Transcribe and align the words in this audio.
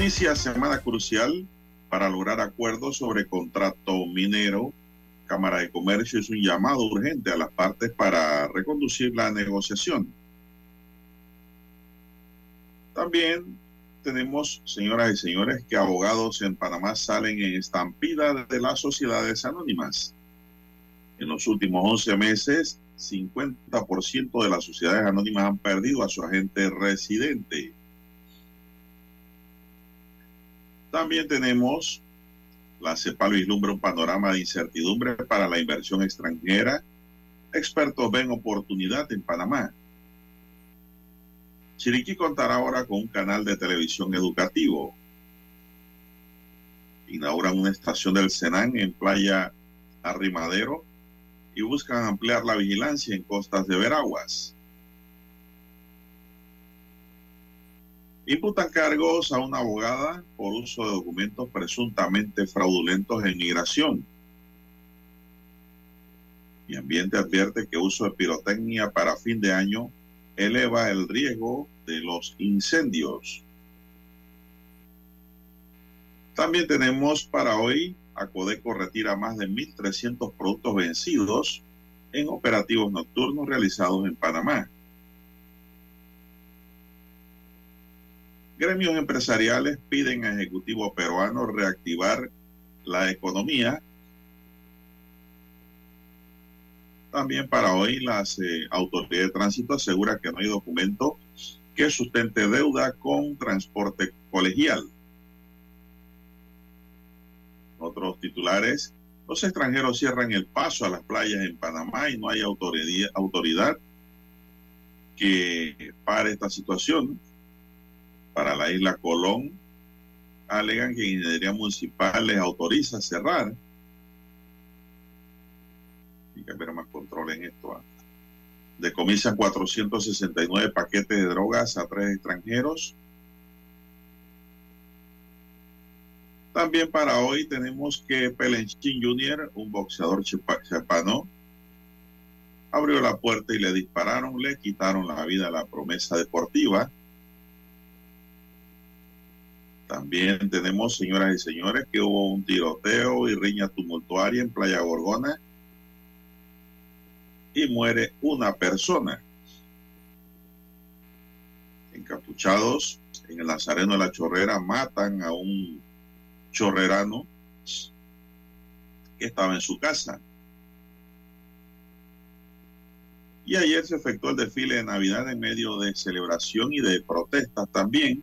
Inicia 0.00 0.34
semana 0.34 0.78
crucial 0.78 1.46
para 1.90 2.08
lograr 2.08 2.40
acuerdos 2.40 2.96
sobre 2.96 3.26
contrato 3.26 4.06
minero. 4.06 4.72
Cámara 5.26 5.58
de 5.58 5.70
Comercio 5.70 6.20
es 6.20 6.30
un 6.30 6.40
llamado 6.40 6.80
urgente 6.86 7.30
a 7.30 7.36
las 7.36 7.50
partes 7.50 7.92
para 7.92 8.48
reconducir 8.48 9.14
la 9.14 9.30
negociación. 9.30 10.10
También 12.94 13.58
tenemos, 14.02 14.62
señoras 14.64 15.12
y 15.12 15.16
señores, 15.18 15.66
que 15.68 15.76
abogados 15.76 16.40
en 16.40 16.56
Panamá 16.56 16.96
salen 16.96 17.38
en 17.38 17.56
estampida 17.56 18.46
de 18.46 18.58
las 18.58 18.80
sociedades 18.80 19.44
anónimas. 19.44 20.14
En 21.18 21.28
los 21.28 21.46
últimos 21.46 21.82
11 21.84 22.16
meses, 22.16 22.78
50% 22.96 24.42
de 24.44 24.48
las 24.48 24.64
sociedades 24.64 25.06
anónimas 25.06 25.44
han 25.44 25.58
perdido 25.58 26.02
a 26.02 26.08
su 26.08 26.22
agente 26.22 26.70
residente. 26.70 27.74
También 30.90 31.28
tenemos, 31.28 32.02
la 32.80 32.96
CEPAL 32.96 33.32
vislumbra 33.32 33.72
un 33.72 33.80
panorama 33.80 34.32
de 34.32 34.40
incertidumbre 34.40 35.14
para 35.14 35.48
la 35.48 35.58
inversión 35.58 36.02
extranjera. 36.02 36.82
Expertos 37.52 38.10
ven 38.10 38.30
oportunidad 38.30 39.10
en 39.12 39.22
Panamá. 39.22 39.72
Chiriquí 41.76 42.16
contará 42.16 42.56
ahora 42.56 42.84
con 42.84 42.98
un 42.98 43.06
canal 43.06 43.44
de 43.44 43.56
televisión 43.56 44.14
educativo. 44.14 44.94
Inauguran 47.08 47.58
una 47.58 47.70
estación 47.70 48.14
del 48.14 48.30
Senan 48.30 48.76
en 48.76 48.92
Playa 48.92 49.52
Arrimadero 50.02 50.84
y 51.54 51.62
buscan 51.62 52.04
ampliar 52.04 52.44
la 52.44 52.56
vigilancia 52.56 53.14
en 53.14 53.22
costas 53.22 53.66
de 53.66 53.76
Veraguas. 53.76 54.54
Imputan 58.30 58.70
cargos 58.70 59.32
a 59.32 59.40
una 59.40 59.58
abogada 59.58 60.22
por 60.36 60.54
uso 60.54 60.84
de 60.84 60.92
documentos 60.92 61.50
presuntamente 61.50 62.46
fraudulentos 62.46 63.24
en 63.24 63.36
migración. 63.36 64.06
Mi 66.68 66.76
ambiente 66.76 67.18
advierte 67.18 67.66
que 67.66 67.76
uso 67.76 68.04
de 68.04 68.12
pirotecnia 68.12 68.92
para 68.92 69.16
fin 69.16 69.40
de 69.40 69.52
año 69.52 69.90
eleva 70.36 70.90
el 70.90 71.08
riesgo 71.08 71.66
de 71.88 71.98
los 72.02 72.36
incendios. 72.38 73.42
También 76.36 76.68
tenemos 76.68 77.24
para 77.24 77.56
hoy, 77.56 77.96
Acodeco 78.14 78.74
retira 78.74 79.16
más 79.16 79.38
de 79.38 79.48
1.300 79.48 80.32
productos 80.38 80.76
vencidos 80.76 81.64
en 82.12 82.28
operativos 82.28 82.92
nocturnos 82.92 83.48
realizados 83.48 84.06
en 84.06 84.14
Panamá. 84.14 84.70
Gremios 88.60 88.94
empresariales 88.94 89.78
piden 89.88 90.26
a 90.26 90.34
Ejecutivo 90.34 90.92
peruano 90.92 91.46
reactivar 91.46 92.30
la 92.84 93.10
economía. 93.10 93.80
También 97.10 97.48
para 97.48 97.74
hoy 97.74 98.00
la 98.00 98.20
eh, 98.20 98.66
autoridad 98.70 99.22
de 99.22 99.30
tránsito 99.30 99.72
asegura 99.72 100.18
que 100.22 100.30
no 100.30 100.40
hay 100.40 100.48
documento 100.48 101.18
que 101.74 101.88
sustente 101.88 102.46
deuda 102.48 102.92
con 102.92 103.34
transporte 103.38 104.12
colegial. 104.30 104.84
Otros 107.78 108.20
titulares, 108.20 108.92
los 109.26 109.42
extranjeros 109.42 109.98
cierran 109.98 110.32
el 110.32 110.44
paso 110.44 110.84
a 110.84 110.90
las 110.90 111.02
playas 111.04 111.46
en 111.46 111.56
Panamá 111.56 112.10
y 112.10 112.18
no 112.18 112.28
hay 112.28 112.42
autoridad, 112.42 113.08
autoridad 113.14 113.78
que 115.16 115.94
pare 116.04 116.32
esta 116.32 116.50
situación 116.50 117.18
para 118.40 118.56
la 118.56 118.72
isla 118.72 118.96
Colón 118.96 119.52
alegan 120.48 120.94
que 120.94 121.06
Ingeniería 121.06 121.52
Municipal 121.52 122.26
les 122.26 122.38
autoriza 122.38 122.98
cerrar. 122.98 123.52
Hay 126.34 126.42
que 126.42 126.50
haber 126.50 126.72
más 126.72 126.86
control 126.86 127.32
en 127.32 127.44
esto. 127.44 127.72
¿ah? 127.72 127.82
Decomisan 128.78 129.36
469 129.36 130.70
paquetes 130.70 131.18
de 131.18 131.26
drogas 131.26 131.76
a 131.76 131.86
tres 131.86 132.14
extranjeros. 132.14 132.94
También 136.54 136.90
para 136.90 137.18
hoy 137.18 137.44
tenemos 137.44 138.02
que 138.08 138.30
Pelenchín 138.30 139.02
Jr., 139.02 139.52
un 139.54 139.70
boxeador 139.70 140.24
chapano, 140.24 141.28
abrió 142.70 143.02
la 143.02 143.18
puerta 143.18 143.54
y 143.54 143.58
le 143.58 143.74
dispararon, 143.74 144.40
le 144.40 144.56
quitaron 144.56 145.06
la 145.06 145.26
vida 145.26 145.48
a 145.48 145.50
la 145.50 145.66
promesa 145.66 146.16
deportiva. 146.16 146.90
También 149.90 150.48
tenemos, 150.48 150.96
señoras 150.96 151.34
y 151.34 151.38
señores, 151.40 151.84
que 151.90 152.00
hubo 152.00 152.32
un 152.32 152.44
tiroteo 152.44 153.28
y 153.28 153.34
riña 153.34 153.66
tumultuaria 153.66 154.40
en 154.40 154.48
Playa 154.48 154.78
Gorgona 154.82 155.40
y 157.52 157.66
muere 157.66 158.12
una 158.22 158.54
persona. 158.54 159.20
Encapuchados 161.92 163.00
en 163.28 163.40
el 163.40 163.48
Nazareno 163.48 163.94
de 163.94 163.98
la 163.98 164.12
Chorrera 164.12 164.60
matan 164.60 165.22
a 165.22 165.32
un 165.32 165.82
chorrerano 166.52 167.26
que 169.18 169.24
estaba 169.24 169.56
en 169.56 169.60
su 169.60 169.76
casa. 169.80 170.20
Y 173.44 173.56
ayer 173.56 173.84
se 173.84 173.96
efectuó 173.96 174.30
el 174.30 174.36
desfile 174.36 174.76
de 174.76 174.84
Navidad 174.84 175.28
en 175.28 175.40
medio 175.40 175.78
de 175.78 175.92
celebración 175.96 176.72
y 176.72 176.78
de 176.78 177.02
protestas 177.02 177.68
también 177.70 178.22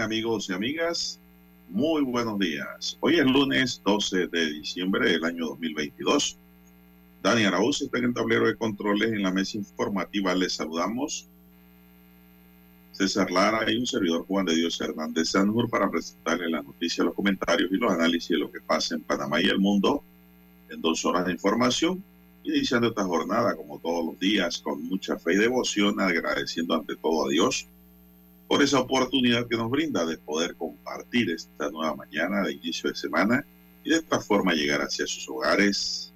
Amigos 0.00 0.48
y 0.48 0.52
amigas. 0.52 1.20
Muy 1.68 2.02
buenos 2.02 2.38
días. 2.38 2.96
Hoy 3.00 3.18
es 3.18 3.26
lunes 3.26 3.82
12 3.84 4.28
de 4.28 4.46
diciembre 4.46 5.12
del 5.12 5.24
año 5.24 5.46
2022. 5.48 6.38
Dani 7.22 7.44
Araúz 7.44 7.82
está 7.82 7.98
en 7.98 8.06
el 8.06 8.14
tablero 8.14 8.46
de 8.46 8.56
controles 8.56 9.12
en 9.12 9.22
la 9.22 9.30
mesa 9.30 9.58
informativa. 9.58 10.34
Les 10.34 10.54
saludamos. 10.54 11.28
César 12.92 13.30
Lara 13.30 13.70
y 13.70 13.76
un 13.76 13.86
servidor 13.86 14.24
Juan 14.26 14.46
de 14.46 14.54
Dios 14.54 14.80
Hernández 14.80 15.30
Sanjur 15.30 15.68
para 15.68 15.90
presentarle 15.90 16.48
las 16.50 16.64
noticias, 16.64 17.04
los 17.04 17.14
comentarios 17.14 17.70
y 17.70 17.76
los 17.76 17.92
análisis 17.92 18.30
de 18.30 18.38
lo 18.38 18.50
que 18.50 18.60
pasa 18.60 18.94
en 18.94 19.02
Panamá 19.02 19.40
y 19.40 19.46
el 19.46 19.58
mundo 19.58 20.02
en 20.70 20.80
dos 20.80 21.04
horas 21.04 21.26
de 21.26 21.32
información. 21.32 22.02
Iniciando 22.42 22.88
esta 22.88 23.04
jornada, 23.04 23.54
como 23.54 23.78
todos 23.78 24.04
los 24.04 24.18
días, 24.18 24.58
con 24.58 24.82
mucha 24.82 25.18
fe 25.18 25.34
y 25.34 25.36
devoción, 25.36 26.00
agradeciendo 26.00 26.74
ante 26.74 26.96
todo 26.96 27.26
a 27.26 27.30
Dios 27.30 27.68
por 28.50 28.64
esa 28.64 28.80
oportunidad 28.80 29.46
que 29.46 29.56
nos 29.56 29.70
brinda 29.70 30.04
de 30.04 30.18
poder 30.18 30.56
compartir 30.56 31.30
esta 31.30 31.70
nueva 31.70 31.94
mañana 31.94 32.42
de 32.42 32.54
inicio 32.54 32.90
de 32.90 32.96
semana 32.96 33.46
y 33.84 33.90
de 33.90 33.98
esta 33.98 34.18
forma 34.18 34.54
llegar 34.54 34.80
hacia 34.80 35.06
sus 35.06 35.28
hogares, 35.28 36.12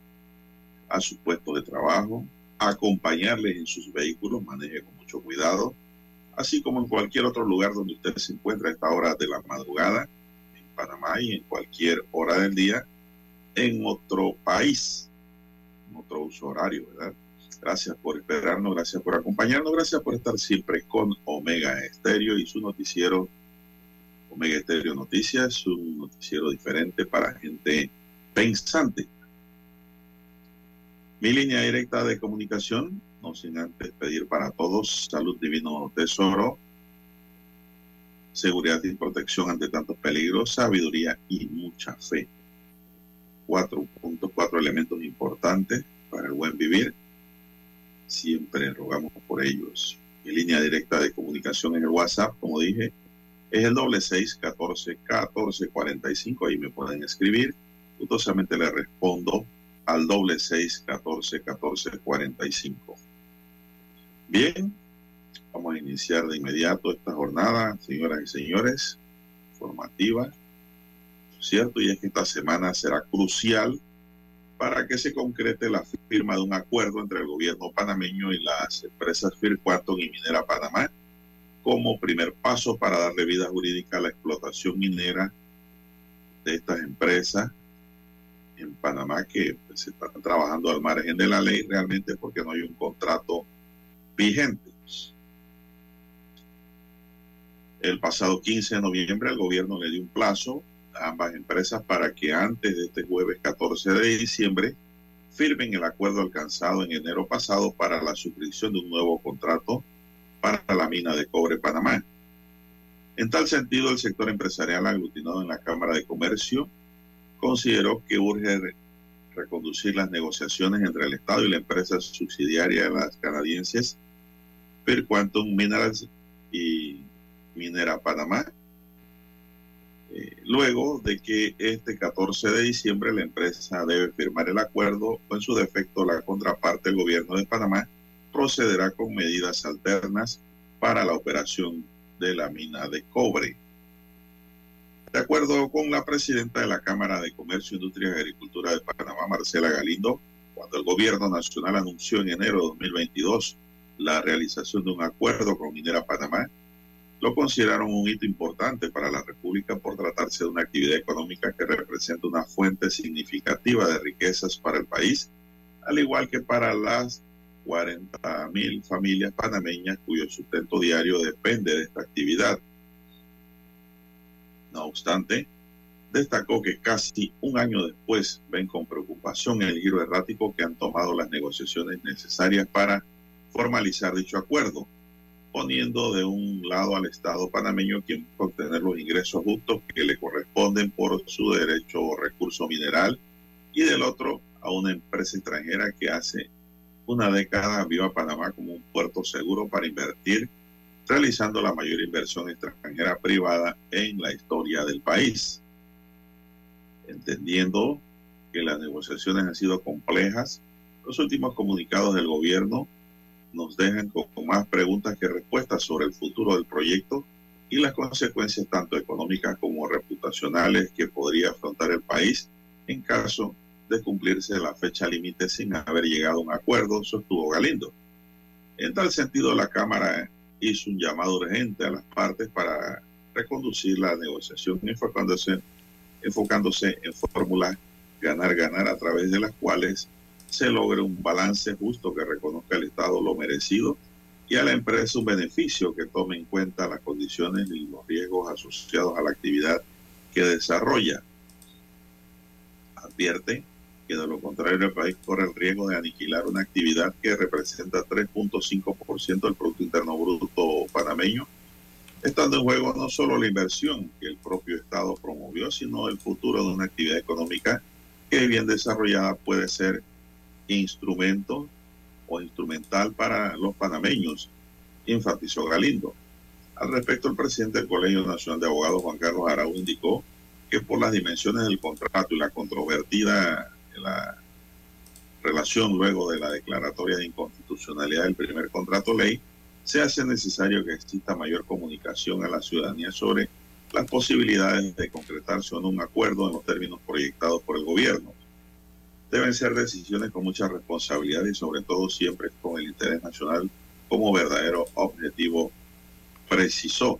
a 0.89 1.01
su 1.01 1.17
puesto 1.19 1.55
de 1.55 1.63
trabajo, 1.63 2.27
acompañarles 2.59 3.57
en 3.57 3.67
sus 3.69 3.93
vehículos, 3.93 4.43
maneje 4.43 4.83
con 4.83 4.97
mucho 4.97 5.21
cuidado, 5.21 5.77
así 6.35 6.61
como 6.61 6.81
en 6.81 6.89
cualquier 6.89 7.25
otro 7.25 7.45
lugar 7.45 7.73
donde 7.73 7.95
usted 7.95 8.17
se 8.17 8.33
encuentra 8.33 8.69
a 8.69 8.73
esta 8.73 8.91
hora 8.91 9.15
de 9.15 9.29
la 9.29 9.41
madrugada, 9.43 10.09
en 10.57 10.65
Panamá 10.75 11.21
y 11.21 11.35
en 11.35 11.43
cualquier 11.45 12.05
hora 12.11 12.37
del 12.41 12.57
día, 12.57 12.85
en 13.55 13.87
otro 13.87 14.35
país, 14.43 15.09
en 15.89 15.99
otro 15.99 16.25
uso 16.25 16.49
horario, 16.49 16.85
¿verdad? 16.97 17.15
Gracias 17.65 17.97
por 17.97 18.19
esperarnos, 18.19 18.75
gracias 18.75 19.03
por 19.03 19.15
acompañarnos, 19.15 19.73
gracias 19.73 20.03
por 20.03 20.15
estar 20.15 20.39
siempre 20.39 20.83
con 20.83 21.15
Omega 21.25 21.79
Estéreo 21.79 22.37
y 22.37 22.45
su 22.45 22.61
noticiero 22.61 23.27
Omega 24.29 24.59
Estéreo 24.59 24.95
Noticias, 24.95 25.67
un 25.67 25.97
noticiero 25.97 26.51
diferente 26.51 27.07
para 27.07 27.33
gente 27.33 27.89
pensante. 28.35 29.09
Mi 31.21 31.33
línea 31.33 31.63
directa 31.63 32.05
de 32.05 32.21
comunicación, 32.21 33.01
no 33.23 33.35
sin 33.35 33.57
antes 33.57 33.93
pedir 33.93 34.27
para 34.27 34.51
todos 34.51 35.09
salud 35.11 35.39
divino 35.41 35.91
tesoro, 35.97 36.59
seguridad 38.35 38.85
y 38.85 38.95
protección 38.95 39.49
ante 39.49 39.71
tantos 39.71 39.97
peligros, 39.97 40.53
sabiduría 40.53 41.19
y 41.31 41.47
mucha 41.47 41.95
fe. 41.95 42.29
Cuatro 43.47 43.87
puntos, 44.03 44.31
cuatro 44.35 44.59
elementos 44.59 45.03
importantes 45.03 45.83
para 46.11 46.27
el 46.27 46.33
buen 46.33 46.59
vivir 46.59 46.95
siempre 48.07 48.73
rogamos 48.73 49.13
por 49.27 49.45
ellos. 49.45 49.99
Mi 50.25 50.33
línea 50.33 50.61
directa 50.61 51.01
de 51.01 51.13
comunicación 51.13 51.77
en 51.77 51.83
el 51.83 51.89
WhatsApp, 51.89 52.35
como 52.41 52.61
dije, 52.61 52.93
es 53.51 53.65
el 53.65 53.75
doble 53.75 54.01
seis 54.01 54.35
catorce 54.35 54.97
catorce 55.05 55.69
cuarenta 55.69 56.11
y 56.11 56.17
cinco. 56.17 56.47
Ahí 56.47 56.59
me 56.59 56.71
pueden 56.71 57.05
escribir. 57.05 57.55
Gustosamente 57.99 58.57
le 58.57 58.71
respondo 58.71 59.47
al 59.87 60.07
doble 60.07 60.39
seis 60.39 60.83
catorce 60.87 61.41
catorce 61.43 61.91
cuarenta 61.99 62.47
y 62.47 62.53
cinco. 62.53 62.97
Bien, 64.29 64.73
vamos 65.53 65.75
a 65.75 65.79
iniciar 65.79 66.27
de 66.27 66.39
inmediato 66.39 66.91
esta 66.91 67.13
jornada, 67.13 67.79
señoras 67.81 68.21
y 68.23 68.27
señores, 68.27 68.99
formativa, 69.59 70.33
¿cierto? 71.39 71.81
Y 71.81 71.91
es 71.91 72.01
que 72.01 72.09
esta 72.09 72.25
semana 72.25 72.75
será 72.75 73.03
crucial 73.03 73.79
para 74.59 74.87
que 74.87 74.99
se 74.99 75.13
concrete 75.13 75.69
la 75.69 75.85
firma 76.09 76.37
de 76.37 76.43
un 76.43 76.55
acuerdo 76.55 77.01
entre 77.01 77.21
el 77.21 77.27
gobierno 77.27 77.71
panameño 77.73 78.33
y 78.33 78.43
las 78.43 78.85
empresas 78.85 79.33
Firquaton 79.39 80.01
y 80.01 80.11
Minera 80.11 80.45
Panamá 80.45 80.91
como 81.63 81.99
primer 81.99 82.35
paso 82.35 82.77
para 82.77 82.99
darle 82.99 83.25
vida 83.25 83.47
jurídica 83.47 83.97
a 83.97 84.03
la 84.03 84.09
explotación 84.11 84.79
minera 84.79 85.33
de 86.45 86.55
estas 86.55 86.81
empresas 86.81 87.51
en 88.59 88.75
Panamá 88.75 89.25
que 89.25 89.57
pues, 89.67 89.81
se 89.81 89.91
están 89.91 90.21
trabajando 90.23 90.71
al 90.71 90.81
margen 90.81 91.17
de 91.17 91.27
la 91.27 91.41
ley 91.41 91.63
realmente 91.67 92.17
porque 92.17 92.43
no 92.43 92.53
hay 92.53 92.61
un 92.61 92.75
contrato 92.75 93.47
vigente. 94.17 94.71
El 97.81 98.01
pasado 98.01 98.41
15 98.41 98.77
de 98.77 98.81
noviembre 98.81 99.31
el 99.31 99.37
gobierno 99.37 99.79
le 99.79 99.91
dio 99.91 100.01
un 100.01 100.09
plazo 100.09 100.63
ambas 101.01 101.35
empresas 101.35 101.83
para 101.83 102.15
que 102.15 102.33
antes 102.33 102.77
de 102.77 102.85
este 102.87 103.03
jueves 103.03 103.39
14 103.43 103.93
de 103.93 104.19
diciembre 104.19 104.75
firmen 105.33 105.75
el 105.75 105.85
acuerdo 105.85 106.21
alcanzado 106.21 106.85
en 106.85 106.93
enero 106.93 107.27
pasado 107.27 107.73
para 107.73 108.03
la 108.03 108.15
suscripción 108.15 108.73
de 108.73 108.81
un 108.81 108.91
nuevo 108.91 109.19
contrato 109.19 109.83
para 110.41 110.63
la 110.75 110.89
mina 110.89 111.15
de 111.17 111.27
cobre 111.27 111.59
Panamá. 111.59 112.05
En 113.17 113.31
tal 113.31 113.49
sentido, 113.49 113.91
el 113.91 113.99
sector 113.99 114.29
empresarial 114.29 114.87
aglutinado 114.87 115.43
en 115.43 115.49
la 115.49 115.59
Cámara 115.59 115.95
de 115.95 116.05
Comercio 116.05 116.69
consideró 117.39 118.03
que 118.09 118.19
urge 118.19 118.75
reconducir 119.35 119.97
las 119.97 120.11
negociaciones 120.11 120.83
entre 120.83 121.07
el 121.07 121.15
Estado 121.15 121.45
y 121.45 121.51
la 121.51 121.57
empresa 121.57 122.01
subsidiaria 122.01 122.85
de 122.85 122.91
las 122.91 123.17
canadienses 123.17 123.97
Per 124.85 125.07
Quantum 125.07 125.55
Minerals 125.55 126.09
y 126.53 127.01
Minera 127.55 127.99
Panamá 127.99 128.45
eh, 130.17 130.37
luego 130.45 131.01
de 131.03 131.19
que 131.19 131.57
este 131.59 131.99
14 131.99 132.49
de 132.51 132.63
diciembre 132.63 133.13
la 133.13 133.23
empresa 133.23 133.85
debe 133.85 134.13
firmar 134.13 134.49
el 134.49 134.59
acuerdo 134.59 135.19
o 135.29 135.35
en 135.35 135.41
su 135.41 135.57
defecto 135.57 136.05
la 136.05 136.23
contraparte, 136.23 136.91
el 136.91 136.97
gobierno 136.97 137.37
de 137.37 137.47
Panamá, 137.47 137.89
procederá 138.33 138.93
con 138.93 139.13
medidas 139.13 139.67
alternas 139.67 140.41
para 140.79 141.05
la 141.05 141.15
operación 141.15 141.85
de 142.21 142.33
la 142.33 142.49
mina 142.49 142.89
de 142.89 143.03
cobre. 143.03 143.57
De 145.13 145.19
acuerdo 145.19 145.69
con 145.69 145.91
la 145.91 146.05
presidenta 146.05 146.61
de 146.61 146.69
la 146.69 146.81
Cámara 146.81 147.21
de 147.21 147.33
Comercio, 147.33 147.77
Industria 147.77 148.11
y 148.11 148.21
Agricultura 148.21 148.71
de 148.71 148.81
Panamá, 148.81 149.27
Marcela 149.29 149.69
Galindo, 149.69 150.21
cuando 150.55 150.77
el 150.77 150.85
gobierno 150.85 151.29
nacional 151.29 151.75
anunció 151.75 152.21
en 152.21 152.29
enero 152.29 152.61
de 152.61 152.67
2022 152.69 153.57
la 153.99 154.23
realización 154.23 154.85
de 154.85 154.93
un 154.93 155.03
acuerdo 155.03 155.59
con 155.59 155.73
Minera 155.73 156.05
Panamá, 156.05 156.49
lo 157.25 157.35
consideraron 157.35 157.91
un 157.91 158.07
hito 158.07 158.27
importante 158.27 158.91
para 158.91 159.11
la 159.11 159.23
República 159.23 159.79
por 159.79 159.97
tratarse 159.97 160.45
de 160.45 160.51
una 160.51 160.61
actividad 160.61 160.99
económica 160.99 161.55
que 161.55 161.65
representa 161.65 162.27
una 162.27 162.45
fuente 162.45 162.91
significativa 162.91 163.89
de 163.89 163.99
riquezas 163.99 164.59
para 164.59 164.77
el 164.77 164.85
país, 164.85 165.31
al 165.87 165.99
igual 165.99 166.29
que 166.29 166.41
para 166.41 166.75
las 166.75 167.23
40 167.65 168.51
mil 168.53 168.83
familias 168.83 169.33
panameñas 169.33 169.97
cuyo 170.05 170.29
sustento 170.29 170.79
diario 170.79 171.19
depende 171.19 171.75
de 171.75 171.85
esta 171.85 172.03
actividad. 172.03 172.59
No 174.75 174.85
obstante, 174.85 175.47
destacó 176.13 176.61
que 176.61 176.77
casi 176.77 177.33
un 177.41 177.59
año 177.59 177.87
después 177.87 178.43
ven 178.51 178.67
con 178.67 178.85
preocupación 178.85 179.63
el 179.63 179.81
giro 179.81 180.03
errático 180.03 180.55
que 180.55 180.65
han 180.65 180.75
tomado 180.75 181.17
las 181.17 181.31
negociaciones 181.31 182.05
necesarias 182.05 182.67
para 182.67 183.03
formalizar 183.51 184.15
dicho 184.15 184.37
acuerdo 184.37 184.87
poniendo 185.55 186.13
de 186.13 186.25
un 186.25 186.63
lado 186.69 186.97
al 186.97 187.07
Estado 187.07 187.49
panameño 187.49 188.03
quien 188.03 188.27
obtener 188.39 188.83
los 188.83 188.99
ingresos 188.99 189.45
justos 189.45 189.83
que 189.95 190.03
le 190.03 190.17
corresponden 190.17 190.91
por 190.91 191.23
su 191.27 191.53
derecho 191.53 192.03
o 192.03 192.17
recurso 192.17 192.67
mineral 192.67 193.21
y 193.73 193.85
del 193.85 194.03
otro 194.03 194.41
a 194.61 194.73
una 194.73 194.91
empresa 194.91 195.37
extranjera 195.37 195.93
que 195.93 196.11
hace 196.11 196.51
una 197.07 197.31
década 197.31 197.85
vio 197.85 198.03
a 198.05 198.13
Panamá 198.13 198.51
como 198.51 198.73
un 198.73 198.83
puerto 198.93 199.23
seguro 199.23 199.69
para 199.69 199.87
invertir, 199.87 200.49
realizando 201.07 201.63
la 201.63 201.73
mayor 201.73 202.01
inversión 202.01 202.51
extranjera 202.51 203.17
privada 203.17 203.77
en 203.93 204.19
la 204.19 204.33
historia 204.33 204.85
del 204.85 205.03
país. 205.03 205.61
Entendiendo 207.07 208.01
que 208.53 208.61
las 208.61 208.81
negociaciones 208.81 209.45
han 209.45 209.55
sido 209.55 209.81
complejas, 209.83 210.61
los 211.07 211.17
últimos 211.21 211.55
comunicados 211.55 212.17
del 212.17 212.27
gobierno 212.27 212.89
nos 213.55 213.77
dejan 213.77 214.09
con, 214.09 214.27
más 214.47 214.67
preguntas 214.67 215.17
que 215.19 215.29
respuestas 215.29 215.83
sobre 215.83 216.07
el 216.07 216.13
futuro 216.13 216.55
del 216.55 216.65
proyecto 216.65 217.25
y 217.71 217.79
las 217.79 217.93
consecuencias 217.93 218.67
tanto 218.69 218.97
económicas 218.97 219.57
como 219.59 219.89
reputacionales 219.89 220.91
que 220.91 221.09
podría 221.09 221.51
afrontar 221.51 221.91
el 221.91 222.03
país 222.03 222.49
en 222.87 223.01
caso 223.01 223.55
de 223.89 224.03
cumplirse 224.03 224.59
la 224.59 224.75
fecha 224.75 225.09
límite 225.09 225.49
sin 225.49 225.75
haber 225.75 226.05
llegado 226.05 226.39
a 226.39 226.43
un 226.43 226.53
acuerdo, 226.53 227.03
sostuvo 227.05 227.49
Galindo. 227.51 227.93
En 228.77 228.93
tal 228.93 229.11
sentido, 229.11 229.55
la 229.55 229.69
Cámara 229.69 230.29
hizo 230.61 230.91
un 230.91 230.99
llamado 230.99 231.37
urgente 231.37 231.85
a 231.85 231.91
las 231.91 232.03
partes 232.05 232.49
para 232.49 233.03
reconducir 233.35 233.99
la 233.99 234.17
negociación 234.17 234.81
enfocándose, 234.83 235.61
enfocándose 236.23 236.99
en 237.03 237.13
fórmulas 237.13 237.77
ganar-ganar 238.21 238.89
a 238.89 238.97
través 238.97 239.31
de 239.31 239.41
las 239.41 239.53
cuales 239.53 240.09
se 240.55 240.71
logre 240.71 241.01
un 241.01 241.21
balance 241.21 241.75
justo 241.75 242.15
que 242.15 242.25
reconozca 242.25 242.77
al 242.77 242.85
Estado 242.85 243.21
lo 243.21 243.35
merecido 243.35 243.99
y 244.49 244.55
a 244.55 244.63
la 244.63 244.71
empresa 244.71 245.19
un 245.19 245.25
beneficio 245.25 245.93
que 245.93 246.07
tome 246.07 246.37
en 246.37 246.45
cuenta 246.45 246.87
las 246.87 247.01
condiciones 247.01 247.69
y 247.73 247.89
los 247.89 248.07
riesgos 248.07 248.53
asociados 248.53 249.19
a 249.19 249.23
la 249.23 249.31
actividad 249.31 249.83
que 250.33 250.45
desarrolla. 250.45 251.23
Advierte 252.95 253.65
que 254.07 254.17
de 254.17 254.27
lo 254.29 254.39
contrario 254.39 254.87
el 254.87 254.93
país 254.93 255.17
corre 255.25 255.45
el 255.45 255.55
riesgo 255.57 255.89
de 255.89 255.97
aniquilar 255.97 256.47
una 256.47 256.61
actividad 256.61 257.13
que 257.21 257.35
representa 257.35 258.05
3.5% 258.05 259.41
del 259.41 259.55
Producto 259.57 259.83
Interno 259.83 260.17
Bruto 260.17 260.87
panameño, 260.93 261.49
estando 262.23 262.59
en 262.59 262.63
juego 262.63 262.95
no 262.95 263.09
solo 263.09 263.39
la 263.39 263.49
inversión 263.49 264.09
que 264.21 264.29
el 264.29 264.37
propio 264.37 264.77
Estado 264.77 265.17
promovió, 265.17 265.73
sino 265.73 266.09
el 266.09 266.19
futuro 266.19 266.63
de 266.63 266.75
una 266.75 266.85
actividad 266.85 267.19
económica 267.19 267.83
que 268.31 268.47
bien 268.47 268.69
desarrollada 268.69 269.35
puede 269.35 269.67
ser 269.67 270.03
instrumento 270.69 271.69
o 272.27 272.41
instrumental 272.41 273.13
para 273.13 273.57
los 273.57 273.75
panameños, 273.77 274.49
enfatizó 275.07 275.65
Galindo. 275.67 276.15
Al 276.77 276.93
respecto, 276.93 277.29
el 277.29 277.37
presidente 277.37 277.79
del 277.79 277.89
Colegio 277.89 278.27
Nacional 278.27 278.61
de 278.61 278.67
Abogados, 278.67 279.03
Juan 279.03 279.19
Carlos 279.19 279.51
Araújo, 279.51 279.77
indicó 279.77 280.25
que 280.71 280.81
por 280.81 281.01
las 281.01 281.13
dimensiones 281.13 281.65
del 281.65 281.79
contrato 281.79 282.35
y 282.35 282.39
la 282.39 282.51
controvertida 282.51 283.71
la 284.05 284.37
relación 285.43 285.93
luego 285.93 286.31
de 286.31 286.39
la 286.39 286.51
declaratoria 286.51 287.17
de 287.17 287.27
inconstitucionalidad 287.27 288.25
del 288.25 288.35
primer 288.35 288.71
contrato 288.71 289.15
ley, 289.15 289.41
se 289.83 290.01
hace 290.01 290.25
necesario 290.25 290.85
que 290.85 290.95
exista 290.95 291.37
mayor 291.37 291.65
comunicación 291.65 292.45
a 292.45 292.49
la 292.49 292.63
ciudadanía 292.63 293.13
sobre 293.13 293.49
las 293.93 294.07
posibilidades 294.07 294.97
de 294.97 295.11
concretarse 295.11 295.75
o 295.75 295.81
no 295.81 295.89
un 295.89 296.01
acuerdo 296.01 296.47
en 296.47 296.55
los 296.55 296.65
términos 296.65 297.01
proyectados 297.07 297.63
por 297.63 297.77
el 297.77 297.85
gobierno. 297.85 298.33
Deben 299.35 299.53
ser 299.53 299.75
decisiones 299.75 300.31
con 300.31 300.45
mucha 300.45 300.69
responsabilidad 300.69 301.45
y 301.45 301.57
sobre 301.57 301.83
todo 301.83 302.09
siempre 302.09 302.51
con 302.63 302.81
el 302.81 302.87
interés 302.87 303.21
nacional 303.21 303.69
como 304.09 304.33
verdadero 304.33 304.87
objetivo, 304.95 305.73
precisó. 306.49 307.19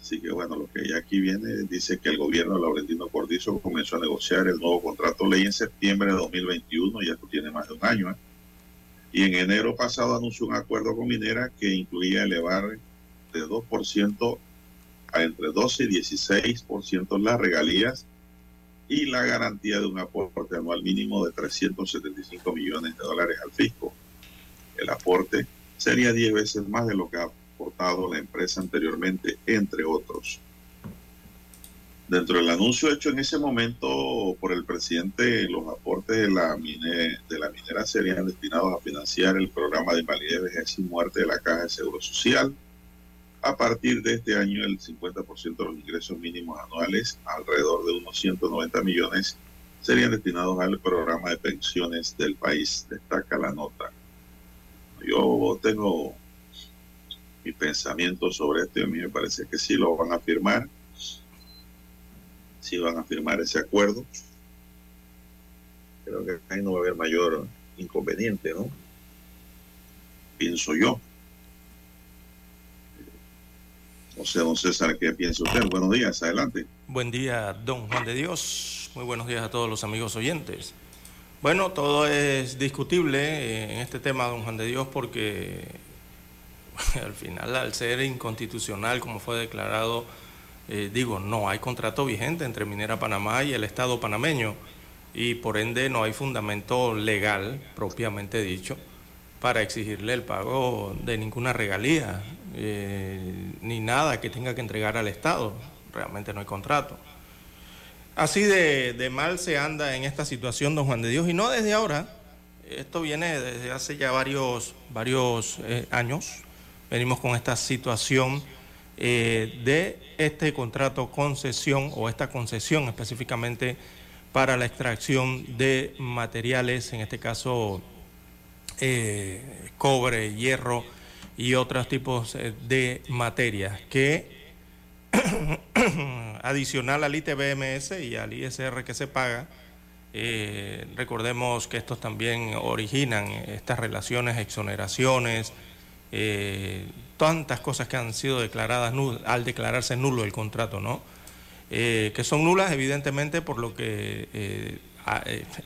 Así 0.00 0.20
que 0.20 0.30
bueno, 0.30 0.54
lo 0.54 0.70
que 0.72 0.88
ya 0.88 0.98
aquí 0.98 1.18
viene 1.18 1.64
dice 1.68 1.98
que 1.98 2.10
el 2.10 2.18
gobierno 2.18 2.54
de 2.54 2.60
Laurentino 2.60 3.08
Cordizo 3.08 3.58
comenzó 3.58 3.96
a 3.96 4.02
negociar 4.02 4.46
el 4.46 4.58
nuevo 4.58 4.80
contrato 4.80 5.26
ley 5.26 5.46
en 5.46 5.52
septiembre 5.52 6.12
de 6.12 6.18
2021, 6.18 7.02
ya 7.02 7.14
esto 7.14 7.26
tiene 7.26 7.50
más 7.50 7.66
de 7.66 7.74
un 7.74 7.84
año. 7.84 8.10
¿eh? 8.12 8.16
Y 9.10 9.24
en 9.24 9.34
enero 9.34 9.74
pasado 9.74 10.14
anunció 10.14 10.46
un 10.46 10.54
acuerdo 10.54 10.94
con 10.94 11.08
Minera 11.08 11.50
que 11.58 11.74
incluía 11.74 12.22
elevar 12.22 12.78
de 13.32 13.40
2% 13.40 14.38
a 15.12 15.22
entre 15.24 15.50
12 15.50 15.82
y 15.82 15.86
16% 15.88 17.20
las 17.20 17.40
regalías 17.40 18.06
y 18.88 19.06
la 19.06 19.22
garantía 19.22 19.80
de 19.80 19.86
un 19.86 19.98
aporte 19.98 20.56
anual 20.56 20.82
mínimo 20.82 21.24
de 21.24 21.32
375 21.32 22.52
millones 22.52 22.96
de 22.96 23.04
dólares 23.04 23.38
al 23.42 23.52
fisco. 23.52 23.92
El 24.76 24.90
aporte 24.90 25.46
sería 25.76 26.12
10 26.12 26.32
veces 26.32 26.68
más 26.68 26.86
de 26.86 26.94
lo 26.94 27.10
que 27.10 27.16
ha 27.16 27.30
aportado 27.54 28.12
la 28.12 28.18
empresa 28.18 28.60
anteriormente, 28.60 29.38
entre 29.46 29.84
otros. 29.84 30.40
Dentro 32.06 32.36
del 32.36 32.50
anuncio 32.50 32.92
hecho 32.92 33.08
en 33.08 33.18
ese 33.18 33.38
momento 33.38 34.36
por 34.38 34.52
el 34.52 34.64
presidente, 34.66 35.48
los 35.48 35.66
aportes 35.68 36.16
de 36.16 36.30
la, 36.30 36.54
de 36.54 37.38
la 37.38 37.50
minera 37.50 37.86
serían 37.86 38.26
destinados 38.26 38.74
a 38.74 38.82
financiar 38.82 39.36
el 39.38 39.48
programa 39.48 39.94
de 39.94 40.00
invalidez, 40.00 40.42
vejez 40.42 40.78
y 40.78 40.82
muerte 40.82 41.20
de 41.20 41.26
la 41.26 41.38
Caja 41.38 41.62
de 41.62 41.68
Seguro 41.70 42.02
Social. 42.02 42.54
A 43.44 43.54
partir 43.54 44.02
de 44.02 44.14
este 44.14 44.34
año, 44.36 44.64
el 44.64 44.78
50% 44.78 45.56
de 45.56 45.64
los 45.64 45.74
ingresos 45.74 46.18
mínimos 46.18 46.58
anuales, 46.58 47.18
alrededor 47.26 47.84
de 47.84 47.92
unos 47.92 48.18
190 48.18 48.82
millones, 48.82 49.36
serían 49.82 50.12
destinados 50.12 50.58
al 50.60 50.80
programa 50.80 51.28
de 51.28 51.36
pensiones 51.36 52.16
del 52.16 52.36
país, 52.36 52.86
destaca 52.88 53.36
la 53.36 53.52
nota. 53.52 53.92
Yo 55.06 55.58
tengo 55.62 56.14
mi 57.44 57.52
pensamiento 57.52 58.32
sobre 58.32 58.62
esto 58.62 58.80
y 58.80 58.84
a 58.84 58.86
mí 58.86 58.98
me 58.98 59.10
parece 59.10 59.46
que 59.46 59.58
sí 59.58 59.74
lo 59.74 59.94
van 59.94 60.12
a 60.12 60.18
firmar 60.18 60.66
si 62.60 62.78
van 62.78 62.96
a 62.96 63.04
firmar 63.04 63.42
ese 63.42 63.58
acuerdo. 63.58 64.06
Creo 66.06 66.24
que 66.24 66.38
ahí 66.48 66.62
no 66.62 66.72
va 66.72 66.78
a 66.78 66.80
haber 66.80 66.94
mayor 66.94 67.46
inconveniente, 67.76 68.54
¿no? 68.54 68.70
Pienso 70.38 70.74
yo. 70.74 70.98
O 74.16 74.24
sea, 74.24 74.42
don 74.42 74.56
César, 74.56 74.96
¿qué 74.98 75.12
piensa 75.12 75.42
usted? 75.42 75.64
Buenos 75.70 75.90
días, 75.90 76.22
adelante. 76.22 76.66
Buen 76.86 77.10
día, 77.10 77.52
don 77.52 77.88
Juan 77.88 78.04
de 78.04 78.14
Dios. 78.14 78.90
Muy 78.94 79.04
buenos 79.04 79.26
días 79.26 79.42
a 79.42 79.50
todos 79.50 79.68
los 79.68 79.82
amigos 79.84 80.14
oyentes. 80.16 80.72
Bueno, 81.42 81.72
todo 81.72 82.06
es 82.06 82.58
discutible 82.58 83.72
en 83.74 83.80
este 83.80 83.98
tema, 83.98 84.26
don 84.26 84.42
Juan 84.42 84.56
de 84.56 84.66
Dios, 84.66 84.86
porque 84.92 85.66
al 87.02 87.12
final, 87.12 87.56
al 87.56 87.74
ser 87.74 88.00
inconstitucional, 88.02 89.00
como 89.00 89.18
fue 89.18 89.36
declarado 89.36 90.06
eh, 90.68 90.90
digo, 90.92 91.18
no 91.18 91.48
hay 91.48 91.58
contrato 91.58 92.06
vigente 92.06 92.44
entre 92.44 92.64
Minera 92.64 92.98
Panamá 92.98 93.44
y 93.44 93.52
el 93.52 93.64
Estado 93.64 94.00
panameño 94.00 94.54
y 95.12 95.34
por 95.34 95.58
ende 95.58 95.90
no 95.90 96.04
hay 96.04 96.12
fundamento 96.14 96.94
legal, 96.94 97.60
propiamente 97.76 98.40
dicho, 98.42 98.76
para 99.44 99.60
exigirle 99.60 100.14
el 100.14 100.22
pago 100.22 100.96
de 101.02 101.18
ninguna 101.18 101.52
regalía 101.52 102.22
eh, 102.54 103.52
ni 103.60 103.78
nada 103.78 104.18
que 104.18 104.30
tenga 104.30 104.54
que 104.54 104.62
entregar 104.62 104.96
al 104.96 105.06
Estado. 105.06 105.52
Realmente 105.92 106.32
no 106.32 106.40
hay 106.40 106.46
contrato. 106.46 106.96
Así 108.16 108.40
de, 108.40 109.10
mal 109.12 109.38
se 109.38 109.58
anda 109.58 109.96
en 109.96 110.04
esta 110.04 110.24
situación, 110.24 110.74
don 110.74 110.86
Juan 110.86 111.02
de 111.02 111.10
Dios, 111.10 111.28
y 111.28 111.34
no 111.34 111.50
desde 111.50 111.74
ahora. 111.74 112.08
Esto 112.70 113.02
viene 113.02 113.38
desde 113.38 113.70
hace 113.70 113.98
ya 113.98 114.12
varios, 114.12 114.74
varios 114.88 115.58
eh, 115.64 115.86
años. 115.90 116.36
Venimos 116.90 117.20
con 117.20 117.36
esta 117.36 117.54
situación 117.54 118.42
eh, 118.96 119.60
de 119.62 119.98
este 120.16 120.54
contrato 120.54 121.10
concesión 121.10 121.90
o 121.96 122.08
esta 122.08 122.30
concesión 122.30 122.84
específicamente 122.84 123.76
para 124.32 124.56
la 124.56 124.64
extracción 124.64 125.58
de 125.58 125.94
materiales, 125.98 126.94
en 126.94 127.02
este 127.02 127.18
caso 127.18 127.82
eh, 128.80 129.70
cobre, 129.78 130.34
hierro 130.34 130.84
y 131.36 131.54
otros 131.54 131.88
tipos 131.88 132.34
eh, 132.34 132.52
de 132.66 133.02
materias 133.08 133.80
que 133.90 134.52
adicional 136.42 137.04
al 137.04 137.14
ITBMS 137.14 137.92
y 138.00 138.16
al 138.16 138.32
ISR 138.32 138.84
que 138.84 138.94
se 138.94 139.06
paga, 139.06 139.48
recordemos 140.94 141.66
que 141.66 141.76
estos 141.76 142.00
también 142.00 142.54
originan 142.54 143.26
estas 143.28 143.78
relaciones, 143.78 144.38
exoneraciones, 144.38 145.52
tantas 147.16 147.60
cosas 147.60 147.88
que 147.88 147.96
han 147.96 148.12
sido 148.14 148.40
declaradas 148.40 148.94
al 149.24 149.44
declararse 149.44 149.96
nulo 149.96 150.22
el 150.24 150.32
contrato, 150.32 150.80
¿no? 150.80 151.02
Eh, 151.70 152.12
que 152.14 152.24
son 152.24 152.44
nulas 152.44 152.72
evidentemente 152.72 153.40
por 153.40 153.58
lo 153.58 153.74
que 153.74 153.84
eh, 153.84 154.28
eh, 154.34 154.78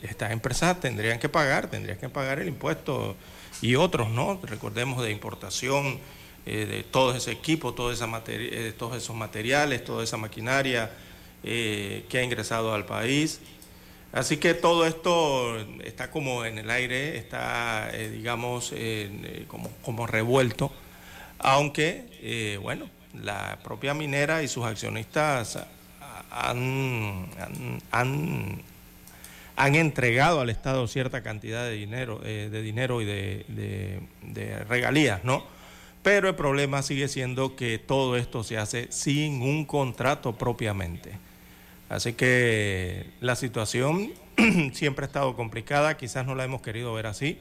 estas 0.02 0.32
empresas 0.32 0.80
tendrían 0.80 1.18
que 1.18 1.28
pagar, 1.28 1.68
tendrían 1.68 1.98
que 1.98 2.08
pagar 2.08 2.38
el 2.40 2.48
impuesto 2.48 3.16
y 3.60 3.76
otros, 3.76 4.10
¿no? 4.10 4.40
Recordemos 4.42 5.02
de 5.02 5.10
importación 5.10 5.98
de 6.44 6.82
todo 6.90 7.14
ese 7.14 7.30
equipo, 7.30 7.74
toda 7.74 7.92
esa 7.92 8.08
todos 8.78 8.96
esos 8.96 9.14
materiales, 9.14 9.84
toda 9.84 10.02
esa 10.02 10.16
maquinaria 10.16 10.90
que 11.42 12.06
ha 12.14 12.22
ingresado 12.22 12.72
al 12.72 12.86
país. 12.86 13.40
Así 14.12 14.38
que 14.38 14.54
todo 14.54 14.86
esto 14.86 15.58
está 15.84 16.10
como 16.10 16.46
en 16.46 16.56
el 16.56 16.70
aire, 16.70 17.18
está, 17.18 17.90
digamos, 17.92 18.72
como, 19.46 19.70
como 19.82 20.06
revuelto 20.06 20.72
aunque, 21.38 22.06
eh, 22.20 22.58
bueno, 22.60 22.90
la 23.14 23.58
propia 23.62 23.94
minera 23.94 24.42
y 24.42 24.48
sus 24.48 24.64
accionistas 24.64 25.58
han, 26.30 27.28
entregado 29.66 30.40
al 30.40 30.50
Estado 30.50 30.86
cierta 30.86 31.22
cantidad 31.22 31.64
de 31.64 31.72
dinero, 31.72 32.20
eh, 32.24 32.48
de 32.50 32.62
dinero 32.62 33.02
y 33.02 33.04
de, 33.04 34.00
de, 34.22 34.58
regalías, 34.64 35.24
¿no? 35.24 35.44
Pero 36.02 36.28
el 36.28 36.34
problema 36.34 36.82
sigue 36.82 37.08
siendo 37.08 37.56
que 37.56 37.78
todo 37.78 38.16
esto 38.16 38.44
se 38.44 38.56
hace 38.56 38.86
sin 38.90 39.42
un 39.42 39.64
contrato 39.64 40.38
propiamente. 40.38 41.12
Así 41.88 42.12
que 42.12 43.06
la 43.20 43.34
situación 43.34 44.12
siempre 44.72 45.04
ha 45.04 45.08
estado 45.08 45.34
complicada, 45.34 45.96
quizás 45.96 46.24
no 46.24 46.34
la 46.34 46.44
hemos 46.44 46.62
querido 46.62 46.94
ver 46.94 47.06
así 47.06 47.38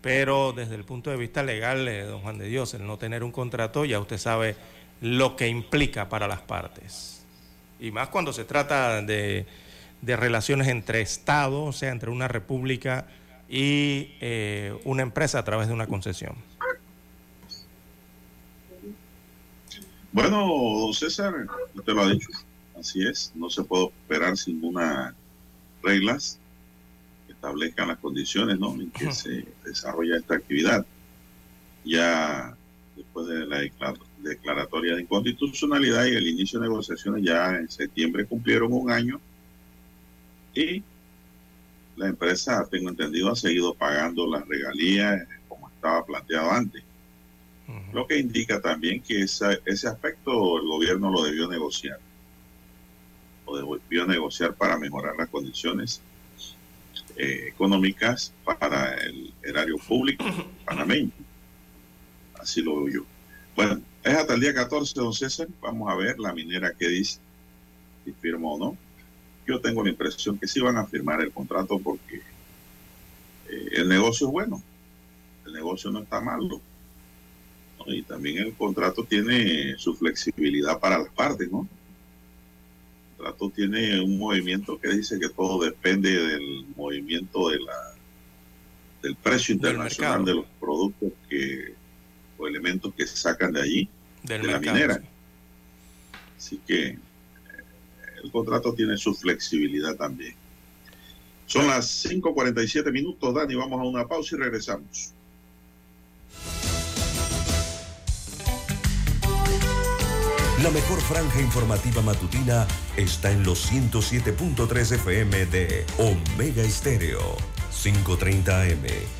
pero 0.00 0.52
desde 0.52 0.74
el 0.76 0.84
punto 0.84 1.10
de 1.10 1.16
vista 1.16 1.42
legal, 1.42 1.86
eh, 1.86 2.02
don 2.04 2.20
Juan 2.22 2.38
de 2.38 2.46
Dios, 2.46 2.72
el 2.74 2.86
no 2.86 2.98
tener 2.98 3.22
un 3.22 3.32
contrato, 3.32 3.84
ya 3.84 4.00
usted 4.00 4.18
sabe 4.18 4.56
lo 5.00 5.36
que 5.36 5.48
implica 5.48 6.08
para 6.08 6.26
las 6.26 6.40
partes. 6.40 7.24
Y 7.78 7.90
más 7.90 8.08
cuando 8.08 8.32
se 8.32 8.44
trata 8.44 9.02
de, 9.02 9.46
relaciones 10.02 10.68
entre 10.68 11.00
Estados, 11.00 11.68
o 11.68 11.72
sea, 11.72 11.90
entre 11.90 12.10
una 12.10 12.28
república 12.28 13.06
y 13.48 14.12
eh, 14.20 14.78
una 14.84 15.02
empresa 15.02 15.38
a 15.40 15.44
través 15.44 15.68
de 15.68 15.74
una 15.74 15.86
concesión. 15.86 16.36
Bueno, 20.12 20.38
don 20.38 20.94
César, 20.94 21.46
usted 21.74 21.92
lo 21.92 22.02
ha 22.02 22.10
dicho, 22.10 22.28
así 22.78 23.06
es, 23.06 23.32
no 23.34 23.48
se 23.48 23.62
puede 23.62 23.84
operar 23.84 24.36
sin 24.36 24.64
unas 24.64 25.14
reglas 25.82 26.38
que 27.26 27.32
establezcan 27.32 27.88
las 27.88 27.98
condiciones 27.98 28.58
¿no? 28.58 28.74
en 28.74 28.90
que 28.90 29.12
se 29.12 29.46
desarrolla 29.64 30.16
esta 30.16 30.34
actividad. 30.34 30.84
Ya 31.84 32.56
después 32.96 33.28
de 33.28 33.46
la 33.46 33.60
declaratoria 34.18 34.96
de 34.96 35.02
inconstitucionalidad 35.02 36.06
y 36.06 36.16
el 36.16 36.26
inicio 36.26 36.58
de 36.58 36.68
negociaciones, 36.68 37.24
ya 37.24 37.56
en 37.56 37.68
septiembre 37.68 38.26
cumplieron 38.26 38.72
un 38.72 38.90
año 38.90 39.20
y 40.54 40.82
la 41.96 42.08
empresa, 42.08 42.66
tengo 42.70 42.88
entendido, 42.88 43.30
ha 43.30 43.36
seguido 43.36 43.74
pagando 43.74 44.26
las 44.26 44.46
regalías 44.46 45.26
como 45.48 45.68
estaba 45.68 46.04
planteado 46.04 46.50
antes. 46.50 46.82
Lo 47.92 48.06
que 48.06 48.18
indica 48.18 48.60
también 48.60 49.00
que 49.00 49.22
ese 49.22 49.88
aspecto 49.88 50.58
el 50.58 50.66
gobierno 50.66 51.10
lo 51.10 51.22
debió 51.22 51.46
negociar. 51.46 52.00
Lo 53.46 53.76
debió 53.76 54.06
negociar 54.06 54.54
para 54.54 54.76
mejorar 54.76 55.14
las 55.16 55.28
condiciones 55.28 56.02
eh, 57.16 57.48
económicas 57.48 58.32
para 58.44 58.94
el 58.94 59.32
erario 59.42 59.76
público 59.76 60.24
panameño. 60.64 61.10
Así 62.40 62.62
lo 62.62 62.82
veo 62.82 62.94
yo. 62.94 63.04
Bueno, 63.54 63.82
es 64.02 64.14
hasta 64.14 64.34
el 64.34 64.40
día 64.40 64.54
14, 64.54 64.94
don 64.98 65.12
César. 65.12 65.48
Vamos 65.60 65.90
a 65.90 65.96
ver 65.96 66.18
la 66.18 66.32
minera 66.32 66.72
que 66.72 66.88
dice, 66.88 67.20
si 68.04 68.12
firma 68.12 68.48
o 68.48 68.58
no. 68.58 68.76
Yo 69.50 69.60
tengo 69.60 69.82
la 69.82 69.90
impresión 69.90 70.38
que 70.38 70.46
sí 70.46 70.60
van 70.60 70.76
a 70.76 70.86
firmar 70.86 71.20
el 71.20 71.32
contrato 71.32 71.78
porque 71.78 72.22
eh, 73.48 73.68
el 73.72 73.88
negocio 73.88 74.28
es 74.28 74.32
bueno. 74.32 74.62
El 75.44 75.52
negocio 75.54 75.90
no 75.90 76.00
está 76.00 76.20
malo 76.20 76.60
y 77.86 78.02
también 78.02 78.38
el 78.38 78.54
contrato 78.54 79.04
tiene 79.04 79.76
su 79.78 79.94
flexibilidad 79.94 80.78
para 80.78 80.98
las 80.98 81.08
partes, 81.08 81.50
¿no? 81.50 81.66
El 83.10 83.16
contrato 83.16 83.50
tiene 83.50 84.00
un 84.00 84.18
movimiento 84.18 84.78
que 84.78 84.88
dice 84.88 85.18
que 85.18 85.28
todo 85.28 85.64
depende 85.64 86.10
del 86.10 86.66
movimiento 86.76 87.48
de 87.48 87.58
la 87.58 87.94
del 89.02 89.16
precio 89.16 89.54
internacional 89.54 90.24
de 90.24 90.34
los 90.34 90.46
productos 90.60 91.12
que 91.28 91.74
o 92.38 92.46
elementos 92.46 92.94
que 92.94 93.06
se 93.06 93.16
sacan 93.16 93.52
de 93.52 93.62
allí, 93.62 93.88
de 94.22 94.38
la 94.42 94.60
minera. 94.60 95.02
Así 96.36 96.60
que 96.66 96.98
el 98.22 98.30
contrato 98.30 98.74
tiene 98.74 98.96
su 98.96 99.14
flexibilidad 99.14 99.96
también. 99.96 100.34
Son 101.46 101.66
las 101.66 102.04
5.47 102.06 102.92
minutos, 102.92 103.34
Dani. 103.34 103.54
Vamos 103.56 103.80
a 103.80 103.84
una 103.84 104.06
pausa 104.06 104.36
y 104.36 104.38
regresamos. 104.38 105.14
La 110.62 110.70
mejor 110.70 111.00
franja 111.00 111.40
informativa 111.40 112.02
matutina 112.02 112.68
está 112.96 113.32
en 113.32 113.44
los 113.44 113.72
107.3 113.72 114.92
FM 114.92 115.46
de 115.46 115.86
Omega 115.98 116.62
Estéreo. 116.62 117.36
5.30 117.72 118.72
AM. 118.72 119.19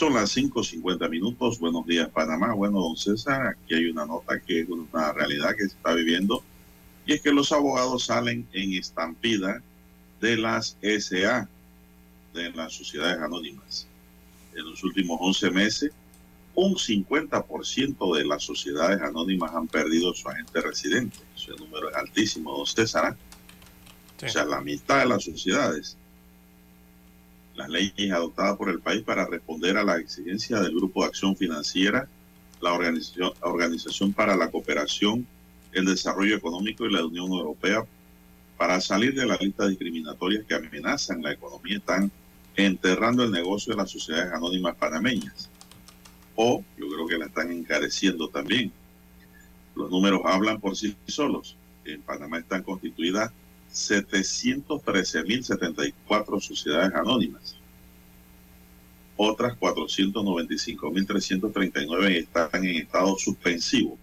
Son 0.00 0.14
las 0.14 0.34
5.50 0.34 1.10
minutos. 1.10 1.58
Buenos 1.58 1.84
días, 1.84 2.08
Panamá. 2.08 2.54
Bueno, 2.54 2.80
don 2.80 2.96
César, 2.96 3.48
aquí 3.48 3.74
hay 3.74 3.90
una 3.90 4.06
nota 4.06 4.40
que 4.40 4.60
es 4.60 4.68
una 4.70 5.12
realidad 5.12 5.54
que 5.54 5.68
se 5.68 5.76
está 5.76 5.92
viviendo 5.92 6.42
y 7.04 7.12
es 7.12 7.20
que 7.20 7.30
los 7.30 7.52
abogados 7.52 8.06
salen 8.06 8.48
en 8.54 8.72
estampida 8.72 9.62
de 10.22 10.38
las 10.38 10.78
SA, 10.80 11.46
de 12.32 12.50
las 12.52 12.72
sociedades 12.72 13.18
anónimas. 13.20 13.86
En 14.54 14.70
los 14.70 14.82
últimos 14.84 15.18
11 15.20 15.50
meses, 15.50 15.92
un 16.54 16.76
50% 16.76 18.16
de 18.16 18.24
las 18.24 18.42
sociedades 18.42 19.02
anónimas 19.02 19.54
han 19.54 19.68
perdido 19.68 20.14
su 20.14 20.30
agente 20.30 20.62
residente. 20.62 21.18
Ese 21.36 21.52
número 21.56 21.90
es 21.90 21.96
altísimo, 21.96 22.56
don 22.56 22.66
César. 22.66 23.18
Sí. 24.16 24.24
O 24.24 24.28
sea, 24.30 24.46
la 24.46 24.62
mitad 24.62 25.00
de 25.00 25.06
las 25.08 25.24
sociedades 25.24 25.98
las 27.60 27.68
leyes 27.68 28.12
adoptadas 28.12 28.56
por 28.56 28.70
el 28.70 28.80
país 28.80 29.02
para 29.02 29.26
responder 29.26 29.76
a 29.76 29.84
la 29.84 29.98
exigencia 29.98 30.60
del 30.60 30.74
Grupo 30.74 31.02
de 31.02 31.08
Acción 31.08 31.36
Financiera, 31.36 32.08
la 32.62 32.72
Organización, 32.72 34.12
para 34.14 34.34
la 34.34 34.50
Cooperación, 34.50 35.26
el 35.72 35.84
Desarrollo 35.84 36.36
Económico 36.36 36.86
y 36.86 36.92
la 36.92 37.04
Unión 37.04 37.30
Europea 37.30 37.84
para 38.56 38.80
salir 38.80 39.14
de 39.14 39.26
la 39.26 39.36
lista 39.36 39.66
discriminatorias 39.68 40.44
que 40.44 40.54
amenazan 40.54 41.22
la 41.22 41.32
economía 41.32 41.78
están 41.78 42.10
enterrando 42.56 43.24
el 43.24 43.30
negocio 43.30 43.72
de 43.72 43.82
las 43.82 43.90
sociedades 43.90 44.32
anónimas 44.32 44.76
panameñas. 44.76 45.50
O 46.36 46.64
yo 46.78 46.88
creo 46.88 47.06
que 47.06 47.18
la 47.18 47.26
están 47.26 47.52
encareciendo 47.52 48.28
también. 48.28 48.72
Los 49.74 49.90
números 49.90 50.22
hablan 50.24 50.60
por 50.60 50.76
sí 50.76 50.96
solos. 51.06 51.56
En 51.84 52.02
Panamá 52.02 52.38
están 52.38 52.62
constituidas 52.62 53.32
713.074 53.72 56.40
sociedades 56.40 56.94
anónimas. 56.94 57.56
otras 59.16 59.58
495.339 59.58 62.16
están 62.16 62.64
en 62.64 62.76
estado 62.76 63.16
suspensivo. 63.18 63.98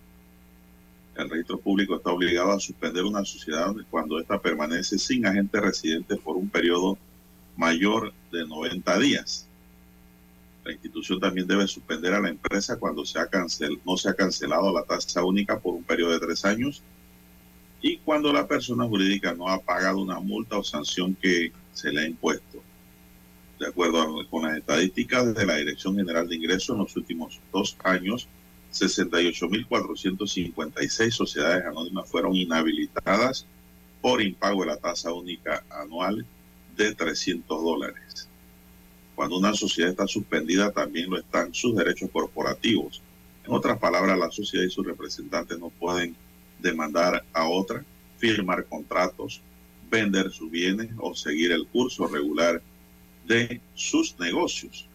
El 1.16 1.30
registro 1.30 1.60
público 1.60 1.96
está 1.96 2.12
obligado 2.12 2.52
a 2.52 2.60
suspender 2.60 3.04
una 3.04 3.26
sociedad 3.26 3.74
cuando 3.90 4.20
ésta 4.20 4.40
permanece 4.40 5.00
sin 5.00 5.26
agente 5.26 5.60
residente 5.60 6.16
por 6.18 6.38
un 6.38 6.48
periodo 6.48 7.00
mayor 7.56 8.14
de 8.32 8.46
90 8.46 9.00
días. 9.00 9.48
La 10.64 10.72
institución 10.72 11.20
también 11.20 11.48
debe 11.48 11.68
suspender 11.68 12.14
a 12.14 12.20
la 12.20 12.30
empresa 12.30 12.78
cuando 12.78 13.04
se 13.04 13.18
ha 13.18 13.26
cancel, 13.26 13.80
no 13.86 13.98
se 13.98 14.10
ha 14.10 14.14
cancelado 14.14 14.72
la 14.72 14.84
tasa 14.84 15.24
única 15.24 15.60
por 15.60 15.74
un 15.74 15.84
periodo 15.84 16.12
de 16.12 16.20
tres 16.20 16.46
años 16.46 16.84
y 17.82 17.98
cuando 17.98 18.32
la 18.34 18.48
persona 18.48 18.86
jurídica 18.86 19.34
no 19.34 19.50
ha 19.50 19.62
pagado 19.62 20.02
una 20.02 20.20
multa 20.20 20.58
o 20.58 20.64
sanción 20.64 21.16
que 21.16 21.52
se 21.74 21.92
le 21.92 22.02
ha 22.02 22.08
impuesto. 22.08 22.64
De 23.60 23.68
acuerdo 23.68 24.28
con 24.30 24.44
las 24.44 24.58
estadísticas 24.58 25.34
de 25.34 25.46
la 25.46 25.58
Dirección 25.58 25.96
General 25.96 26.28
de 26.28 26.36
Ingresos, 26.36 26.76
en 26.76 26.84
los 26.84 26.96
últimos 26.96 27.40
dos 27.52 27.76
años, 27.84 28.28
68.456 28.72 31.12
sociedades 31.12 31.66
anónimas 31.66 32.10
fueron 32.10 32.36
inhabilitadas 32.36 33.46
por 34.02 34.22
impago 34.22 34.62
de 34.62 34.68
la 34.68 34.78
tasa 34.78 35.12
única 35.12 35.66
anual 35.70 36.26
de 36.76 36.94
300 36.94 37.64
dólares. 37.64 38.30
Cuando 39.16 39.38
una 39.38 39.54
sociedad 39.54 39.90
está 39.90 40.06
suspendida, 40.08 40.72
también 40.72 41.10
lo 41.10 41.18
están 41.18 41.52
sus 41.54 41.76
derechos 41.76 42.12
corporativos. 42.12 43.02
En 43.46 43.54
otras 43.54 43.80
palabras, 43.80 44.20
la 44.20 44.30
sociedad 44.30 44.66
y 44.66 44.70
sus 44.70 44.86
representantes 44.86 45.58
no 45.58 45.70
pueden 45.70 46.16
demandar 46.60 47.24
a 47.34 47.48
otra, 47.48 47.84
firmar 48.18 48.66
contratos, 48.66 49.42
vender 49.90 50.32
sus 50.32 50.50
bienes 50.50 50.90
o 50.98 51.16
seguir 51.16 51.52
el 51.52 51.68
curso 51.68 52.08
regular 52.08 52.62
de 53.26 53.62
sus 53.76 54.18
negocios. 54.20 54.88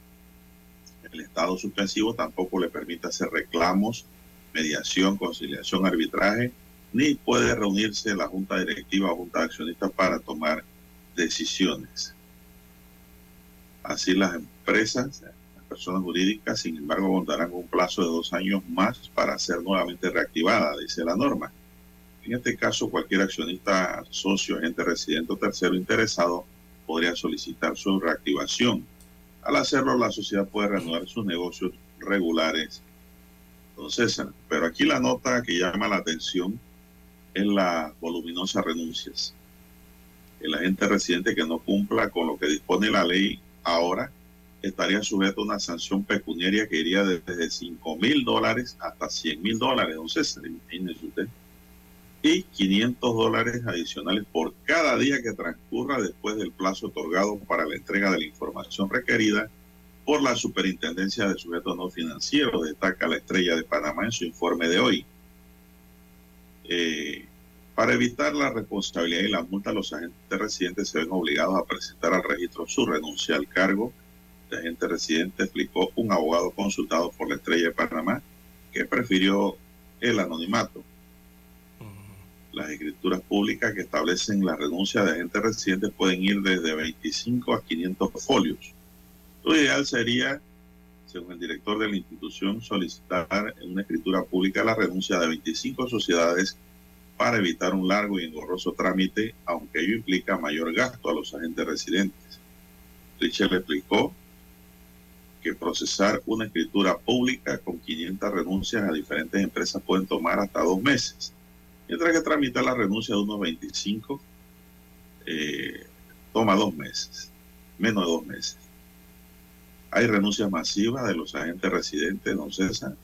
El 1.10 1.20
estado 1.20 1.56
suspensivo 1.58 2.14
tampoco 2.14 2.58
le 2.58 2.70
permite 2.70 3.08
hacer 3.08 3.28
reclamos, 3.30 4.06
mediación, 4.54 5.16
conciliación, 5.16 5.86
arbitraje, 5.86 6.52
ni 6.92 7.14
puede 7.14 7.54
reunirse 7.54 8.14
la 8.14 8.28
junta 8.28 8.58
directiva 8.58 9.12
o 9.12 9.16
junta 9.16 9.40
de 9.40 9.44
accionistas 9.46 9.90
para 9.92 10.18
tomar 10.18 10.64
decisiones. 11.16 12.14
Así 13.82 14.14
las 14.14 14.34
empresas, 14.34 15.22
personas 15.72 16.02
jurídicas, 16.02 16.60
sin 16.60 16.76
embargo, 16.76 17.10
contarán 17.10 17.50
un 17.50 17.66
plazo 17.66 18.02
de 18.02 18.08
dos 18.08 18.32
años 18.34 18.62
más 18.68 19.08
para 19.14 19.38
ser 19.38 19.62
nuevamente 19.62 20.10
reactivada, 20.10 20.76
dice 20.76 21.02
la 21.02 21.16
norma. 21.16 21.50
En 22.24 22.34
este 22.34 22.56
caso, 22.56 22.90
cualquier 22.90 23.22
accionista, 23.22 24.04
socio, 24.10 24.58
agente 24.58 24.84
residente 24.84 25.32
o 25.32 25.36
tercero 25.36 25.74
interesado 25.74 26.44
podría 26.86 27.16
solicitar 27.16 27.74
su 27.74 27.98
reactivación. 27.98 28.84
Al 29.42 29.56
hacerlo, 29.56 29.96
la 29.96 30.10
sociedad 30.10 30.46
puede 30.46 30.68
reanudar 30.68 31.08
sus 31.08 31.24
negocios 31.24 31.72
regulares. 31.98 32.82
Entonces, 33.70 34.22
pero 34.50 34.66
aquí 34.66 34.84
la 34.84 35.00
nota 35.00 35.42
que 35.42 35.58
llama 35.58 35.88
la 35.88 35.96
atención 35.96 36.60
es 37.32 37.46
la 37.46 37.94
voluminosa 37.98 38.60
renuncias. 38.60 39.34
El 40.38 40.52
agente 40.52 40.86
residente 40.86 41.34
que 41.34 41.46
no 41.46 41.60
cumpla 41.60 42.10
con 42.10 42.26
lo 42.26 42.36
que 42.36 42.46
dispone 42.46 42.90
la 42.90 43.04
ley 43.04 43.40
ahora 43.64 44.12
estaría 44.62 45.02
sujeto 45.02 45.40
a 45.40 45.44
una 45.44 45.58
sanción 45.58 46.04
pecuniaria 46.04 46.68
que 46.68 46.78
iría 46.78 47.04
desde 47.04 47.50
5 47.50 47.96
mil 47.96 48.24
dólares 48.24 48.76
hasta 48.80 49.10
100 49.10 49.42
mil 49.42 49.58
dólares. 49.58 49.94
Entonces, 49.94 50.40
imagínese 50.42 51.06
usted 51.06 51.28
y 52.22 52.44
500 52.44 53.14
dólares 53.16 53.62
adicionales 53.66 54.24
por 54.30 54.54
cada 54.64 54.96
día 54.96 55.20
que 55.22 55.32
transcurra 55.32 56.00
después 56.00 56.36
del 56.36 56.52
plazo 56.52 56.86
otorgado 56.86 57.36
para 57.40 57.66
la 57.66 57.74
entrega 57.74 58.12
de 58.12 58.18
la 58.18 58.24
información 58.24 58.88
requerida 58.88 59.50
por 60.04 60.22
la 60.22 60.36
Superintendencia 60.36 61.28
de 61.28 61.38
Sujetos 61.38 61.76
No 61.76 61.90
Financieros, 61.90 62.64
destaca 62.64 63.08
la 63.08 63.16
estrella 63.16 63.56
de 63.56 63.64
Panamá 63.64 64.04
en 64.04 64.12
su 64.12 64.24
informe 64.24 64.68
de 64.68 64.78
hoy. 64.78 65.04
Eh, 66.64 67.26
para 67.74 67.94
evitar 67.94 68.34
la 68.34 68.50
responsabilidad 68.50 69.22
y 69.22 69.28
la 69.28 69.42
multa, 69.42 69.72
los 69.72 69.92
agentes 69.92 70.38
residentes 70.38 70.88
se 70.88 70.98
ven 70.98 71.08
obligados 71.10 71.58
a 71.58 71.64
presentar 71.64 72.14
al 72.14 72.22
registro 72.22 72.66
su 72.66 72.86
renuncia 72.86 73.34
al 73.34 73.48
cargo 73.48 73.92
de 74.56 74.58
agente 74.58 74.88
residente, 74.88 75.44
explicó 75.44 75.90
un 75.96 76.12
abogado 76.12 76.50
consultado 76.50 77.10
por 77.12 77.28
la 77.28 77.36
estrella 77.36 77.68
de 77.68 77.72
Panamá 77.72 78.22
que 78.72 78.84
prefirió 78.84 79.56
el 80.00 80.18
anonimato 80.18 80.82
las 82.52 82.70
escrituras 82.70 83.20
públicas 83.22 83.72
que 83.72 83.80
establecen 83.80 84.44
la 84.44 84.56
renuncia 84.56 85.02
de 85.02 85.12
agentes 85.12 85.42
residentes 85.42 85.90
pueden 85.90 86.22
ir 86.22 86.42
desde 86.42 86.74
25 86.74 87.54
a 87.54 87.64
500 87.64 88.10
folios. 88.24 88.74
Lo 89.44 89.56
ideal 89.56 89.86
sería, 89.86 90.40
según 91.06 91.32
el 91.32 91.40
director 91.40 91.78
de 91.78 91.88
la 91.88 91.96
institución, 91.96 92.60
solicitar 92.60 93.54
en 93.60 93.72
una 93.72 93.82
escritura 93.82 94.22
pública 94.22 94.62
la 94.62 94.74
renuncia 94.74 95.18
de 95.18 95.28
25 95.28 95.88
sociedades 95.88 96.56
para 97.16 97.38
evitar 97.38 97.74
un 97.74 97.88
largo 97.88 98.20
y 98.20 98.24
engorroso 98.24 98.72
trámite, 98.72 99.34
aunque 99.46 99.80
ello 99.80 99.96
implica 99.96 100.38
mayor 100.38 100.72
gasto 100.74 101.08
a 101.08 101.14
los 101.14 101.34
agentes 101.34 101.66
residentes. 101.66 102.40
Richard 103.18 103.54
explicó 103.54 104.12
que 105.42 105.54
procesar 105.54 106.22
una 106.26 106.46
escritura 106.46 106.96
pública 106.96 107.58
con 107.58 107.78
500 107.78 108.32
renuncias 108.32 108.82
a 108.82 108.92
diferentes 108.92 109.42
empresas 109.42 109.82
pueden 109.82 110.06
tomar 110.06 110.38
hasta 110.38 110.60
dos 110.60 110.80
meses 110.80 111.32
Mientras 111.92 112.12
que 112.12 112.20
tramitar 112.22 112.64
la 112.64 112.74
renuncia 112.74 113.14
de 113.14 113.20
unos 113.20 113.38
25 113.38 114.18
eh, 115.26 115.86
toma 116.32 116.54
dos 116.54 116.74
meses, 116.74 117.30
menos 117.78 118.06
de 118.06 118.10
dos 118.10 118.26
meses. 118.26 118.56
Hay 119.90 120.06
renuncias 120.06 120.50
masivas 120.50 121.06
de 121.06 121.14
los 121.14 121.34
agentes 121.34 121.70
residentes, 121.70 122.34
don 122.34 122.50
César. 122.50 122.96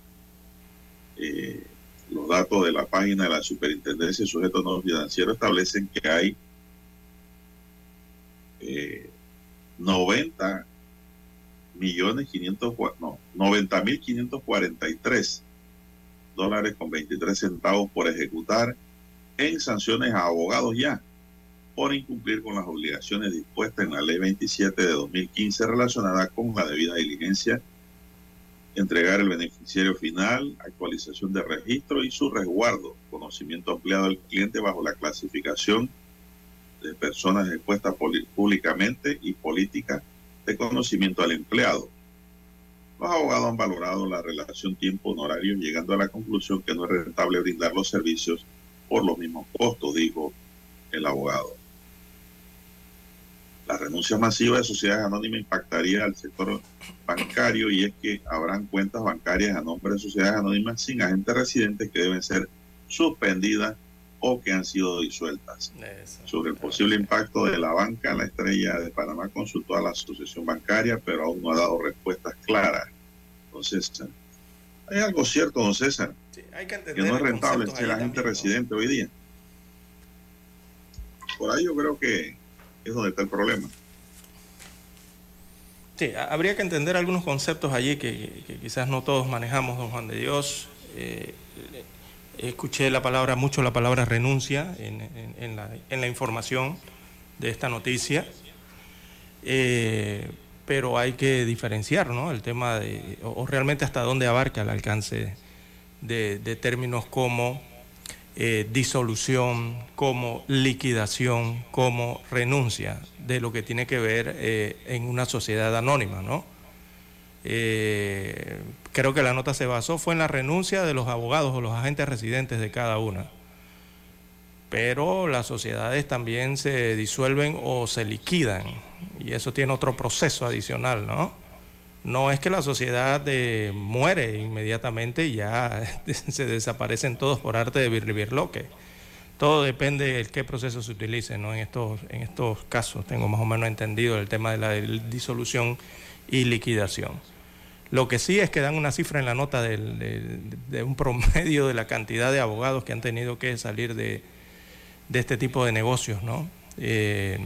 Eh, 1.18 1.62
los 2.11 2.29
datos 2.29 2.64
de 2.64 2.72
la 2.72 2.87
página 2.87 3.24
de 3.24 3.29
la 3.29 3.42
Superintendencia 3.42 4.22
de 4.22 4.31
Sujetos 4.31 4.64
No 4.64 4.81
Financieros 4.81 5.35
establecen 5.35 5.87
que 5.88 6.09
hay 6.09 6.37
90 9.77 10.61
eh, 10.61 10.64
millones 11.79 12.29
500, 12.29 12.75
no, 13.01 13.19
90 13.35 13.85
mil 13.85 14.01
543 14.01 15.43
dólares 16.37 16.75
con 16.79 16.91
23 16.91 17.38
centavos 17.38 17.91
por 17.91 18.09
ejecutar 18.09 18.77
en 19.37 19.61
sanciones 19.61 20.12
a 20.12 20.27
abogados 20.27 20.77
ya 20.77 21.01
por 21.75 21.95
incumplir 21.95 22.43
con 22.43 22.57
las 22.57 22.67
obligaciones 22.67 23.33
dispuestas 23.33 23.87
en 23.87 23.93
la 23.93 24.03
ley 24.03 24.19
27 24.19 24.83
de 24.83 24.93
2015 24.93 25.67
relacionada 25.67 26.27
con 26.27 26.53
la 26.53 26.67
debida 26.67 26.97
diligencia, 26.97 27.62
entregar 28.75 29.21
el 29.21 29.29
beneficiario 29.29 29.95
final, 29.95 30.57
actualización 30.59 31.33
de 31.33 31.43
registro 31.43 32.03
y 32.03 32.11
su 32.11 32.31
resguardo, 32.31 32.97
conocimiento 33.12 33.71
ampliado 33.71 34.07
del 34.07 34.19
cliente 34.19 34.59
bajo 34.59 34.83
la 34.83 34.95
clasificación 34.95 35.88
de 36.83 36.95
personas 36.95 37.49
expuestas 37.49 37.95
públicamente 38.35 39.19
y 39.23 39.33
política 39.35 40.03
de 40.48 40.56
conocimiento 40.56 41.22
al 41.22 41.32
empleado 41.32 41.88
los 42.98 43.11
abogados 43.11 43.50
han 43.50 43.56
valorado 43.56 44.06
la 44.06 44.22
relación 44.22 44.74
tiempo-honorario 44.74 45.54
llegando 45.54 45.94
a 45.94 45.98
la 45.98 46.08
conclusión 46.08 46.62
que 46.62 46.74
no 46.74 46.84
es 46.84 46.90
rentable 46.90 47.40
brindar 47.40 47.72
los 47.72 47.88
servicios 47.88 48.44
por 48.88 49.04
los 49.04 49.16
mismos 49.16 49.46
costos, 49.56 49.94
dijo 49.94 50.32
el 50.90 51.06
abogado. 51.06 51.56
La 53.68 53.76
renuncia 53.76 54.18
masiva 54.18 54.58
de 54.58 54.64
sociedades 54.64 55.04
anónimas 55.04 55.40
impactaría 55.40 56.04
al 56.04 56.16
sector 56.16 56.61
bancario 57.06 57.70
y 57.70 57.84
es 57.84 57.92
que 58.02 58.20
habrán 58.28 58.66
cuentas 58.66 59.02
bancarias 59.02 59.56
a 59.56 59.61
nombre 59.61 59.92
de 59.92 59.98
sociedades 59.98 60.40
anónimas 60.40 60.80
sin 60.80 61.02
agentes 61.02 61.34
residentes 61.34 61.90
que 61.90 62.00
deben 62.00 62.22
ser 62.22 62.48
suspendidas 62.88 63.76
o 64.20 64.40
que 64.40 64.52
han 64.52 64.64
sido 64.64 65.00
disueltas. 65.00 65.72
Sobre 66.24 66.50
el 66.50 66.57
posible 66.57 66.96
impacto 66.96 67.44
de 67.44 67.59
la 67.59 67.72
banca, 67.72 68.14
la 68.14 68.24
estrella 68.24 68.78
de 68.78 68.90
Panamá 68.90 69.28
consultó 69.28 69.76
a 69.76 69.83
la 69.83 69.90
asociación 69.90 70.44
bancaria, 70.44 70.98
pero 71.04 71.24
aún 71.24 71.42
no 71.42 71.52
ha 71.52 71.57
dado 71.57 71.81
respuestas 71.83 72.35
claras. 72.44 72.88
Entonces, 73.46 73.92
hay 74.87 75.00
algo 75.00 75.24
cierto, 75.24 75.61
don 75.61 75.74
César, 75.74 76.14
que, 76.33 77.02
no 77.02 77.16
es 77.16 77.22
rentable 77.22 77.66
ser 77.70 77.88
la 77.88 77.98
gente 77.98 78.22
residente 78.22 78.74
hoy 78.74 78.87
día. 78.87 79.09
Por 81.38 81.57
ahí 81.57 81.64
yo 81.64 81.76
creo 81.76 81.98
que 81.98 82.37
es 82.85 82.94
donde 82.94 83.11
está 83.11 83.22
el 83.22 83.28
problema. 83.28 83.68
Sí, 85.96 86.12
habría 86.14 86.54
que 86.57 86.62
entender 86.62 86.96
algunos 86.96 87.24
conceptos 87.24 87.72
allí 87.72 87.96
que, 87.96 88.44
quizás 88.61 88.88
no 88.88 89.02
todos 89.02 89.26
manejamos, 89.26 89.78
don 89.78 89.90
Juan 89.90 90.09
de 90.09 90.16
Dios. 90.16 90.68
Eh, 90.96 91.35
Escuché 92.38 92.88
la 92.90 93.03
palabra, 93.03 93.35
mucho 93.35 93.62
la 93.62 93.72
palabra 93.72 94.05
renuncia 94.05 94.72
en, 94.79 95.57
la, 95.57 96.07
información 96.07 96.79
de 97.38 97.51
esta 97.51 97.68
noticia, 97.68 98.27
eh, 99.42 100.31
pero 100.64 100.98
hay 100.98 101.14
que 101.14 101.44
diferenciar 101.44 102.11
¿no? 102.11 102.31
el 102.31 102.42
tema 102.42 102.79
de, 102.79 103.18
o, 103.22 103.44
realmente 103.44 103.85
hasta 103.85 104.03
dónde 104.03 104.29
abarca 104.29 104.62
el 104.62 104.68
alcance 104.68 105.35
de, 106.01 106.59
términos 106.61 107.07
como 107.07 107.61
eh, 108.37 108.68
disolución, 108.70 109.77
como 109.96 110.44
liquidación, 110.46 111.64
como 111.72 112.22
renuncia 112.31 113.01
de 113.18 113.40
lo 113.40 113.51
que 113.51 113.64
tiene 113.64 113.88
que 113.88 113.98
ver 113.98 114.37
eh, 114.38 114.77
en 114.87 115.05
una 115.05 115.24
sociedad 115.24 115.77
anónima, 115.77 116.22
¿no? 116.22 116.44
Eh, 117.50 118.61
creo 118.92 119.14
que 119.14 119.22
la 119.22 119.32
nota 119.32 119.54
se 119.54 119.64
basó 119.64 119.96
fue 119.96 120.12
en 120.12 120.18
la 120.18 120.28
renuncia 120.28 120.82
de 120.82 120.92
los 120.92 121.08
abogados 121.08 121.54
o 121.54 121.62
los 121.62 121.72
agentes 121.72 122.06
residentes 122.06 122.61
de 122.61 122.70
cada 122.70 122.98
una. 122.98 123.30
Pero 124.68 125.26
las 125.28 125.46
sociedades 125.46 126.06
también 126.06 126.58
se 126.58 126.94
disuelven 126.94 127.58
o 127.62 127.87
se 127.87 128.04
liquidan 128.04 128.64
y 129.18 129.32
eso 129.32 129.54
tiene 129.54 129.72
otro 129.72 129.96
proceso 129.96 130.44
adicional, 130.44 131.06
¿no? 131.06 131.32
No 132.04 132.30
es 132.30 132.38
que 132.38 132.50
la 132.50 132.61
sociedad 132.61 133.22
eh, 133.26 133.72
muere 133.74 134.38
inmediatamente 134.38 135.26
y 135.26 135.37
ya 135.37 136.02
se 136.28 136.44
desaparecen 136.44 137.16
todos 137.16 137.38
por 137.38 137.56
arte 137.56 137.78
de 137.78 137.88
birlibirloque. 137.88 138.66
Todo 139.38 139.62
depende 139.62 140.12
de 140.12 140.26
qué 140.26 140.44
proceso 140.44 140.82
se 140.82 140.92
utilice, 140.92 141.38
¿no? 141.38 141.54
En 141.54 141.61
estos, 141.61 142.00
en 142.11 142.22
estos 142.22 142.58
casos 142.68 143.06
tengo 143.06 143.26
más 143.26 143.40
o 143.40 143.46
menos 143.46 143.68
entendido 143.68 144.18
el 144.18 144.28
tema 144.28 144.52
de 144.52 144.58
la 144.58 144.72
disolución 144.72 145.78
y 146.28 146.44
liquidación. 146.44 147.12
Lo 147.90 148.07
que 148.07 148.18
sí 148.18 148.38
es 148.38 148.51
que 148.51 148.61
dan 148.61 148.74
una 148.74 148.92
cifra 148.92 149.18
en 149.18 149.24
la 149.24 149.35
nota 149.35 149.62
de, 149.62 150.83
un 150.85 150.94
promedio 150.94 151.66
de 151.66 151.74
la 151.74 151.87
cantidad 151.87 152.31
de 152.33 152.40
abogados 152.40 152.85
que 152.85 152.92
han 152.92 153.01
tenido 153.01 153.38
que 153.38 153.57
salir 153.57 153.94
de, 153.94 154.22
este 155.12 155.37
tipo 155.37 155.64
de 155.64 155.72
negocios, 155.72 156.22
¿no? 156.22 156.48
Eh, 156.77 157.38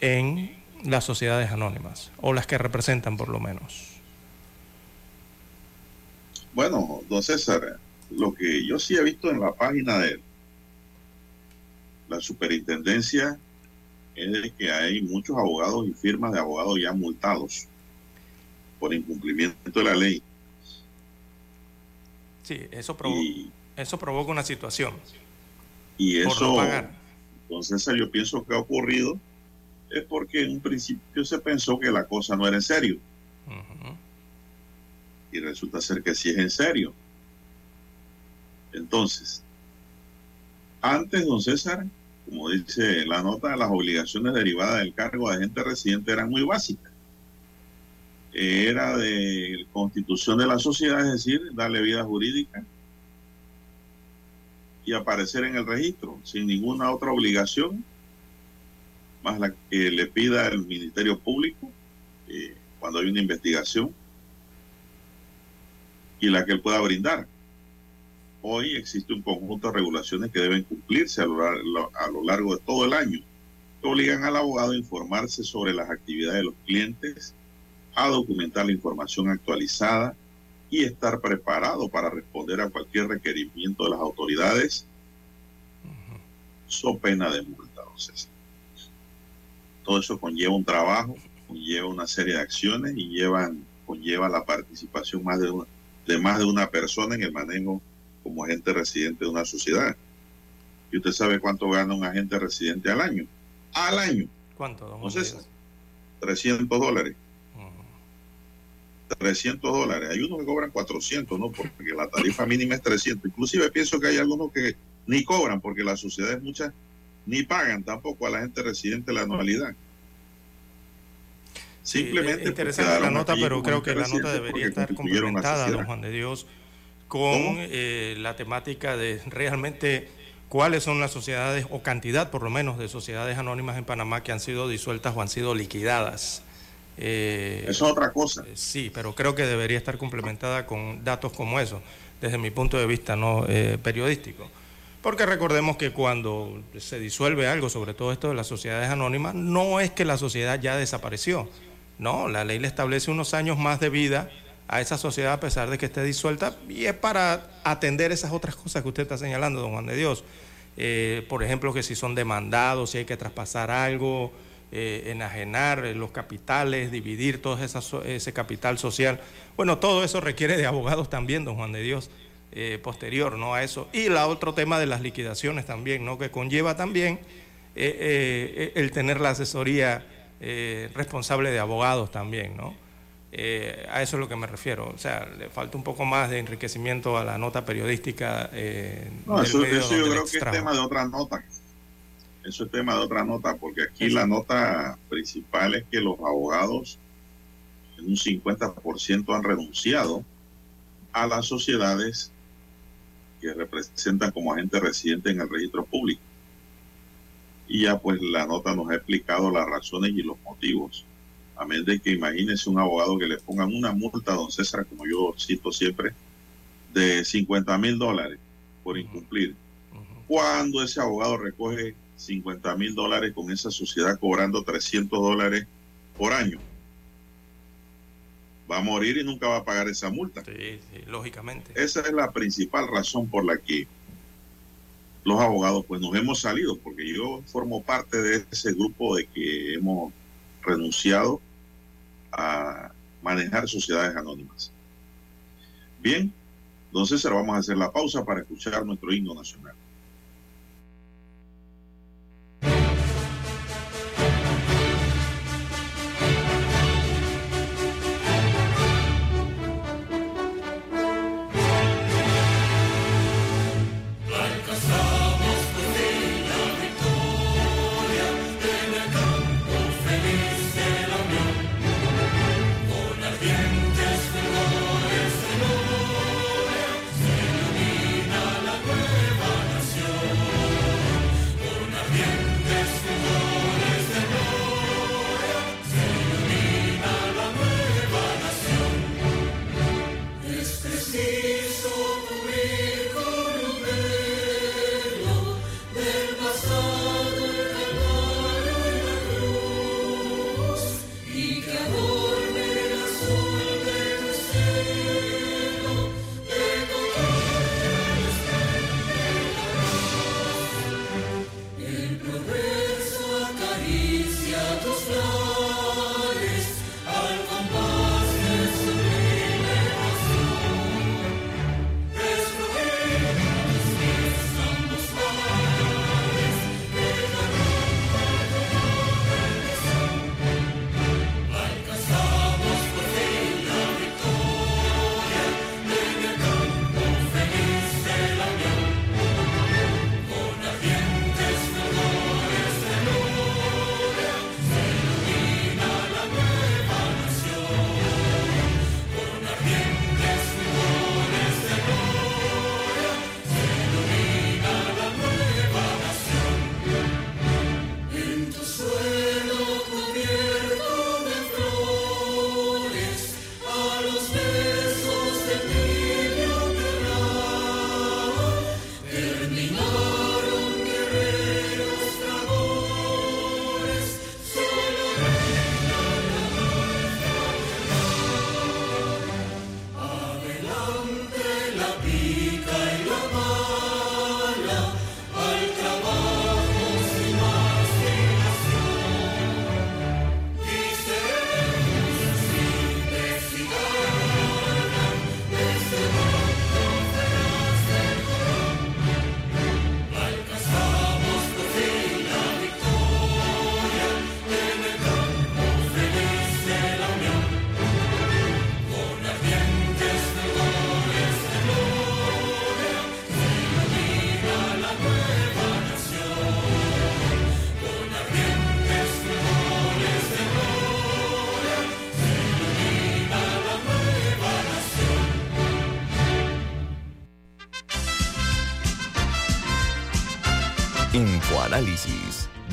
en 0.00 0.56
las 0.84 1.04
sociedades 1.04 1.50
anónimas, 1.50 2.12
o 2.20 2.32
las 2.32 2.46
que 2.46 2.58
representan 2.58 3.16
por 3.16 3.28
lo 3.28 3.40
menos. 3.40 3.88
Bueno, 6.54 7.00
don 7.08 7.22
César, 7.22 7.78
lo 8.10 8.34
que 8.34 8.66
yo 8.66 8.78
sí 8.78 8.96
he 8.96 9.02
visto 9.02 9.30
en 9.30 9.40
la 9.40 9.52
página 9.52 9.98
de 9.98 10.20
la 12.08 12.20
superintendencia 12.20 13.38
es 14.14 14.52
que 14.52 14.70
hay 14.70 15.02
muchos 15.02 15.36
abogados 15.36 15.88
y 15.88 15.94
firmas 15.94 16.32
de 16.32 16.40
abogados 16.40 16.78
ya 16.80 16.92
multados 16.92 17.68
por 18.82 18.92
incumplimiento 18.92 19.70
de 19.70 19.84
la 19.84 19.94
ley. 19.94 20.20
Sí, 22.42 22.66
eso, 22.72 22.96
eso 23.76 23.96
provoca 23.96 24.32
una 24.32 24.42
situación. 24.42 24.94
Y 25.96 26.18
eso, 26.18 26.60
entonces 27.48 27.94
yo 27.96 28.10
pienso 28.10 28.44
que 28.44 28.54
ha 28.56 28.58
ocurrido 28.58 29.20
es 29.88 30.02
porque 30.02 30.42
en 30.42 30.54
un 30.54 30.60
principio 30.60 31.24
se 31.24 31.38
pensó 31.38 31.78
que 31.78 31.92
la 31.92 32.08
cosa 32.08 32.34
no 32.34 32.44
era 32.44 32.56
en 32.56 32.62
serio. 32.62 32.98
Y 35.30 35.38
resulta 35.38 35.80
ser 35.80 36.02
que 36.02 36.16
sí 36.16 36.30
es 36.30 36.38
en 36.38 36.50
serio. 36.50 36.92
Entonces, 38.72 39.44
antes, 40.80 41.24
don 41.24 41.40
César, 41.40 41.86
como 42.28 42.50
dice 42.50 43.06
la 43.06 43.22
nota, 43.22 43.54
las 43.54 43.70
obligaciones 43.70 44.34
derivadas 44.34 44.80
del 44.80 44.92
cargo 44.92 45.30
de 45.30 45.36
agente 45.36 45.62
residente 45.62 46.10
eran 46.10 46.28
muy 46.28 46.42
básicas 46.42 46.91
era 48.32 48.96
de 48.96 49.66
constitución 49.72 50.38
de 50.38 50.46
la 50.46 50.58
sociedad, 50.58 51.00
es 51.00 51.12
decir, 51.12 51.40
darle 51.54 51.82
vida 51.82 52.02
jurídica 52.04 52.64
y 54.84 54.94
aparecer 54.94 55.44
en 55.44 55.56
el 55.56 55.66
registro 55.66 56.18
sin 56.24 56.46
ninguna 56.46 56.90
otra 56.90 57.12
obligación, 57.12 57.84
más 59.22 59.38
la 59.38 59.54
que 59.70 59.90
le 59.90 60.06
pida 60.06 60.48
el 60.48 60.66
Ministerio 60.66 61.18
Público 61.18 61.70
eh, 62.28 62.56
cuando 62.80 62.98
hay 62.98 63.10
una 63.10 63.20
investigación 63.20 63.94
y 66.18 66.28
la 66.28 66.44
que 66.44 66.52
él 66.52 66.60
pueda 66.60 66.80
brindar. 66.80 67.26
Hoy 68.40 68.74
existe 68.74 69.12
un 69.12 69.22
conjunto 69.22 69.68
de 69.68 69.74
regulaciones 69.74 70.32
que 70.32 70.40
deben 70.40 70.64
cumplirse 70.64 71.22
a 71.22 71.26
lo, 71.26 71.46
a 71.46 72.10
lo 72.10 72.24
largo 72.24 72.56
de 72.56 72.62
todo 72.64 72.86
el 72.86 72.92
año, 72.92 73.20
que 73.80 73.88
obligan 73.88 74.24
al 74.24 74.36
abogado 74.36 74.72
a 74.72 74.76
informarse 74.76 75.44
sobre 75.44 75.74
las 75.74 75.90
actividades 75.90 76.38
de 76.38 76.44
los 76.44 76.54
clientes, 76.66 77.34
a 77.94 78.08
documentar 78.08 78.66
la 78.66 78.72
información 78.72 79.28
actualizada 79.28 80.14
y 80.70 80.84
estar 80.84 81.20
preparado 81.20 81.88
para 81.88 82.10
responder 82.10 82.60
a 82.60 82.70
cualquier 82.70 83.08
requerimiento 83.08 83.84
de 83.84 83.90
las 83.90 84.00
autoridades, 84.00 84.86
so 86.66 86.96
pena 86.96 87.30
de 87.30 87.42
multa. 87.42 87.82
todo 89.84 89.98
eso 89.98 90.18
conlleva 90.18 90.54
un 90.54 90.64
trabajo, 90.64 91.14
conlleva 91.46 91.88
una 91.88 92.06
serie 92.06 92.34
de 92.34 92.40
acciones 92.40 92.94
y 92.96 93.08
llevan, 93.08 93.64
conlleva 93.86 94.28
la 94.30 94.44
participación 94.44 95.22
más 95.22 95.40
de, 95.40 95.50
una, 95.50 95.66
de 96.06 96.18
más 96.18 96.38
de 96.38 96.46
una 96.46 96.70
persona 96.70 97.16
en 97.16 97.24
el 97.24 97.32
manejo 97.32 97.82
como 98.22 98.44
agente 98.44 98.72
residente 98.72 99.26
de 99.26 99.30
una 99.30 99.44
sociedad. 99.44 99.94
¿Y 100.90 100.96
usted 100.96 101.12
sabe 101.12 101.40
cuánto 101.40 101.68
gana 101.68 101.94
un 101.94 102.04
agente 102.04 102.38
residente 102.38 102.90
al 102.90 103.02
año? 103.02 103.26
Al 103.74 103.98
año. 103.98 104.26
¿Cuánto? 104.56 104.86
Don 104.86 105.02
300 106.20 106.80
dólares. 106.80 107.16
300 109.16 109.72
dólares. 109.72 110.10
Hay 110.10 110.20
unos 110.20 110.40
que 110.40 110.44
cobran 110.44 110.70
400, 110.70 111.38
¿no? 111.38 111.50
Porque 111.50 111.92
la 111.96 112.08
tarifa 112.08 112.46
mínima 112.46 112.74
es 112.74 112.82
300. 112.82 113.30
Inclusive 113.30 113.70
pienso 113.70 114.00
que 114.00 114.08
hay 114.08 114.18
algunos 114.18 114.52
que 114.52 114.76
ni 115.06 115.24
cobran 115.24 115.60
porque 115.60 115.82
las 115.84 116.00
sociedades 116.00 116.42
muchas 116.42 116.72
ni 117.26 117.42
pagan 117.42 117.84
tampoco 117.84 118.26
a 118.26 118.30
la 118.30 118.40
gente 118.40 118.62
residente 118.62 119.12
la 119.12 119.22
anualidad. 119.22 119.74
Simplemente. 121.82 122.48
interesante 122.48 123.00
la 123.00 123.10
nota, 123.10 123.34
pero 123.34 123.62
creo 123.62 123.82
que 123.82 123.94
la 123.94 124.06
nota 124.06 124.32
debería 124.32 124.66
estar 124.66 124.94
complementada, 124.94 125.68
don 125.70 125.84
Juan 125.84 126.00
de 126.00 126.10
Dios, 126.10 126.46
con 127.08 127.30
eh, 127.30 128.14
la 128.18 128.36
temática 128.36 128.96
de 128.96 129.20
realmente 129.26 130.08
cuáles 130.48 130.84
son 130.84 131.00
las 131.00 131.10
sociedades, 131.10 131.66
o 131.70 131.82
cantidad 131.82 132.30
por 132.30 132.42
lo 132.42 132.50
menos, 132.50 132.78
de 132.78 132.88
sociedades 132.88 133.38
anónimas 133.38 133.76
en 133.78 133.84
Panamá 133.84 134.22
que 134.22 134.32
han 134.32 134.40
sido 134.40 134.68
disueltas 134.68 135.16
o 135.16 135.22
han 135.22 135.28
sido 135.28 135.54
liquidadas. 135.54 136.44
Eh, 136.96 137.64
es 137.68 137.80
otra 137.82 138.12
cosa. 138.12 138.44
Eh, 138.46 138.52
sí, 138.54 138.90
pero 138.92 139.14
creo 139.14 139.34
que 139.34 139.46
debería 139.46 139.78
estar 139.78 139.98
complementada 139.98 140.66
con 140.66 141.04
datos 141.04 141.32
como 141.32 141.60
esos, 141.60 141.80
desde 142.20 142.38
mi 142.38 142.50
punto 142.50 142.78
de 142.78 142.86
vista 142.86 143.16
no 143.16 143.44
eh, 143.48 143.78
periodístico. 143.82 144.48
Porque 145.00 145.26
recordemos 145.26 145.76
que 145.76 145.92
cuando 145.92 146.62
se 146.78 147.00
disuelve 147.00 147.48
algo, 147.48 147.68
sobre 147.68 147.92
todo 147.92 148.12
esto 148.12 148.28
de 148.28 148.34
las 148.34 148.46
sociedades 148.46 148.88
anónimas, 148.88 149.34
no 149.34 149.80
es 149.80 149.90
que 149.90 150.04
la 150.04 150.16
sociedad 150.16 150.60
ya 150.60 150.76
desapareció. 150.76 151.48
No, 151.98 152.28
la 152.28 152.44
ley 152.44 152.58
le 152.58 152.68
establece 152.68 153.10
unos 153.10 153.34
años 153.34 153.58
más 153.58 153.80
de 153.80 153.88
vida 153.88 154.30
a 154.68 154.80
esa 154.80 154.98
sociedad 154.98 155.32
a 155.32 155.40
pesar 155.40 155.70
de 155.70 155.78
que 155.78 155.86
esté 155.86 156.04
disuelta 156.04 156.56
y 156.68 156.86
es 156.86 156.94
para 156.94 157.50
atender 157.64 158.12
esas 158.12 158.32
otras 158.32 158.54
cosas 158.54 158.82
que 158.82 158.88
usted 158.88 159.02
está 159.02 159.18
señalando, 159.18 159.60
don 159.60 159.72
Juan 159.72 159.86
de 159.86 159.96
Dios. 159.96 160.24
por 161.28 161.42
ejemplo, 161.42 161.72
que 161.74 161.82
si 161.82 161.96
son 161.96 162.14
demandados, 162.14 162.90
si 162.90 162.98
hay 162.98 163.04
que 163.04 163.16
traspasar 163.16 163.72
algo, 163.72 164.32
eh, 164.74 165.10
enajenar 165.10 165.84
eh, 165.84 165.94
los 165.94 166.12
capitales, 166.12 166.90
dividir 166.90 167.42
todo 167.42 167.58
ese 167.62 168.32
capital 168.32 168.78
social. 168.78 169.20
Bueno, 169.54 169.76
todo 169.76 170.02
eso 170.02 170.22
requiere 170.22 170.56
de 170.56 170.64
abogados 170.64 171.10
también, 171.10 171.44
don 171.44 171.56
Juan 171.56 171.72
de 171.72 171.82
Dios, 171.82 172.08
eh, 172.52 172.80
posterior 172.82 173.36
¿no? 173.36 173.52
a 173.52 173.62
eso. 173.62 173.86
Y 173.92 174.08
la 174.08 174.26
otro 174.26 174.54
tema 174.54 174.80
de 174.80 174.86
las 174.86 175.02
liquidaciones 175.02 175.66
también, 175.66 176.06
¿no? 176.06 176.16
que 176.16 176.30
conlleva 176.30 176.74
también 176.74 177.20
el 177.74 178.90
tener 178.92 179.20
la 179.20 179.30
asesoría 179.30 180.06
responsable 180.94 181.50
de 181.50 181.58
abogados 181.58 182.10
también, 182.10 182.56
¿no? 182.56 182.74
a 183.30 184.02
eso 184.02 184.16
es 184.16 184.20
lo 184.20 184.28
que 184.28 184.36
me 184.36 184.46
refiero. 184.46 184.90
O 184.94 184.98
sea, 184.98 185.26
le 185.38 185.50
falta 185.50 185.76
un 185.76 185.84
poco 185.84 186.06
más 186.06 186.30
de 186.30 186.38
enriquecimiento 186.38 187.18
a 187.18 187.24
la 187.24 187.36
nota 187.36 187.66
periodística. 187.66 188.48
no, 189.26 189.42
eso, 189.42 189.62
eso 189.66 189.96
yo 189.96 190.04
creo 190.04 190.24
que 190.24 190.38
es 190.38 190.44
tema 190.50 190.72
de 190.72 190.78
otra 190.78 191.04
nota. 191.04 191.44
Eso 192.44 192.64
es 192.64 192.70
tema 192.70 192.94
de 192.94 193.00
otra 193.00 193.24
nota, 193.24 193.56
porque 193.56 193.82
aquí 193.82 194.08
la 194.08 194.26
nota 194.26 194.98
principal 195.08 195.74
es 195.74 195.84
que 195.90 196.00
los 196.00 196.18
abogados 196.18 196.98
en 197.98 198.06
un 198.06 198.16
50% 198.16 199.34
han 199.34 199.44
renunciado 199.44 200.24
a 201.12 201.26
las 201.26 201.46
sociedades 201.46 202.32
que 203.40 203.54
representan 203.54 204.32
como 204.32 204.52
agente 204.52 204.80
residente 204.80 205.30
en 205.30 205.40
el 205.40 205.48
registro 205.48 205.84
público. 205.84 206.22
Y 207.68 207.82
ya 207.82 207.98
pues 207.98 208.20
la 208.20 208.46
nota 208.46 208.74
nos 208.74 208.90
ha 208.90 208.96
explicado 208.96 209.50
las 209.50 209.66
razones 209.66 210.10
y 210.10 210.22
los 210.22 210.40
motivos. 210.42 211.04
A 211.56 211.64
menos 211.64 211.86
de 211.86 212.00
que 212.00 212.10
imagínense 212.10 212.68
un 212.68 212.78
abogado 212.78 213.18
que 213.18 213.26
le 213.26 213.38
pongan 213.38 213.72
una 213.72 213.92
multa 213.92 214.32
a 214.32 214.36
don 214.36 214.50
César, 214.50 214.84
como 214.86 215.06
yo 215.06 215.34
cito 215.38 215.70
siempre, 215.70 216.12
de 216.92 217.24
50 217.24 217.78
mil 217.78 217.98
dólares 217.98 218.38
por 218.82 218.98
incumplir. 218.98 219.54
Cuando 220.26 220.82
ese 220.82 221.00
abogado 221.00 221.36
recoge 221.36 221.94
50 222.16 222.76
mil 222.76 222.94
dólares 222.94 223.32
con 223.34 223.50
esa 223.50 223.70
sociedad 223.70 224.18
cobrando 224.18 224.62
300 224.62 225.20
dólares 225.20 225.66
por 226.16 226.32
año. 226.32 226.58
Va 228.70 228.78
a 228.78 228.82
morir 228.82 229.18
y 229.18 229.24
nunca 229.24 229.48
va 229.48 229.58
a 229.58 229.64
pagar 229.64 229.88
esa 229.88 230.10
multa. 230.10 230.42
Sí, 230.44 230.80
lógicamente. 231.06 231.72
Esa 231.74 232.00
es 232.00 232.12
la 232.12 232.32
principal 232.32 232.88
razón 232.88 233.28
por 233.28 233.44
la 233.44 233.58
que 233.58 233.86
los 235.24 235.40
abogados 235.40 235.84
pues 235.86 236.00
nos 236.00 236.14
hemos 236.16 236.40
salido, 236.40 236.78
porque 236.78 237.14
yo 237.14 237.42
formo 237.46 237.82
parte 237.82 238.20
de 238.20 238.44
ese 238.50 238.72
grupo 238.72 239.16
de 239.16 239.26
que 239.26 239.74
hemos 239.74 240.12
renunciado 240.62 241.40
a 242.32 242.92
manejar 243.22 243.68
sociedades 243.68 244.16
anónimas. 244.16 244.72
Bien, 246.00 246.32
entonces 246.86 247.24
ahora 247.24 247.38
vamos 247.38 247.56
a 247.56 247.58
hacer 247.60 247.76
la 247.76 247.92
pausa 247.92 248.24
para 248.24 248.40
escuchar 248.40 248.84
nuestro 248.84 249.12
himno 249.12 249.34
nacional. 249.34 249.74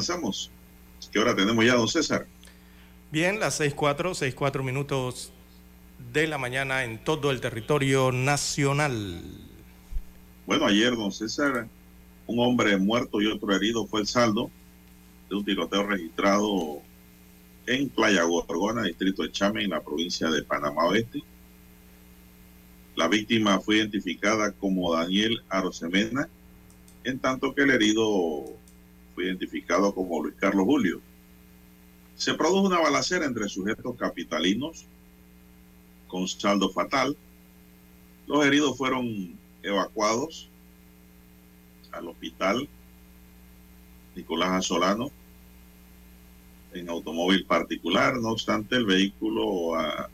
Avanzamos. 0.00 0.50
¿Qué 1.12 1.18
hora 1.18 1.34
tenemos 1.34 1.64
ya, 1.64 1.74
don 1.74 1.88
César? 1.88 2.26
Bien, 3.10 3.38
las 3.38 3.60
6.4, 3.60 4.34
6.4 4.34 4.62
minutos 4.62 5.32
de 6.12 6.26
la 6.26 6.38
mañana 6.38 6.84
en 6.84 7.02
todo 7.02 7.30
el 7.30 7.40
territorio 7.40 8.12
nacional. 8.12 9.22
Bueno, 10.46 10.66
ayer, 10.66 10.96
don 10.96 11.12
César, 11.12 11.68
un 12.26 12.38
hombre 12.38 12.76
muerto 12.78 13.20
y 13.20 13.26
otro 13.26 13.54
herido 13.54 13.86
fue 13.86 14.00
el 14.00 14.06
saldo 14.06 14.50
de 15.28 15.36
un 15.36 15.44
tiroteo 15.44 15.86
registrado 15.86 16.80
en 17.66 17.88
Playa 17.90 18.22
Gorgona, 18.24 18.84
distrito 18.84 19.22
de 19.22 19.32
Chame, 19.32 19.64
en 19.64 19.70
la 19.70 19.82
provincia 19.82 20.30
de 20.30 20.42
Panamá 20.42 20.86
Oeste. 20.86 21.22
La 22.96 23.06
víctima 23.06 23.60
fue 23.60 23.76
identificada 23.76 24.52
como 24.52 24.94
Daniel 24.94 25.42
Arosemena, 25.48 26.28
en 27.04 27.18
tanto 27.18 27.54
que 27.54 27.62
el 27.62 27.70
herido 27.70 28.59
identificado 29.22 29.94
como 29.94 30.22
Luis 30.22 30.34
Carlos 30.38 30.64
Julio. 30.64 31.00
Se 32.16 32.34
produjo 32.34 32.66
una 32.66 32.80
balacera 32.80 33.24
entre 33.24 33.48
sujetos 33.48 33.96
capitalinos 33.96 34.84
con 36.08 36.28
saldo 36.28 36.70
fatal. 36.70 37.16
Los 38.26 38.44
heridos 38.44 38.76
fueron 38.76 39.38
evacuados 39.62 40.48
al 41.92 42.08
hospital 42.08 42.68
Nicolás 44.14 44.50
Azolano 44.50 45.10
en 46.72 46.88
automóvil 46.88 47.44
particular. 47.46 48.16
No 48.16 48.30
obstante, 48.30 48.76
el 48.76 48.86
vehículo 48.86 49.74
ah, 49.76 50.08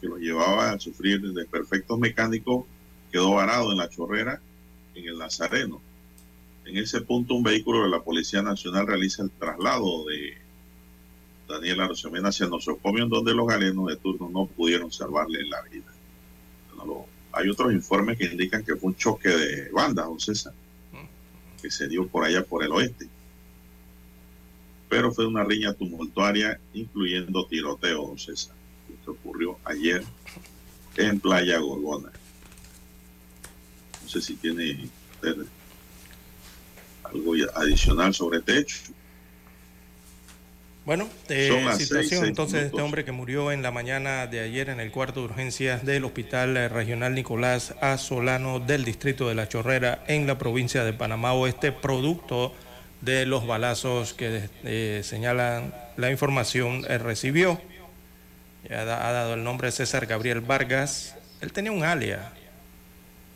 que 0.00 0.06
lo 0.06 0.16
llevaba 0.16 0.72
a 0.72 0.80
sufrir 0.80 1.20
desperfectos 1.32 1.98
mecánicos 1.98 2.64
quedó 3.10 3.32
varado 3.32 3.72
en 3.72 3.78
la 3.78 3.88
chorrera 3.88 4.40
en 4.94 5.08
el 5.08 5.18
Nazareno. 5.18 5.80
En 6.68 6.76
ese 6.76 7.00
punto, 7.00 7.34
un 7.34 7.42
vehículo 7.42 7.82
de 7.82 7.88
la 7.88 8.02
Policía 8.02 8.42
Nacional 8.42 8.86
realiza 8.86 9.22
el 9.22 9.30
traslado 9.30 10.04
de 10.04 10.36
Daniel 11.48 11.80
Arosemena 11.80 12.28
hacia 12.28 12.46
nosocomio, 12.46 13.04
en 13.04 13.08
donde 13.08 13.32
los 13.32 13.46
galenos 13.46 13.88
de 13.88 13.96
turno 13.96 14.28
no 14.28 14.44
pudieron 14.44 14.92
salvarle 14.92 15.46
la 15.46 15.62
vida. 15.62 15.86
hay 17.32 17.48
otros 17.48 17.72
informes 17.72 18.18
que 18.18 18.26
indican 18.26 18.62
que 18.62 18.76
fue 18.76 18.90
un 18.90 18.96
choque 18.96 19.30
de 19.30 19.70
bandas, 19.70 20.04
don 20.04 20.20
César, 20.20 20.52
que 21.62 21.70
se 21.70 21.88
dio 21.88 22.06
por 22.06 22.24
allá 22.24 22.44
por 22.44 22.62
el 22.62 22.70
oeste. 22.72 23.08
Pero 24.90 25.10
fue 25.10 25.26
una 25.26 25.44
riña 25.44 25.72
tumultuaria, 25.72 26.60
incluyendo 26.74 27.46
tiroteo, 27.46 28.08
don 28.08 28.18
César, 28.18 28.54
que 29.02 29.10
ocurrió 29.10 29.58
ayer 29.64 30.04
en 30.98 31.18
Playa 31.18 31.60
Gorgona. 31.60 32.12
No 34.02 34.08
sé 34.08 34.20
si 34.20 34.34
tiene 34.36 34.90
usted 35.14 35.46
algo 37.12 37.34
adicional 37.54 38.14
sobre 38.14 38.38
este 38.38 38.58
hecho. 38.58 38.76
Bueno, 40.84 41.06
eh, 41.28 41.50
situación 41.76 42.24
entonces 42.24 42.60
de 42.60 42.66
este 42.68 42.80
hombre 42.80 43.04
que 43.04 43.12
murió 43.12 43.52
en 43.52 43.60
la 43.60 43.70
mañana 43.70 44.26
de 44.26 44.40
ayer 44.40 44.70
en 44.70 44.80
el 44.80 44.90
cuarto 44.90 45.20
de 45.20 45.26
urgencias 45.26 45.84
del 45.84 46.04
Hospital 46.06 46.70
Regional 46.70 47.14
Nicolás 47.14 47.74
A. 47.82 47.98
Solano 47.98 48.58
del 48.58 48.86
distrito 48.86 49.28
de 49.28 49.34
La 49.34 49.48
Chorrera 49.48 50.02
en 50.06 50.26
la 50.26 50.38
provincia 50.38 50.84
de 50.84 50.94
Panamá 50.94 51.34
Oeste, 51.34 51.72
producto 51.72 52.54
de 53.00 53.26
los 53.26 53.46
balazos 53.46 54.14
que 54.14 54.48
eh, 54.64 55.02
señalan 55.04 55.74
la 55.96 56.10
información 56.10 56.84
eh, 56.88 56.98
recibió. 56.98 57.60
Ya 58.68 58.80
ha, 58.80 59.12
dado 59.12 59.34
el 59.34 59.44
nombre 59.44 59.70
César 59.70 60.06
Gabriel 60.06 60.40
Vargas. 60.40 61.16
Él 61.40 61.52
tenía 61.52 61.70
un 61.70 61.84
alia, 61.84 62.32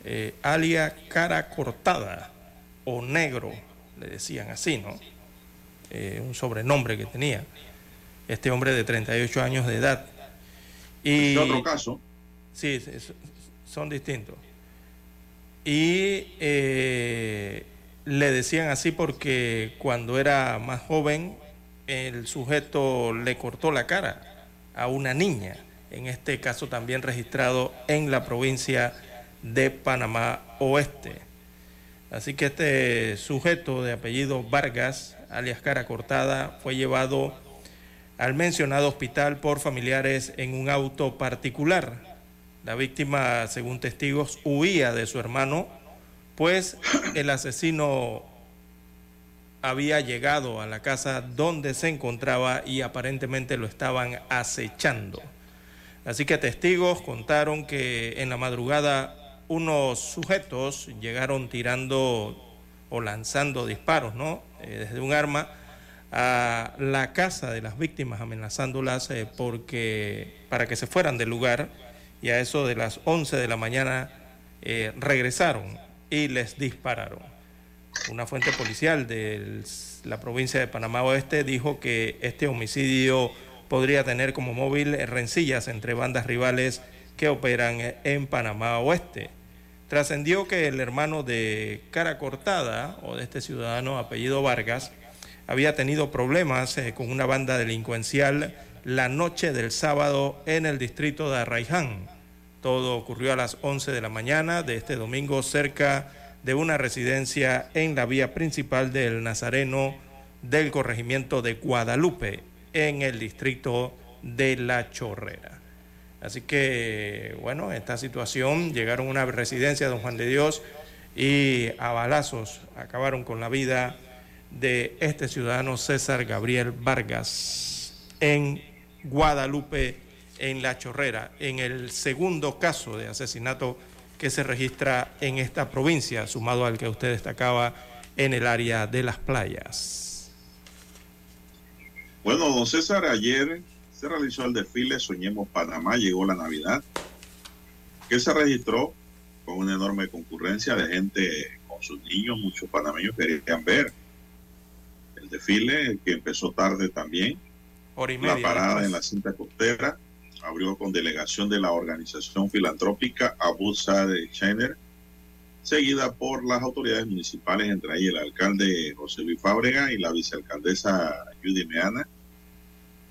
eh, 0.03 0.35
alia 0.43 0.95
cara 1.07 1.49
cortada 1.49 2.32
o 2.85 3.01
negro, 3.01 3.51
le 3.99 4.07
decían 4.07 4.49
así, 4.49 4.77
¿no? 4.77 4.99
Eh, 5.89 6.21
un 6.25 6.33
sobrenombre 6.33 6.97
que 6.97 7.05
tenía, 7.05 7.45
este 8.27 8.51
hombre 8.51 8.73
de 8.73 8.83
38 8.83 9.41
años 9.43 9.67
de 9.67 9.75
edad. 9.75 10.05
Y, 11.03 11.35
otro 11.37 11.61
caso? 11.63 11.99
Sí, 12.53 12.81
son 13.65 13.89
distintos. 13.89 14.35
Y 15.65 16.33
eh, 16.39 17.65
le 18.05 18.31
decían 18.31 18.69
así 18.69 18.91
porque 18.91 19.75
cuando 19.77 20.19
era 20.19 20.59
más 20.59 20.81
joven 20.81 21.37
el 21.87 22.27
sujeto 22.27 23.13
le 23.13 23.37
cortó 23.37 23.71
la 23.71 23.87
cara 23.87 24.47
a 24.75 24.87
una 24.87 25.13
niña, 25.13 25.57
en 25.91 26.07
este 26.07 26.39
caso 26.39 26.67
también 26.67 27.01
registrado 27.01 27.73
en 27.87 28.09
la 28.09 28.25
provincia 28.25 28.93
de 29.41 29.69
Panamá 29.69 30.41
Oeste. 30.59 31.21
Así 32.13 32.35
que 32.35 32.45
este 32.45 33.17
sujeto 33.17 33.83
de 33.83 33.91
apellido 33.91 34.43
Vargas 34.43 35.17
alias 35.33 35.61
Cara 35.61 35.87
Cortada, 35.87 36.59
fue 36.61 36.75
llevado 36.75 37.33
al 38.19 38.35
mencionado 38.35 38.87
hospital 38.87 39.39
por 39.39 39.59
familiares 39.59 40.31
en 40.37 40.53
un 40.53 40.69
auto 40.69 41.17
particular. 41.17 41.97
La 42.63 42.75
víctima, 42.75 43.47
según 43.47 43.79
testigos, 43.79 44.37
huía 44.43 44.93
de 44.93 45.07
su 45.07 45.19
hermano, 45.19 45.67
pues 46.35 46.77
el 47.15 47.31
asesino 47.31 48.23
había 49.63 49.99
llegado 49.99 50.61
a 50.61 50.67
la 50.67 50.81
casa 50.81 51.21
donde 51.21 51.73
se 51.73 51.89
encontraba 51.89 52.61
y 52.63 52.81
aparentemente 52.81 53.57
lo 53.57 53.65
estaban 53.65 54.19
acechando. 54.29 55.19
Así 56.05 56.25
que 56.25 56.37
testigos 56.37 57.01
contaron 57.01 57.65
que 57.65 58.21
en 58.21 58.29
la 58.29 58.37
madrugada 58.37 59.15
unos 59.53 59.99
sujetos 59.99 60.89
llegaron 60.99 61.47
tirando 61.47 62.35
o 62.89 63.01
lanzando 63.01 63.67
disparos, 63.67 64.15
¿no? 64.15 64.41
Eh, 64.61 64.87
desde 64.89 64.99
un 64.99 65.13
arma 65.13 65.47
a 66.11 66.73
la 66.79 67.13
casa 67.13 67.51
de 67.51 67.61
las 67.61 67.77
víctimas 67.77 68.19
amenazándolas 68.19 69.09
eh, 69.11 69.27
porque 69.37 70.45
para 70.49 70.65
que 70.65 70.75
se 70.75 70.87
fueran 70.87 71.17
del 71.17 71.29
lugar 71.29 71.69
y 72.21 72.29
a 72.29 72.39
eso 72.39 72.65
de 72.65 72.75
las 72.75 72.99
11 73.05 73.37
de 73.37 73.47
la 73.47 73.57
mañana 73.57 74.09
eh, 74.63 74.91
regresaron 74.97 75.77
y 76.09 76.29
les 76.29 76.57
dispararon. 76.57 77.19
Una 78.09 78.25
fuente 78.25 78.51
policial 78.53 79.05
de 79.05 79.61
la 80.03 80.19
provincia 80.19 80.59
de 80.59 80.67
Panamá 80.67 81.03
Oeste 81.03 81.43
dijo 81.43 81.79
que 81.79 82.17
este 82.21 82.47
homicidio 82.47 83.31
podría 83.69 84.03
tener 84.03 84.33
como 84.33 84.53
móvil 84.53 84.97
rencillas 85.07 85.67
entre 85.67 85.93
bandas 85.93 86.25
rivales 86.25 86.81
que 87.17 87.27
operan 87.27 87.77
en 88.03 88.25
Panamá 88.25 88.79
Oeste. 88.79 89.29
Trascendió 89.93 90.47
que 90.47 90.67
el 90.67 90.79
hermano 90.79 91.21
de 91.21 91.83
Cara 91.91 92.17
Cortada, 92.17 92.97
o 93.03 93.15
de 93.15 93.21
este 93.21 93.41
ciudadano 93.41 93.99
apellido 93.99 94.41
Vargas, 94.41 94.91
había 95.45 95.75
tenido 95.75 96.09
problemas 96.09 96.75
eh, 96.79 96.95
con 96.95 97.11
una 97.11 97.27
banda 97.27 97.59
delincuencial 97.59 98.55
la 98.83 99.07
noche 99.07 99.53
del 99.53 99.69
sábado 99.69 100.41
en 100.47 100.65
el 100.65 100.79
distrito 100.79 101.29
de 101.29 101.37
Arraiján. 101.37 102.07
Todo 102.63 102.97
ocurrió 102.97 103.33
a 103.33 103.35
las 103.35 103.59
11 103.61 103.91
de 103.91 104.01
la 104.01 104.09
mañana 104.09 104.63
de 104.63 104.77
este 104.77 104.95
domingo 104.95 105.43
cerca 105.43 106.11
de 106.41 106.55
una 106.55 106.79
residencia 106.79 107.69
en 107.75 107.93
la 107.93 108.07
vía 108.07 108.33
principal 108.33 108.91
del 108.93 109.21
Nazareno 109.21 109.93
del 110.41 110.71
corregimiento 110.71 111.43
de 111.43 111.53
Guadalupe, 111.53 112.39
en 112.73 113.03
el 113.03 113.19
distrito 113.19 113.95
de 114.23 114.55
La 114.55 114.89
Chorrera. 114.89 115.62
Así 116.23 116.39
que, 116.39 117.37
bueno, 117.41 117.73
esta 117.73 117.97
situación 117.97 118.73
llegaron 118.73 119.07
a 119.07 119.09
una 119.09 119.25
residencia 119.25 119.87
de 119.87 119.91
Don 119.91 120.01
Juan 120.01 120.15
de 120.15 120.25
Dios 120.25 120.61
y 121.17 121.71
a 121.77 121.91
balazos 121.91 122.61
acabaron 122.77 123.25
con 123.25 123.41
la 123.41 123.49
vida 123.49 123.97
de 124.49 124.95
este 125.01 125.27
ciudadano 125.27 125.75
César 125.75 126.23
Gabriel 126.23 126.71
Vargas 126.71 127.93
en 128.21 128.63
Guadalupe, 129.03 129.97
en 130.39 130.61
La 130.61 130.77
Chorrera, 130.77 131.31
en 131.39 131.59
el 131.59 131.91
segundo 131.91 132.57
caso 132.57 132.97
de 132.97 133.09
asesinato 133.09 133.77
que 134.17 134.29
se 134.29 134.43
registra 134.43 135.15
en 135.19 135.39
esta 135.39 135.69
provincia, 135.69 136.25
sumado 136.27 136.65
al 136.65 136.77
que 136.77 136.87
usted 136.87 137.11
destacaba 137.11 137.73
en 138.15 138.33
el 138.33 138.47
área 138.47 138.87
de 138.87 139.03
las 139.03 139.17
playas. 139.17 140.31
Bueno, 142.23 142.47
don 142.47 142.65
César, 142.65 143.03
ayer 143.03 143.61
se 144.03 144.09
realizó 144.09 144.43
el 144.43 144.51
desfile 144.51 144.99
Soñemos 144.99 145.47
Panamá, 145.47 145.95
llegó 145.95 146.25
la 146.25 146.35
Navidad, 146.35 146.83
que 148.09 148.19
se 148.19 148.33
registró 148.33 148.93
con 149.45 149.59
una 149.59 149.75
enorme 149.75 150.09
concurrencia 150.09 150.75
de 150.75 150.93
gente 150.93 151.57
con 151.69 151.81
sus 151.81 152.03
niños, 152.03 152.37
muchos 152.37 152.69
panameños 152.69 153.15
querían 153.15 153.63
ver 153.63 153.93
el 155.15 155.29
desfile, 155.29 155.97
que 156.03 156.11
empezó 156.11 156.51
tarde 156.51 156.89
también. 156.89 157.39
la 157.95 158.41
parada 158.41 158.83
en 158.83 158.91
la 158.91 159.01
cinta 159.01 159.31
costera 159.31 159.97
abrió 160.41 160.77
con 160.77 160.91
delegación 160.91 161.47
de 161.47 161.61
la 161.61 161.71
organización 161.71 162.49
filantrópica 162.49 163.37
Abu 163.39 163.73
de 163.73 164.29
Scheiner, 164.33 164.75
seguida 165.61 166.13
por 166.13 166.43
las 166.43 166.61
autoridades 166.61 167.07
municipales, 167.07 167.69
entre 167.69 167.93
ahí 167.93 168.07
el 168.07 168.17
alcalde 168.17 168.93
José 168.97 169.21
Luis 169.21 169.39
Fábrega 169.39 169.93
y 169.93 169.97
la 169.97 170.11
vicealcaldesa 170.11 171.23
Judy 171.41 171.65
Meana, 171.67 172.05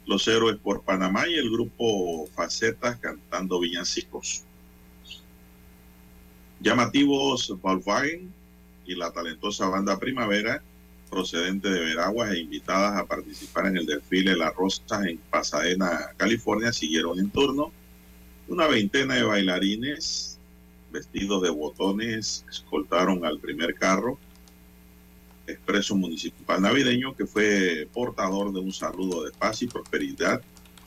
los 0.06 0.26
héroes 0.28 0.56
por 0.56 0.82
Panamá 0.82 1.28
y 1.28 1.34
el 1.34 1.50
grupo 1.50 2.26
Facetas 2.34 2.98
cantando 2.98 3.60
villancicos. 3.60 4.44
Llamativos 6.60 7.54
Volkswagen 7.60 8.32
y 8.86 8.94
la 8.94 9.12
talentosa 9.12 9.68
banda 9.68 9.98
Primavera, 9.98 10.62
procedente 11.10 11.68
de 11.68 11.80
Veraguas 11.80 12.32
e 12.32 12.40
invitadas 12.40 12.98
a 12.98 13.06
participar 13.06 13.66
en 13.66 13.78
el 13.78 13.86
desfile 13.86 14.36
La 14.36 14.50
Rosa 14.50 15.08
en 15.08 15.18
Pasadena, 15.30 16.10
California, 16.16 16.72
siguieron 16.72 17.18
en 17.18 17.30
turno. 17.30 17.72
Una 18.48 18.66
veintena 18.66 19.14
de 19.14 19.22
bailarines 19.22 20.38
vestidos 20.90 21.42
de 21.42 21.50
botones 21.50 22.44
escoltaron 22.50 23.24
al 23.24 23.38
primer 23.40 23.74
carro 23.74 24.18
expreso 25.52 25.94
municipal 25.94 26.60
navideño 26.60 27.14
que 27.16 27.26
fue 27.26 27.88
portador 27.92 28.52
de 28.52 28.60
un 28.60 28.72
saludo 28.72 29.24
de 29.24 29.32
paz 29.32 29.62
y 29.62 29.66
prosperidad 29.66 30.42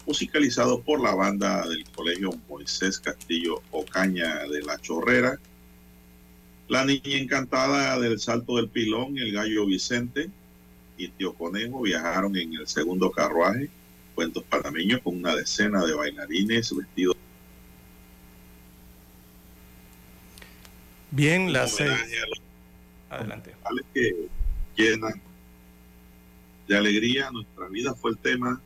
musicalizado 0.05 0.81
por 0.81 1.01
la 1.01 1.15
banda 1.15 1.67
del 1.67 1.83
colegio 1.95 2.31
Moisés 2.47 2.99
Castillo 2.99 3.61
Ocaña 3.71 4.43
de 4.43 4.61
la 4.61 4.79
Chorrera 4.79 5.39
la 6.67 6.83
niña 6.83 7.17
encantada 7.17 7.99
del 7.99 8.19
salto 8.19 8.57
del 8.57 8.69
pilón, 8.69 9.17
el 9.17 9.31
gallo 9.31 9.65
Vicente 9.65 10.29
y 10.97 11.09
tío 11.09 11.33
Conejo 11.33 11.81
viajaron 11.81 12.35
en 12.37 12.53
el 12.53 12.67
segundo 12.67 13.11
carruaje, 13.11 13.69
cuentos 14.15 14.43
panameños, 14.45 15.01
con 15.01 15.17
una 15.17 15.35
decena 15.35 15.85
de 15.85 15.93
bailarines 15.93 16.75
vestidos. 16.75 17.15
Bien, 21.11 21.53
la 21.53 21.67
seis. 21.67 21.91
Adelante. 23.09 23.53
que 23.93 24.27
llenan 24.75 25.21
de 26.67 26.77
alegría 26.77 27.31
nuestra 27.31 27.67
vida 27.67 27.93
fue 27.93 28.11
el 28.11 28.17
tema 28.17 28.61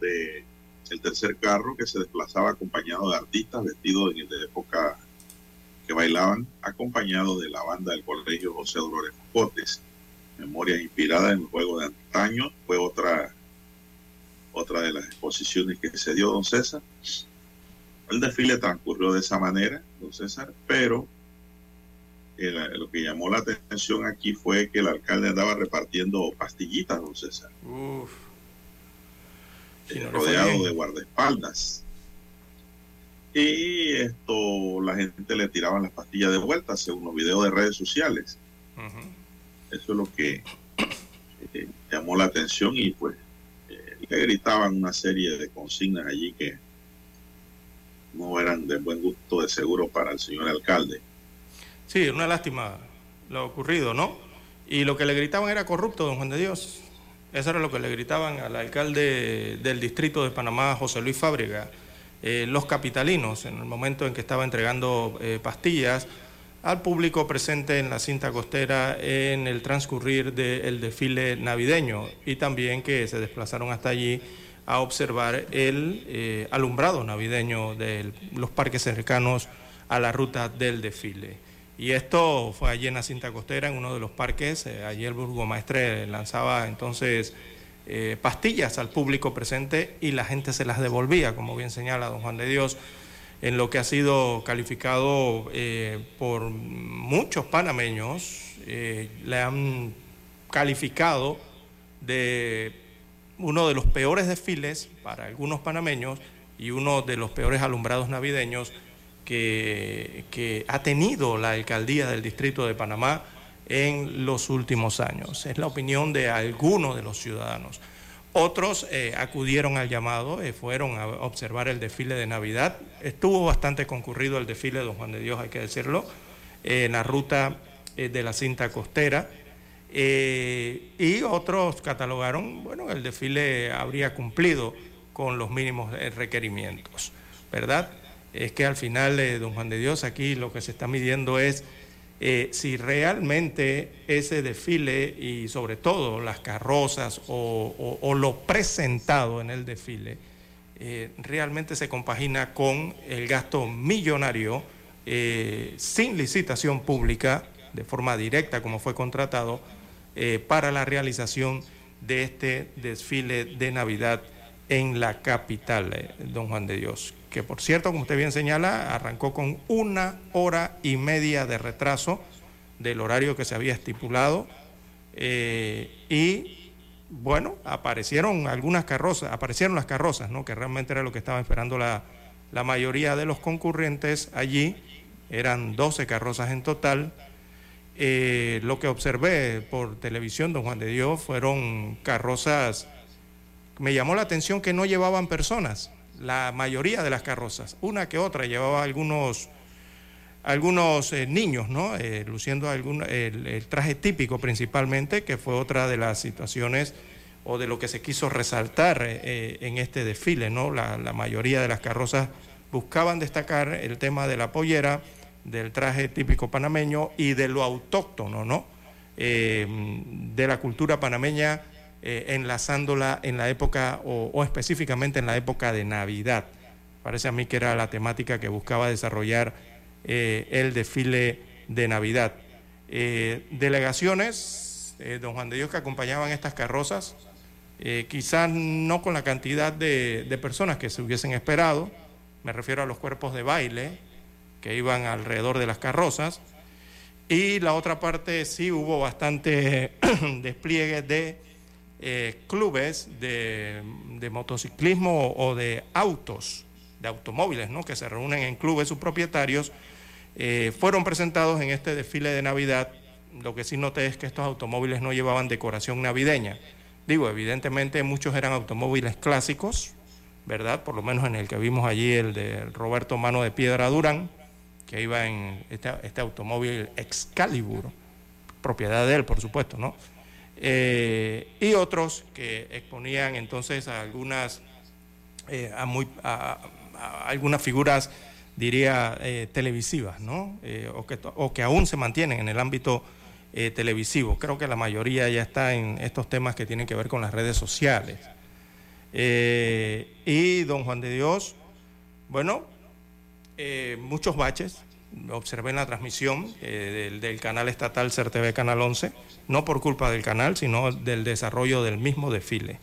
de 0.00 0.44
el 0.90 1.00
tercer 1.00 1.36
carro 1.36 1.76
que 1.76 1.86
se 1.86 1.98
desplazaba 1.98 2.50
acompañado 2.50 3.10
de 3.10 3.16
artistas 3.16 3.64
vestidos 3.64 4.14
en 4.16 4.28
de 4.28 4.44
época 4.44 4.96
que 5.86 5.92
bailaban 5.92 6.46
acompañados 6.62 7.40
de 7.40 7.48
la 7.48 7.62
banda 7.62 7.92
del 7.92 8.04
colegio 8.04 8.54
José 8.54 8.78
Dolores 8.78 9.12
Cotes. 9.32 9.80
Memoria 10.38 10.80
inspirada 10.80 11.32
en 11.32 11.40
el 11.40 11.46
juego 11.46 11.78
de 11.78 11.86
antaño 11.86 12.50
fue 12.66 12.76
otra, 12.76 13.32
otra 14.52 14.80
de 14.82 14.92
las 14.92 15.06
exposiciones 15.06 15.78
que 15.78 15.96
se 15.96 16.14
dio 16.14 16.30
don 16.30 16.44
César. 16.44 16.82
El 18.10 18.20
desfile 18.20 18.58
transcurrió 18.58 19.12
de 19.12 19.20
esa 19.20 19.38
manera, 19.38 19.82
don 20.00 20.12
César, 20.12 20.52
pero 20.66 21.08
lo 22.36 22.90
que 22.90 23.02
llamó 23.02 23.30
la 23.30 23.38
atención 23.38 24.04
aquí 24.04 24.34
fue 24.34 24.68
que 24.70 24.80
el 24.80 24.88
alcalde 24.88 25.28
andaba 25.28 25.54
repartiendo 25.54 26.32
pastillitas, 26.36 27.00
don 27.00 27.14
César. 27.14 27.50
Uf. 27.64 28.10
rodeado 30.12 30.64
de 30.64 30.70
guardaespaldas. 30.72 31.84
Y 33.32 33.92
esto, 33.92 34.80
la 34.80 34.96
gente 34.96 35.36
le 35.36 35.48
tiraban 35.48 35.82
las 35.82 35.92
pastillas 35.92 36.32
de 36.32 36.38
vuelta, 36.38 36.76
según 36.76 37.04
los 37.04 37.14
videos 37.14 37.44
de 37.44 37.50
redes 37.50 37.76
sociales. 37.76 38.38
Eso 39.70 39.92
es 39.92 39.96
lo 39.96 40.10
que 40.14 40.42
eh, 41.52 41.68
llamó 41.90 42.16
la 42.16 42.24
atención 42.24 42.72
y 42.74 42.92
pues 42.92 43.16
eh, 43.68 43.96
le 44.08 44.20
gritaban 44.20 44.76
una 44.76 44.92
serie 44.92 45.36
de 45.36 45.48
consignas 45.48 46.06
allí 46.06 46.32
que 46.32 46.58
no 48.14 48.40
eran 48.40 48.66
de 48.66 48.78
buen 48.78 49.02
gusto 49.02 49.42
de 49.42 49.48
seguro 49.48 49.88
para 49.88 50.12
el 50.12 50.18
señor 50.18 50.48
alcalde. 50.48 51.00
Sí, 51.86 52.08
una 52.08 52.26
lástima 52.26 52.78
lo 53.30 53.44
ocurrido, 53.46 53.94
¿no? 53.94 54.16
Y 54.68 54.84
lo 54.84 54.96
que 54.96 55.06
le 55.06 55.14
gritaban 55.14 55.50
era 55.50 55.64
corrupto, 55.66 56.06
don 56.06 56.16
Juan 56.16 56.28
de 56.28 56.38
Dios. 56.38 56.80
Eso 57.32 57.50
era 57.50 57.58
lo 57.58 57.70
que 57.70 57.78
le 57.78 57.90
gritaban 57.90 58.40
al 58.40 58.56
alcalde 58.56 59.58
del 59.62 59.80
distrito 59.80 60.24
de 60.24 60.30
Panamá, 60.30 60.74
José 60.76 61.00
Luis 61.00 61.16
Fábrega 61.16 61.70
eh, 62.22 62.46
los 62.48 62.64
capitalinos 62.64 63.44
en 63.44 63.58
el 63.58 63.66
momento 63.66 64.06
en 64.06 64.14
que 64.14 64.22
estaba 64.22 64.42
entregando 64.42 65.18
eh, 65.20 65.38
pastillas 65.40 66.08
al 66.62 66.80
público 66.80 67.28
presente 67.28 67.78
en 67.78 67.90
la 67.90 67.98
cinta 67.98 68.32
costera 68.32 68.96
en 69.00 69.46
el 69.46 69.62
transcurrir 69.62 70.32
del 70.32 70.80
desfile 70.80 71.36
navideño 71.36 72.08
y 72.24 72.36
también 72.36 72.82
que 72.82 73.06
se 73.06 73.20
desplazaron 73.20 73.70
hasta 73.70 73.90
allí 73.90 74.20
a 74.64 74.80
observar 74.80 75.46
el 75.52 76.04
eh, 76.08 76.48
alumbrado 76.50 77.04
navideño 77.04 77.74
de 77.76 78.12
los 78.34 78.50
parques 78.50 78.82
cercanos 78.82 79.48
a 79.88 80.00
la 80.00 80.10
ruta 80.10 80.48
del 80.48 80.80
desfile. 80.80 81.36
Y 81.78 81.92
esto 81.92 82.54
fue 82.58 82.70
allí 82.70 82.86
en 82.86 82.94
la 82.94 83.02
cinta 83.02 83.32
costera, 83.32 83.68
en 83.68 83.76
uno 83.76 83.92
de 83.92 84.00
los 84.00 84.10
parques. 84.10 84.66
allí 84.66 85.04
el 85.04 85.14
burgomaestre 85.14 86.06
lanzaba 86.06 86.68
entonces 86.68 87.34
eh, 87.88 88.16
pastillas 88.20 88.78
al 88.78 88.88
público 88.88 89.32
presente 89.32 89.96
y 90.00 90.10
la 90.10 90.24
gente 90.24 90.52
se 90.52 90.64
las 90.64 90.80
devolvía, 90.80 91.36
como 91.36 91.54
bien 91.54 91.70
señala 91.70 92.08
don 92.08 92.20
Juan 92.20 92.36
de 92.36 92.46
Dios, 92.46 92.76
en 93.42 93.56
lo 93.56 93.70
que 93.70 93.78
ha 93.78 93.84
sido 93.84 94.42
calificado 94.44 95.48
eh, 95.52 96.04
por 96.18 96.42
muchos 96.42 97.44
panameños, 97.46 98.54
eh, 98.66 99.08
le 99.24 99.40
han 99.40 99.94
calificado 100.50 101.38
de 102.00 102.72
uno 103.38 103.68
de 103.68 103.74
los 103.74 103.84
peores 103.84 104.26
desfiles 104.26 104.88
para 105.04 105.26
algunos 105.26 105.60
panameños 105.60 106.18
y 106.58 106.70
uno 106.70 107.02
de 107.02 107.16
los 107.16 107.30
peores 107.30 107.62
alumbrados 107.62 108.08
navideños 108.08 108.72
que, 109.26 110.64
ha 110.68 110.82
tenido 110.82 111.36
la 111.36 111.50
alcaldía 111.50 112.08
del 112.08 112.22
Distrito 112.22 112.66
de 112.66 112.74
Panamá 112.74 113.24
en 113.68 114.24
los 114.24 114.48
últimos 114.48 115.00
años. 115.00 115.44
Es 115.44 115.58
la 115.58 115.66
opinión 115.66 116.12
de 116.12 116.30
algunos 116.30 116.96
de 116.96 117.02
los 117.02 117.18
ciudadanos. 117.18 117.80
Otros 118.32 118.86
eh, 118.90 119.14
acudieron 119.16 119.76
al 119.76 119.88
llamado, 119.88 120.42
eh, 120.42 120.52
fueron 120.52 120.98
a 120.98 121.06
observar 121.06 121.68
el 121.68 121.80
desfile 121.80 122.14
de 122.14 122.26
Navidad. 122.26 122.76
Estuvo 123.02 123.44
bastante 123.44 123.86
concurrido 123.86 124.38
el 124.38 124.46
desfile 124.46 124.80
de 124.80 124.84
Don 124.84 124.94
Juan 124.94 125.12
de 125.12 125.20
Dios, 125.20 125.40
hay 125.40 125.48
que 125.48 125.60
decirlo, 125.60 126.04
en 126.62 126.92
la 126.92 127.02
ruta 127.02 127.56
eh, 127.96 128.08
de 128.08 128.22
la 128.22 128.32
cinta 128.32 128.70
costera. 128.70 129.28
y 129.90 131.22
otros 131.22 131.80
catalogaron, 131.80 132.62
bueno, 132.62 132.90
el 132.90 133.02
desfile 133.02 133.72
habría 133.72 134.14
cumplido 134.14 134.74
con 135.14 135.38
los 135.38 135.50
mínimos 135.50 135.92
requerimientos, 136.14 137.12
¿verdad? 137.50 137.90
Es 138.36 138.52
que 138.52 138.66
al 138.66 138.76
final, 138.76 139.16
Don 139.40 139.54
Juan 139.54 139.68
de 139.68 139.78
Dios, 139.78 140.04
aquí 140.04 140.34
lo 140.34 140.52
que 140.52 140.60
se 140.60 140.70
está 140.72 140.86
midiendo 140.86 141.38
es 141.38 141.64
eh, 142.18 142.48
si 142.52 142.78
realmente 142.78 143.90
ese 144.08 144.40
desfile 144.40 145.14
y 145.18 145.48
sobre 145.48 145.76
todo 145.76 146.18
las 146.20 146.40
carrozas 146.40 147.20
o, 147.28 148.14
lo 148.14 148.40
presentado 148.40 149.42
en 149.42 149.50
el 149.50 149.66
desfile 149.66 150.16
eh, 150.78 151.10
realmente 151.18 151.76
se 151.76 151.90
compagina 151.90 152.54
con 152.54 152.94
el 153.06 153.28
gasto 153.28 153.66
millonario 153.66 154.62
eh, 155.04 155.74
sin 155.76 156.16
licitación 156.16 156.80
pública, 156.80 157.44
de 157.74 157.84
forma 157.84 158.16
directa 158.16 158.62
como 158.62 158.78
fue 158.78 158.94
contratado, 158.94 159.60
para 160.48 160.72
la 160.72 160.86
realización 160.86 161.62
de 162.00 162.22
este 162.22 162.70
desfile 162.76 163.44
de 163.44 163.70
Navidad 163.70 164.22
en 164.70 164.98
la 164.98 165.20
capital, 165.20 166.14
don 166.18 166.48
Juan 166.48 166.66
de 166.66 166.78
Dios 166.78 167.12
que 167.36 167.42
por 167.42 167.60
cierto, 167.60 167.90
como 167.90 168.00
usted 168.00 168.16
bien 168.16 168.32
señala, 168.32 168.94
arrancó 168.94 169.34
con 169.34 169.58
una 169.68 170.18
hora 170.32 170.78
y 170.82 170.96
media 170.96 171.44
de 171.44 171.58
retraso 171.58 172.18
del 172.78 172.98
horario 173.02 173.36
que 173.36 173.44
se 173.44 173.54
había 173.54 173.74
estipulado. 173.74 174.46
Eh, 175.12 175.90
y 176.08 176.72
bueno, 177.10 177.56
aparecieron 177.62 178.46
algunas 178.46 178.86
carrozas, 178.86 179.34
aparecieron 179.34 179.76
las 179.76 179.84
carrozas, 179.84 180.30
¿no? 180.30 180.46
que 180.46 180.54
realmente 180.54 180.94
era 180.94 181.02
lo 181.02 181.12
que 181.12 181.18
estaba 181.18 181.38
esperando 181.38 181.76
la, 181.76 182.04
mayoría 182.64 183.16
de 183.16 183.26
los 183.26 183.38
concurrentes 183.38 184.30
allí. 184.32 184.74
Eran 185.28 185.76
12 185.76 186.06
carrozas 186.06 186.52
en 186.52 186.62
total. 186.62 187.12
Eh, 187.96 188.60
lo 188.62 188.78
que 188.78 188.88
observé 188.88 189.60
por 189.60 190.00
televisión, 190.00 190.54
don 190.54 190.62
Juan 190.62 190.78
de 190.78 190.86
Dios, 190.86 191.20
fueron 191.20 191.96
carrozas. 191.96 192.88
Me 193.78 193.92
llamó 193.92 194.14
la 194.14 194.22
atención 194.22 194.62
que 194.62 194.72
no 194.72 194.86
llevaban 194.86 195.26
personas 195.26 195.90
la 196.20 196.52
mayoría 196.54 197.02
de 197.02 197.10
las 197.10 197.22
carrozas. 197.22 197.76
Una 197.80 198.08
que 198.08 198.18
otra 198.18 198.46
llevaba 198.46 198.82
algunos, 198.82 199.48
algunos 200.42 201.12
eh, 201.12 201.26
niños, 201.26 201.68
¿no? 201.68 201.96
Eh, 201.96 202.24
luciendo 202.26 202.70
algún, 202.70 203.02
el, 203.02 203.66
traje 203.68 203.94
típico 203.94 204.38
principalmente, 204.38 205.24
que 205.24 205.36
fue 205.36 205.54
otra 205.54 205.88
de 205.88 205.96
las 205.96 206.20
situaciones 206.20 206.94
o 207.44 207.58
de 207.58 207.66
lo 207.66 207.78
que 207.78 207.88
se 207.88 208.00
quiso 208.00 208.28
resaltar 208.28 209.06
en 209.06 209.78
este 209.78 210.04
desfile, 210.04 210.50
¿no? 210.50 210.72
La, 210.72 210.96
mayoría 211.12 211.60
de 211.60 211.68
las 211.68 211.78
carrozas 211.78 212.28
buscaban 212.72 213.20
destacar 213.20 213.68
el 213.68 213.98
tema 213.98 214.26
de 214.26 214.36
la 214.36 214.50
pollera, 214.50 215.00
del 215.44 215.70
traje 215.70 216.08
típico 216.08 216.50
panameño 216.50 217.10
y 217.16 217.34
de 217.34 217.46
lo 217.46 217.62
autóctono, 217.62 218.44
¿no? 218.44 218.66
de 219.16 220.46
la 220.46 220.58
cultura 220.58 220.98
panameña, 220.98 221.62
enlazándola 222.08 223.18
en 223.22 223.36
la 223.36 223.48
época 223.48 224.00
o 224.04 224.44
específicamente 224.44 225.18
en 225.18 225.26
la 225.26 225.36
época 225.36 225.72
de 225.72 225.84
Navidad. 225.84 226.44
Parece 227.06 227.28
a 227.28 227.32
mí 227.32 227.46
que 227.46 227.54
era 227.54 227.76
la 227.76 227.88
temática 227.88 228.40
que 228.40 228.48
buscaba 228.48 228.88
desarrollar 228.88 229.54
eh, 230.02 230.48
el 230.50 230.74
desfile 230.74 231.38
de 231.68 231.86
Navidad. 231.86 232.32
Eh, 232.88 233.46
delegaciones, 233.52 234.96
eh, 234.98 235.20
don 235.22 235.34
Juan 235.34 235.48
de 235.48 235.54
Dios, 235.56 235.70
que 235.70 235.76
acompañaban 235.76 236.32
estas 236.32 236.54
carrozas, 236.54 237.14
quizás 238.08 238.50
no 238.50 239.02
con 239.02 239.14
la 239.14 239.22
cantidad 239.22 239.72
de, 239.72 240.36
personas 240.42 240.78
que 240.78 240.90
se 240.90 241.00
hubiesen 241.00 241.30
esperado, 241.30 241.92
me 242.42 242.52
refiero 242.52 242.82
a 242.82 242.86
los 242.86 242.98
cuerpos 242.98 243.34
de 243.34 243.44
baile 243.44 243.98
que 244.60 244.74
iban 244.74 245.04
alrededor 245.04 245.58
de 245.58 245.66
las 245.66 245.78
carrozas, 245.78 246.40
y 247.28 247.60
la 247.60 247.74
otra 247.74 248.00
parte 248.00 248.44
sí 248.46 248.72
hubo 248.72 248.98
bastante 248.98 249.92
despliegue 250.42 251.02
de 251.02 251.38
clubes 252.46 253.08
de, 253.20 253.82
de, 254.20 254.30
motociclismo 254.30 255.32
o 255.36 255.54
de 255.54 255.82
autos, 255.94 256.64
de 257.00 257.08
automóviles, 257.08 257.70
¿no? 257.70 257.82
que 257.82 257.96
se 257.96 258.08
reúnen 258.08 258.40
en 258.40 258.56
clubes 258.56 258.88
sus 258.88 258.98
propietarios 258.98 259.72
eh, 260.38 260.70
fueron 260.78 261.02
presentados 261.02 261.60
en 261.62 261.70
este 261.70 261.94
desfile 261.94 262.28
de 262.28 262.42
Navidad. 262.42 262.92
Lo 263.40 263.54
que 263.54 263.64
sí 263.64 263.78
noté 263.78 264.06
es 264.06 264.18
que 264.18 264.26
estos 264.26 264.44
automóviles 264.44 265.00
no 265.00 265.12
llevaban 265.12 265.48
decoración 265.48 266.02
navideña. 266.02 266.58
Digo, 267.06 267.28
evidentemente 267.30 268.02
muchos 268.02 268.34
eran 268.34 268.52
automóviles 268.52 269.16
clásicos, 269.16 269.94
¿verdad? 270.44 270.82
Por 270.82 270.94
lo 270.94 271.02
menos 271.02 271.24
en 271.24 271.36
el 271.36 271.48
que 271.48 271.56
vimos 271.56 271.86
allí 271.86 272.12
el 272.12 272.34
de 272.34 272.66
Roberto 272.66 273.16
Mano 273.16 273.42
de 273.42 273.50
Piedra 273.50 273.88
Durán, 273.88 274.28
que 274.86 275.00
iba 275.00 275.26
en 275.26 275.64
este, 275.70 275.90
este 276.02 276.20
automóvil 276.20 276.90
Excalibur, 276.96 277.90
propiedad 278.60 279.06
de 279.06 279.14
él, 279.14 279.24
por 279.24 279.40
supuesto, 279.40 279.78
¿no? 279.78 279.96
Eh, 280.58 281.48
y 281.60 281.74
otros 281.74 282.24
que 282.32 282.66
exponían 282.70 283.36
entonces 283.36 283.88
a 283.88 284.00
algunas, 284.00 284.62
eh, 285.48 285.70
a, 285.76 285.84
muy, 285.84 286.08
a 286.22 286.58
algunas 287.26 287.60
figuras 287.60 288.10
diría, 288.56 289.18
eh, 289.20 289.48
televisivas, 289.52 290.20
¿no? 290.20 290.58
O, 290.94 291.06
que, 291.06 291.18
o, 291.22 291.52
que, 291.52 291.62
aún 291.62 291.86
se 291.86 291.96
mantienen 291.96 292.40
en 292.40 292.48
el 292.48 292.58
ámbito 292.58 293.04
televisivo. 293.74 294.38
Creo 294.38 294.58
que 294.58 294.66
la 294.66 294.76
mayoría 294.76 295.30
ya 295.30 295.40
está 295.40 295.72
en 295.72 295.96
estos 295.98 296.28
temas 296.28 296.54
que 296.54 296.66
tienen 296.66 296.86
que 296.86 296.94
ver 296.94 297.08
con 297.08 297.22
las 297.22 297.32
redes 297.32 297.56
sociales. 297.56 298.18
y 299.14 300.64
don 300.64 300.84
Juan 300.84 301.00
de 301.00 301.14
Dios, 301.14 301.54
bueno, 302.28 302.66
muchos 303.98 304.36
baches. 304.36 304.85
Observé 305.30 305.70
en 305.70 305.76
la 305.76 305.86
transmisión 305.86 306.54
del, 306.60 307.20
del, 307.20 307.40
canal 307.40 307.68
estatal 307.68 308.12
CERTV 308.12 308.52
Canal 308.52 308.80
11, 308.80 309.12
no 309.48 309.64
por 309.64 309.80
culpa 309.80 310.10
del 310.10 310.22
canal, 310.22 310.56
sino 310.56 310.92
del 310.92 311.24
desarrollo 311.24 311.82
del 311.82 311.98
mismo 311.98 312.30
desfile. 312.30 312.78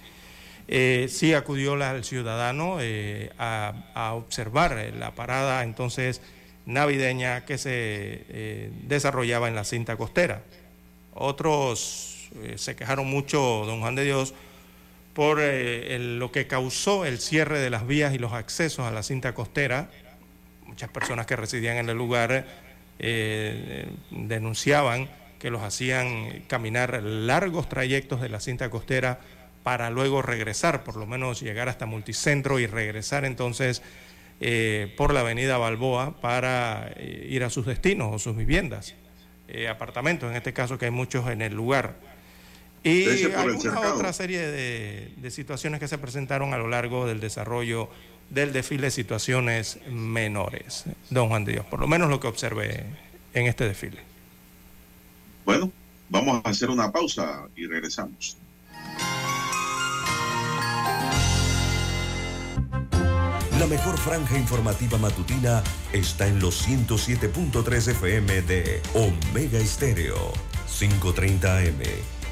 Eh, 0.67 1.07
sí 1.09 1.33
acudió 1.33 1.73
el 1.73 2.03
ciudadano 2.03 2.77
eh, 2.79 3.31
a, 3.37 4.13
observar 4.15 4.77
eh, 4.77 4.91
la 4.91 5.13
parada 5.13 5.63
entonces 5.63 6.21
navideña 6.65 7.43
que 7.43 7.57
se 7.57 8.71
desarrollaba 8.83 9.49
en 9.49 9.55
la 9.55 9.65
cinta 9.65 9.97
costera. 9.97 10.43
Otros 11.13 12.29
se 12.55 12.75
quejaron 12.75 13.07
mucho, 13.07 13.37
don 13.65 13.81
Juan 13.81 13.95
de 13.95 14.05
Dios, 14.05 14.33
por 15.13 15.39
lo 15.39 16.31
que 16.31 16.47
causó 16.47 17.05
el 17.05 17.19
cierre 17.19 17.59
de 17.59 17.69
las 17.69 17.85
vías 17.85 18.13
y 18.13 18.17
los 18.17 18.31
accesos 18.31 18.85
a 18.85 18.91
la 18.91 19.03
cinta 19.03 19.35
costera. 19.35 19.91
Muchas 20.73 20.89
personas 20.89 21.27
que 21.27 21.35
residían 21.35 21.77
en 21.77 21.87
el 21.87 21.95
lugar 21.95 22.47
denunciaban 24.09 25.07
que 25.37 25.51
los 25.51 25.61
hacían 25.61 26.43
caminar 26.47 27.03
largos 27.03 27.69
trayectos 27.69 28.21
de 28.21 28.29
la 28.29 28.39
cinta 28.39 28.71
costera 28.71 29.19
para 29.61 29.91
luego 29.91 30.23
regresar, 30.23 30.83
por 30.83 30.95
lo 30.95 31.05
menos 31.05 31.41
llegar 31.41 31.69
hasta 31.69 31.85
Multicentro 31.85 32.59
y 32.59 32.65
regresar 32.65 33.23
entonces 33.23 33.83
eh, 34.39 34.91
por 34.97 35.13
la 35.13 35.19
avenida 35.19 35.57
Balboa 35.57 36.19
para 36.21 36.91
eh, 36.95 37.27
ir 37.29 37.43
a 37.43 37.51
sus 37.51 37.67
destinos 37.67 38.09
o 38.11 38.19
sus 38.19 38.35
viviendas, 38.35 38.95
eh, 39.49 39.67
apartamentos 39.67 40.31
en 40.31 40.37
este 40.37 40.53
caso 40.53 40.79
que 40.79 40.85
hay 40.85 40.91
muchos 40.91 41.29
en 41.29 41.43
el 41.43 41.53
lugar. 41.53 41.97
Y 42.83 43.31
alguna 43.33 43.93
otra 43.93 44.11
serie 44.11 44.47
de, 44.47 45.13
de, 45.17 45.31
situaciones 45.31 45.79
que 45.79 45.87
se 45.87 45.97
presentaron 45.97 46.53
a 46.53 46.57
lo 46.57 46.67
largo 46.67 47.05
del 47.05 47.19
desarrollo 47.19 47.89
del 48.33 48.51
desfile, 48.51 48.89
situaciones 48.91 49.79
menores, 49.89 50.85
don 51.09 51.29
Juan 51.29 51.45
de 51.45 51.53
Dios, 51.53 51.65
por 51.65 51.79
lo 51.79 51.87
menos 51.87 52.09
lo 52.09 52.19
que 52.19 52.27
observé 52.27 52.85
en 53.33 53.47
este 53.47 53.65
desfile. 53.65 53.99
Bueno, 55.45 55.71
vamos 56.09 56.41
a 56.43 56.49
hacer 56.49 56.69
una 56.69 56.91
pausa 56.91 57.47
y 57.55 57.67
regresamos. 57.67 58.37
La 63.59 63.67
mejor 63.67 63.97
franja 63.97 64.37
informativa 64.37 64.97
matutina 64.97 65.63
está 65.93 66.27
en 66.27 66.39
los 66.39 66.67
107.3 66.67 67.91
FM 67.91 68.41
de 68.41 68.81
Omega 68.93 69.59
Estéreo. 69.59 70.33
530 70.67 71.57
AM. 71.59 72.22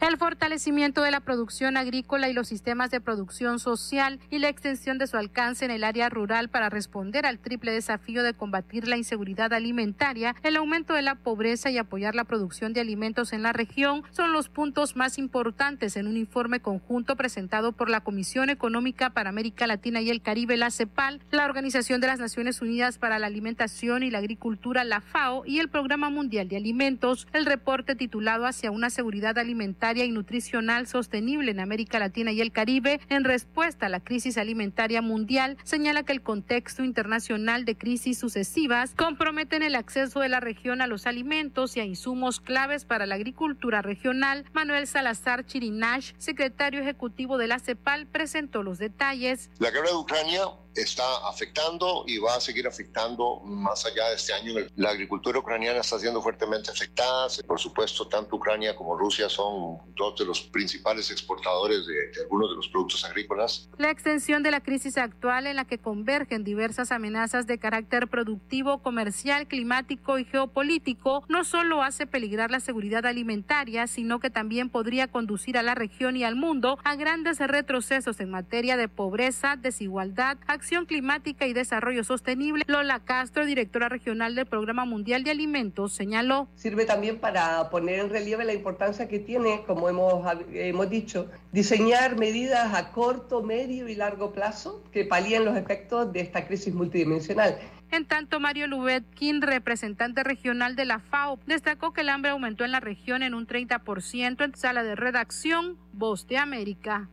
El 0.00 0.16
fortalecimiento 0.16 1.02
de 1.02 1.10
la 1.10 1.18
producción 1.18 1.76
agrícola 1.76 2.28
y 2.28 2.32
los 2.32 2.46
sistemas 2.46 2.92
de 2.92 3.00
producción 3.00 3.58
social 3.58 4.20
y 4.30 4.38
la 4.38 4.48
extensión 4.48 4.96
de 4.96 5.08
su 5.08 5.16
alcance 5.16 5.64
en 5.64 5.72
el 5.72 5.82
área 5.82 6.08
rural 6.08 6.48
para 6.48 6.68
responder 6.70 7.26
al 7.26 7.40
triple 7.40 7.72
desafío 7.72 8.22
de 8.22 8.32
combatir 8.32 8.86
la 8.86 8.96
inseguridad 8.96 9.52
alimentaria, 9.52 10.36
el 10.44 10.54
aumento 10.54 10.94
de 10.94 11.02
la 11.02 11.16
pobreza 11.16 11.70
y 11.70 11.78
apoyar 11.78 12.14
la 12.14 12.22
producción 12.22 12.72
de 12.72 12.80
alimentos 12.80 13.32
en 13.32 13.42
la 13.42 13.52
región 13.52 14.04
son 14.12 14.32
los 14.32 14.48
puntos 14.48 14.94
más 14.94 15.18
importantes 15.18 15.96
en 15.96 16.06
un 16.06 16.16
informe 16.16 16.60
conjunto 16.60 17.16
presentado 17.16 17.72
por 17.72 17.90
la 17.90 18.00
Comisión 18.00 18.50
Económica 18.50 19.10
para 19.10 19.30
América 19.30 19.66
Latina 19.66 20.00
y 20.00 20.10
el 20.10 20.22
Caribe, 20.22 20.56
la 20.56 20.70
CEPAL, 20.70 21.20
la 21.32 21.44
Organización 21.44 22.00
de 22.00 22.06
las 22.06 22.20
Naciones 22.20 22.62
Unidas 22.62 22.98
para 22.98 23.18
la 23.18 23.26
Alimentación 23.26 24.04
y 24.04 24.12
la 24.12 24.18
Agricultura, 24.18 24.84
la 24.84 25.00
FAO, 25.00 25.44
y 25.44 25.58
el 25.58 25.68
Programa 25.68 26.08
Mundial 26.08 26.48
de 26.48 26.56
Alimentos. 26.56 27.26
El 27.32 27.46
reporte 27.46 27.96
titulado 27.96 28.46
Hacia 28.46 28.70
una 28.70 28.90
seguridad 28.90 29.36
alimentaria 29.38 29.87
y 29.96 30.12
nutricional 30.12 30.86
sostenible 30.86 31.50
en 31.50 31.60
América 31.60 31.98
Latina 31.98 32.30
y 32.30 32.40
el 32.40 32.52
Caribe 32.52 33.00
en 33.08 33.24
respuesta 33.24 33.86
a 33.86 33.88
la 33.88 34.00
crisis 34.00 34.36
alimentaria 34.36 35.00
mundial, 35.00 35.56
señala 35.64 36.02
que 36.02 36.12
el 36.12 36.22
contexto 36.22 36.84
internacional 36.84 37.64
de 37.64 37.76
crisis 37.76 38.18
sucesivas 38.18 38.94
comprometen 38.94 39.62
el 39.62 39.74
acceso 39.74 40.20
de 40.20 40.28
la 40.28 40.40
región 40.40 40.82
a 40.82 40.86
los 40.86 41.06
alimentos 41.06 41.76
y 41.76 41.80
a 41.80 41.84
insumos 41.84 42.40
claves 42.40 42.84
para 42.84 43.06
la 43.06 43.14
agricultura 43.14 43.80
regional. 43.80 44.44
Manuel 44.52 44.86
Salazar 44.86 45.46
Chirinash, 45.46 46.12
secretario 46.18 46.80
ejecutivo 46.80 47.38
de 47.38 47.46
la 47.46 47.58
CEPAL, 47.58 48.06
presentó 48.06 48.62
los 48.62 48.78
detalles. 48.78 49.50
La 49.58 49.70
guerra 49.70 49.88
de 49.88 49.96
Ucrania 49.96 50.42
está 50.82 51.28
afectando 51.28 52.04
y 52.06 52.18
va 52.18 52.36
a 52.36 52.40
seguir 52.40 52.66
afectando 52.66 53.40
más 53.40 53.84
allá 53.86 54.08
de 54.08 54.16
este 54.16 54.32
año. 54.32 54.54
La 54.76 54.90
agricultura 54.90 55.38
ucraniana 55.38 55.80
está 55.80 55.98
siendo 55.98 56.22
fuertemente 56.22 56.70
afectada. 56.70 57.28
Por 57.46 57.58
supuesto, 57.58 58.08
tanto 58.08 58.36
Ucrania 58.36 58.76
como 58.76 58.96
Rusia 58.96 59.28
son 59.28 59.78
dos 59.96 60.18
de 60.18 60.24
los 60.24 60.40
principales 60.42 61.10
exportadores 61.10 61.86
de, 61.86 61.94
de 61.94 62.22
algunos 62.22 62.50
de 62.50 62.56
los 62.56 62.68
productos 62.68 63.04
agrícolas. 63.04 63.68
La 63.78 63.90
extensión 63.90 64.42
de 64.42 64.50
la 64.50 64.60
crisis 64.60 64.98
actual 64.98 65.46
en 65.46 65.56
la 65.56 65.64
que 65.64 65.78
convergen 65.78 66.44
diversas 66.44 66.92
amenazas 66.92 67.46
de 67.46 67.58
carácter 67.58 68.08
productivo, 68.08 68.82
comercial, 68.82 69.46
climático 69.48 70.18
y 70.18 70.24
geopolítico 70.24 71.24
no 71.28 71.44
solo 71.44 71.82
hace 71.82 72.06
peligrar 72.06 72.50
la 72.50 72.60
seguridad 72.60 73.06
alimentaria, 73.06 73.86
sino 73.86 74.20
que 74.20 74.30
también 74.30 74.70
podría 74.70 75.08
conducir 75.08 75.58
a 75.58 75.62
la 75.62 75.74
región 75.74 76.16
y 76.16 76.24
al 76.24 76.36
mundo 76.36 76.78
a 76.84 76.96
grandes 76.96 77.38
retrocesos 77.38 78.20
en 78.20 78.30
materia 78.30 78.76
de 78.76 78.88
pobreza, 78.88 79.56
desigualdad, 79.56 80.38
acción 80.68 80.84
climática 80.84 81.46
y 81.46 81.54
desarrollo 81.54 82.04
sostenible. 82.04 82.62
Lola 82.66 83.00
Castro, 83.00 83.46
directora 83.46 83.88
regional 83.88 84.34
del 84.34 84.44
Programa 84.44 84.84
Mundial 84.84 85.24
de 85.24 85.30
Alimentos, 85.30 85.94
señaló. 85.94 86.46
Sirve 86.56 86.84
también 86.84 87.16
para 87.20 87.70
poner 87.70 88.00
en 88.00 88.10
relieve 88.10 88.44
la 88.44 88.52
importancia 88.52 89.08
que 89.08 89.18
tiene, 89.18 89.62
como 89.66 89.88
hemos, 89.88 90.30
hemos 90.52 90.90
dicho, 90.90 91.30
diseñar 91.52 92.18
medidas 92.18 92.74
a 92.74 92.92
corto, 92.92 93.42
medio 93.42 93.88
y 93.88 93.94
largo 93.94 94.34
plazo 94.34 94.84
que 94.92 95.06
palíen 95.06 95.46
los 95.46 95.56
efectos 95.56 96.12
de 96.12 96.20
esta 96.20 96.46
crisis 96.46 96.74
multidimensional. 96.74 97.58
En 97.90 98.04
tanto, 98.04 98.38
Mario 98.38 98.66
Lubetkin, 98.66 99.40
representante 99.40 100.22
regional 100.22 100.76
de 100.76 100.84
la 100.84 100.98
FAO, 100.98 101.38
destacó 101.46 101.94
que 101.94 102.02
el 102.02 102.10
hambre 102.10 102.32
aumentó 102.32 102.66
en 102.66 102.72
la 102.72 102.80
región 102.80 103.22
en 103.22 103.32
un 103.32 103.46
30% 103.46 104.44
en 104.44 104.54
sala 104.54 104.82
de 104.82 104.96
redacción 104.96 105.78
Voz 105.94 106.26
de 106.26 106.36
América. 106.36 107.08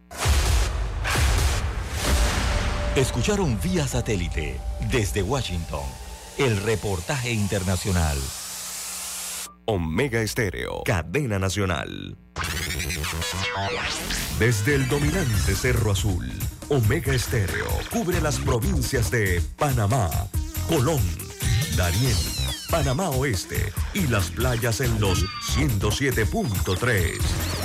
Escucharon 2.96 3.60
vía 3.62 3.86
satélite 3.86 4.58
desde 4.90 5.22
Washington 5.22 5.84
el 6.38 6.56
reportaje 6.64 7.30
internacional. 7.30 8.18
Omega 9.66 10.22
Estéreo, 10.22 10.82
cadena 10.86 11.38
nacional. 11.38 12.18
Desde 14.40 14.76
el 14.76 14.88
dominante 14.88 15.56
Cerro 15.56 15.92
Azul, 15.92 16.32
Omega 16.70 17.14
Estéreo 17.14 17.68
cubre 17.92 18.22
las 18.22 18.40
provincias 18.40 19.12
de 19.12 19.42
Panamá, 19.58 20.10
Colón, 20.70 21.02
Darién, 21.76 22.16
Panamá 22.70 23.10
Oeste 23.10 23.74
y 23.94 24.08
las 24.08 24.30
playas 24.30 24.80
en 24.80 25.02
los 25.02 25.26
107.3. 25.58 27.65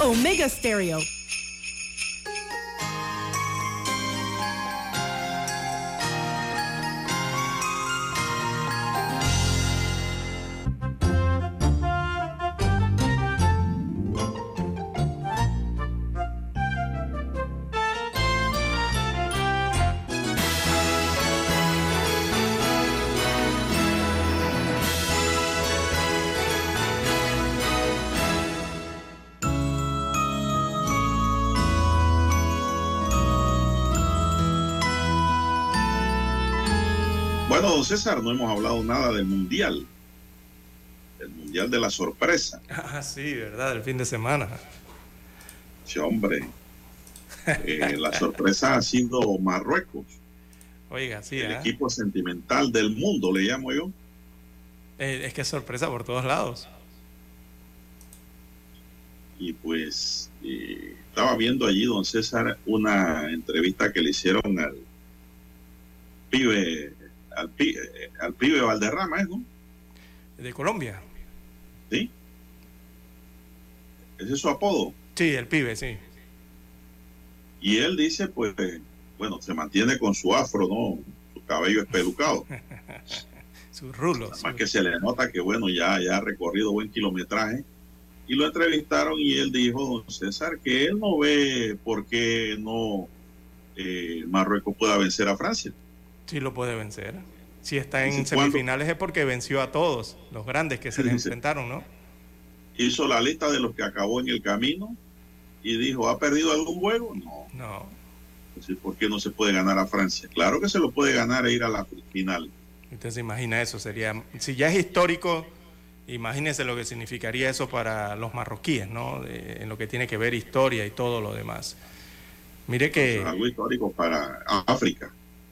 Omega 0.00 0.48
Stereo. 0.48 1.00
César, 37.88 38.22
no 38.22 38.30
hemos 38.30 38.50
hablado 38.50 38.84
nada 38.84 39.14
del 39.14 39.24
Mundial. 39.24 39.86
El 41.18 41.30
Mundial 41.30 41.70
de 41.70 41.80
la 41.80 41.88
sorpresa. 41.88 42.60
Ah, 42.70 43.02
sí, 43.02 43.32
¿verdad? 43.32 43.72
El 43.72 43.82
fin 43.82 43.96
de 43.96 44.04
semana. 44.04 44.46
Sí, 45.86 45.98
hombre. 45.98 46.46
Eh, 47.46 47.96
la 47.98 48.12
sorpresa 48.12 48.74
ha 48.74 48.82
sido 48.82 49.38
Marruecos. 49.38 50.04
Oiga, 50.90 51.22
sí. 51.22 51.40
El 51.40 51.52
¿eh? 51.52 51.58
equipo 51.60 51.88
sentimental 51.88 52.70
del 52.70 52.90
mundo, 52.90 53.32
le 53.32 53.44
llamo 53.44 53.72
yo. 53.72 53.90
Eh, 54.98 55.22
es 55.24 55.32
que 55.32 55.40
es 55.40 55.48
sorpresa 55.48 55.88
por 55.88 56.04
todos 56.04 56.26
lados. 56.26 56.68
Y 59.38 59.54
pues 59.54 60.30
estaba 60.42 61.36
viendo 61.36 61.66
allí, 61.66 61.86
don 61.86 62.04
César, 62.04 62.58
una 62.66 63.30
entrevista 63.30 63.90
que 63.94 64.02
le 64.02 64.10
hicieron 64.10 64.58
al 64.58 64.76
pibe, 66.28 66.92
al 67.38 67.50
pibe, 67.50 67.80
al 68.20 68.34
pibe 68.34 68.60
Valderrama, 68.60 69.20
¿eh, 69.20 69.26
¿no? 69.28 69.42
De 70.36 70.52
Colombia. 70.52 71.00
¿Sí? 71.90 72.10
Ese 74.18 74.32
es 74.32 74.40
su 74.40 74.48
apodo. 74.48 74.92
Sí, 75.14 75.34
el 75.34 75.46
pibe, 75.46 75.76
sí. 75.76 75.96
Y 77.60 77.78
él 77.78 77.96
dice, 77.96 78.28
pues, 78.28 78.54
bueno, 79.16 79.40
se 79.40 79.54
mantiene 79.54 79.98
con 79.98 80.14
su 80.14 80.34
afro, 80.34 80.68
¿no? 80.68 80.98
Su 81.34 81.44
cabello 81.44 81.82
espelucado. 81.82 82.46
Sus 83.70 83.96
rulos. 83.96 84.42
Más 84.42 84.54
que 84.54 84.66
se 84.66 84.82
le 84.82 84.98
nota 84.98 85.30
que, 85.30 85.40
bueno, 85.40 85.68
ya, 85.68 86.00
ya 86.00 86.16
ha 86.16 86.20
recorrido 86.20 86.72
buen 86.72 86.90
kilometraje. 86.90 87.64
Y 88.26 88.34
lo 88.34 88.46
entrevistaron 88.46 89.14
y 89.18 89.38
él 89.38 89.52
dijo, 89.52 89.86
don 89.86 90.10
César, 90.10 90.58
que 90.58 90.86
él 90.86 90.98
no 90.98 91.18
ve 91.18 91.78
por 91.82 92.04
qué 92.06 92.56
no 92.58 93.08
eh, 93.76 94.24
Marruecos 94.26 94.76
pueda 94.76 94.98
vencer 94.98 95.28
a 95.28 95.36
Francia. 95.36 95.72
Sí 96.28 96.40
lo 96.40 96.54
puede 96.54 96.76
vencer. 96.76 97.14
Si 97.62 97.76
está 97.76 98.06
en 98.06 98.24
semifinales 98.26 98.88
es 98.88 98.94
porque 98.94 99.24
venció 99.24 99.60
a 99.60 99.72
todos, 99.72 100.16
los 100.30 100.46
grandes 100.46 100.78
que 100.78 100.92
se 100.92 101.02
Dice. 101.02 101.14
enfrentaron, 101.14 101.68
¿no? 101.68 101.82
Hizo 102.76 103.08
la 103.08 103.20
lista 103.20 103.50
de 103.50 103.58
los 103.58 103.74
que 103.74 103.82
acabó 103.82 104.20
en 104.20 104.28
el 104.28 104.40
camino 104.40 104.94
y 105.62 105.76
dijo, 105.76 106.08
¿ha 106.08 106.18
perdido 106.18 106.52
algún 106.52 106.78
juego? 106.78 107.14
No. 107.16 107.46
No. 107.54 107.86
Entonces, 108.50 108.76
¿por 108.82 108.94
qué 108.96 109.08
no 109.08 109.18
se 109.18 109.30
puede 109.30 109.52
ganar 109.52 109.78
a 109.78 109.86
Francia? 109.86 110.28
Claro 110.32 110.60
que 110.60 110.68
se 110.68 110.78
lo 110.78 110.90
puede 110.90 111.12
ganar 111.14 111.46
e 111.46 111.52
ir 111.52 111.64
a 111.64 111.68
la 111.68 111.86
final. 112.12 112.50
Usted 112.92 113.10
se 113.10 113.20
imagina 113.20 113.60
eso, 113.60 113.78
sería, 113.78 114.22
si 114.38 114.54
ya 114.54 114.68
es 114.70 114.78
histórico, 114.78 115.46
imagínese 116.06 116.64
lo 116.64 116.74
que 116.76 116.84
significaría 116.84 117.50
eso 117.50 117.68
para 117.68 118.16
los 118.16 118.34
marroquíes, 118.34 118.88
¿no? 118.88 119.20
De- 119.20 119.62
en 119.62 119.68
lo 119.68 119.76
que 119.76 119.86
tiene 119.86 120.06
que 120.06 120.16
ver 120.16 120.34
historia 120.34 120.86
y 120.86 120.90
todo 120.90 121.20
lo 121.20 121.34
demás. 121.34 121.76
Mire 122.66 122.90
que... 122.90 123.20
Es 123.20 123.26
algo 123.26 123.46
histórico 123.46 123.90
para 123.92 124.42
África. 124.66 125.10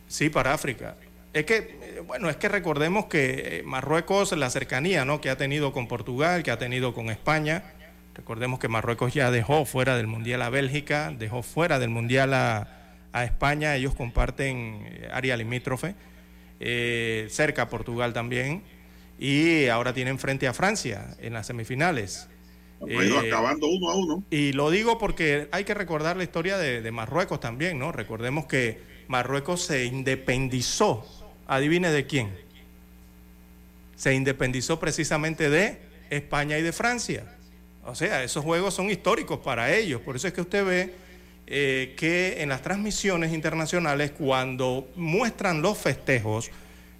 Sí, 0.09 0.30
para 0.30 0.52
África. 0.54 0.96
Es 1.32 1.44
que, 1.44 1.57
eh, 1.57 2.02
bueno, 2.07 2.30
es 2.30 2.36
que 2.36 2.48
recordemos 2.48 3.07
que 3.07 3.59
eh, 3.59 3.62
Marruecos, 3.64 4.32
la 4.32 4.48
cercanía 4.50 5.04
¿no? 5.04 5.20
que 5.20 5.30
ha 5.30 5.36
tenido 5.36 5.72
con 5.72 5.88
Portugal, 5.88 6.42
que 6.42 6.50
ha 6.50 6.59
tenido 6.59 6.94
con 6.94 7.11
España, 7.11 7.74
recordemos 8.14 8.59
que 8.59 8.68
Marruecos 8.68 9.12
ya 9.12 9.30
dejó 9.30 9.66
fuera 9.66 9.96
del 9.96 10.07
Mundial 10.07 10.42
a 10.42 10.48
Bélgica, 10.48 11.12
dejó 11.16 11.42
fuera 11.42 11.78
del 11.78 11.90
Mundial 11.90 12.32
a, 12.32 12.76
a 13.16 13.24
España, 13.24 13.74
ellos 13.74 13.94
comparten 13.94 14.82
eh, 14.84 15.09
área 15.11 15.36
limítrofe, 15.38 15.94
eh, 16.61 17.26
cerca 17.30 17.62
a 17.62 17.68
Portugal 17.70 18.12
también, 18.12 18.62
y 19.18 19.68
ahora 19.68 19.94
tienen 19.94 20.18
frente 20.18 20.46
a 20.46 20.52
Francia 20.52 21.16
en 21.18 21.32
las 21.32 21.46
semifinales. 21.46 22.28
Eh, 22.86 23.11
acabando 23.26 23.68
uno 23.68 23.90
a 23.90 23.94
uno. 23.94 24.24
y 24.30 24.52
lo 24.52 24.70
digo 24.70 24.98
porque 24.98 25.48
hay 25.50 25.64
que 25.64 25.72
recordar 25.72 26.18
la 26.18 26.24
historia 26.24 26.59
de, 26.59 26.82
de 26.82 26.90
Marruecos 26.90 27.40
también, 27.40 27.78
¿no? 27.78 27.90
Recordemos 27.90 28.44
que 28.44 28.82
Marruecos 29.09 29.62
se 29.62 29.84
independizó, 29.84 31.07
adivine 31.46 31.90
de 31.90 32.07
quién. 32.07 32.36
Se 33.96 34.14
independizó 34.14 34.78
precisamente 34.78 35.48
de 35.48 35.80
España 36.11 36.59
y 36.59 36.62
de 36.62 36.72
Francia. 36.72 37.36
O 37.84 37.94
sea, 37.94 38.22
esos 38.22 38.44
juegos 38.44 38.74
son 38.74 38.90
históricos 38.90 39.38
para 39.38 39.72
ellos. 39.74 40.00
Por 40.00 40.16
eso 40.16 40.28
es 40.28 40.34
que 40.34 40.40
usted 40.40 40.64
ve 40.64 40.94
eh, 41.46 41.94
que 41.96 42.42
en 42.42 42.48
las 42.48 42.62
transmisiones 42.62 43.32
internacionales, 43.32 44.11
cuando 44.11 44.90
muestran 44.96 45.62
los 45.62 45.78
festejos 45.78 46.50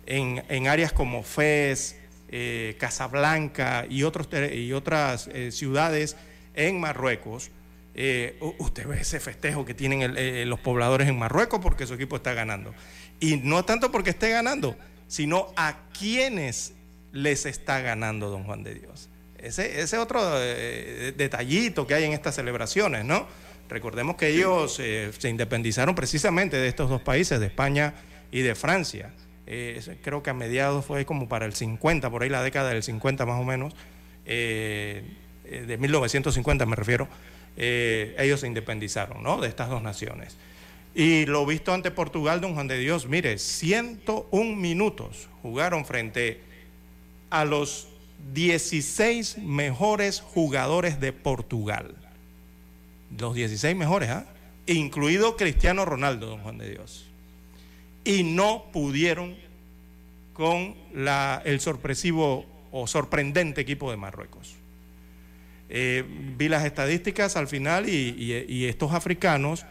en, 0.07 0.44
en 0.48 0.68
áreas 0.68 0.92
como 0.92 1.22
Fez, 1.24 1.96
eh, 2.28 2.74
Casablanca 2.78 3.86
y, 3.88 4.02
otros, 4.02 4.28
y 4.52 4.72
otras 4.72 5.28
eh, 5.32 5.52
ciudades 5.52 6.16
en 6.54 6.80
Marruecos, 6.80 7.50
eh, 7.99 8.36
usted 8.59 8.86
ve 8.86 9.01
ese 9.01 9.20
festejo 9.20 9.64
que 9.64 9.72
tienen 9.72 10.14
eh, 10.18 10.44
los 10.44 10.61
pobladores 10.61 11.09
en 11.09 11.18
Marruecos 11.18 11.61
porque 11.62 11.86
su 11.86 11.94
equipo 11.94 12.16
está 12.16 12.34
ganando. 12.34 12.74
Y 13.20 13.38
no 13.38 13.64
tanto 13.64 13.90
porque 13.90 14.11
esté 14.11 14.28
ganando, 14.28 14.76
sino 15.09 15.47
a 15.57 15.78
quienes 15.99 16.74
les 17.12 17.47
está 17.47 17.80
ganando 17.80 18.28
don 18.28 18.44
Juan 18.44 18.62
de 18.62 18.74
Dios. 18.74 19.09
Ese, 19.38 19.80
ese 19.80 19.97
otro 19.97 20.20
eh, 20.34 21.14
detallito 21.16 21.86
que 21.86 21.94
hay 21.94 22.05
en 22.05 22.12
estas 22.12 22.34
celebraciones, 22.34 23.07
¿no? 23.07 23.26
Recordemos 23.70 24.16
que 24.16 24.28
ellos 24.28 24.74
se 24.74 25.28
independizaron 25.28 25.94
precisamente 25.94 26.59
de 26.59 26.68
estos 26.68 26.90
dos 26.90 27.01
países, 27.01 27.40
de 27.40 27.47
España 27.47 27.94
y 28.30 28.42
de 28.42 28.55
Francia. 28.55 29.12
creo 30.03 30.22
que 30.22 30.30
a 30.30 30.34
mediados 30.34 30.84
fue 30.84 31.05
como 31.05 31.28
para 31.28 31.47
el 31.47 31.55
50, 31.55 32.09
por 32.09 32.22
ahí 32.22 32.28
la 32.28 32.42
década 32.42 32.70
del 32.70 32.84
50 32.84 33.26
más 33.26 33.40
o 33.40 33.44
menos, 33.44 33.74
de 34.24 35.03
1950 35.80 36.64
me 36.64 36.76
refiero. 36.76 37.09
Eh, 37.57 38.14
ellos 38.18 38.40
se 38.40 38.46
independizaron 38.46 39.22
¿no? 39.22 39.40
de 39.40 39.48
estas 39.48 39.70
dos 39.70 39.82
naciones. 39.82 40.36
Y 40.94 41.26
lo 41.26 41.44
visto 41.44 41.74
ante 41.74 41.90
Portugal, 41.90 42.40
don 42.40 42.54
Juan 42.54 42.68
de 42.68 42.78
Dios, 42.78 43.07
mire, 43.07 43.38
101 43.38 44.57
minutos 44.57 45.28
jugaron 45.42 45.84
frente 45.84 46.40
a 47.28 47.44
los 47.44 47.88
16 48.32 49.38
mejores 49.38 50.20
jugadores 50.20 50.98
de 51.00 51.12
Portugal. 51.12 51.94
Los 53.18 53.34
16 53.34 53.76
mejores, 53.76 54.09
¿ah? 54.09 54.26
Incluido 54.66 55.36
Cristiano 55.36 55.84
Ronaldo, 55.84 56.26
don 56.26 56.40
Juan 56.40 56.59
de 56.59 56.70
Dios. 56.70 57.07
Y 58.04 58.22
no 58.22 58.64
pudieron 58.72 59.36
con 60.32 60.74
la, 60.94 61.42
el 61.44 61.61
sorpresivo 61.61 62.46
o 62.72 62.86
sorprendente 62.86 63.61
equipo 63.61 63.90
de 63.90 63.96
Marruecos. 63.96 64.55
Eh, 65.68 66.04
vi 66.36 66.48
las 66.48 66.64
estadísticas 66.64 67.36
al 67.36 67.48
final 67.48 67.88
y, 67.88 68.66
estos 68.66 68.92
africanos 68.92 69.66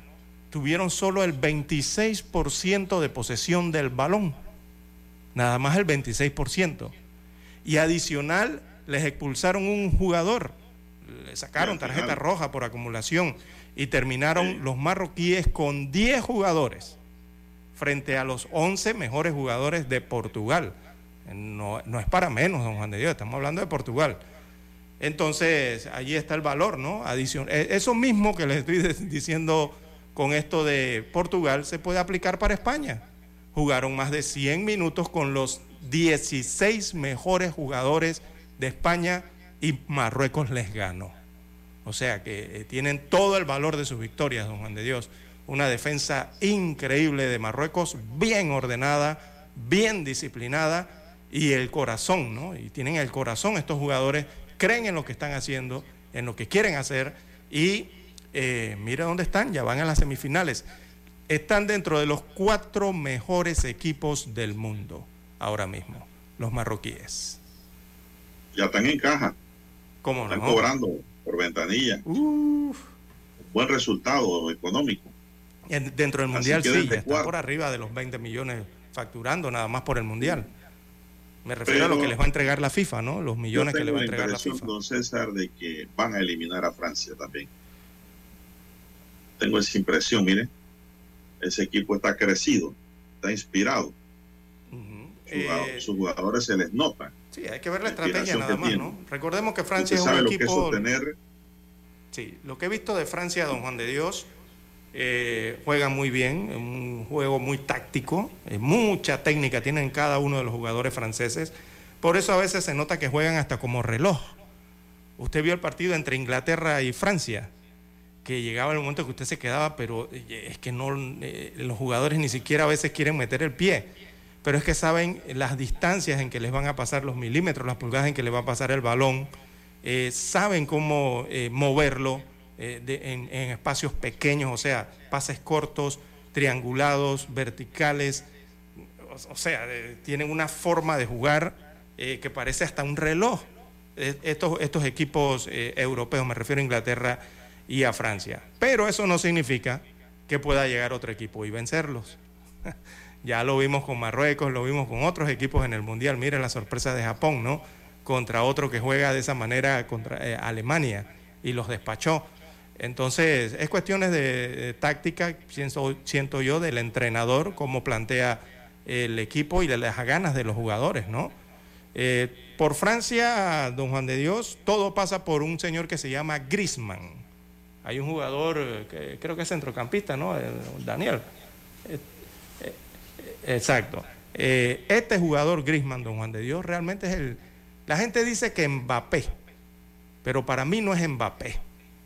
tuvieron 0.49 0.89
solo 0.89 1.23
el 1.23 1.39
26% 1.39 2.99
de 2.99 3.09
posesión 3.09 3.71
del 3.71 3.89
balón, 3.89 4.35
nada 5.33 5.59
más 5.59 5.77
el 5.77 5.85
26%. 5.85 6.91
Y 7.65 7.77
adicional 7.77 8.61
les 8.87 9.03
expulsaron 9.05 9.67
un 9.67 9.91
jugador, 9.97 10.51
le 11.25 11.35
sacaron 11.35 11.79
tarjeta 11.79 12.15
roja 12.15 12.51
por 12.51 12.63
acumulación 12.63 13.35
y 13.75 13.87
terminaron 13.87 14.63
los 14.63 14.77
marroquíes 14.77 15.47
con 15.47 15.91
10 15.91 16.21
jugadores 16.21 16.97
frente 17.75 18.17
a 18.17 18.23
los 18.23 18.47
11 18.51 18.93
mejores 18.93 19.33
jugadores 19.33 19.89
de 19.89 20.01
Portugal. 20.01 20.73
No, 21.33 21.81
no 21.85 21.99
es 21.99 22.05
para 22.07 22.29
menos, 22.29 22.63
don 22.63 22.77
Juan 22.77 22.91
de 22.91 22.99
Dios, 22.99 23.11
estamos 23.11 23.35
hablando 23.35 23.61
de 23.61 23.67
Portugal. 23.67 24.17
Entonces, 24.99 25.87
allí 25.87 26.15
está 26.15 26.35
el 26.35 26.41
valor, 26.41 26.77
¿no? 26.77 27.05
Adición, 27.05 27.47
e, 27.49 27.67
eso 27.71 27.93
mismo 27.93 28.35
que 28.35 28.45
les 28.45 28.57
estoy 28.57 28.79
diciendo 29.07 29.75
con 30.13 30.33
esto 30.33 30.63
de 30.63 31.07
Portugal 31.11 31.65
se 31.65 31.79
puede 31.79 31.99
aplicar 31.99 32.39
para 32.39 32.53
España. 32.53 33.03
Jugaron 33.53 33.95
más 33.95 34.11
de 34.11 34.23
100 34.23 34.65
minutos 34.65 35.09
con 35.09 35.33
los 35.33 35.61
16 35.89 36.93
mejores 36.93 37.53
jugadores 37.53 38.21
de 38.57 38.67
España 38.67 39.23
y 39.61 39.79
Marruecos 39.87 40.49
les 40.49 40.73
ganó. 40.73 41.11
O 41.83 41.93
sea 41.93 42.23
que 42.23 42.61
eh, 42.61 42.65
tienen 42.65 42.99
todo 43.09 43.37
el 43.37 43.45
valor 43.45 43.77
de 43.77 43.85
sus 43.85 43.99
victorias, 43.99 44.47
don 44.47 44.59
Juan 44.59 44.73
de 44.73 44.83
Dios. 44.83 45.09
Una 45.47 45.67
defensa 45.67 46.31
increíble 46.41 47.27
de 47.27 47.37
Marruecos, 47.37 47.97
bien 48.17 48.51
ordenada, 48.51 49.51
bien 49.55 50.03
disciplinada 50.03 50.89
y 51.31 51.51
el 51.51 51.69
corazón, 51.69 52.33
¿no? 52.33 52.55
Y 52.55 52.69
tienen 52.69 52.95
el 52.95 53.11
corazón 53.11 53.57
estos 53.57 53.77
jugadores 53.77 54.25
creen 54.57 54.85
en 54.85 54.95
lo 54.95 55.05
que 55.05 55.11
están 55.11 55.33
haciendo, 55.33 55.83
en 56.13 56.25
lo 56.25 56.35
que 56.35 56.47
quieren 56.47 56.75
hacer 56.75 57.13
y 57.49 57.87
eh, 58.33 58.77
mira 58.79 59.05
dónde 59.05 59.23
están, 59.23 59.53
ya 59.53 59.63
van 59.63 59.79
a 59.79 59.85
las 59.85 59.99
semifinales. 59.99 60.65
Están 61.27 61.67
dentro 61.67 61.99
de 61.99 62.05
los 62.05 62.21
cuatro 62.21 62.93
mejores 62.93 63.63
equipos 63.63 64.33
del 64.33 64.53
mundo 64.53 65.07
ahora 65.39 65.67
mismo, 65.67 66.05
los 66.37 66.51
marroquíes. 66.51 67.39
Ya 68.55 68.65
están 68.65 68.85
en 68.85 68.99
caja. 68.99 69.33
¿Cómo 70.01 70.25
están 70.25 70.39
cobrando 70.39 70.99
por 71.25 71.35
ventanilla. 71.37 71.99
Buen 72.05 73.67
resultado 73.67 74.51
económico. 74.51 75.09
dentro 75.67 76.21
del 76.21 76.31
Mundial 76.31 76.63
sí, 76.63 76.87
está 76.89 77.23
por 77.23 77.35
arriba 77.35 77.71
de 77.71 77.79
los 77.79 77.93
20 77.93 78.19
millones 78.19 78.63
facturando 78.93 79.49
nada 79.51 79.67
más 79.67 79.81
por 79.81 79.97
el 79.97 80.03
Mundial. 80.03 80.45
Me 81.45 81.53
refiero 81.53 81.85
a 81.85 81.87
lo 81.87 82.01
que 82.01 82.07
les 82.07 82.17
va 82.17 82.23
a 82.23 82.25
entregar 82.25 82.59
la 82.59 82.71
FIFA, 82.71 83.03
¿no? 83.03 83.21
Los 83.21 83.37
millones 83.37 83.75
que 83.75 83.83
le 83.83 83.91
va 83.91 83.99
a 83.99 84.01
entregar 84.01 84.29
la 84.29 84.39
FIFA. 84.39 84.65
don 84.65 84.81
César, 84.81 85.31
de 85.31 85.49
que 85.49 85.87
van 85.95 86.15
a 86.15 86.19
eliminar 86.19 86.65
a 86.65 86.71
Francia 86.71 87.13
también. 87.15 87.47
Tengo 89.37 89.59
esa 89.59 89.77
impresión, 89.77 90.25
mire. 90.25 90.49
Ese 91.41 91.63
equipo 91.63 91.95
está 91.95 92.17
crecido, 92.17 92.73
está 93.15 93.31
inspirado. 93.31 93.93
Eh, 95.27 95.77
sus, 95.79 95.95
jugadores 95.95 96.45
se 96.45 96.57
les 96.57 96.73
nota. 96.73 97.11
Sí, 97.31 97.47
hay 97.47 97.59
que 97.59 97.69
ver 97.69 97.83
la, 97.83 97.89
estrategia 97.89 98.37
nada 98.37 98.57
más, 98.57 98.77
¿no? 98.77 98.97
Recordemos 99.09 99.53
que 99.53 99.63
Francia 99.63 99.95
es 99.95 100.03
un 100.03 100.27
equipo. 100.27 100.71
Sí, 102.11 102.37
lo 102.43 102.57
que 102.57 102.65
he 102.65 102.69
visto 102.69 102.95
de 102.95 103.05
Francia, 103.05 103.45
don 103.45 103.61
Juan 103.61 103.77
de 103.77 103.85
Dios, 103.87 104.25
eh, 104.97 105.59
juegan 105.65 105.93
muy 105.93 106.09
bien, 106.09 106.55
un 106.55 107.05
juego 107.09 107.37
muy 107.37 107.57
táctico, 107.57 108.31
eh, 108.45 108.57
mucha 108.57 109.23
técnica 109.23 109.59
tienen 109.61 109.89
cada 109.89 110.19
uno 110.19 110.37
de 110.37 110.45
los 110.45 110.53
jugadores 110.53 110.93
franceses. 110.93 111.51
Por 111.99 112.15
eso 112.15 112.31
a 112.31 112.37
veces 112.37 112.63
se 112.63 112.73
nota 112.73 112.97
que 112.97 113.09
juegan 113.09 113.35
hasta 113.35 113.57
como 113.57 113.83
reloj. 113.83 114.21
Usted 115.17 115.43
vio 115.43 115.51
el 115.51 115.59
partido 115.59 115.95
entre 115.95 116.15
Inglaterra 116.15 116.81
y 116.81 116.93
Francia, 116.93 117.49
que 118.23 118.41
llegaba 118.41 118.71
el 118.71 118.79
momento 118.79 119.03
que 119.03 119.11
usted 119.11 119.25
se 119.25 119.37
quedaba, 119.37 119.75
pero 119.75 120.07
eh, 120.13 120.47
es 120.51 120.59
que 120.59 120.71
no, 120.71 120.91
los 120.91 121.77
jugadores 121.77 122.17
ni 122.17 122.29
siquiera 122.29 122.63
a 122.63 122.67
veces 122.67 122.91
quieren 122.91 123.17
meter 123.17 123.43
el 123.43 123.51
pie, 123.51 123.87
pero 124.43 124.57
es 124.57 124.63
que 124.63 124.73
saben 124.73 125.21
las 125.33 125.57
distancias 125.57 126.21
en 126.21 126.29
que 126.29 126.39
les 126.39 126.53
van 126.53 126.67
a 126.67 126.77
pasar 126.77 127.03
los 127.03 127.17
milímetros, 127.17 127.67
las 127.67 127.75
pulgadas 127.75 128.07
en 128.07 128.13
que 128.13 128.23
les 128.23 128.33
va 128.33 128.39
a 128.39 128.45
pasar 128.45 128.71
el 128.71 128.79
balón, 128.79 129.27
saben 130.11 130.65
cómo 130.65 131.27
moverlo 131.51 132.21
eh, 132.57 132.81
en, 133.03 133.51
espacios 133.51 133.91
pequeños, 133.91 134.51
o 134.51 134.57
sea, 134.57 134.89
pases 135.09 135.39
cortos, 135.39 135.99
triangulados, 136.31 137.33
verticales, 137.33 138.23
o, 139.29 139.35
sea, 139.35 139.65
tienen 140.03 140.31
una 140.31 140.47
forma 140.47 140.97
de 140.97 141.05
jugar 141.05 141.53
eh, 141.97 142.19
que 142.21 142.29
parece 142.29 142.63
hasta 142.63 142.83
un 142.83 142.95
reloj. 142.95 143.41
Eh, 143.97 144.17
estos, 144.23 144.59
estos 144.61 144.85
equipos 144.85 145.49
europeos, 145.51 146.25
me 146.25 146.33
refiero 146.33 146.61
a 146.61 146.63
Inglaterra 146.63 147.19
y 147.67 147.83
a 147.83 147.93
Francia. 147.93 148.41
Pero 148.59 148.87
eso 148.87 149.05
no 149.05 149.17
significa 149.17 149.81
que 150.27 150.39
pueda 150.39 150.67
llegar 150.67 150.93
otro 150.93 151.11
equipo 151.11 151.45
y 151.45 151.49
vencerlos. 151.49 152.17
ya 153.23 153.43
lo 153.43 153.57
vimos 153.57 153.83
con 153.83 153.99
Marruecos, 153.99 154.51
lo 154.51 154.63
vimos 154.63 154.87
con 154.87 155.03
otros 155.03 155.29
equipos 155.29 155.65
en 155.65 155.73
el 155.73 155.81
Mundial. 155.81 156.17
Miren 156.17 156.41
la 156.41 156.49
sorpresa 156.49 156.93
de 156.93 157.03
Japón, 157.03 157.43
¿no? 157.43 157.61
Contra 158.03 158.43
otro 158.43 158.69
que 158.69 158.79
juega 158.79 159.13
de 159.13 159.19
esa 159.19 159.33
manera 159.33 159.87
contra 159.87 160.17
Alemania 160.39 161.05
y 161.43 161.53
los 161.53 161.67
despachó. 161.67 162.25
Entonces, 162.77 163.55
es 163.57 163.69
cuestiones 163.69 164.11
de, 164.11 164.75
táctica, 164.79 165.35
siento, 165.47 166.41
yo, 166.41 166.59
del 166.59 166.77
entrenador, 166.77 167.55
cómo 167.55 167.83
plantea 167.83 168.41
el 168.85 169.17
equipo 169.17 169.63
y 169.63 169.67
de 169.67 169.77
las 169.77 169.97
ganas 170.05 170.35
de 170.35 170.43
los 170.43 170.55
jugadores, 170.55 171.07
¿no? 171.07 171.31
Eh, 171.93 172.27
por 172.57 172.75
Francia, 172.75 173.71
don 173.71 173.89
Juan 173.89 174.05
de 174.05 174.17
Dios, 174.17 174.57
todo 174.65 174.93
pasa 174.93 175.23
por 175.23 175.41
un 175.41 175.59
señor 175.59 175.87
que 175.87 175.97
se 175.97 176.09
llama 176.09 176.39
Grisman. 176.39 177.23
Hay 177.85 177.99
un 177.99 178.09
jugador 178.09 178.57
eh, 178.59 178.87
que 178.89 179.17
creo 179.19 179.35
que 179.35 179.43
es 179.43 179.49
centrocampista, 179.49 180.17
¿no? 180.17 180.37
Eh, 180.37 180.43
Daniel. 180.79 181.21
exacto. 183.47 184.03
este 184.33 185.17
jugador 185.17 185.63
Grisman, 185.63 186.03
don 186.03 186.17
Juan 186.17 186.33
de 186.33 186.41
Dios, 186.41 186.65
realmente 186.65 187.07
es 187.07 187.13
el... 187.13 187.37
La 187.87 187.95
gente 187.95 188.25
dice 188.25 188.51
que 188.51 188.67
Mbappé, 188.67 189.25
pero 190.23 190.45
para 190.45 190.65
mí 190.65 190.81
no 190.81 190.93
es 190.93 191.07
Mbappé. 191.07 191.64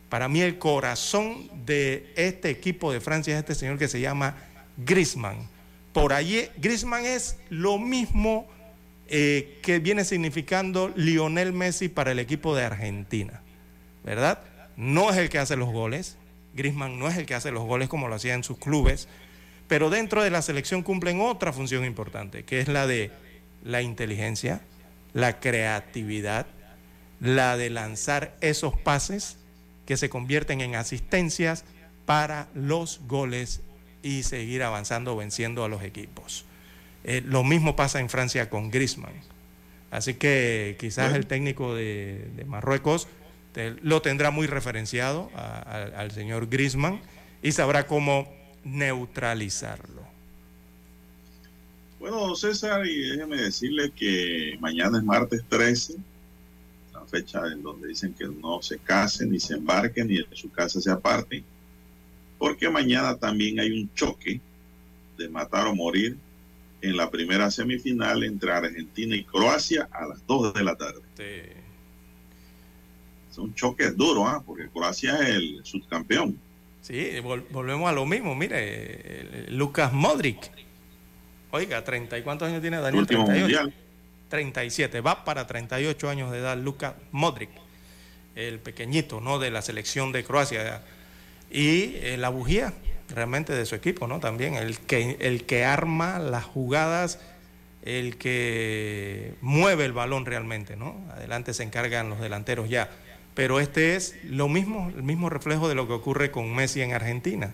Para 0.10 0.28
mí 0.28 0.42
el 0.42 0.58
corazón 0.58 1.50
de 1.66 2.12
este 2.16 2.50
equipo 2.50 2.92
de 2.92 3.00
Francia 3.00 3.36
es 3.36 3.40
este 3.40 3.56
señor 3.56 3.78
que 3.78 3.88
se 3.88 4.02
llama 4.02 4.36
Grisman. 4.78 5.38
Por 5.94 6.14
allí, 6.14 6.48
Grisman 6.58 7.06
es 7.06 7.38
lo 7.50 7.78
mismo 7.78 8.48
eh, 9.08 9.60
que 9.62 9.80
viene 9.80 10.04
significando 10.04 10.92
Lionel 10.96 11.54
Messi 11.54 11.90
para 11.90 12.12
el 12.12 12.20
equipo 12.20 12.56
de 12.56 12.64
Argentina, 12.64 13.42
¿verdad? 14.04 14.40
No 14.78 15.10
es 15.10 15.18
el 15.18 15.30
que 15.30 15.40
hace 15.40 15.56
los 15.56 15.70
goles, 15.70 16.18
Grisman 16.54 17.00
no 17.00 17.08
es 17.08 17.18
el 17.18 17.26
que 17.26 17.36
hace 17.36 17.52
los 17.52 17.64
goles 17.64 17.90
como 17.90 18.08
lo 18.08 18.16
hacía 18.16 18.34
en 18.34 18.44
sus 18.44 18.60
clubes, 18.60 19.08
pero 19.68 19.90
dentro 19.90 20.24
de 20.24 20.30
la 20.30 20.42
selección 20.42 20.84
cumplen 20.84 21.22
otra 21.22 21.54
función 21.54 21.86
importante, 21.86 22.46
que 22.46 22.60
es 22.60 22.68
la 22.68 22.86
de 22.86 23.12
la 23.64 23.82
inteligencia, 23.82 24.62
la 25.14 25.40
creatividad, 25.40 26.46
la 27.20 27.58
de 27.58 27.70
lanzar 27.72 28.36
esos 28.42 28.76
pases 28.78 29.39
que 29.90 29.98
se 29.98 30.08
convierten 30.08 30.62
en 30.62 30.76
asistencias 30.76 31.66
para 32.06 32.48
los 32.54 33.02
goles 33.08 33.62
y 34.04 34.22
seguir 34.22 34.62
avanzando, 34.62 35.18
venciendo 35.18 35.64
a 35.64 35.68
los 35.68 35.82
equipos. 35.82 36.46
Eh, 37.04 37.24
lo 37.26 37.44
mismo 37.44 37.76
pasa 37.76 38.00
en 38.00 38.08
Francia 38.08 38.52
con 38.52 38.70
Griezmann. 38.70 39.16
Así 39.90 40.14
que 40.14 40.78
quizás 40.80 41.16
el 41.16 41.26
técnico 41.26 41.74
de, 41.74 42.30
Marruecos 42.46 43.08
lo 43.82 44.04
tendrá 44.04 44.30
muy 44.30 44.46
referenciado 44.46 45.32
al 45.34 46.12
señor 46.12 46.50
Grisman 46.50 47.02
y 47.42 47.52
sabrá 47.52 47.88
cómo 47.88 48.32
neutralizarlo. 48.64 50.04
Bueno, 52.00 52.36
César, 52.36 52.86
y 52.86 53.10
déjeme 53.10 53.38
decirle 53.38 53.92
que 53.96 54.56
mañana 54.60 55.00
es 55.00 55.04
martes 55.04 55.42
13, 55.50 55.96
la 55.96 56.04
fecha 57.10 57.42
en 57.48 57.64
donde 57.64 57.88
dicen 57.88 58.14
que 58.14 58.26
no 58.26 58.62
se 58.62 58.78
casen, 58.78 59.32
ni 59.32 59.40
se 59.40 59.56
embarquen, 59.56 60.08
ni 60.08 60.18
en 60.18 60.26
su 60.34 60.50
casa 60.52 60.80
se 60.80 60.92
aparten, 60.92 61.44
porque 62.38 62.70
mañana 62.70 63.18
también 63.18 63.60
hay 63.60 63.72
un 63.72 63.94
choque 63.94 64.40
de 65.18 65.30
matar 65.30 65.68
o 65.68 65.76
morir 65.76 66.18
en 66.82 66.96
la 66.96 67.10
primera 67.12 67.52
semifinal 67.52 68.24
entre 68.24 68.52
Argentina 68.52 69.16
y 69.16 69.24
Croacia 69.24 69.90
a 69.92 70.08
las 70.08 70.26
2 70.26 70.54
de 70.54 70.64
la 70.64 70.76
tarde. 70.76 71.02
Sí. 71.18 71.24
Es 73.30 73.38
un 73.38 73.54
choque 73.54 73.92
duro, 73.92 74.26
¿ah? 74.26 74.42
porque 74.46 74.70
Croacia 74.70 75.20
es 75.20 75.30
el 75.36 75.60
subcampeón. 75.64 76.40
Sí, 76.82 77.20
volvemos 77.52 77.90
a 77.90 77.92
lo 77.92 78.06
mismo. 78.06 78.34
Mire, 78.36 79.50
Lucas 79.50 79.92
Modric. 79.92 80.50
Oiga, 81.52 81.84
30, 81.84 82.18
¿y 82.18 82.22
cuántos 82.24 82.48
años 82.48 82.62
tiene 82.62 82.78
Daniel? 82.78 83.02
Último 83.02 83.26
38. 83.26 83.74
37, 84.30 85.02
va 85.02 85.26
para 85.26 85.48
38 85.48 86.10
años 86.10 86.32
de 86.32 86.38
edad 86.38 86.58
Lucas 86.58 86.94
Modric, 87.12 87.50
el 88.36 88.60
pequeñito, 88.60 89.20
¿no? 89.20 89.40
De 89.40 89.52
la 89.52 89.62
selección 89.62 90.12
de 90.12 90.24
Croacia. 90.24 90.84
Y 91.52 91.96
eh, 91.96 92.16
la 92.18 92.30
bujía 92.30 92.74
realmente 93.10 93.54
de 93.54 93.66
su 93.66 93.76
equipo, 93.76 94.08
¿no? 94.08 94.20
También 94.20 94.54
el 94.56 94.78
que, 94.80 95.18
el 95.20 95.46
que 95.46 95.66
arma 95.66 96.20
las 96.20 96.44
jugadas, 96.44 97.20
el 97.82 98.18
que 98.18 99.34
mueve 99.42 99.86
el 99.86 99.94
balón 99.94 100.26
realmente, 100.26 100.76
¿no? 100.76 100.96
Adelante 101.12 101.54
se 101.54 101.64
encargan 101.64 102.10
los 102.10 102.20
delanteros 102.20 102.70
ya. 102.70 102.90
Pero 103.34 103.60
este 103.60 103.96
es 103.96 104.16
lo 104.24 104.48
mismo, 104.48 104.92
el 104.96 105.04
mismo 105.04 105.30
reflejo 105.30 105.70
de 105.70 105.76
lo 105.76 105.88
que 105.88 105.94
ocurre 105.94 106.30
con 106.30 106.54
Messi 106.54 106.82
en 106.82 106.94
Argentina. 106.94 107.54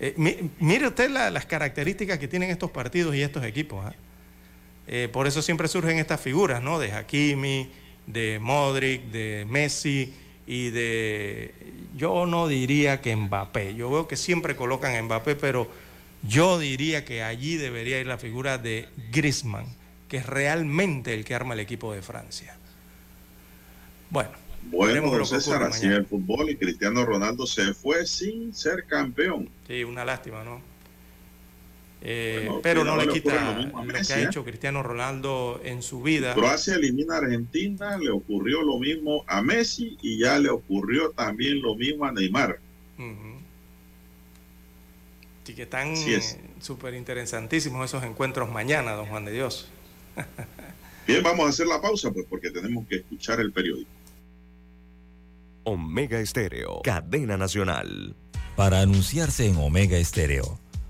Eh, 0.00 0.50
mire 0.58 0.88
usted 0.88 1.08
las 1.08 1.46
características 1.46 2.18
que 2.18 2.28
tienen 2.28 2.50
estos 2.50 2.70
partidos 2.70 3.14
y 3.14 3.22
estos 3.22 3.44
equipos. 3.44 3.86
¿ah? 3.86 3.94
Eh, 4.86 5.08
por 5.12 5.26
eso 5.26 5.42
siempre 5.42 5.68
surgen 5.68 5.98
estas 5.98 6.20
figuras, 6.20 6.62
¿no? 6.62 6.78
De 6.78 6.92
Hakimi, 6.92 7.70
de 8.06 8.38
Modric, 8.40 9.04
de 9.04 9.46
Messi 9.48 10.12
y 10.46 10.70
de... 10.70 11.54
Yo 11.96 12.26
no 12.26 12.48
diría 12.48 13.00
que 13.00 13.14
Mbappé. 13.14 13.74
Yo 13.74 13.90
veo 13.90 14.08
que 14.08 14.16
siempre 14.16 14.56
colocan 14.56 14.94
a 14.94 15.02
Mbappé, 15.02 15.36
pero 15.36 15.68
yo 16.22 16.58
diría 16.58 17.04
que 17.04 17.22
allí 17.22 17.56
debería 17.56 18.00
ir 18.00 18.06
la 18.06 18.18
figura 18.18 18.58
de 18.58 18.88
Griezmann, 19.10 19.66
que 20.08 20.18
es 20.18 20.26
realmente 20.26 21.14
el 21.14 21.24
que 21.24 21.34
arma 21.34 21.54
el 21.54 21.60
equipo 21.60 21.92
de 21.92 22.02
Francia. 22.02 22.56
Bueno. 24.10 24.30
Bueno, 24.70 25.24
César, 25.26 25.62
así 25.62 25.86
el 25.86 26.06
fútbol 26.06 26.48
y 26.48 26.56
Cristiano 26.56 27.04
Ronaldo 27.04 27.46
se 27.46 27.74
fue 27.74 28.06
sin 28.06 28.54
ser 28.54 28.86
campeón. 28.86 29.50
Sí, 29.66 29.84
una 29.84 30.06
lástima, 30.06 30.42
¿no? 30.42 30.73
Eh, 32.06 32.50
pero 32.62 32.84
no 32.84 32.98
le 32.98 33.08
quita 33.08 33.58
lo, 33.58 33.86
que 33.86 34.12
ha 34.12 34.22
hecho 34.22 34.44
Cristiano 34.44 34.82
Ronaldo 34.82 35.58
en 35.64 35.82
su 35.82 36.02
vida. 36.02 36.34
Croacia 36.34 36.74
elimina 36.74 37.14
a 37.14 37.18
Argentina, 37.18 37.96
le 37.96 38.10
ocurrió 38.10 38.60
lo 38.62 38.78
mismo 38.78 39.24
a 39.26 39.40
Messi 39.40 39.96
y 40.02 40.18
ya 40.18 40.38
le 40.38 40.50
ocurrió 40.50 41.12
también 41.12 41.62
lo 41.62 41.74
mismo 41.74 42.04
a 42.04 42.12
Neymar. 42.12 42.60
Sí, 45.44 45.54
que 45.54 45.62
están 45.62 45.94
súper 46.60 46.94
interesantísimos 46.94 47.86
esos 47.86 48.04
encuentros 48.04 48.50
mañana, 48.50 48.92
don 48.92 49.06
Juan 49.06 49.24
de 49.24 49.32
Dios. 49.32 49.68
Bien, 51.06 51.22
vamos 51.22 51.46
a 51.46 51.48
hacer 51.48 51.66
la 51.66 51.80
pausa, 51.80 52.10
pues, 52.12 52.26
porque 52.28 52.50
tenemos 52.50 52.86
que 52.86 52.96
escuchar 52.96 53.40
el 53.40 53.52
periódico. 53.52 53.90
Omega 55.64 56.20
Estéreo, 56.20 56.82
cadena 56.82 57.38
nacional. 57.38 58.14
Para 58.56 58.80
anunciarse 58.80 59.46
en 59.48 59.56
Omega 59.56 59.96
Estéreo, 59.96 60.60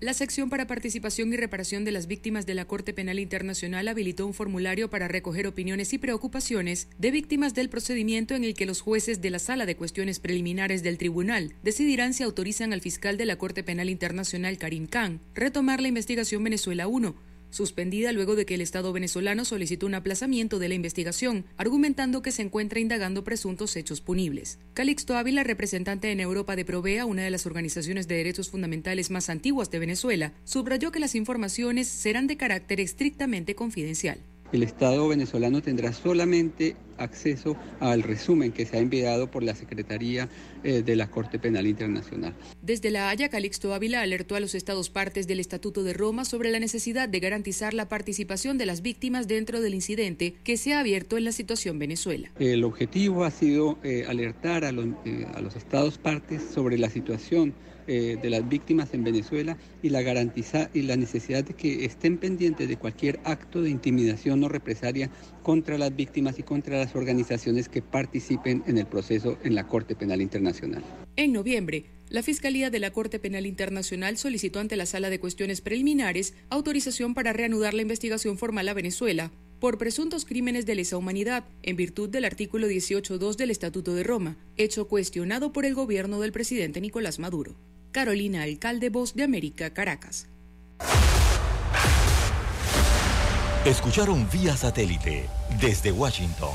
La 0.00 0.14
sección 0.14 0.48
para 0.48 0.66
participación 0.66 1.30
y 1.30 1.36
reparación 1.36 1.84
de 1.84 1.92
las 1.92 2.06
víctimas 2.06 2.46
de 2.46 2.54
la 2.54 2.64
Corte 2.64 2.94
Penal 2.94 3.18
Internacional 3.18 3.86
habilitó 3.86 4.26
un 4.26 4.32
formulario 4.32 4.88
para 4.88 5.08
recoger 5.08 5.46
opiniones 5.46 5.92
y 5.92 5.98
preocupaciones 5.98 6.88
de 6.96 7.10
víctimas 7.10 7.52
del 7.52 7.68
procedimiento 7.68 8.34
en 8.34 8.44
el 8.44 8.54
que 8.54 8.64
los 8.64 8.80
jueces 8.80 9.20
de 9.20 9.28
la 9.28 9.38
Sala 9.38 9.66
de 9.66 9.76
Cuestiones 9.76 10.18
Preliminares 10.18 10.82
del 10.82 10.96
Tribunal 10.96 11.52
decidirán 11.62 12.14
si 12.14 12.22
autorizan 12.22 12.72
al 12.72 12.80
fiscal 12.80 13.18
de 13.18 13.26
la 13.26 13.36
Corte 13.36 13.62
Penal 13.62 13.90
Internacional 13.90 14.56
Karim 14.56 14.86
Khan 14.86 15.20
retomar 15.34 15.82
la 15.82 15.88
investigación 15.88 16.42
Venezuela 16.44 16.88
1 16.88 17.14
suspendida 17.50 18.12
luego 18.12 18.36
de 18.36 18.46
que 18.46 18.54
el 18.54 18.60
Estado 18.60 18.92
venezolano 18.92 19.44
solicitó 19.44 19.86
un 19.86 19.94
aplazamiento 19.94 20.58
de 20.58 20.68
la 20.68 20.74
investigación, 20.74 21.44
argumentando 21.56 22.22
que 22.22 22.32
se 22.32 22.42
encuentra 22.42 22.80
indagando 22.80 23.24
presuntos 23.24 23.76
hechos 23.76 24.00
punibles. 24.00 24.58
Calixto 24.74 25.16
Ávila, 25.16 25.44
representante 25.44 26.10
en 26.10 26.20
Europa 26.20 26.56
de 26.56 26.64
Provea, 26.64 27.06
una 27.06 27.22
de 27.22 27.30
las 27.30 27.46
organizaciones 27.46 28.08
de 28.08 28.16
derechos 28.16 28.50
fundamentales 28.50 29.10
más 29.10 29.30
antiguas 29.30 29.70
de 29.70 29.78
Venezuela, 29.78 30.32
subrayó 30.44 30.92
que 30.92 31.00
las 31.00 31.14
informaciones 31.14 31.88
serán 31.88 32.26
de 32.26 32.36
carácter 32.36 32.80
estrictamente 32.80 33.54
confidencial 33.54 34.18
el 34.52 34.62
Estado 34.62 35.06
venezolano 35.08 35.62
tendrá 35.62 35.92
solamente 35.92 36.76
acceso 37.00 37.56
al 37.80 38.02
resumen 38.02 38.52
que 38.52 38.66
se 38.66 38.76
ha 38.76 38.80
enviado 38.80 39.30
por 39.30 39.42
la 39.42 39.54
Secretaría 39.54 40.28
eh, 40.62 40.82
de 40.82 40.96
la 40.96 41.10
Corte 41.10 41.38
Penal 41.38 41.66
Internacional. 41.66 42.34
Desde 42.62 42.90
La 42.90 43.10
Haya, 43.10 43.28
Calixto 43.28 43.74
Ávila 43.74 44.02
alertó 44.02 44.36
a 44.36 44.40
los 44.40 44.54
Estados 44.54 44.90
partes 44.90 45.26
del 45.26 45.40
Estatuto 45.40 45.82
de 45.82 45.92
Roma 45.92 46.24
sobre 46.24 46.50
la 46.50 46.60
necesidad 46.60 47.08
de 47.08 47.20
garantizar 47.20 47.74
la 47.74 47.88
participación 47.88 48.58
de 48.58 48.66
las 48.66 48.82
víctimas 48.82 49.26
dentro 49.26 49.60
del 49.60 49.74
incidente 49.74 50.34
que 50.44 50.56
se 50.56 50.74
ha 50.74 50.80
abierto 50.80 51.16
en 51.16 51.24
la 51.24 51.32
situación 51.32 51.78
Venezuela. 51.78 52.30
El 52.38 52.64
objetivo 52.64 53.24
ha 53.24 53.30
sido 53.30 53.78
eh, 53.82 54.04
alertar 54.08 54.64
a 54.64 54.72
los, 54.72 54.86
eh, 55.04 55.26
a 55.34 55.40
los 55.40 55.56
Estados 55.56 55.98
partes 55.98 56.42
sobre 56.42 56.78
la 56.78 56.90
situación 56.90 57.54
eh, 57.92 58.18
de 58.22 58.30
las 58.30 58.48
víctimas 58.48 58.94
en 58.94 59.02
Venezuela 59.02 59.56
y 59.82 59.88
la 59.88 60.02
garantiza 60.02 60.70
y 60.72 60.82
la 60.82 60.96
necesidad 60.96 61.42
de 61.42 61.54
que 61.54 61.84
estén 61.84 62.18
pendientes 62.18 62.68
de 62.68 62.76
cualquier 62.76 63.18
acto 63.24 63.62
de 63.62 63.70
intimidación 63.70 64.44
o 64.44 64.48
represalia 64.48 65.10
contra 65.42 65.76
las 65.76 65.96
víctimas 65.96 66.38
y 66.38 66.44
contra 66.44 66.78
las 66.78 66.89
organizaciones 66.94 67.68
que 67.68 67.82
participen 67.82 68.62
en 68.66 68.78
el 68.78 68.86
proceso 68.86 69.38
en 69.44 69.54
la 69.54 69.66
Corte 69.66 69.94
Penal 69.94 70.20
Internacional. 70.20 70.82
En 71.16 71.32
noviembre, 71.32 71.86
la 72.08 72.22
Fiscalía 72.22 72.70
de 72.70 72.78
la 72.80 72.90
Corte 72.90 73.18
Penal 73.18 73.46
Internacional 73.46 74.16
solicitó 74.16 74.58
ante 74.58 74.76
la 74.76 74.86
Sala 74.86 75.10
de 75.10 75.20
Cuestiones 75.20 75.60
Preliminares 75.60 76.34
autorización 76.48 77.14
para 77.14 77.32
reanudar 77.32 77.74
la 77.74 77.82
investigación 77.82 78.36
formal 78.36 78.68
a 78.68 78.74
Venezuela 78.74 79.30
por 79.60 79.78
presuntos 79.78 80.24
crímenes 80.24 80.66
de 80.66 80.74
lesa 80.74 80.96
humanidad, 80.96 81.44
en 81.62 81.76
virtud 81.76 82.08
del 82.08 82.24
artículo 82.24 82.66
18.2 82.66 83.36
del 83.36 83.50
Estatuto 83.50 83.94
de 83.94 84.02
Roma, 84.02 84.36
hecho 84.56 84.88
cuestionado 84.88 85.52
por 85.52 85.66
el 85.66 85.74
gobierno 85.74 86.18
del 86.20 86.32
presidente 86.32 86.80
Nicolás 86.80 87.18
Maduro. 87.18 87.54
Carolina 87.92 88.42
Alcalde, 88.42 88.88
Voz 88.88 89.14
de 89.14 89.22
América, 89.22 89.70
Caracas. 89.74 90.28
Escucharon 93.66 94.26
vía 94.32 94.56
satélite 94.56 95.28
desde 95.60 95.92
Washington 95.92 96.54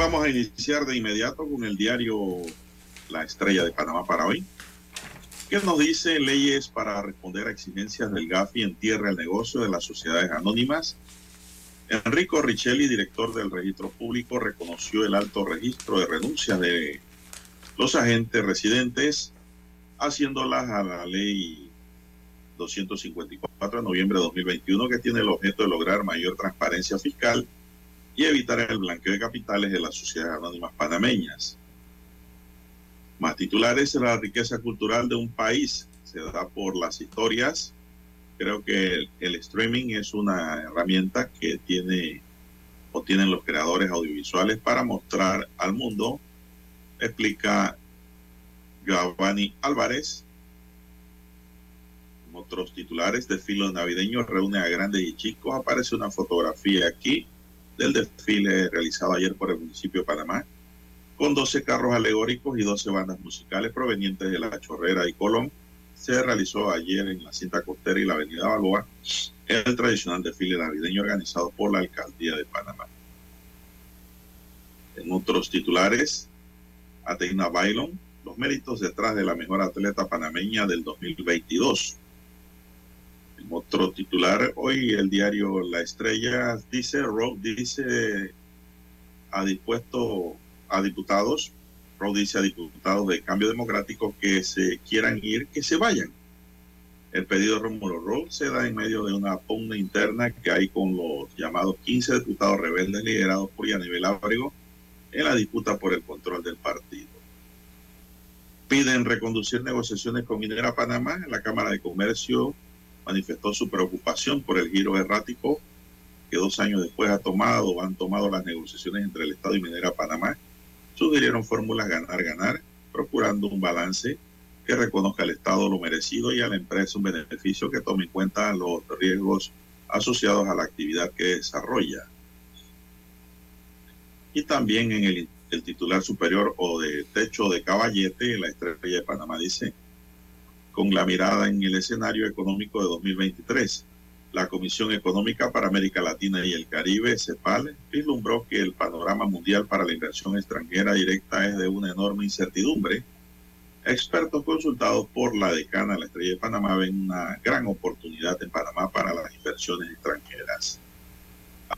Vamos 0.00 0.24
a 0.24 0.30
iniciar 0.30 0.86
de 0.86 0.96
inmediato 0.96 1.46
con 1.46 1.62
el 1.62 1.76
diario 1.76 2.16
La 3.10 3.22
Estrella 3.22 3.64
de 3.64 3.70
Panamá 3.70 4.02
para 4.06 4.24
hoy. 4.24 4.42
que 5.50 5.58
nos 5.58 5.78
dice 5.78 6.18
leyes 6.18 6.68
para 6.68 7.02
responder 7.02 7.46
a 7.46 7.50
exigencias 7.50 8.10
del 8.10 8.26
GAFI 8.26 8.62
en 8.62 8.74
tierra 8.76 9.10
el 9.10 9.16
negocio 9.16 9.60
de 9.60 9.68
las 9.68 9.84
sociedades 9.84 10.30
anónimas? 10.30 10.96
Enrico 11.90 12.40
Richelli, 12.40 12.88
director 12.88 13.34
del 13.34 13.50
registro 13.50 13.90
público, 13.90 14.38
reconoció 14.38 15.04
el 15.04 15.14
alto 15.14 15.44
registro 15.44 16.00
de 16.00 16.06
renuncias 16.06 16.58
de 16.58 16.98
los 17.76 17.94
agentes 17.94 18.42
residentes, 18.42 19.34
haciéndolas 19.98 20.70
a 20.70 20.82
la 20.82 21.04
ley 21.04 21.68
254 22.56 23.80
de 23.80 23.84
noviembre 23.84 24.18
de 24.18 24.24
2021, 24.24 24.88
que 24.88 24.98
tiene 24.98 25.20
el 25.20 25.28
objeto 25.28 25.64
de 25.64 25.68
lograr 25.68 26.04
mayor 26.04 26.36
transparencia 26.36 26.98
fiscal 26.98 27.46
y 28.20 28.26
evitar 28.26 28.60
el 28.60 28.76
blanqueo 28.76 29.14
de 29.14 29.18
capitales 29.18 29.72
de 29.72 29.80
las 29.80 29.94
sociedades 29.94 30.36
anónimas 30.36 30.72
panameñas. 30.76 31.56
Más 33.18 33.34
titulares, 33.34 33.94
la 33.94 34.18
riqueza 34.18 34.58
cultural 34.58 35.08
de 35.08 35.14
un 35.14 35.30
país 35.30 35.88
se 36.04 36.20
da 36.20 36.46
por 36.46 36.76
las 36.76 37.00
historias. 37.00 37.72
Creo 38.36 38.62
que 38.62 39.08
el, 39.20 39.34
streaming 39.36 39.94
es 39.94 40.12
una 40.12 40.60
herramienta 40.60 41.30
que 41.30 41.56
tiene 41.64 42.20
o 42.92 43.02
tienen 43.02 43.30
los 43.30 43.42
creadores 43.42 43.90
audiovisuales 43.90 44.58
para 44.58 44.84
mostrar 44.84 45.48
al 45.56 45.72
mundo, 45.72 46.20
explica 46.98 47.78
Giovanni 48.84 49.54
Álvarez. 49.62 50.26
Otros 52.34 52.74
titulares 52.74 53.26
de 53.28 53.38
filo 53.38 53.72
navideño 53.72 54.24
reúne 54.24 54.58
a 54.58 54.68
grandes 54.68 55.00
y 55.00 55.16
chicos. 55.16 55.54
Aparece 55.54 55.94
una 55.94 56.10
fotografía 56.10 56.86
aquí 56.86 57.26
del 57.80 57.94
desfile 57.94 58.68
realizado 58.68 59.14
ayer 59.14 59.34
por 59.34 59.50
el 59.50 59.58
municipio 59.58 60.02
de 60.02 60.06
Panamá, 60.06 60.44
con 61.16 61.34
12 61.34 61.62
carros 61.62 61.94
alegóricos 61.94 62.58
y 62.58 62.62
12 62.62 62.90
bandas 62.90 63.18
musicales 63.20 63.72
provenientes 63.72 64.30
de 64.30 64.38
La 64.38 64.60
Chorrera 64.60 65.08
y 65.08 65.14
Colón. 65.14 65.50
Se 65.94 66.22
realizó 66.22 66.70
ayer 66.70 67.08
en 67.08 67.24
la 67.24 67.32
cinta 67.32 67.62
costera 67.62 67.98
y 67.98 68.04
la 68.04 68.14
avenida 68.14 68.46
Balboa 68.48 68.86
el 69.46 69.76
tradicional 69.76 70.22
desfile 70.22 70.58
navideño 70.58 71.02
organizado 71.02 71.50
por 71.50 71.72
la 71.72 71.80
alcaldía 71.80 72.36
de 72.36 72.44
Panamá. 72.44 72.84
En 74.96 75.10
otros 75.10 75.50
titulares, 75.50 76.28
Ateina 77.04 77.48
Bailon, 77.48 77.98
los 78.24 78.38
méritos 78.38 78.80
detrás 78.80 79.16
de 79.16 79.24
la 79.24 79.34
mejor 79.34 79.62
atleta 79.62 80.06
panameña 80.06 80.66
del 80.66 80.84
2022 80.84 81.96
otro 83.50 83.92
titular, 83.92 84.52
hoy 84.56 84.90
el 84.90 85.10
diario 85.10 85.60
La 85.60 85.80
Estrella 85.80 86.56
dice, 86.70 87.02
Rob 87.02 87.38
dice 87.40 88.32
ha 89.32 89.44
dispuesto 89.44 90.36
a 90.68 90.82
diputados, 90.82 91.52
Rob 91.98 92.16
dice 92.16 92.38
a 92.38 92.42
diputados 92.42 93.06
de 93.08 93.22
Cambio 93.22 93.48
Democrático 93.48 94.14
que 94.20 94.42
se 94.42 94.78
quieran 94.78 95.20
ir, 95.22 95.46
que 95.48 95.62
se 95.62 95.76
vayan. 95.76 96.12
El 97.12 97.26
pedido 97.26 97.56
de 97.56 97.62
Rómulo 97.62 98.00
Rob 98.00 98.30
se 98.30 98.50
da 98.50 98.66
en 98.66 98.74
medio 98.74 99.04
de 99.04 99.12
una 99.12 99.36
pugna 99.36 99.76
interna 99.76 100.30
que 100.30 100.50
hay 100.50 100.68
con 100.68 100.96
los 100.96 101.34
llamados 101.36 101.76
15 101.84 102.20
diputados 102.20 102.60
rebeldes 102.60 103.02
liderados 103.02 103.50
por 103.50 103.66
Yanibel 103.66 104.04
Ábrego 104.04 104.52
en 105.12 105.24
la 105.24 105.34
disputa 105.34 105.76
por 105.76 105.92
el 105.92 106.02
control 106.02 106.42
del 106.42 106.56
partido. 106.56 107.08
Piden 108.68 109.04
reconducir 109.04 109.62
negociaciones 109.62 110.24
con 110.24 110.38
Minera 110.38 110.74
Panamá 110.74 111.20
en 111.24 111.32
la 111.32 111.42
Cámara 111.42 111.70
de 111.70 111.80
Comercio 111.80 112.54
manifestó 113.06 113.52
su 113.52 113.68
preocupación 113.68 114.42
por 114.42 114.58
el 114.58 114.70
giro 114.70 114.96
errático 114.96 115.60
que 116.30 116.36
dos 116.36 116.60
años 116.60 116.82
después 116.82 117.10
ha 117.10 117.18
tomado 117.18 117.82
han 117.82 117.94
tomado 117.94 118.30
las 118.30 118.44
negociaciones 118.44 119.04
entre 119.04 119.24
el 119.24 119.32
Estado 119.32 119.56
y 119.56 119.62
Minera 119.62 119.90
Panamá. 119.90 120.38
Sugirieron 120.94 121.44
fórmulas 121.44 121.88
ganar-ganar, 121.88 122.62
procurando 122.92 123.48
un 123.48 123.60
balance 123.60 124.18
que 124.66 124.76
reconozca 124.76 125.24
al 125.24 125.30
Estado 125.30 125.68
lo 125.68 125.80
merecido 125.80 126.32
y 126.32 126.40
a 126.40 126.48
la 126.48 126.56
empresa 126.56 126.98
un 126.98 127.04
beneficio 127.04 127.70
que 127.70 127.80
tome 127.80 128.04
en 128.04 128.10
cuenta 128.10 128.52
los 128.52 128.82
riesgos 129.00 129.50
asociados 129.88 130.46
a 130.46 130.54
la 130.54 130.64
actividad 130.64 131.10
que 131.10 131.36
desarrolla. 131.36 132.06
Y 134.32 134.44
también 134.44 134.92
en 134.92 135.04
el, 135.04 135.28
el 135.50 135.62
titular 135.62 136.02
superior 136.02 136.54
o 136.56 136.80
de 136.80 137.04
techo 137.04 137.48
de 137.48 137.62
caballete, 137.62 138.38
la 138.38 138.48
estrella 138.48 138.98
de 138.98 139.02
Panamá 139.02 139.38
dice, 139.38 139.74
con 140.72 140.90
la 140.90 141.04
mirada 141.04 141.48
en 141.48 141.62
el 141.62 141.74
escenario 141.74 142.26
económico 142.26 142.80
de 142.80 142.88
2023. 142.88 143.86
La 144.32 144.46
Comisión 144.46 144.92
Económica 144.92 145.50
para 145.50 145.66
América 145.66 146.00
Latina 146.00 146.44
y 146.46 146.52
el 146.52 146.68
Caribe, 146.68 147.18
CEPAL, 147.18 147.76
vislumbró 147.90 148.46
que 148.48 148.60
el 148.60 148.72
panorama 148.72 149.26
mundial 149.26 149.66
para 149.66 149.84
la 149.84 149.92
inversión 149.92 150.36
extranjera 150.36 150.94
directa 150.94 151.48
es 151.48 151.56
de 151.56 151.66
una 151.66 151.90
enorme 151.90 152.24
incertidumbre. 152.24 153.02
Expertos 153.84 154.44
consultados 154.44 155.08
por 155.12 155.36
la 155.36 155.52
decana 155.52 155.94
de 155.94 156.00
la 156.00 156.06
Estrella 156.06 156.30
de 156.30 156.36
Panamá 156.36 156.76
ven 156.76 157.06
una 157.06 157.40
gran 157.42 157.66
oportunidad 157.66 158.40
en 158.40 158.50
Panamá 158.50 158.88
para 158.90 159.12
las 159.12 159.34
inversiones 159.34 159.90
extranjeras. 159.90 160.78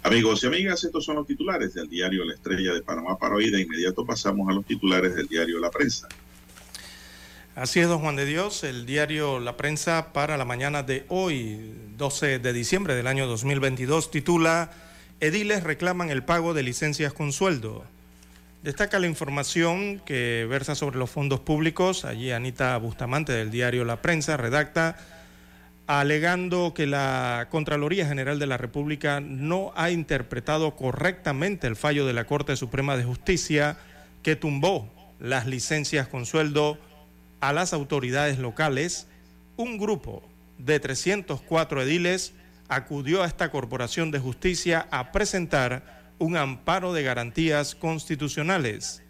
Amigos 0.02 0.42
y 0.42 0.46
amigas, 0.46 0.84
estos 0.84 1.04
son 1.04 1.16
los 1.16 1.26
titulares 1.26 1.74
del 1.74 1.88
diario 1.88 2.24
La 2.24 2.34
Estrella 2.34 2.74
de 2.74 2.82
Panamá 2.82 3.16
para 3.18 3.34
hoy. 3.34 3.50
De 3.50 3.60
inmediato 3.60 4.04
pasamos 4.04 4.48
a 4.48 4.52
los 4.52 4.66
titulares 4.66 5.14
del 5.14 5.28
diario 5.28 5.58
La 5.58 5.70
Prensa. 5.70 6.08
Así 7.54 7.80
es, 7.80 7.88
don 7.88 7.98
Juan 8.00 8.16
de 8.16 8.24
Dios, 8.24 8.64
el 8.64 8.86
diario 8.86 9.38
La 9.38 9.58
Prensa 9.58 10.14
para 10.14 10.38
la 10.38 10.46
mañana 10.46 10.82
de 10.82 11.04
hoy, 11.08 11.74
12 11.98 12.38
de 12.38 12.52
diciembre 12.54 12.94
del 12.94 13.06
año 13.06 13.26
2022, 13.26 14.10
titula 14.10 14.70
Ediles 15.20 15.62
reclaman 15.62 16.08
el 16.08 16.24
pago 16.24 16.54
de 16.54 16.62
licencias 16.62 17.12
con 17.12 17.30
sueldo. 17.30 17.84
Destaca 18.62 18.98
la 18.98 19.06
información 19.06 20.00
que 20.06 20.46
versa 20.48 20.74
sobre 20.74 20.96
los 20.96 21.10
fondos 21.10 21.40
públicos. 21.40 22.06
Allí 22.06 22.32
Anita 22.32 22.74
Bustamante 22.78 23.32
del 23.32 23.50
diario 23.50 23.84
La 23.84 24.00
Prensa 24.00 24.38
redacta 24.38 24.96
alegando 25.86 26.72
que 26.72 26.86
la 26.86 27.48
Contraloría 27.50 28.06
General 28.06 28.38
de 28.38 28.46
la 28.46 28.56
República 28.56 29.20
no 29.20 29.74
ha 29.76 29.90
interpretado 29.90 30.74
correctamente 30.74 31.66
el 31.66 31.76
fallo 31.76 32.06
de 32.06 32.14
la 32.14 32.24
Corte 32.24 32.56
Suprema 32.56 32.96
de 32.96 33.04
Justicia 33.04 33.76
que 34.22 34.36
tumbó 34.36 34.90
las 35.20 35.46
licencias 35.46 36.08
con 36.08 36.24
sueldo 36.24 36.78
a 37.42 37.52
las 37.52 37.72
autoridades 37.72 38.38
locales, 38.38 39.08
un 39.56 39.76
grupo 39.76 40.22
de 40.58 40.78
304 40.78 41.82
ediles 41.82 42.34
acudió 42.68 43.22
a 43.22 43.26
esta 43.26 43.50
Corporación 43.50 44.12
de 44.12 44.20
Justicia 44.20 44.86
a 44.92 45.10
presentar 45.10 46.12
un 46.20 46.36
amparo 46.36 46.92
de 46.92 47.02
garantías 47.02 47.74
constitucionales. 47.74 49.02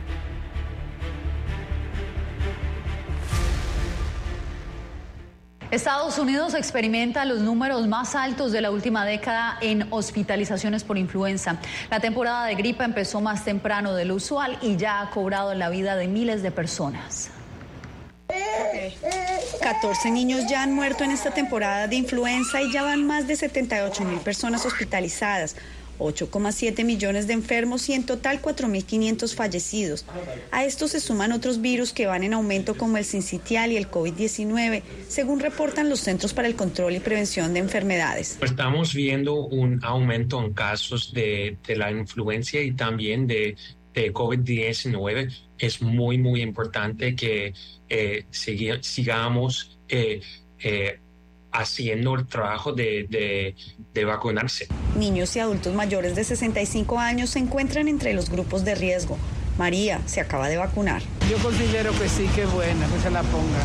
Estados 5.71 6.19
Unidos 6.19 6.53
experimenta 6.53 7.23
los 7.23 7.39
números 7.39 7.87
más 7.87 8.13
altos 8.13 8.51
de 8.51 8.59
la 8.59 8.71
última 8.71 9.05
década 9.05 9.57
en 9.61 9.87
hospitalizaciones 9.89 10.83
por 10.83 10.97
influenza. 10.97 11.59
La 11.89 12.01
temporada 12.01 12.45
de 12.45 12.55
gripe 12.55 12.83
empezó 12.83 13.21
más 13.21 13.45
temprano 13.45 13.95
de 13.95 14.03
lo 14.03 14.15
usual 14.15 14.59
y 14.61 14.75
ya 14.75 14.99
ha 14.99 15.09
cobrado 15.11 15.53
la 15.53 15.69
vida 15.69 15.95
de 15.95 16.09
miles 16.09 16.43
de 16.43 16.51
personas. 16.51 17.29
14 19.61 20.11
niños 20.11 20.41
ya 20.49 20.63
han 20.63 20.73
muerto 20.73 21.05
en 21.05 21.11
esta 21.11 21.31
temporada 21.31 21.87
de 21.87 21.95
influenza 21.95 22.61
y 22.61 22.69
ya 22.73 22.83
van 22.83 23.07
más 23.07 23.25
de 23.27 23.37
78 23.37 24.03
mil 24.03 24.19
personas 24.19 24.65
hospitalizadas. 24.65 25.55
8,7 26.01 26.83
millones 26.83 27.27
de 27.27 27.33
enfermos 27.33 27.89
y 27.89 27.93
en 27.93 28.05
total 28.05 28.41
4.500 28.41 29.35
fallecidos. 29.35 30.05
A 30.51 30.65
esto 30.65 30.87
se 30.87 30.99
suman 30.99 31.31
otros 31.31 31.61
virus 31.61 31.93
que 31.93 32.05
van 32.05 32.23
en 32.23 32.33
aumento 32.33 32.75
como 32.75 32.97
el 32.97 33.05
sincitial 33.05 33.71
y 33.71 33.77
el 33.77 33.89
COVID-19, 33.89 34.83
según 35.07 35.39
reportan 35.39 35.89
los 35.89 36.01
Centros 36.01 36.33
para 36.33 36.47
el 36.47 36.55
Control 36.55 36.95
y 36.95 36.99
Prevención 36.99 37.53
de 37.53 37.59
Enfermedades. 37.59 38.37
Estamos 38.41 38.93
viendo 38.93 39.45
un 39.45 39.83
aumento 39.83 40.43
en 40.43 40.53
casos 40.53 41.13
de, 41.13 41.57
la 41.75 41.91
influencia 41.91 42.61
y 42.61 42.71
también 42.71 43.27
de, 43.27 43.55
COVID-19. 43.93 45.31
Es 45.57 45.81
muy, 45.81 46.17
muy 46.17 46.41
importante 46.41 47.15
que 47.15 47.53
eh, 47.89 48.25
sigamos 48.31 49.77
eh, 49.89 50.21
eh, 50.59 50.99
haciendo 51.51 52.15
el 52.15 52.25
trabajo 52.25 52.73
de, 52.73 53.55
de, 53.93 54.05
vacunarse. 54.05 54.67
Niños 54.97 55.35
y 55.35 55.39
adultos 55.39 55.73
mayores 55.73 56.15
de 56.15 56.23
65 56.23 56.97
años 56.97 57.31
se 57.31 57.39
encuentran 57.39 57.87
entre 57.87 58.13
los 58.13 58.29
grupos 58.29 58.65
de 58.65 58.75
riesgo. 58.75 59.17
María 59.57 60.01
se 60.05 60.21
acaba 60.21 60.49
de 60.49 60.57
vacunar. 60.57 61.01
Yo 61.29 61.37
considero 61.37 61.91
que 61.91 62.09
sí, 62.09 62.27
que 62.33 62.43
es 62.43 62.51
buena 62.51 62.87
que 62.87 62.99
se 62.99 63.11
la 63.11 63.21
ponga. 63.23 63.59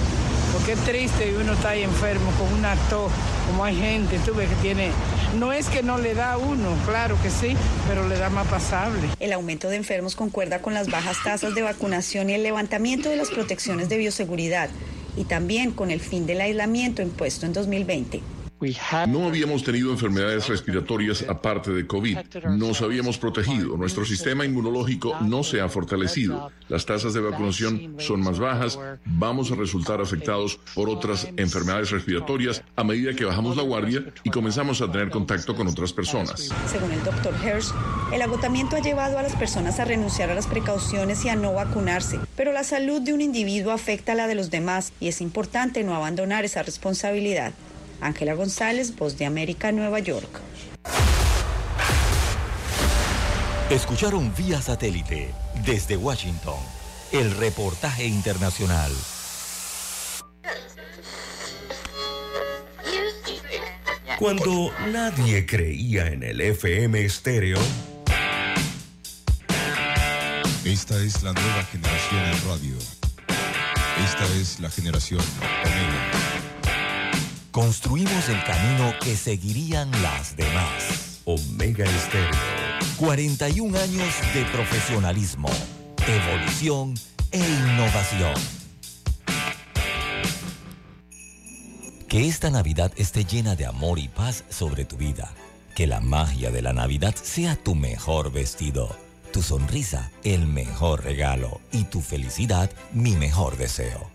Porque 0.52 0.72
es 0.72 0.80
triste 0.80 1.30
y 1.30 1.34
uno 1.34 1.52
está 1.52 1.70
ahí 1.70 1.82
enfermo 1.82 2.30
con 2.38 2.52
un 2.52 2.64
acto, 2.64 3.10
como 3.46 3.64
hay 3.64 3.76
gente, 3.76 4.18
tú 4.24 4.34
ves 4.34 4.48
que 4.48 4.54
tiene... 4.56 4.90
No 5.38 5.52
es 5.52 5.68
que 5.68 5.82
no 5.82 5.98
le 5.98 6.14
da 6.14 6.32
a 6.32 6.38
uno, 6.38 6.74
claro 6.86 7.16
que 7.22 7.30
sí, 7.30 7.56
pero 7.86 8.08
le 8.08 8.16
da 8.16 8.30
más 8.30 8.46
pasable. 8.46 9.08
El 9.20 9.32
aumento 9.32 9.68
de 9.68 9.76
enfermos 9.76 10.16
concuerda 10.16 10.62
con 10.62 10.72
las 10.72 10.88
bajas 10.90 11.18
tasas 11.22 11.54
de 11.54 11.62
vacunación 11.62 12.30
y 12.30 12.34
el 12.34 12.42
levantamiento 12.42 13.10
de 13.10 13.16
las 13.16 13.28
protecciones 13.28 13.88
de 13.88 13.98
bioseguridad 13.98 14.70
y 15.16 15.24
también 15.24 15.70
con 15.72 15.90
el 15.90 16.00
fin 16.00 16.26
del 16.26 16.40
aislamiento 16.40 17.02
impuesto 17.02 17.46
en 17.46 17.52
2020. 17.52 18.35
No 19.06 19.26
habíamos 19.26 19.64
tenido 19.64 19.90
enfermedades 19.90 20.48
respiratorias 20.48 21.24
aparte 21.28 21.72
de 21.72 21.86
COVID. 21.86 22.18
Nos 22.56 22.80
habíamos 22.80 23.18
protegido. 23.18 23.76
Nuestro 23.76 24.06
sistema 24.06 24.46
inmunológico 24.46 25.14
no 25.20 25.42
se 25.42 25.60
ha 25.60 25.68
fortalecido. 25.68 26.50
Las 26.68 26.86
tasas 26.86 27.12
de 27.12 27.20
vacunación 27.20 27.96
son 27.98 28.20
más 28.20 28.38
bajas. 28.38 28.78
Vamos 29.04 29.52
a 29.52 29.56
resultar 29.56 30.00
afectados 30.00 30.58
por 30.74 30.88
otras 30.88 31.28
enfermedades 31.36 31.90
respiratorias 31.90 32.62
a 32.76 32.84
medida 32.84 33.14
que 33.14 33.26
bajamos 33.26 33.56
la 33.56 33.62
guardia 33.62 34.04
y 34.24 34.30
comenzamos 34.30 34.80
a 34.80 34.90
tener 34.90 35.10
contacto 35.10 35.54
con 35.54 35.68
otras 35.68 35.92
personas. 35.92 36.50
Según 36.66 36.92
el 36.92 37.04
doctor 37.04 37.34
Hirsch, 37.44 37.74
el 38.12 38.22
agotamiento 38.22 38.76
ha 38.76 38.80
llevado 38.80 39.18
a 39.18 39.22
las 39.22 39.36
personas 39.36 39.80
a 39.80 39.84
renunciar 39.84 40.30
a 40.30 40.34
las 40.34 40.46
precauciones 40.46 41.24
y 41.26 41.28
a 41.28 41.36
no 41.36 41.52
vacunarse. 41.52 42.18
Pero 42.36 42.52
la 42.52 42.64
salud 42.64 43.02
de 43.02 43.12
un 43.12 43.20
individuo 43.20 43.72
afecta 43.72 44.12
a 44.12 44.14
la 44.14 44.26
de 44.26 44.34
los 44.34 44.50
demás 44.50 44.94
y 44.98 45.08
es 45.08 45.20
importante 45.20 45.84
no 45.84 45.94
abandonar 45.94 46.46
esa 46.46 46.62
responsabilidad. 46.62 47.52
Ángela 48.00 48.34
González, 48.34 48.96
Voz 48.96 49.18
de 49.18 49.26
América, 49.26 49.72
Nueva 49.72 49.98
York. 50.00 50.40
Escucharon 53.70 54.32
vía 54.36 54.62
satélite 54.62 55.34
desde 55.64 55.96
Washington 55.96 56.58
el 57.12 57.32
reportaje 57.36 58.06
internacional. 58.06 58.92
Cuando 64.18 64.72
nadie 64.90 65.44
creía 65.44 66.06
en 66.06 66.22
el 66.22 66.40
FM 66.40 67.04
estéreo. 67.04 67.58
Esta 70.64 70.96
es 71.02 71.22
la 71.22 71.32
nueva 71.32 71.62
generación 71.64 72.24
en 72.24 72.48
radio. 72.48 72.76
Esta 74.04 74.24
es 74.40 74.58
la 74.58 74.70
generación 74.70 75.20
Omega. 75.40 76.25
Construimos 77.56 78.28
el 78.28 78.44
camino 78.44 78.92
que 79.02 79.16
seguirían 79.16 79.90
las 80.02 80.36
demás. 80.36 81.22
Omega 81.24 81.86
Estéreo. 81.86 82.28
41 82.98 83.78
años 83.78 84.14
de 84.34 84.44
profesionalismo, 84.52 85.48
evolución 86.06 86.92
e 87.32 87.38
innovación. 87.38 88.34
Que 92.06 92.28
esta 92.28 92.50
Navidad 92.50 92.92
esté 92.96 93.24
llena 93.24 93.56
de 93.56 93.64
amor 93.64 93.98
y 93.98 94.08
paz 94.08 94.44
sobre 94.50 94.84
tu 94.84 94.98
vida. 94.98 95.32
Que 95.74 95.86
la 95.86 96.00
magia 96.00 96.50
de 96.50 96.60
la 96.60 96.74
Navidad 96.74 97.14
sea 97.14 97.56
tu 97.56 97.74
mejor 97.74 98.30
vestido, 98.32 98.94
tu 99.32 99.40
sonrisa 99.40 100.10
el 100.24 100.46
mejor 100.46 101.04
regalo 101.04 101.62
y 101.72 101.84
tu 101.84 102.02
felicidad 102.02 102.70
mi 102.92 103.12
mejor 103.12 103.56
deseo. 103.56 104.14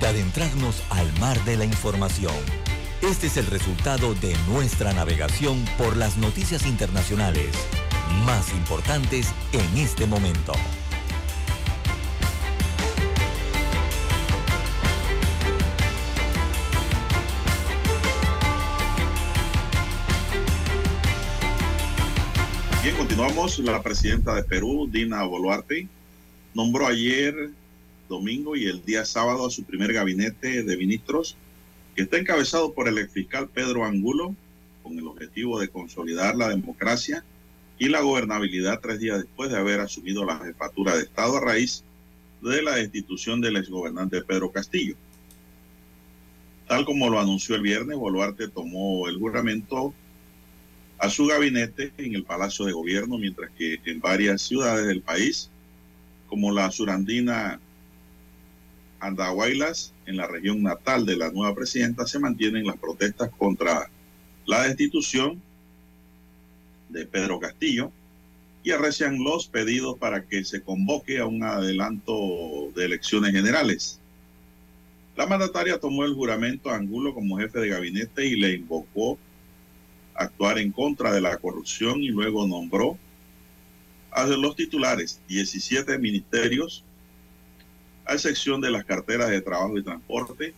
de 0.00 0.06
adentrarnos 0.06 0.82
al 0.90 1.12
mar 1.18 1.42
de 1.44 1.56
la 1.56 1.64
información. 1.64 2.34
Este 3.02 3.28
es 3.28 3.36
el 3.36 3.46
resultado 3.46 4.14
de 4.14 4.36
nuestra 4.48 4.92
navegación 4.92 5.64
por 5.76 5.96
las 5.96 6.16
noticias 6.16 6.66
internacionales 6.66 7.50
más 8.24 8.52
importantes 8.52 9.32
en 9.52 9.78
este 9.78 10.06
momento. 10.06 10.52
Bien, 22.82 22.96
continuamos. 22.96 23.58
La 23.58 23.82
presidenta 23.82 24.34
de 24.34 24.42
Perú, 24.44 24.88
Dina 24.90 25.22
Boluarte, 25.24 25.88
nombró 26.54 26.86
ayer 26.86 27.50
domingo 28.08 28.56
y 28.56 28.66
el 28.66 28.84
día 28.84 29.04
sábado 29.04 29.46
a 29.46 29.50
su 29.50 29.64
primer 29.64 29.92
gabinete 29.92 30.62
de 30.62 30.76
ministros, 30.76 31.36
que 31.94 32.02
está 32.02 32.18
encabezado 32.18 32.72
por 32.72 32.88
el 32.88 33.08
fiscal 33.08 33.48
Pedro 33.48 33.84
Angulo, 33.84 34.34
con 34.82 34.98
el 34.98 35.06
objetivo 35.06 35.60
de 35.60 35.68
consolidar 35.68 36.34
la 36.36 36.48
democracia 36.48 37.24
y 37.78 37.88
la 37.88 38.00
gobernabilidad 38.00 38.80
tres 38.80 38.98
días 38.98 39.18
después 39.18 39.50
de 39.50 39.58
haber 39.58 39.80
asumido 39.80 40.24
la 40.24 40.38
jefatura 40.38 40.96
de 40.96 41.02
Estado 41.02 41.36
a 41.36 41.40
raíz 41.40 41.84
de 42.42 42.62
la 42.62 42.76
destitución 42.76 43.40
del 43.40 43.56
exgobernante 43.56 44.22
Pedro 44.22 44.50
Castillo. 44.50 44.96
Tal 46.66 46.84
como 46.84 47.08
lo 47.08 47.18
anunció 47.18 47.54
el 47.54 47.62
viernes, 47.62 47.96
Boluarte 47.96 48.48
tomó 48.48 49.08
el 49.08 49.18
juramento 49.18 49.94
a 50.98 51.08
su 51.08 51.26
gabinete 51.26 51.92
en 51.96 52.14
el 52.14 52.24
Palacio 52.24 52.64
de 52.64 52.72
Gobierno, 52.72 53.18
mientras 53.18 53.50
que 53.52 53.80
en 53.84 54.00
varias 54.00 54.42
ciudades 54.42 54.86
del 54.86 55.00
país, 55.00 55.50
como 56.28 56.52
la 56.52 56.70
surandina 56.70 57.60
Andahuaylas, 59.00 59.92
en 60.06 60.16
la 60.16 60.26
región 60.26 60.62
natal 60.62 61.06
de 61.06 61.16
la 61.16 61.30
nueva 61.30 61.54
presidenta, 61.54 62.06
se 62.06 62.18
mantienen 62.18 62.66
las 62.66 62.76
protestas 62.76 63.30
contra 63.36 63.90
la 64.46 64.62
destitución 64.66 65.40
de 66.88 67.06
Pedro 67.06 67.38
Castillo 67.38 67.92
y 68.62 68.70
arrecian 68.70 69.22
los 69.22 69.46
pedidos 69.46 69.98
para 69.98 70.24
que 70.24 70.44
se 70.44 70.62
convoque 70.62 71.18
a 71.18 71.26
un 71.26 71.42
adelanto 71.42 72.70
de 72.74 72.84
elecciones 72.84 73.32
generales. 73.32 74.00
La 75.16 75.26
mandataria 75.26 75.78
tomó 75.78 76.04
el 76.04 76.14
juramento 76.14 76.70
a 76.70 76.76
Angulo 76.76 77.14
como 77.14 77.38
jefe 77.38 77.60
de 77.60 77.68
gabinete 77.68 78.26
y 78.26 78.36
le 78.36 78.54
invocó 78.54 79.18
a 80.14 80.24
actuar 80.24 80.58
en 80.58 80.72
contra 80.72 81.12
de 81.12 81.20
la 81.20 81.36
corrupción 81.38 82.02
y 82.02 82.08
luego 82.08 82.46
nombró 82.46 82.98
a 84.10 84.26
los 84.26 84.56
titulares 84.56 85.20
17 85.28 85.98
ministerios, 85.98 86.84
a 88.08 88.14
excepción 88.14 88.60
de 88.60 88.70
las 88.70 88.84
carteras 88.86 89.28
de 89.28 89.42
trabajo 89.42 89.76
y 89.78 89.82
transporte, 89.82 90.54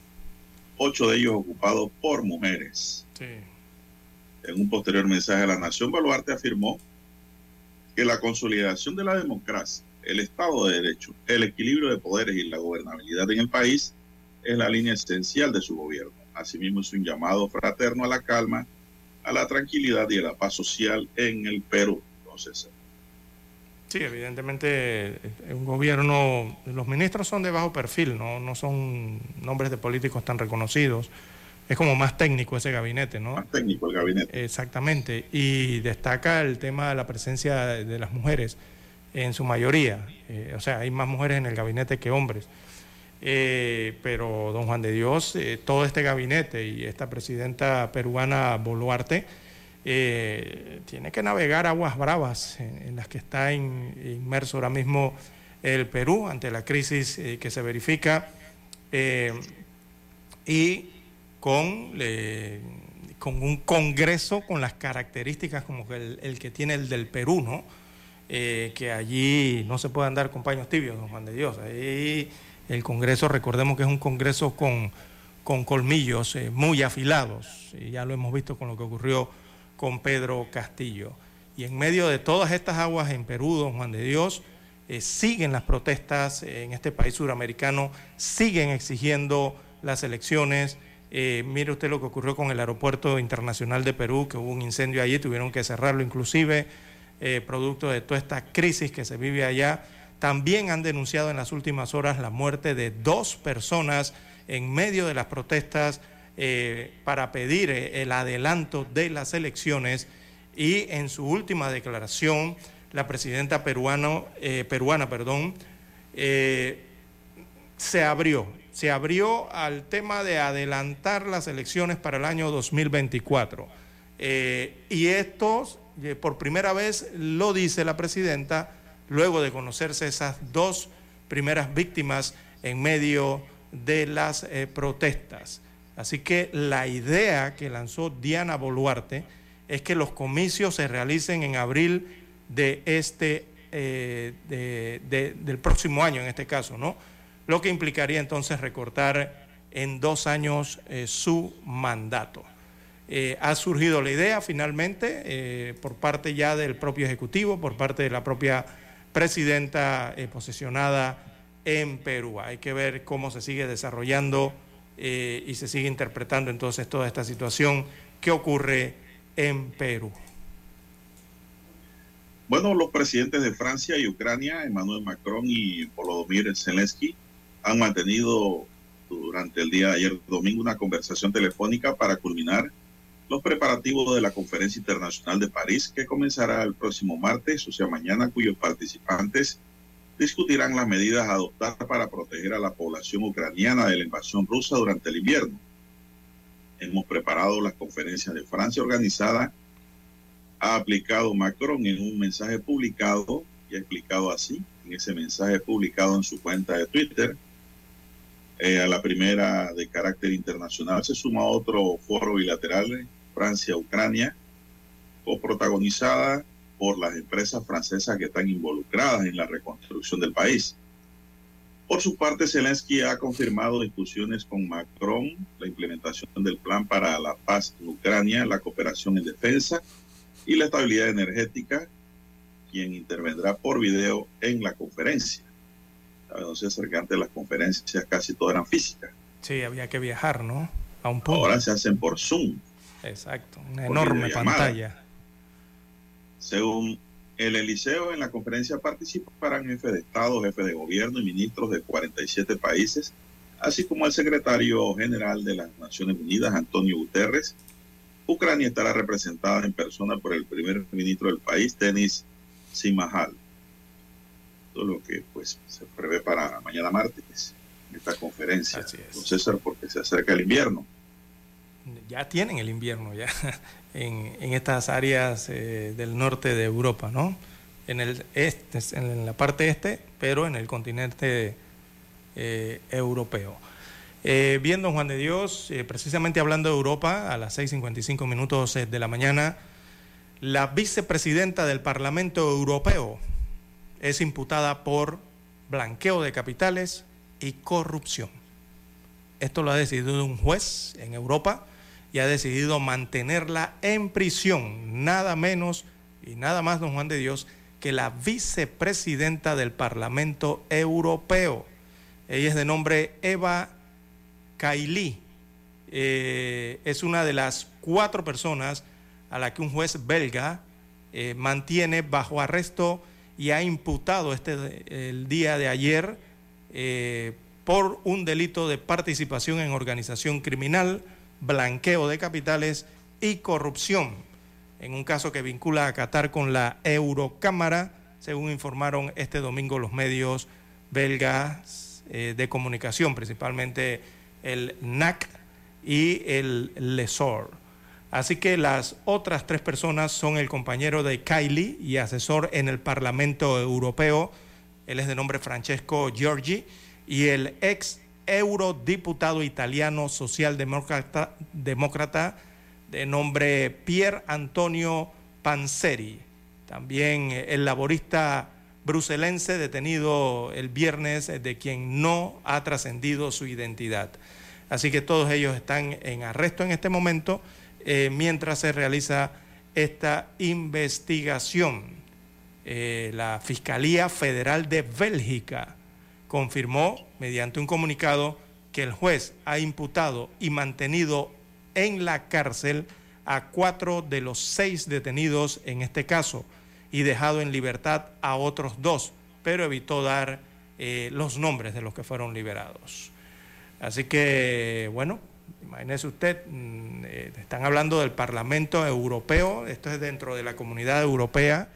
ocho 0.77 1.09
de 1.09 1.19
ellos 1.19 1.35
ocupados 1.35 1.91
por 2.01 2.23
mujeres. 2.23 3.05
En 3.19 4.61
un 4.61 4.71
posterior 4.71 5.07
mensaje 5.07 5.43
a 5.43 5.49
la 5.49 5.59
Nación, 5.59 5.91
Baluarte 5.91 6.33
afirmó 6.33 6.79
que 7.97 8.05
la 8.05 8.21
consolidación 8.21 8.95
de 8.95 9.03
la 9.03 9.19
democracia, 9.19 9.85
el 10.05 10.21
Estado 10.21 10.67
de 10.67 10.81
Derecho, 10.81 11.13
el 11.27 11.43
equilibrio 11.43 11.91
de 11.91 11.99
poderes 11.99 12.37
y 12.37 12.49
la 12.49 12.59
gobernabilidad 12.59 13.29
en 13.31 13.41
el 13.41 13.49
país 13.49 13.95
es 14.45 14.57
la 14.57 14.69
línea 14.69 14.95
esencial 14.95 15.53
de 15.53 15.61
su 15.61 15.77
gobierno. 15.77 16.13
Asimismo, 16.35 16.81
es 16.81 16.93
un 16.93 17.05
llamado 17.05 17.49
fraterno 17.49 18.05
a 18.05 18.09
la 18.09 18.23
calma, 18.23 18.65
a 19.25 19.33
la 19.33 19.49
tranquilidad 19.49 20.09
y 20.09 20.19
a 20.19 20.23
la 20.23 20.35
paz 20.35 20.55
social 20.55 21.09
en 21.17 21.47
el 21.47 21.63
Perú. 21.63 22.01
Entonces, 22.23 22.71
Sí, 23.91 23.99
evidentemente 24.03 25.19
un 25.51 25.65
gobierno, 25.65 26.57
los 26.65 26.87
ministros 26.87 27.27
son 27.27 27.43
de 27.43 27.51
bajo 27.51 27.73
perfil, 27.73 28.17
no, 28.17 28.39
no 28.39 28.55
son 28.55 29.19
nombres 29.43 29.71
de 29.71 29.77
políticos 29.77 30.25
tan 30.25 30.39
reconocidos. 30.39 31.11
Es 31.69 31.77
como 31.77 31.95
más 31.95 32.17
técnico 32.17 32.57
ese 32.57 32.73
gabinete, 32.73 33.21
¿no? 33.21 33.35
Más 33.35 33.51
técnico 33.51 33.89
el 33.89 33.97
gabinete. 33.97 34.45
Exactamente. 34.45 35.27
Y 35.33 35.81
destaca 35.81 36.41
el 36.41 36.59
tema 36.59 36.89
de 36.89 36.95
la 36.95 37.07
presencia 37.07 37.67
de 37.67 37.99
las 37.99 38.13
mujeres 38.13 38.57
en 39.15 39.35
su 39.35 39.45
mayoría. 39.45 40.07
Eh, 40.29 40.55
o 40.57 40.61
sea, 40.61 40.79
hay 40.79 40.91
más 40.91 41.09
mujeres 41.09 41.39
en 41.39 41.47
el 41.47 41.55
gabinete 41.55 41.99
que 41.99 42.11
hombres. 42.11 42.49
Eh, 43.23 43.99
pero 44.03 44.51
don 44.53 44.65
Juan 44.67 44.81
de 44.83 44.93
Dios, 44.93 45.37
eh, 45.37 45.61
todo 45.63 45.85
este 45.85 46.03
gabinete 46.03 46.67
y 46.67 46.85
esta 46.85 47.11
presidenta 47.11 47.93
peruana 47.93 48.57
Boluarte, 48.57 49.27
eh, 49.83 50.83
tiene 50.85 51.11
que 51.11 51.23
navegar 51.23 51.67
aguas 51.67 51.97
bravas 51.97 52.61
en, 52.61 52.97
las 52.97 53.09
que 53.09 53.17
está 53.17 53.53
inmerso 53.55 54.59
ahora 54.59 54.69
mismo 54.69 55.15
el 55.63 55.87
Perú 55.87 56.29
ante 56.29 56.51
la 56.51 56.67
crisis 56.67 57.19
eh, 57.19 57.39
que 57.39 57.51
se 57.51 57.63
verifica 57.63 58.29
eh, 58.93 59.33
y 60.45 60.91
con, 61.41 61.95
con 63.19 63.43
un 63.43 63.57
Congreso 63.65 64.43
con 64.43 64.61
las 64.61 64.75
características 64.75 65.65
como 65.65 65.87
el, 65.95 66.19
el 66.23 66.39
que 66.39 66.51
tiene 66.51 66.75
el 66.75 66.91
del 66.91 67.07
Perú, 67.07 67.41
¿no? 67.41 67.65
que 68.29 68.93
allí 68.97 69.65
no 69.67 69.77
se 69.77 69.89
puede 69.89 70.07
andar 70.07 70.31
con 70.31 70.45
paños 70.45 70.69
tibios, 70.69 70.97
don 70.97 71.09
Juan 71.09 71.25
de 71.25 71.33
Dios. 71.33 71.59
Ahí 71.59 72.31
el 72.69 72.85
Congreso, 72.85 73.27
recordemos 73.27 73.77
que 73.77 73.83
es 73.83 73.89
un 73.89 73.99
Congreso 73.99 74.55
con, 74.55 74.93
con 75.43 75.65
colmillos 75.65 76.37
muy 76.53 76.83
afilados, 76.83 77.75
y 77.77 77.91
ya 77.91 78.05
lo 78.05 78.15
hemos 78.15 78.33
visto 78.33 78.57
con 78.57 78.69
lo 78.69 78.77
que 78.77 78.85
ocurrió 78.85 79.31
con 79.81 80.01
Pedro 80.01 80.47
Castillo. 80.51 81.15
Y 81.57 81.65
en 81.65 81.79
medio 81.79 82.07
de 82.07 82.19
todas 82.19 82.53
estas 82.53 82.77
aguas 82.77 83.11
en 83.13 83.25
Perú, 83.25 83.57
don 83.57 83.79
Juan 83.79 83.93
de 83.93 84.03
Dios, 84.03 84.43
eh, 84.91 85.01
siguen 85.01 85.53
las 85.53 85.63
protestas 85.63 86.43
en 86.43 86.75
este 86.75 86.93
país 86.93 87.15
suramericano, 87.15 87.91
siguen 88.19 88.69
exigiendo 88.69 89.57
las 89.81 90.03
elecciones. 90.03 90.77
Eh, 91.11 91.45
mire 91.47 91.73
usted 91.73 91.89
lo 91.89 91.99
que 91.99 92.05
ocurrió 92.05 92.37
con 92.37 92.51
el 92.51 92.61
aeropuerto 92.61 93.19
internacional 93.19 93.83
de 93.83 93.95
Perú, 93.95 94.29
que 94.29 94.37
hubo 94.37 94.51
un 94.51 94.61
incendio 94.61 95.03
allí, 95.03 95.19
tuvieron 95.19 95.51
que 95.51 95.65
cerrarlo 95.65 96.03
inclusive, 96.03 96.67
eh, 97.23 97.41
producto 97.41 97.89
de 97.89 98.03
toda 98.03 98.19
esta 98.19 98.53
crisis 98.53 98.93
que 98.93 99.07
se 99.07 99.17
vive 99.17 99.47
allá. 99.47 99.85
También 100.19 100.69
han 100.69 100.83
denunciado 100.83 101.31
en 101.31 101.39
las 101.39 101.53
últimas 101.53 101.95
horas 101.95 102.19
la 102.19 102.29
muerte 102.29 102.75
de 102.75 102.91
dos 102.91 103.37
personas 103.37 104.13
en 104.47 104.71
medio 104.75 105.07
de 105.07 105.15
las 105.15 105.25
protestas 105.25 106.03
eh, 106.37 106.93
para 107.05 107.33
pedir 107.33 107.71
eh, 107.71 108.01
el 108.01 108.13
adelanto 108.13 108.87
de 108.95 109.11
las 109.11 109.35
elecciones 109.35 110.07
y 110.57 110.87
en 110.89 111.09
su 111.09 111.27
última 111.27 111.71
declaración 111.71 112.57
la 112.93 113.07
presidenta 113.07 113.63
peruano, 113.63 114.27
eh, 114.41 114.65
peruana 114.69 115.11
perdón, 115.11 115.55
se 116.15 118.05
abrió, 118.05 118.47
se 118.73 118.91
abrió 118.91 119.53
al 119.53 119.85
tema 119.85 120.25
de 120.25 120.39
adelantar 120.39 121.27
las 121.27 121.47
elecciones 121.47 121.99
para 121.99 122.17
el 122.17 122.25
año 122.25 122.51
2024. 122.51 123.69
y 124.19 125.07
esto, 125.07 125.81
por 126.21 126.39
primera 126.39 126.73
vez, 126.73 127.11
lo 127.15 127.53
dice 127.53 127.85
la 127.85 127.97
presidenta 127.97 128.73
luego 129.09 129.41
de 129.43 129.53
conocerse 129.53 130.07
esas 130.09 130.53
dos 130.53 130.89
primeras 131.29 131.75
víctimas 131.75 132.35
en 132.63 132.83
medio 132.83 133.43
de 133.73 134.07
las 134.07 134.47
protestas. 134.75 135.61
Así 135.97 136.21
que 136.21 136.51
la 136.53 136.87
idea 136.87 137.57
que 137.57 137.69
lanzó 137.69 138.11
Diana 138.11 138.57
Boluarte 138.57 139.25
es 139.69 139.83
que 139.83 139.95
los 139.95 140.11
comicios 140.11 140.75
se 140.75 140.89
realicen 140.89 141.43
en 141.43 141.57
abril 141.57 142.09
de 142.49 142.83
este, 142.87 143.45
eh, 143.71 144.33
del 145.41 145.59
próximo 145.59 146.03
año 146.03 146.21
en 146.21 146.27
este 146.27 146.47
caso, 146.47 146.77
¿no? 146.77 146.97
Lo 147.47 147.61
que 147.61 147.69
implicaría 147.69 148.19
entonces 148.19 148.61
recortar 148.61 149.47
en 149.71 150.01
dos 150.01 150.27
años 150.27 150.81
eh, 150.89 151.07
su 151.07 151.55
mandato. 151.65 152.45
Eh, 153.09 153.37
ha 153.41 153.55
surgido 153.55 154.03
la 154.03 154.11
idea 154.11 154.41
finalmente 154.41 155.75
por 155.81 155.95
parte 155.97 156.35
ya 156.35 156.57
del 156.57 156.77
propio 156.77 157.07
Ejecutivo, 157.07 157.61
por 157.61 157.77
parte 157.77 158.03
de 158.05 158.11
la 158.11 158.25
propia 158.25 158.67
presidenta 159.13 160.15
posesionada 160.33 161.19
en 161.65 161.99
Perú. 161.99 162.41
Hay 162.41 162.59
que 162.59 162.73
ver 162.73 163.05
cómo 163.05 163.31
se 163.31 163.41
sigue 163.41 163.67
desarrollando 163.67 164.53
eh, 165.03 165.43
y 165.47 165.55
se 165.55 165.67
sigue 165.67 165.89
interpretando 165.89 166.51
entonces 166.51 166.89
toda 166.89 167.07
esta 167.07 167.25
situación 167.25 167.87
que 168.21 168.31
ocurre 168.31 168.95
en 169.35 169.71
Perú. 169.71 170.13
Bueno, 172.49 172.75
los 172.75 172.91
presidentes 172.91 173.43
de 173.43 173.55
Francia 173.55 173.97
y 173.97 174.07
Ucrania, 174.07 174.65
Emmanuel 174.65 175.03
Macron 175.03 175.45
y 175.47 175.87
Volodymyr 175.87 176.55
Zelensky, 176.55 177.15
han 177.63 177.79
mantenido 177.79 178.67
durante 179.09 179.63
el 179.63 179.71
día 179.71 179.89
de 179.89 179.95
ayer 179.95 180.21
domingo 180.29 180.61
una 180.61 180.77
conversación 180.77 181.33
telefónica 181.33 181.97
para 181.97 182.17
culminar 182.17 182.71
los 183.31 183.41
preparativos 183.41 184.15
de 184.15 184.21
la 184.21 184.33
Conferencia 184.33 184.81
Internacional 184.81 185.39
de 185.39 185.49
París 185.49 185.93
que 185.95 186.05
comenzará 186.05 186.63
el 186.63 186.75
próximo 186.75 187.17
martes, 187.17 187.67
o 187.69 187.73
sea, 187.73 187.87
mañana, 187.87 188.29
cuyos 188.29 188.57
participantes 188.57 189.61
discutirán 190.21 190.77
las 190.77 190.87
medidas 190.87 191.27
a 191.27 191.33
adoptar 191.33 191.79
para 191.87 192.11
proteger 192.11 192.53
a 192.53 192.59
la 192.59 192.75
población 192.75 193.23
ucraniana 193.23 193.87
de 193.87 193.97
la 193.97 194.05
invasión 194.05 194.47
rusa 194.47 194.77
durante 194.77 195.09
el 195.09 195.17
invierno. 195.17 195.59
Hemos 196.79 197.07
preparado 197.07 197.59
la 197.63 197.73
conferencia 197.73 198.31
de 198.31 198.43
Francia 198.43 198.83
organizada, 198.83 199.51
ha 200.59 200.77
aplicado 200.77 201.33
Macron 201.33 201.87
en 201.87 202.03
un 202.03 202.19
mensaje 202.19 202.59
publicado 202.59 203.45
y 203.71 203.77
ha 203.77 203.79
explicado 203.79 204.31
así, 204.31 204.63
en 204.85 204.93
ese 204.93 205.15
mensaje 205.15 205.59
publicado 205.59 206.15
en 206.17 206.23
su 206.23 206.39
cuenta 206.43 206.77
de 206.77 206.87
Twitter. 206.87 207.35
Eh, 208.59 208.79
a 208.79 208.87
la 208.87 209.01
primera 209.01 209.73
de 209.73 209.89
carácter 209.89 210.35
internacional 210.35 211.03
se 211.03 211.15
suma 211.15 211.45
otro 211.45 211.97
foro 211.97 212.35
bilateral, 212.35 213.09
Francia-Ucrania, 213.35 214.37
coprotagonizada 215.25 216.45
por 216.81 216.99
las 216.99 217.15
empresas 217.15 217.63
francesas 217.67 218.17
que 218.17 218.25
están 218.25 218.49
involucradas 218.49 219.27
en 219.27 219.37
la 219.37 219.47
reconstrucción 219.47 220.19
del 220.19 220.33
país. 220.33 220.75
Por 221.87 222.01
su 222.01 222.17
parte, 222.17 222.47
Zelensky 222.47 223.03
ha 223.03 223.19
confirmado 223.19 223.83
discusiones 223.83 224.47
con 224.47 224.67
Macron, 224.67 225.37
la 225.59 225.67
implementación 225.67 226.31
del 226.43 226.57
plan 226.57 226.89
para 226.89 227.19
la 227.19 227.35
paz 227.35 227.75
en 227.79 227.89
Ucrania, 227.89 228.47
la 228.47 228.61
cooperación 228.61 229.19
en 229.19 229.25
defensa 229.25 229.83
y 230.47 230.57
la 230.57 230.65
estabilidad 230.65 231.11
energética, 231.11 231.87
quien 232.71 232.95
intervendrá 232.95 233.59
por 233.59 233.79
video 233.79 234.27
en 234.41 234.63
la 234.63 234.73
conferencia. 234.73 235.45
Entonces, 236.31 236.81
antes 236.95 237.19
las 237.19 237.29
conferencias 237.29 238.07
casi 238.09 238.33
todas 238.33 238.55
eran 238.55 238.65
físicas. 238.65 239.11
Sí, 239.43 239.61
había 239.63 239.91
que 239.91 239.99
viajar, 239.99 240.45
¿no? 240.45 240.71
A 241.03 241.11
un 241.11 241.21
punto. 241.21 241.43
Ahora 241.43 241.61
se 241.61 241.73
hacen 241.73 241.99
por 241.99 242.19
Zoom. 242.19 242.57
Exacto, 243.03 243.61
una 243.71 243.87
enorme 243.87 244.31
pantalla. 244.31 245.05
Según 246.41 246.99
el 247.37 247.55
Eliseo, 247.55 248.13
en 248.13 248.21
la 248.21 248.31
conferencia 248.31 248.79
participarán 248.79 249.67
jefes 249.67 249.93
de 249.93 249.99
Estado, 250.01 250.43
jefes 250.43 250.67
de 250.67 250.73
gobierno 250.73 251.21
y 251.21 251.25
ministros 251.25 251.71
de 251.71 251.83
47 251.83 252.57
países, 252.57 253.13
así 253.61 253.85
como 253.85 254.07
el 254.07 254.13
secretario 254.13 254.95
general 254.95 255.45
de 255.45 255.55
las 255.55 255.71
Naciones 255.79 256.17
Unidas, 256.19 256.55
Antonio 256.55 256.97
Guterres. 256.97 257.55
Ucrania 258.27 258.69
estará 258.69 258.93
representada 258.93 259.65
en 259.65 259.73
persona 259.73 260.17
por 260.17 260.35
el 260.35 260.45
primer 260.45 260.85
ministro 260.93 261.29
del 261.29 261.39
país, 261.39 261.79
Denis 261.79 262.25
Simahal. 262.73 263.33
Todo 264.73 264.85
lo 264.85 265.03
que 265.03 265.23
pues 265.33 265.59
se 265.67 265.85
prevé 265.85 266.21
para 266.21 266.61
mañana 266.61 266.91
martes 266.91 267.55
en 267.91 267.97
esta 267.97 268.15
conferencia. 268.15 268.81
Así 268.81 268.99
es. 268.99 269.27
César, 269.27 269.59
porque 269.63 269.91
se 269.91 270.01
acerca 270.01 270.33
el 270.33 270.43
invierno. 270.43 270.87
Ya 272.09 272.29
tienen 272.29 272.59
el 272.59 272.69
invierno, 272.69 273.15
ya 273.15 273.29
en, 273.95 274.55
estas 274.55 274.89
áreas 274.89 275.49
eh, 275.49 275.95
del 275.97 276.17
norte 276.17 276.55
de 276.55 276.65
Europa, 276.65 277.11
¿no? 277.11 277.37
En 277.87 278.01
el 278.01 278.25
este, 278.35 278.79
en 278.97 279.27
la 279.27 279.33
parte 279.33 279.69
este, 279.69 279.99
pero 280.19 280.47
en 280.47 280.55
el 280.55 280.67
continente 280.67 281.57
eh, 282.37 282.81
europeo. 282.91 283.57
Eh, 284.23 284.61
viendo 284.63 284.93
Juan 284.93 285.09
de 285.09 285.17
Dios, 285.17 285.73
precisamente 285.89 286.41
hablando 286.41 286.69
de 286.69 286.77
Europa, 286.77 287.33
a 287.33 287.39
las 287.39 287.59
6.55 287.59 288.27
minutos 288.29 288.75
de 288.75 288.99
la 288.99 289.09
mañana, 289.09 289.57
la 290.41 290.69
vicepresidenta 290.69 291.67
del 291.67 291.81
Parlamento 291.81 292.49
Europeo 292.49 293.19
es 294.01 294.21
imputada 294.21 294.85
por 294.85 295.19
blanqueo 295.71 296.23
de 296.23 296.33
capitales 296.33 297.05
y 297.41 297.53
corrupción. 297.53 298.31
Esto 299.41 299.63
lo 299.63 299.71
ha 299.71 299.77
decidido 299.77 300.25
un 300.25 300.37
juez 300.37 300.95
en 300.99 301.15
Europa 301.15 301.67
y 302.13 302.19
ha 302.19 302.27
decidido 302.27 302.81
mantenerla 302.81 303.75
en 303.83 304.11
prisión, 304.11 305.05
nada 305.05 305.37
menos 305.37 305.85
y 306.27 306.35
nada 306.35 306.63
más, 306.63 306.81
don 306.81 306.95
Juan 306.95 307.09
de 307.09 307.19
Dios, 307.19 307.47
que 307.81 307.93
la 307.93 308.11
vicepresidenta 308.11 309.57
del 309.57 309.73
Parlamento 309.73 310.63
Europeo. 310.71 311.67
Ella 312.29 312.49
es 312.49 312.55
de 312.55 312.65
nombre 312.65 313.13
Eva 313.23 313.71
Kaili. 314.57 315.19
Eh, 315.91 316.79
es 316.85 317.03
una 317.03 317.25
de 317.25 317.33
las 317.33 317.67
cuatro 317.81 318.25
personas 318.25 318.85
a 319.31 319.39
la 319.39 319.55
que 319.55 319.63
un 319.63 319.71
juez 319.71 320.07
belga 320.07 320.61
eh, 321.13 321.35
mantiene 321.37 322.03
bajo 322.03 322.41
arresto 322.41 323.03
y 323.39 323.51
ha 323.51 323.63
imputado 323.63 324.33
este, 324.33 325.09
el 325.09 325.29
día 325.29 325.59
de 325.59 325.67
ayer 325.67 326.19
eh, 326.73 327.33
por 327.65 328.01
un 328.05 328.25
delito 328.25 328.69
de 328.69 328.79
participación 328.79 329.59
en 329.59 329.73
organización 329.73 330.41
criminal 330.41 331.03
blanqueo 331.41 332.09
de 332.09 332.19
capitales 332.19 332.87
y 333.21 333.37
corrupción, 333.37 334.15
en 334.79 334.95
un 334.95 335.05
caso 335.05 335.33
que 335.33 335.43
vincula 335.43 335.87
a 335.87 335.93
Qatar 335.93 336.31
con 336.31 336.53
la 336.53 336.79
Eurocámara, 336.85 337.93
según 338.19 338.51
informaron 338.51 339.13
este 339.17 339.41
domingo 339.41 339.79
los 339.79 339.93
medios 339.93 340.49
belgas 340.91 342.03
eh, 342.11 342.35
de 342.37 342.49
comunicación, 342.49 343.15
principalmente 343.15 344.03
el 344.43 344.77
NAC 344.81 345.29
y 345.85 346.23
el 346.27 346.73
LESOR. 346.77 347.51
Así 348.11 348.37
que 348.37 348.57
las 348.57 348.97
otras 349.05 349.47
tres 349.47 349.61
personas 349.61 350.11
son 350.11 350.37
el 350.37 350.49
compañero 350.49 351.03
de 351.03 351.23
Kylie 351.23 351.77
y 351.81 351.99
asesor 351.99 352.51
en 352.53 352.69
el 352.69 352.81
Parlamento 352.81 353.61
Europeo, 353.61 354.33
él 354.87 354.99
es 354.99 355.07
de 355.07 355.15
nombre 355.15 355.39
Francesco 355.39 356.11
Giorgi, 356.13 356.65
y 357.07 357.29
el 357.29 357.55
ex 357.61 358.01
eurodiputado 358.39 359.43
italiano 359.43 360.09
socialdemócrata 360.09 361.35
demócrata 361.53 362.39
de 362.91 363.07
nombre 363.07 363.71
Pier 363.71 364.25
Antonio 364.27 365.11
Panzeri. 365.43 366.21
También 366.67 367.33
el 367.33 367.65
laborista 367.65 368.51
bruselense 368.85 369.59
detenido 369.59 370.53
el 370.55 370.69
viernes 370.69 371.27
de 371.27 371.59
quien 371.59 372.01
no 372.03 372.41
ha 372.45 372.63
trascendido 372.65 373.33
su 373.33 373.47
identidad. 373.47 374.11
Así 374.69 374.91
que 374.91 375.01
todos 375.01 375.31
ellos 375.33 375.57
están 375.57 375.99
en 376.03 376.23
arresto 376.23 376.63
en 376.63 376.71
este 376.71 376.89
momento 376.89 377.41
eh, 377.85 378.11
mientras 378.13 378.61
se 378.61 378.73
realiza 378.73 379.33
esta 379.75 380.29
investigación. 380.39 382.01
Eh, 382.65 383.11
la 383.15 383.41
Fiscalía 383.43 384.09
Federal 384.09 384.69
de 384.69 384.83
Bélgica 384.83 385.77
confirmó 386.31 387.09
mediante 387.19 387.59
un 387.59 387.67
comunicado 387.67 388.39
que 388.71 388.85
el 388.85 388.93
juez 388.93 389.35
ha 389.47 389.59
imputado 389.59 390.31
y 390.39 390.51
mantenido 390.51 391.33
en 391.75 392.05
la 392.05 392.29
cárcel 392.29 392.87
a 393.27 393.49
cuatro 393.49 394.01
de 394.01 394.21
los 394.21 394.39
seis 394.39 394.89
detenidos 394.89 395.61
en 395.65 395.83
este 395.83 396.07
caso 396.07 396.45
y 396.93 397.03
dejado 397.03 397.41
en 397.41 397.51
libertad 397.51 398.11
a 398.23 398.37
otros 398.37 398.81
dos, 398.81 399.13
pero 399.43 399.65
evitó 399.65 400.05
dar 400.05 400.39
eh, 400.79 401.11
los 401.13 401.37
nombres 401.37 401.75
de 401.75 401.83
los 401.83 401.95
que 401.95 402.05
fueron 402.05 402.33
liberados. 402.33 403.11
Así 403.81 404.05
que, 404.05 404.89
bueno, 404.93 405.19
imagínese 405.63 406.07
usted, 406.07 406.47
mm, 406.47 407.05
eh, 407.07 407.33
están 407.39 407.65
hablando 407.65 407.99
del 407.99 408.13
Parlamento 408.13 408.87
Europeo, 408.87 409.67
esto 409.67 409.91
es 409.91 409.99
dentro 409.99 410.37
de 410.37 410.45
la 410.45 410.55
comunidad 410.55 411.03
europea, 411.03 411.71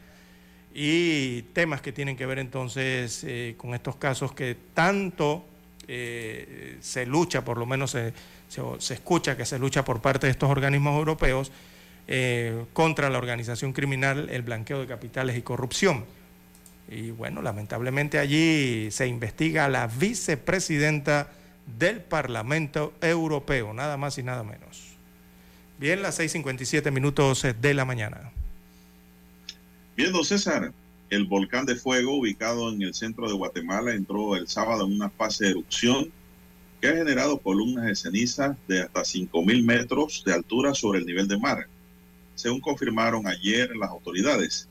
y 0.75 1.43
temas 1.53 1.81
que 1.81 1.93
tienen 1.93 2.17
que 2.17 2.27
ver 2.27 2.41
entonces 2.41 3.23
eh, 3.23 3.55
con 3.57 3.75
estos 3.75 3.95
casos 3.95 4.33
que 4.33 4.57
tanto 4.75 5.45
eh, 5.87 6.79
se 6.81 7.07
lucha, 7.07 7.45
por 7.45 7.59
lo 7.59 7.65
menos 7.65 7.93
se, 7.93 8.13
se, 8.49 8.95
escucha 8.95 9.37
que 9.37 9.47
se 9.47 9.59
lucha 9.61 9.85
por 9.85 10.03
parte 10.03 10.27
de 10.27 10.33
estos 10.33 10.51
organismos 10.51 10.99
europeos 10.99 11.53
eh, 12.09 12.65
contra 12.73 13.09
la 13.09 13.19
organización 13.19 13.73
criminal, 13.73 14.29
el 14.31 14.43
blanqueo 14.43 14.81
de 14.81 14.89
capitales 14.89 15.39
y 15.39 15.43
corrupción. 15.43 16.05
Y 16.89 17.13
bueno, 17.13 17.41
lamentablemente 17.41 18.19
allí 18.19 18.91
se 18.91 19.07
investiga 19.07 19.67
a 19.67 19.69
la 19.69 19.87
vicepresidenta 19.87 21.31
del 21.79 22.01
Parlamento 22.01 22.95
Europeo, 23.01 23.73
nada 23.73 23.97
más 23.97 24.19
y 24.19 24.25
nada 24.25 24.43
menos. 24.43 24.97
Bien, 25.79 26.03
las 26.03 26.19
6.57 26.19 26.91
minutos 26.91 27.47
de 27.61 27.75
la 27.75 27.85
mañana. 27.85 28.33
Viendo 29.97 30.25
César, 30.25 30.73
el 31.09 31.25
volcán 31.27 31.66
de 31.66 31.77
fuego 31.77 32.19
ubicado 32.19 32.73
en 32.73 32.83
el 32.83 32.95
centro 32.95 33.29
de 33.29 33.35
Guatemala 33.35 33.95
entró 33.95 34.35
el 34.35 34.49
sábado 34.49 34.87
en 34.87 34.93
una 34.93 35.09
fase 35.09 35.45
de 35.45 35.51
erupción 35.53 36.11
que 36.81 36.89
ha 36.89 36.97
generado 36.97 37.39
columnas 37.39 37.87
de 37.87 37.95
ceniza 37.95 38.57
de 38.66 38.81
hasta 38.81 39.03
5.000 39.03 39.65
metros 39.65 40.25
de 40.27 40.33
altura 40.33 40.75
sobre 40.75 40.99
el 40.99 41.07
nivel 41.07 41.29
de 41.29 41.39
mar, 41.39 41.69
según 42.35 42.61
confirmaron 42.61 43.29
ayer 43.29 43.77
las 43.77 43.91
autoridades. 43.91 44.69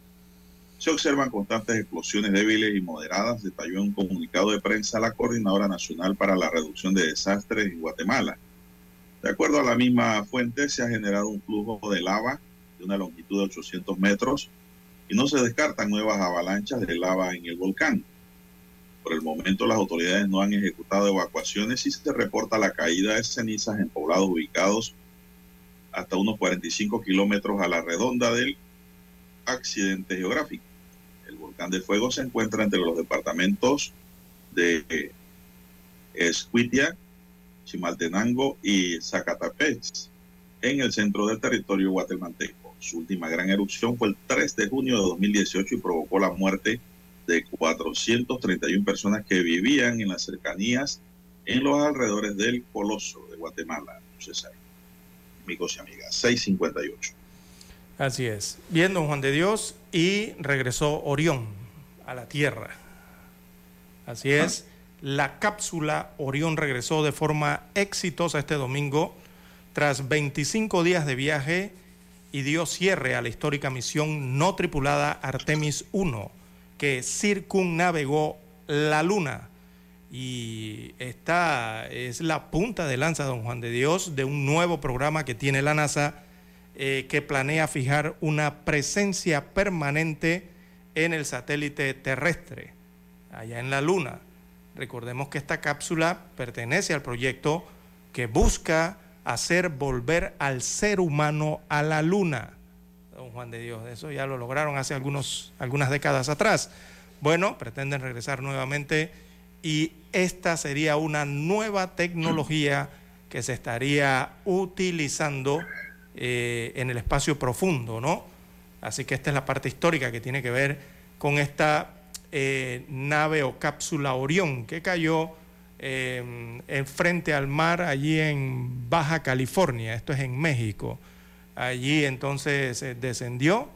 Se 0.78 0.90
observan 0.90 1.30
constantes 1.30 1.78
explosiones 1.78 2.34
débiles 2.34 2.76
y 2.76 2.82
moderadas, 2.82 3.41
detalló 3.41 3.76
en 3.76 3.84
un 3.84 3.94
comunicado 3.94 4.52
de 4.52 4.60
prensa 4.60 5.00
la 5.00 5.14
Coordinadora 5.14 5.70
Nacional 5.70 6.18
para 6.18 6.36
la 6.36 6.50
Reducción 6.50 6.94
de 6.94 7.08
Desastres 7.08 7.72
en 7.72 7.80
Guatemala. 7.80 8.38
De 9.22 9.30
acuerdo 9.30 9.62
a 9.62 9.64
la 9.64 9.78
misma 9.78 10.26
fuente, 10.26 10.68
se 10.68 10.84
ha 10.84 10.90
generado 10.90 11.30
un 11.30 11.41
flujo 11.41 11.80
de 11.90 12.02
lava 12.02 12.41
de 12.78 12.84
una 12.84 12.98
longitud 12.98 13.38
de 13.38 13.45
800 13.45 13.98
metros 13.98 14.50
y 15.14 15.15
no 15.15 15.27
se 15.27 15.40
descartan 15.40 15.91
nuevas 15.91 16.19
avalanchas 16.19 16.81
de 16.81 16.95
lava 16.95 17.35
en 17.35 17.45
el 17.45 17.56
volcán. 17.56 18.03
Por 19.03 19.14
el 19.14 19.22
momento 19.22 19.68
las 19.68 19.77
autoridades 19.77 20.27
no 20.27 20.41
han 20.41 20.53
ejecutado 20.53 21.07
evacuaciones 21.07 21.85
y 21.85 21.91
se 21.91 22.11
reporta 22.11 22.57
la 22.57 22.72
caída 22.72 23.14
de 23.14 23.23
cenizas 23.23 23.80
en 23.80 23.90
poblados 23.90 24.27
ubicados 24.27 24.95
hasta 25.91 26.18
unos 26.18 26.40
45 26.40 27.02
kilómetros 27.02 27.61
a 27.61 27.68
la 27.68 27.81
redonda 27.84 28.34
del 28.34 28.57
accidente 29.45 30.18
geográfico. 30.18 30.64
El 31.27 31.35
volcán 31.35 31.69
de 31.69 31.81
fuego 31.81 32.10
se 32.10 32.22
encuentra 32.22 32.64
entre 32.64 32.80
los 32.80 32.98
departamentos 32.98 33.94
de 34.52 35.11
Escuitia, 36.15 36.98
Chimaltenango 37.65 38.57
y 38.64 38.99
Zacatepec, 38.99 39.84
en 40.64 40.81
el 40.81 40.91
centro 40.91 41.27
del 41.27 41.40
territorio 41.40 41.91
guatemalteco. 41.91 42.62
Su 42.84 42.97
última 42.97 43.30
gran 43.30 43.49
erupción 43.49 43.97
fue 43.97 44.10
el 44.10 44.18
3 44.27 44.57
de 44.57 44.68
junio 44.68 44.97
de 44.97 45.03
2018 45.03 45.76
y 45.76 45.77
provocó 45.77 46.19
la 46.19 46.31
muerte 46.31 46.81
de 47.26 47.45
431 47.45 48.84
personas 48.84 49.26
que 49.26 49.41
vivían 49.41 50.01
en 50.01 50.10
las 50.10 50.23
cercanías 50.23 50.99
en 51.45 51.64
los 51.64 51.81
alrededores 51.81 52.35
del 52.35 52.65
Coloso 52.73 53.26
de 53.31 53.38
Guatemala. 53.38 54.01
César. 54.19 54.51
Amigos 55.45 55.77
y 55.77 55.80
amigas, 55.80 56.14
658. 56.14 57.14
Así 57.99 58.26
es. 58.26 58.57
Viendo 58.68 59.05
Juan 59.05 59.22
de 59.22 59.31
Dios 59.31 59.76
y 59.93 60.34
regresó 60.39 61.01
Orión 61.03 61.47
a 62.05 62.14
la 62.14 62.27
Tierra. 62.27 62.72
Así 64.05 64.30
es. 64.30 64.65
La 65.01 65.39
cápsula 65.39 66.11
Orión 66.18 66.57
regresó 66.57 67.01
de 67.01 67.14
forma 67.14 67.64
exitosa 67.76 68.39
este 68.39 68.55
domingo 68.55 69.15
tras 69.72 70.10
25 70.10 70.84
días 70.84 71.05
de 71.05 71.15
viaje 71.15 71.82
y 72.34 72.41
dio 72.41 72.65
cierre 72.65 73.15
a 73.15 73.22
la 73.22 73.30
histórica 73.30 73.69
misión 73.69 74.39
no 74.39 74.55
tripulada 74.55 75.11
Artemis 75.11 75.85
1, 75.91 76.31
que 76.80 77.03
circunnavegó 77.03 78.38
la 78.65 79.03
Luna. 79.03 79.49
Y 80.11 80.95
esta 80.97 81.88
es 81.88 82.22
la 82.22 82.49
punta 82.49 82.88
de 82.88 82.97
lanza, 82.97 83.26
don 83.26 83.43
Juan 83.43 83.61
de 83.61 83.69
Dios, 83.69 84.15
de 84.15 84.23
un 84.23 84.47
nuevo 84.47 84.81
programa 84.81 85.26
que 85.26 85.35
tiene 85.35 85.61
la 85.61 85.76
NASA 85.76 86.23
eh, 86.76 87.05
que 87.07 87.22
planea 87.22 87.68
fijar 87.68 88.15
una 88.19 88.65
presencia 88.65 89.53
permanente 89.53 90.49
en 90.95 91.14
el 91.14 91.26
satélite 91.26 91.93
terrestre, 91.93 92.73
allá 93.31 93.60
en 93.60 93.69
la 93.69 93.80
Luna. 93.81 94.22
Recordemos 94.76 95.27
que 95.27 95.38
esta 95.38 95.61
cápsula 95.61 96.26
pertenece 96.35 96.95
al 96.95 97.03
proyecto 97.03 97.64
que 98.11 98.26
busca 98.26 98.97
hacer 99.24 99.70
volver 99.70 100.36
al 100.40 100.62
ser 100.62 101.00
humano 101.00 101.62
a 101.70 101.84
la 101.84 102.02
Luna. 102.02 102.54
Don 103.16 103.32
Juan 103.32 103.52
de 103.52 103.60
Dios, 103.60 103.88
eso 103.88 104.12
ya 104.12 104.26
lo 104.26 104.38
lograron 104.38 104.78
hace 104.78 104.94
algunos, 104.94 105.54
algunas 105.60 105.90
décadas 105.90 106.30
atrás. 106.30 106.72
Bueno, 107.22 107.58
pretenden 107.58 108.02
regresar 108.02 108.41
nuevamente 108.41 109.12
y 109.62 109.94
esta 110.12 110.58
sería 110.58 110.98
una 110.98 111.26
nueva 111.26 111.95
tecnología 111.95 112.90
que 113.30 113.41
se 113.41 113.54
estaría 113.54 114.34
utilizando 114.45 115.62
eh, 116.16 116.74
en 116.76 116.90
el 116.90 116.98
espacio 116.98 117.40
profundo, 117.40 118.02
¿no? 118.02 118.26
Así 118.82 119.06
que 119.06 119.16
esta 119.16 119.30
es 119.30 119.34
la 119.34 119.45
parte 119.45 119.70
histórica 119.70 120.12
que 120.12 120.20
tiene 120.20 120.44
que 120.44 120.52
ver 120.52 120.80
con 121.18 121.40
esta 121.40 121.94
eh, 122.32 122.86
nave 122.90 123.44
o 123.44 123.58
cápsula 123.58 124.14
Orión 124.14 124.66
que 124.66 124.82
cayó 124.82 125.32
eh, 125.85 126.61
en 126.65 126.88
frente 126.88 127.34
al 127.34 127.47
mar 127.47 127.81
allí 127.81 128.18
en 128.18 128.89
Baja 128.89 129.22
California, 129.22 129.95
esto 129.95 130.14
es 130.14 130.22
en 130.22 130.39
México. 130.39 130.97
Allí 131.55 132.05
entonces 132.05 132.80
descendió 133.01 133.68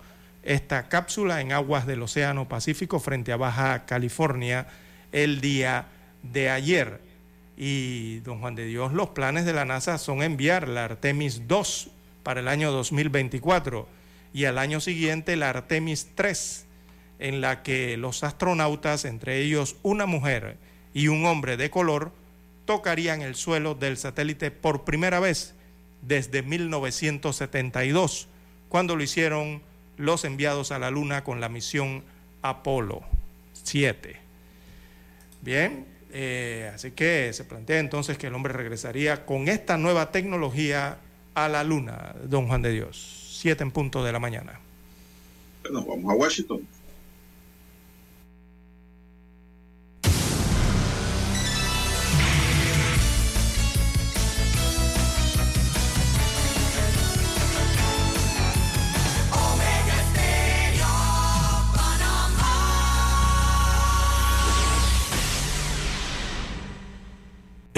esta 0.41 0.87
cápsula 0.87 1.41
en 1.41 1.51
aguas 1.51 1.85
del 1.85 2.01
Océano 2.01 2.47
Pacífico 2.47 3.01
frente 3.01 3.33
a 3.33 3.35
Baja 3.35 3.85
California 3.85 4.67
el 5.11 5.41
día 5.41 5.87
de 6.23 6.49
ayer. 6.49 7.01
Y, 7.57 8.19
don 8.19 8.39
Juan 8.39 8.55
de 8.55 8.63
Dios, 8.63 8.93
los 8.93 9.09
planes 9.09 9.43
de 9.43 9.51
la 9.51 9.65
NASA 9.65 9.97
son 9.97 10.23
enviar 10.23 10.69
la 10.69 10.85
Artemis 10.85 11.45
2 11.49 11.89
para 12.23 12.39
el 12.39 12.47
año 12.47 12.71
2024 12.71 13.85
y 14.33 14.45
al 14.45 14.59
año 14.59 14.79
siguiente 14.79 15.35
la 15.35 15.49
Artemis 15.49 16.11
3, 16.15 16.65
en 17.19 17.41
la 17.41 17.63
que 17.63 17.97
los 17.97 18.23
astronautas, 18.23 19.03
entre 19.03 19.39
ellos 19.39 19.75
una 19.83 20.05
mujer 20.05 20.55
y 20.93 21.07
un 21.07 21.25
hombre 21.25 21.57
de 21.57 21.69
color, 21.69 22.11
tocarían 22.65 23.21
el 23.21 23.35
suelo 23.35 23.75
del 23.75 23.97
satélite 23.97 24.51
por 24.51 24.83
primera 24.83 25.19
vez 25.19 25.55
desde 26.01 26.43
1972, 26.43 28.27
cuando 28.69 28.95
lo 28.95 29.03
hicieron 29.03 29.61
los 29.97 30.25
enviados 30.25 30.71
a 30.71 30.79
la 30.79 30.91
Luna 30.91 31.23
con 31.23 31.41
la 31.41 31.49
misión 31.49 32.03
Apolo 32.41 33.03
7. 33.53 34.17
Bien, 35.41 35.85
eh, 36.11 36.71
así 36.73 36.91
que 36.91 37.31
se 37.33 37.43
plantea 37.43 37.79
entonces 37.79 38.17
que 38.17 38.27
el 38.27 38.35
hombre 38.35 38.53
regresaría 38.53 39.25
con 39.25 39.47
esta 39.47 39.77
nueva 39.77 40.11
tecnología 40.11 40.99
a 41.35 41.47
la 41.47 41.63
Luna, 41.63 42.15
don 42.23 42.47
Juan 42.47 42.61
de 42.61 42.71
Dios, 42.71 43.37
siete 43.39 43.63
en 43.63 43.71
punto 43.71 44.03
de 44.03 44.11
la 44.11 44.19
mañana. 44.19 44.59
Bueno, 45.63 45.85
vamos 45.85 46.11
a 46.11 46.15
Washington. 46.15 46.67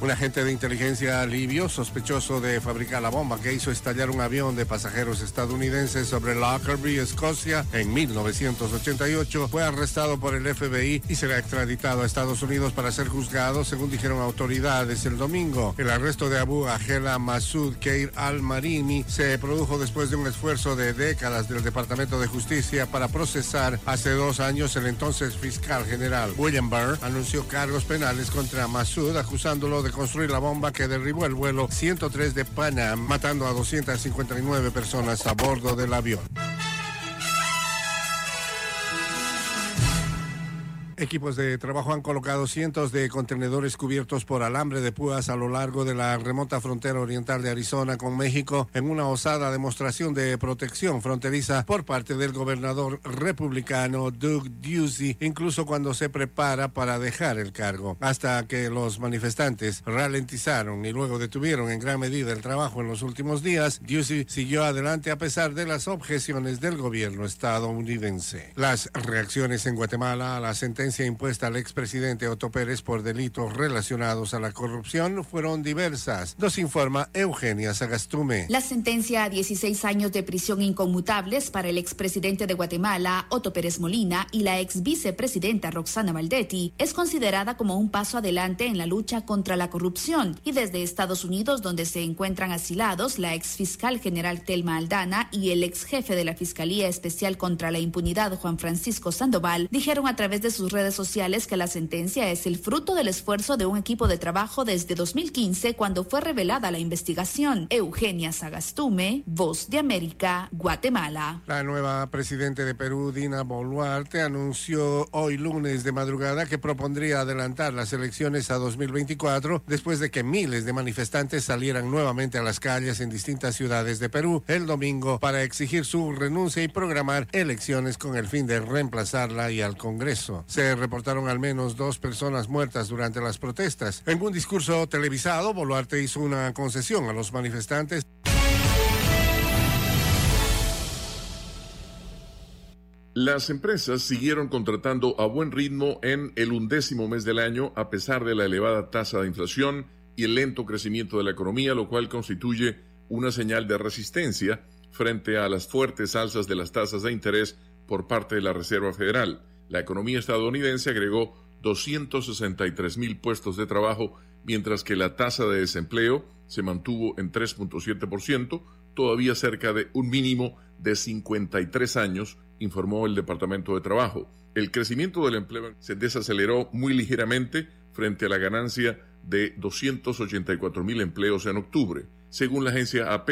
Un 0.00 0.10
agente 0.10 0.42
de 0.44 0.50
inteligencia 0.50 1.26
libio, 1.26 1.68
sospechoso 1.68 2.40
de 2.40 2.58
fabricar 2.62 3.02
la 3.02 3.10
bomba 3.10 3.38
que 3.38 3.52
hizo 3.52 3.70
estallar 3.70 4.08
un 4.08 4.22
avión 4.22 4.56
de 4.56 4.64
pasajeros 4.64 5.20
estadounidenses 5.20 6.08
sobre 6.08 6.34
Lockerbie, 6.34 7.02
Escocia, 7.02 7.66
en 7.74 7.92
1988, 7.92 9.48
fue 9.48 9.62
arrestado 9.62 10.18
por 10.18 10.34
el 10.34 10.54
FBI 10.54 11.02
y 11.06 11.14
será 11.16 11.38
extraditado 11.38 12.00
a 12.00 12.06
Estados 12.06 12.42
Unidos 12.42 12.72
para 12.72 12.92
ser 12.92 13.08
juzgado, 13.08 13.62
según 13.62 13.90
dijeron 13.90 14.22
autoridades 14.22 15.04
el 15.04 15.18
domingo. 15.18 15.74
El 15.76 15.90
arresto 15.90 16.30
de 16.30 16.38
Abu 16.38 16.66
Agela 16.66 17.18
Masud 17.18 17.76
Keir 17.76 18.10
al-Marimi 18.16 19.04
se 19.06 19.38
produjo 19.38 19.78
después 19.78 20.08
de 20.08 20.16
un 20.16 20.26
esfuerzo 20.26 20.76
de 20.76 20.94
décadas 20.94 21.46
del 21.50 21.62
Departamento 21.62 22.18
de 22.18 22.26
Justicia 22.26 22.86
para 22.86 23.08
procesar 23.08 23.78
hace 23.84 24.10
dos 24.12 24.40
años 24.40 24.74
el 24.76 24.86
entonces 24.86 25.36
fiscal 25.36 25.84
general 25.84 26.32
William 26.38 26.70
Barr 26.70 26.98
anunció 27.02 27.46
cargos 27.46 27.84
penales 27.84 28.30
contra 28.30 28.66
Masud 28.66 29.14
acusándolo 29.16 29.82
de 29.82 29.89
construir 29.92 30.30
la 30.30 30.38
bomba 30.38 30.72
que 30.72 30.88
derribó 30.88 31.26
el 31.26 31.34
vuelo 31.34 31.68
103 31.70 32.34
de 32.34 32.44
Panam, 32.44 33.00
matando 33.00 33.46
a 33.46 33.52
259 33.52 34.70
personas 34.70 35.26
a 35.26 35.32
bordo 35.34 35.76
del 35.76 35.92
avión. 35.94 36.20
Equipos 41.00 41.34
de 41.34 41.56
trabajo 41.56 41.94
han 41.94 42.02
colocado 42.02 42.46
cientos 42.46 42.92
de 42.92 43.08
contenedores 43.08 43.78
cubiertos 43.78 44.26
por 44.26 44.42
alambre 44.42 44.82
de 44.82 44.92
púas 44.92 45.30
a 45.30 45.34
lo 45.34 45.48
largo 45.48 45.86
de 45.86 45.94
la 45.94 46.18
remota 46.18 46.60
frontera 46.60 47.00
oriental 47.00 47.40
de 47.42 47.48
Arizona 47.48 47.96
con 47.96 48.18
México 48.18 48.68
en 48.74 48.90
una 48.90 49.06
osada 49.06 49.50
demostración 49.50 50.12
de 50.12 50.36
protección 50.36 51.00
fronteriza 51.00 51.64
por 51.64 51.86
parte 51.86 52.16
del 52.16 52.32
gobernador 52.32 53.00
republicano 53.02 54.10
Doug 54.10 54.50
Ducey, 54.60 55.16
incluso 55.20 55.64
cuando 55.64 55.94
se 55.94 56.10
prepara 56.10 56.68
para 56.68 56.98
dejar 56.98 57.38
el 57.38 57.52
cargo. 57.52 57.96
Hasta 58.00 58.46
que 58.46 58.68
los 58.68 59.00
manifestantes 59.00 59.82
ralentizaron 59.86 60.84
y 60.84 60.92
luego 60.92 61.18
detuvieron 61.18 61.70
en 61.70 61.80
gran 61.80 61.98
medida 61.98 62.30
el 62.30 62.42
trabajo 62.42 62.82
en 62.82 62.88
los 62.88 63.00
últimos 63.00 63.42
días, 63.42 63.80
Ducey 63.88 64.26
siguió 64.28 64.64
adelante 64.64 65.10
a 65.10 65.16
pesar 65.16 65.54
de 65.54 65.64
las 65.64 65.88
objeciones 65.88 66.60
del 66.60 66.76
gobierno 66.76 67.24
estadounidense. 67.24 68.52
Las 68.54 68.90
reacciones 68.92 69.64
en 69.64 69.76
Guatemala 69.76 70.36
a 70.36 70.40
la 70.40 70.52
sentencia 70.52 70.89
impuesta 70.98 71.46
al 71.46 71.56
expresidente 71.56 72.26
Otto 72.26 72.50
Pérez 72.50 72.82
por 72.82 73.02
delitos 73.02 73.56
relacionados 73.56 74.34
a 74.34 74.40
la 74.40 74.52
corrupción 74.52 75.24
fueron 75.24 75.62
diversas. 75.62 76.36
Nos 76.38 76.58
informa 76.58 77.08
Eugenia 77.14 77.72
Sagastume. 77.74 78.46
La 78.48 78.60
sentencia 78.60 79.24
a 79.24 79.30
16 79.30 79.84
años 79.84 80.12
de 80.12 80.22
prisión 80.22 80.62
inconmutables 80.62 81.50
para 81.50 81.68
el 81.68 81.78
expresidente 81.78 82.46
de 82.46 82.54
Guatemala, 82.54 83.26
Otto 83.28 83.52
Pérez 83.52 83.78
Molina, 83.78 84.26
y 84.32 84.42
la 84.42 84.58
ex 84.58 84.82
vicepresidenta 84.82 85.70
Roxana 85.70 86.12
Valdetti 86.12 86.74
es 86.78 86.92
considerada 86.94 87.56
como 87.56 87.76
un 87.76 87.90
paso 87.90 88.18
adelante 88.18 88.66
en 88.66 88.78
la 88.78 88.86
lucha 88.86 89.24
contra 89.24 89.56
la 89.56 89.70
corrupción. 89.70 90.40
Y 90.44 90.52
desde 90.52 90.82
Estados 90.82 91.24
Unidos, 91.24 91.62
donde 91.62 91.86
se 91.86 92.02
encuentran 92.02 92.52
asilados 92.52 93.18
la 93.18 93.34
ex 93.34 93.56
fiscal 93.56 94.00
general 94.00 94.42
Telma 94.42 94.76
Aldana 94.76 95.28
y 95.30 95.50
el 95.50 95.62
ex 95.62 95.84
jefe 95.84 96.16
de 96.16 96.24
la 96.24 96.34
Fiscalía 96.34 96.88
Especial 96.88 97.36
contra 97.36 97.70
la 97.70 97.78
Impunidad, 97.78 98.36
Juan 98.38 98.58
Francisco 98.58 99.12
Sandoval, 99.12 99.68
dijeron 99.70 100.08
a 100.08 100.16
través 100.16 100.42
de 100.42 100.50
sus 100.50 100.72
redes 100.72 100.79
sociales 100.88 101.46
que 101.46 101.56
la 101.56 101.66
sentencia 101.66 102.30
es 102.30 102.46
el 102.46 102.58
fruto 102.58 102.94
del 102.94 103.08
esfuerzo 103.08 103.56
de 103.56 103.66
un 103.66 103.76
equipo 103.76 104.08
de 104.08 104.18
trabajo 104.18 104.64
desde 104.64 104.94
2015 104.94 105.74
cuando 105.74 106.04
fue 106.04 106.20
revelada 106.20 106.70
la 106.70 106.78
investigación. 106.78 107.66
Eugenia 107.70 108.32
Sagastume, 108.32 109.22
Voz 109.26 109.68
de 109.70 109.78
América, 109.78 110.48
Guatemala. 110.52 111.42
La 111.46 111.62
nueva 111.62 112.10
presidente 112.10 112.64
de 112.64 112.74
Perú, 112.74 113.12
Dina 113.12 113.42
Boluarte, 113.42 114.22
anunció 114.22 115.06
hoy 115.12 115.36
lunes 115.36 115.84
de 115.84 115.92
madrugada 115.92 116.46
que 116.46 116.58
propondría 116.58 117.20
adelantar 117.20 117.72
las 117.74 117.92
elecciones 117.92 118.50
a 118.50 118.54
2024 118.54 119.62
después 119.66 120.00
de 120.00 120.10
que 120.10 120.22
miles 120.22 120.64
de 120.64 120.72
manifestantes 120.72 121.44
salieran 121.44 121.90
nuevamente 121.90 122.38
a 122.38 122.42
las 122.42 122.60
calles 122.60 123.00
en 123.00 123.10
distintas 123.10 123.56
ciudades 123.56 123.98
de 123.98 124.08
Perú 124.08 124.42
el 124.46 124.66
domingo 124.66 125.18
para 125.20 125.42
exigir 125.42 125.84
su 125.84 126.12
renuncia 126.12 126.62
y 126.62 126.68
programar 126.68 127.26
elecciones 127.32 127.98
con 127.98 128.16
el 128.16 128.26
fin 128.26 128.46
de 128.46 128.60
reemplazarla 128.60 129.50
y 129.50 129.60
al 129.60 129.76
Congreso. 129.76 130.44
Se 130.46 130.69
reportaron 130.74 131.28
al 131.28 131.38
menos 131.38 131.76
dos 131.76 131.98
personas 131.98 132.48
muertas 132.48 132.88
durante 132.88 133.20
las 133.20 133.38
protestas. 133.38 134.02
En 134.06 134.20
un 134.22 134.32
discurso 134.32 134.88
televisado, 134.88 135.54
Boluarte 135.54 136.02
hizo 136.02 136.20
una 136.20 136.52
concesión 136.54 137.04
a 137.08 137.12
los 137.12 137.32
manifestantes. 137.32 138.04
Las 143.12 143.50
empresas 143.50 144.02
siguieron 144.02 144.48
contratando 144.48 145.20
a 145.20 145.26
buen 145.26 145.50
ritmo 145.50 145.98
en 146.02 146.32
el 146.36 146.52
undécimo 146.52 147.08
mes 147.08 147.24
del 147.24 147.40
año 147.40 147.72
a 147.74 147.90
pesar 147.90 148.24
de 148.24 148.36
la 148.36 148.44
elevada 148.44 148.90
tasa 148.90 149.20
de 149.20 149.26
inflación 149.26 149.86
y 150.14 150.24
el 150.24 150.36
lento 150.36 150.64
crecimiento 150.64 151.18
de 151.18 151.24
la 151.24 151.32
economía, 151.32 151.74
lo 151.74 151.88
cual 151.88 152.08
constituye 152.08 152.78
una 153.08 153.32
señal 153.32 153.66
de 153.66 153.78
resistencia 153.78 154.64
frente 154.92 155.38
a 155.38 155.48
las 155.48 155.66
fuertes 155.66 156.14
alzas 156.14 156.46
de 156.46 156.54
las 156.54 156.70
tasas 156.70 157.02
de 157.02 157.10
interés 157.10 157.58
por 157.88 158.06
parte 158.06 158.36
de 158.36 158.42
la 158.42 158.52
Reserva 158.52 158.92
Federal. 158.92 159.42
La 159.70 159.78
economía 159.78 160.18
estadounidense 160.18 160.90
agregó 160.90 161.32
263 161.62 162.98
mil 162.98 163.18
puestos 163.18 163.56
de 163.56 163.66
trabajo, 163.66 164.16
mientras 164.44 164.82
que 164.82 164.96
la 164.96 165.14
tasa 165.14 165.46
de 165.46 165.60
desempleo 165.60 166.26
se 166.48 166.62
mantuvo 166.62 167.14
en 167.18 167.30
3.7%, 167.30 168.62
todavía 168.94 169.36
cerca 169.36 169.72
de 169.72 169.88
un 169.92 170.10
mínimo 170.10 170.56
de 170.78 170.96
53 170.96 171.96
años, 171.96 172.36
informó 172.58 173.06
el 173.06 173.14
Departamento 173.14 173.76
de 173.76 173.80
Trabajo. 173.80 174.28
El 174.56 174.72
crecimiento 174.72 175.24
del 175.24 175.36
empleo 175.36 175.74
se 175.78 175.94
desaceleró 175.94 176.68
muy 176.72 176.92
ligeramente 176.92 177.68
frente 177.92 178.26
a 178.26 178.28
la 178.28 178.38
ganancia 178.38 178.98
de 179.22 179.54
284 179.56 180.82
mil 180.82 181.00
empleos 181.00 181.46
en 181.46 181.58
octubre. 181.58 182.06
Según 182.28 182.64
la 182.64 182.70
agencia 182.70 183.14
AP, 183.14 183.30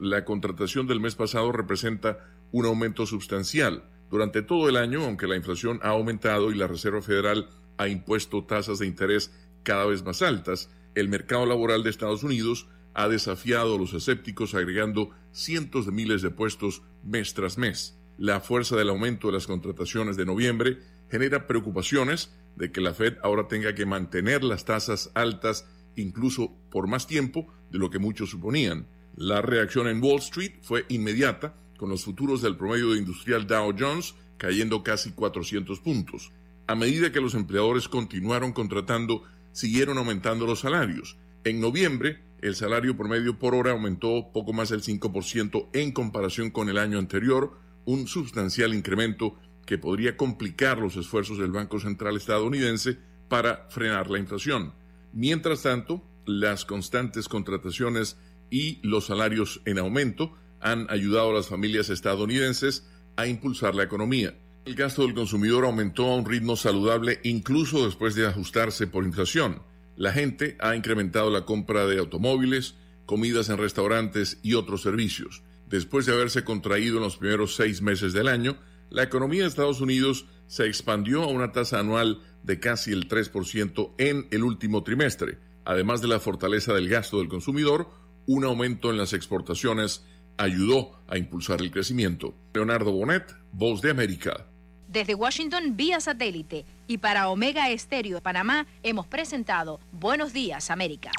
la 0.00 0.24
contratación 0.24 0.88
del 0.88 1.00
mes 1.00 1.14
pasado 1.14 1.52
representa 1.52 2.18
un 2.50 2.66
aumento 2.66 3.06
sustancial. 3.06 3.84
Durante 4.10 4.42
todo 4.42 4.68
el 4.68 4.76
año, 4.76 5.04
aunque 5.04 5.26
la 5.26 5.36
inflación 5.36 5.80
ha 5.82 5.90
aumentado 5.90 6.50
y 6.50 6.54
la 6.54 6.66
Reserva 6.66 7.02
Federal 7.02 7.48
ha 7.76 7.88
impuesto 7.88 8.44
tasas 8.44 8.78
de 8.78 8.86
interés 8.86 9.32
cada 9.62 9.86
vez 9.86 10.04
más 10.04 10.22
altas, 10.22 10.70
el 10.94 11.08
mercado 11.08 11.44
laboral 11.44 11.82
de 11.82 11.90
Estados 11.90 12.22
Unidos 12.22 12.68
ha 12.94 13.08
desafiado 13.08 13.74
a 13.74 13.78
los 13.78 13.92
escépticos 13.92 14.54
agregando 14.54 15.10
cientos 15.32 15.84
de 15.84 15.92
miles 15.92 16.22
de 16.22 16.30
puestos 16.30 16.82
mes 17.04 17.34
tras 17.34 17.58
mes. 17.58 17.98
La 18.16 18.40
fuerza 18.40 18.76
del 18.76 18.88
aumento 18.88 19.26
de 19.26 19.34
las 19.34 19.46
contrataciones 19.46 20.16
de 20.16 20.24
noviembre 20.24 20.78
genera 21.10 21.46
preocupaciones 21.46 22.32
de 22.56 22.72
que 22.72 22.80
la 22.80 22.94
Fed 22.94 23.18
ahora 23.22 23.48
tenga 23.48 23.74
que 23.74 23.84
mantener 23.84 24.42
las 24.42 24.64
tasas 24.64 25.10
altas 25.14 25.66
incluso 25.96 26.56
por 26.70 26.86
más 26.86 27.06
tiempo 27.06 27.52
de 27.70 27.78
lo 27.78 27.90
que 27.90 27.98
muchos 27.98 28.30
suponían. 28.30 28.86
La 29.16 29.42
reacción 29.42 29.88
en 29.88 30.02
Wall 30.02 30.20
Street 30.20 30.52
fue 30.62 30.86
inmediata, 30.88 31.54
con 31.76 31.90
los 31.90 32.04
futuros 32.04 32.42
del 32.42 32.56
promedio 32.56 32.96
industrial 32.96 33.46
Dow 33.46 33.74
Jones 33.78 34.14
cayendo 34.38 34.82
casi 34.82 35.12
400 35.12 35.80
puntos. 35.80 36.32
A 36.66 36.74
medida 36.74 37.12
que 37.12 37.20
los 37.20 37.34
empleadores 37.34 37.88
continuaron 37.88 38.52
contratando, 38.52 39.22
siguieron 39.52 39.98
aumentando 39.98 40.46
los 40.46 40.60
salarios. 40.60 41.16
En 41.44 41.60
noviembre, 41.60 42.22
el 42.42 42.54
salario 42.54 42.96
promedio 42.96 43.38
por 43.38 43.54
hora 43.54 43.72
aumentó 43.72 44.30
poco 44.32 44.52
más 44.52 44.70
del 44.70 44.82
5% 44.82 45.68
en 45.72 45.92
comparación 45.92 46.50
con 46.50 46.68
el 46.68 46.78
año 46.78 46.98
anterior, 46.98 47.58
un 47.84 48.06
sustancial 48.06 48.74
incremento 48.74 49.36
que 49.64 49.78
podría 49.78 50.16
complicar 50.16 50.78
los 50.78 50.96
esfuerzos 50.96 51.38
del 51.38 51.52
Banco 51.52 51.78
Central 51.78 52.16
estadounidense 52.16 52.98
para 53.28 53.66
frenar 53.70 54.10
la 54.10 54.18
inflación. 54.18 54.74
Mientras 55.12 55.62
tanto, 55.62 56.02
las 56.26 56.64
constantes 56.64 57.28
contrataciones 57.28 58.18
y 58.50 58.80
los 58.82 59.06
salarios 59.06 59.62
en 59.64 59.78
aumento 59.78 60.36
han 60.66 60.86
ayudado 60.90 61.30
a 61.30 61.34
las 61.34 61.46
familias 61.46 61.90
estadounidenses 61.90 62.88
a 63.16 63.28
impulsar 63.28 63.76
la 63.76 63.84
economía. 63.84 64.36
El 64.64 64.74
gasto 64.74 65.02
del 65.02 65.14
consumidor 65.14 65.64
aumentó 65.64 66.06
a 66.06 66.16
un 66.16 66.26
ritmo 66.26 66.56
saludable 66.56 67.20
incluso 67.22 67.86
después 67.86 68.16
de 68.16 68.26
ajustarse 68.26 68.88
por 68.88 69.04
inflación. 69.04 69.62
La 69.96 70.12
gente 70.12 70.56
ha 70.58 70.74
incrementado 70.74 71.30
la 71.30 71.44
compra 71.44 71.86
de 71.86 71.98
automóviles, 71.98 72.74
comidas 73.06 73.48
en 73.48 73.58
restaurantes 73.58 74.40
y 74.42 74.54
otros 74.54 74.82
servicios. 74.82 75.44
Después 75.68 76.04
de 76.04 76.14
haberse 76.14 76.42
contraído 76.42 76.96
en 76.96 77.04
los 77.04 77.16
primeros 77.16 77.54
seis 77.54 77.80
meses 77.80 78.12
del 78.12 78.26
año, 78.26 78.58
la 78.90 79.04
economía 79.04 79.42
de 79.42 79.48
Estados 79.48 79.80
Unidos 79.80 80.26
se 80.48 80.66
expandió 80.66 81.22
a 81.22 81.28
una 81.28 81.52
tasa 81.52 81.78
anual 81.78 82.22
de 82.42 82.58
casi 82.58 82.90
el 82.90 83.08
3% 83.08 83.94
en 83.98 84.26
el 84.32 84.42
último 84.42 84.82
trimestre. 84.82 85.38
Además 85.64 86.00
de 86.00 86.08
la 86.08 86.18
fortaleza 86.18 86.74
del 86.74 86.88
gasto 86.88 87.18
del 87.18 87.28
consumidor, 87.28 87.88
un 88.26 88.44
aumento 88.44 88.90
en 88.90 88.96
las 88.96 89.12
exportaciones 89.12 90.04
ayudó 90.38 90.98
a 91.08 91.18
impulsar 91.18 91.60
el 91.60 91.70
crecimiento. 91.70 92.34
Leonardo 92.54 92.92
Bonet, 92.92 93.34
Voz 93.52 93.80
de 93.82 93.90
América. 93.90 94.46
Desde 94.88 95.14
Washington, 95.14 95.76
vía 95.76 96.00
satélite. 96.00 96.64
Y 96.86 96.98
para 96.98 97.28
Omega 97.28 97.70
Estéreo 97.70 98.16
de 98.16 98.20
Panamá, 98.22 98.66
hemos 98.82 99.06
presentado 99.06 99.80
Buenos 99.92 100.32
Días, 100.32 100.70
América. 100.70 101.10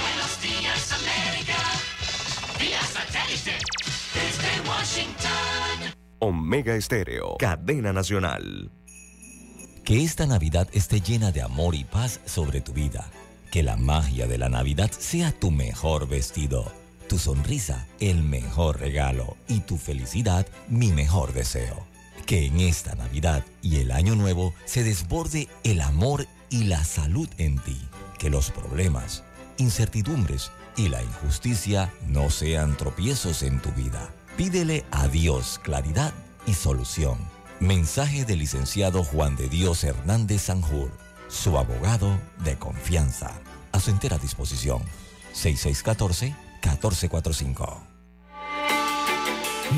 Buenos 0.00 0.42
días, 0.42 0.92
América. 0.92 1.56
Vía 2.60 2.80
satélite. 2.82 3.58
Desde 4.14 4.68
Washington. 4.68 5.96
Omega 6.18 6.74
Estéreo, 6.74 7.36
cadena 7.38 7.92
nacional. 7.92 8.70
Que 9.84 10.02
esta 10.02 10.26
Navidad 10.26 10.68
esté 10.72 11.00
llena 11.00 11.30
de 11.30 11.42
amor 11.42 11.74
y 11.74 11.84
paz 11.84 12.20
sobre 12.24 12.60
tu 12.60 12.72
vida. 12.72 13.10
Que 13.50 13.62
la 13.62 13.76
magia 13.76 14.26
de 14.26 14.36
la 14.36 14.48
Navidad 14.48 14.90
sea 14.90 15.30
tu 15.32 15.50
mejor 15.50 16.08
vestido, 16.08 16.72
tu 17.06 17.18
sonrisa 17.18 17.86
el 18.00 18.22
mejor 18.22 18.80
regalo 18.80 19.36
y 19.48 19.60
tu 19.60 19.76
felicidad 19.76 20.46
mi 20.68 20.92
mejor 20.92 21.32
deseo. 21.32 21.86
Que 22.26 22.46
en 22.46 22.60
esta 22.60 22.94
Navidad 22.94 23.44
y 23.62 23.76
el 23.76 23.92
Año 23.92 24.16
Nuevo 24.16 24.54
se 24.64 24.82
desborde 24.82 25.48
el 25.64 25.80
amor 25.80 26.26
y 26.50 26.64
la 26.64 26.84
salud 26.84 27.28
en 27.38 27.58
ti. 27.58 27.80
Que 28.18 28.30
los 28.30 28.50
problemas, 28.50 29.22
incertidumbres 29.58 30.50
y 30.76 30.88
la 30.88 31.02
injusticia 31.02 31.92
no 32.08 32.30
sean 32.30 32.76
tropiezos 32.76 33.42
en 33.42 33.60
tu 33.60 33.70
vida. 33.72 34.10
Pídele 34.36 34.84
a 34.90 35.08
Dios 35.08 35.60
claridad 35.62 36.12
y 36.46 36.54
solución. 36.54 37.18
Mensaje 37.60 38.24
del 38.24 38.40
licenciado 38.40 39.04
Juan 39.04 39.36
de 39.36 39.48
Dios 39.48 39.82
Hernández 39.84 40.42
Sanjur, 40.42 40.90
su 41.28 41.56
abogado 41.56 42.18
de 42.44 42.56
confianza. 42.56 43.32
A 43.72 43.80
su 43.80 43.90
entera 43.90 44.18
disposición. 44.18 44.82
6614-1445. 46.66 47.96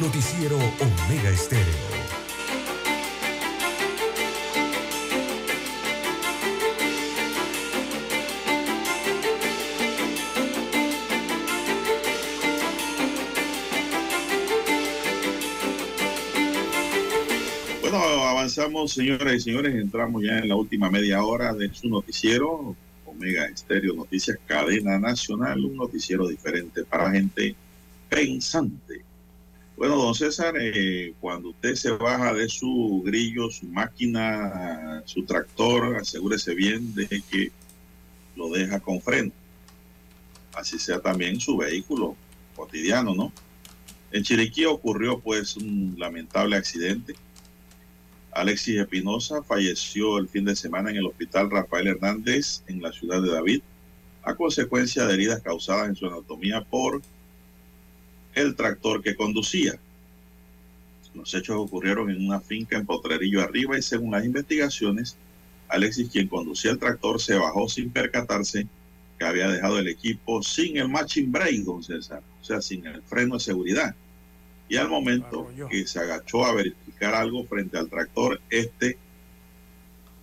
Noticiero 0.01 0.57
Omega 0.57 1.31
Estéreo. 1.31 1.65
Bueno, 17.81 17.99
avanzamos, 17.99 18.93
señoras 18.93 19.35
y 19.35 19.41
señores. 19.41 19.75
Entramos 19.75 20.23
ya 20.23 20.39
en 20.39 20.49
la 20.49 20.57
última 20.57 20.91
media 20.91 21.25
hora 21.25 21.55
de 21.55 21.73
su 21.73 21.89
noticiero, 21.89 22.77
Omega 23.09 23.47
Estéreo 23.47 23.95
Noticias, 23.95 24.39
cadena 24.47 24.99
nacional, 24.99 25.65
un 25.65 25.77
noticiero 25.77 26.29
diferente 26.29 26.85
para 26.85 27.11
gente 27.11 27.55
pensante. 28.09 29.05
Bueno, 29.77 29.97
don 29.97 30.15
César, 30.15 30.55
eh, 30.61 31.15
cuando 31.21 31.51
usted 31.51 31.75
se 31.75 31.91
baja 31.93 32.35
de 32.35 32.49
su 32.49 33.03
grillo, 33.05 33.51
su 33.51 33.67
máquina, 33.67 35.03
su 35.05 35.25
tractor, 35.25 35.97
asegúrese 35.97 36.55
bien 36.55 36.95
de 36.95 37.07
que 37.31 37.53
lo 38.35 38.51
deja 38.51 38.81
con 38.81 39.01
freno. 39.01 39.31
Así 40.55 40.79
sea 40.79 41.01
también 41.01 41.41
su 41.41 41.57
vehículo 41.57 42.17
cotidiano, 42.57 43.15
¿no? 43.15 43.33
En 44.11 44.23
Chiriquí 44.23 44.65
ocurrió 44.65 45.21
pues 45.21 45.57
un 45.57 45.95
lamentable 45.99 46.57
accidente 46.57 47.15
Alexis 48.39 48.79
Espinosa 48.79 49.43
falleció 49.43 50.17
el 50.17 50.29
fin 50.29 50.45
de 50.45 50.55
semana 50.55 50.91
en 50.91 50.97
el 50.97 51.07
hospital 51.07 51.51
Rafael 51.51 51.89
Hernández 51.89 52.63
en 52.69 52.81
la 52.81 52.93
ciudad 52.93 53.21
de 53.21 53.33
David 53.33 53.63
a 54.23 54.37
consecuencia 54.37 55.07
de 55.07 55.15
heridas 55.15 55.43
causadas 55.43 55.89
en 55.89 55.97
su 55.97 56.07
anatomía 56.07 56.61
por 56.63 57.03
el 58.35 58.55
tractor 58.55 59.03
que 59.03 59.17
conducía. 59.17 59.73
Los 61.15 61.35
hechos 61.35 61.57
ocurrieron 61.57 62.11
en 62.11 62.25
una 62.25 62.39
finca 62.39 62.77
en 62.77 62.87
Potrerillo 62.87 63.43
Arriba 63.43 63.77
y 63.77 63.83
según 63.83 64.13
las 64.13 64.25
investigaciones, 64.25 65.17
Alexis, 65.67 66.09
quien 66.09 66.29
conducía 66.29 66.71
el 66.71 66.79
tractor, 66.79 67.21
se 67.21 67.35
bajó 67.35 67.69
sin 67.69 67.91
percatarse 67.91 68.69
que 69.19 69.25
había 69.25 69.49
dejado 69.49 69.81
el 69.81 69.89
equipo 69.89 70.45
sin 70.45 70.77
el 70.77 70.89
matching 70.89 71.33
brake, 71.33 71.65
don 71.65 71.83
César, 71.83 72.23
o 72.41 72.45
sea, 72.45 72.63
sin 72.63 72.87
el 72.87 73.03
freno 73.03 73.35
de 73.35 73.41
seguridad. 73.41 73.97
Y 74.69 74.77
al 74.77 74.89
momento 74.89 75.51
que 75.69 75.89
se 75.89 75.99
agachó 75.99 76.45
a 76.45 76.55
verificar 76.55 76.88
algo 77.07 77.45
frente 77.45 77.79
al 77.79 77.89
tractor, 77.89 78.41
este 78.51 78.99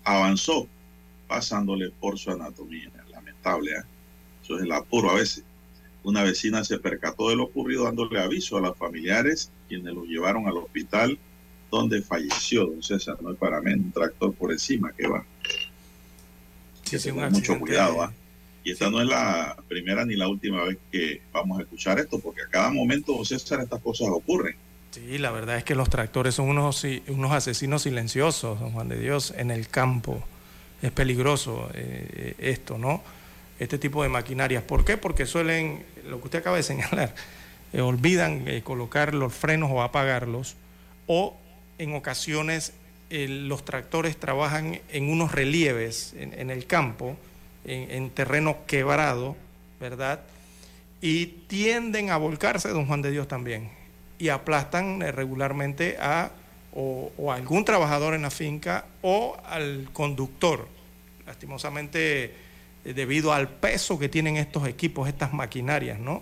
avanzó, 0.04 0.68
pasándole 1.28 1.90
por 1.90 2.18
su 2.18 2.32
anatomía. 2.32 2.92
Lamentable, 3.10 3.72
¿eh? 3.72 3.84
Eso 4.44 4.58
es 4.58 4.64
el 4.64 4.72
apuro 4.72 5.10
a 5.10 5.16
veces. 5.16 5.44
Una 6.04 6.22
vecina 6.22 6.64
se 6.64 6.78
percató 6.78 7.30
de 7.30 7.36
lo 7.36 7.46
ocurrido 7.46 7.86
dándole 7.86 8.20
aviso 8.20 8.58
a 8.58 8.62
los 8.62 8.78
familiares, 8.78 9.52
quienes 9.68 9.94
lo 9.94 10.04
llevaron 10.04 10.48
al 10.48 10.58
hospital 10.58 11.18
donde 11.72 12.02
falleció. 12.04 12.68
Don 12.68 12.84
César, 12.84 13.18
no 13.22 13.32
es 13.32 13.38
para 13.38 13.60
mí, 13.62 13.74
un 13.74 13.92
tractor 13.92 14.34
por 14.34 14.52
encima 14.52 14.92
que 14.92 15.08
va. 15.08 15.26
tenga 16.84 17.30
mucho 17.30 17.60
cuidado. 17.60 18.04
¿ah? 18.04 18.14
Y 18.64 18.72
esta 18.72 18.90
no 18.90 19.02
es 19.02 19.08
la 19.08 19.58
primera 19.68 20.06
ni 20.06 20.16
la 20.16 20.28
última 20.28 20.64
vez 20.64 20.78
que 20.92 21.22
vamos 21.34 21.60
a 21.60 21.64
escuchar 21.64 22.00
esto, 22.00 22.20
porque 22.20 22.44
a 22.44 22.50
cada 22.50 22.70
momento, 22.70 23.14
don 23.14 23.26
César, 23.26 23.62
estas 23.62 23.82
cosas 23.82 24.08
ocurren. 24.12 24.56
Sí, 24.96 25.18
la 25.18 25.30
verdad 25.30 25.58
es 25.58 25.66
que 25.66 25.76
los 25.76 25.90
tractores 25.90 26.36
son 26.36 26.48
unos, 26.48 26.86
unos 27.10 27.34
asesinos 27.34 27.82
silenciosos, 27.82 28.62
don 28.62 28.72
Juan 28.72 28.88
de 28.88 28.98
Dios, 28.98 29.34
en 29.36 29.52
el 29.52 29.68
campo. 29.68 30.24
Es 30.82 30.90
peligroso 30.92 31.70
eh, 31.74 32.34
esto, 32.38 32.78
¿no? 32.78 33.04
Este 33.60 33.78
tipo 33.78 34.04
de 34.04 34.08
maquinarias. 34.08 34.64
¿Por 34.64 34.86
qué? 34.86 34.96
Porque 34.96 35.26
suelen, 35.26 35.84
lo 36.08 36.20
que 36.22 36.28
usted 36.28 36.40
acaba 36.40 36.56
de 36.56 36.64
señalar, 36.64 37.14
eh, 37.74 37.82
olvidan 37.82 38.48
eh, 38.48 38.62
colocar 38.64 39.14
los 39.14 39.34
frenos 39.34 39.70
o 39.70 39.82
apagarlos, 39.82 40.56
o 41.08 41.36
en 41.78 41.94
ocasiones 41.94 42.72
los 43.10 43.66
tractores 43.66 44.16
trabajan 44.16 44.80
en 44.88 45.10
unos 45.10 45.34
relieves 45.34 46.14
en, 46.18 46.50
el 46.50 46.68
campo, 46.68 47.18
en, 47.66 47.92
en, 47.92 48.10
terreno 48.12 48.60
quebrado, 48.66 49.36
¿verdad? 49.82 50.22
Y 51.02 51.26
tienden 51.48 52.12
a 52.12 52.18
volcarse, 52.18 52.70
don 52.70 52.88
Juan 52.88 53.02
de 53.02 53.12
Dios 53.12 53.28
también, 53.28 53.70
y 54.18 54.30
aplastan 54.30 55.02
regularmente 55.02 55.98
a 56.00 56.32
o, 56.76 57.32
algún 57.32 57.64
trabajador 57.66 58.14
en 58.14 58.24
la 58.24 58.30
finca 58.30 58.86
o 59.02 59.38
al 59.46 59.90
conductor. 59.94 60.68
Lastimosamente, 61.26 62.34
eh, 62.84 62.94
debido 62.94 63.34
al 63.34 63.48
peso 63.50 63.98
que 63.98 64.10
tienen 64.10 64.38
estos 64.38 64.68
equipos, 64.68 65.08
estas 65.08 65.34
maquinarias, 65.34 66.00
¿no? 66.00 66.22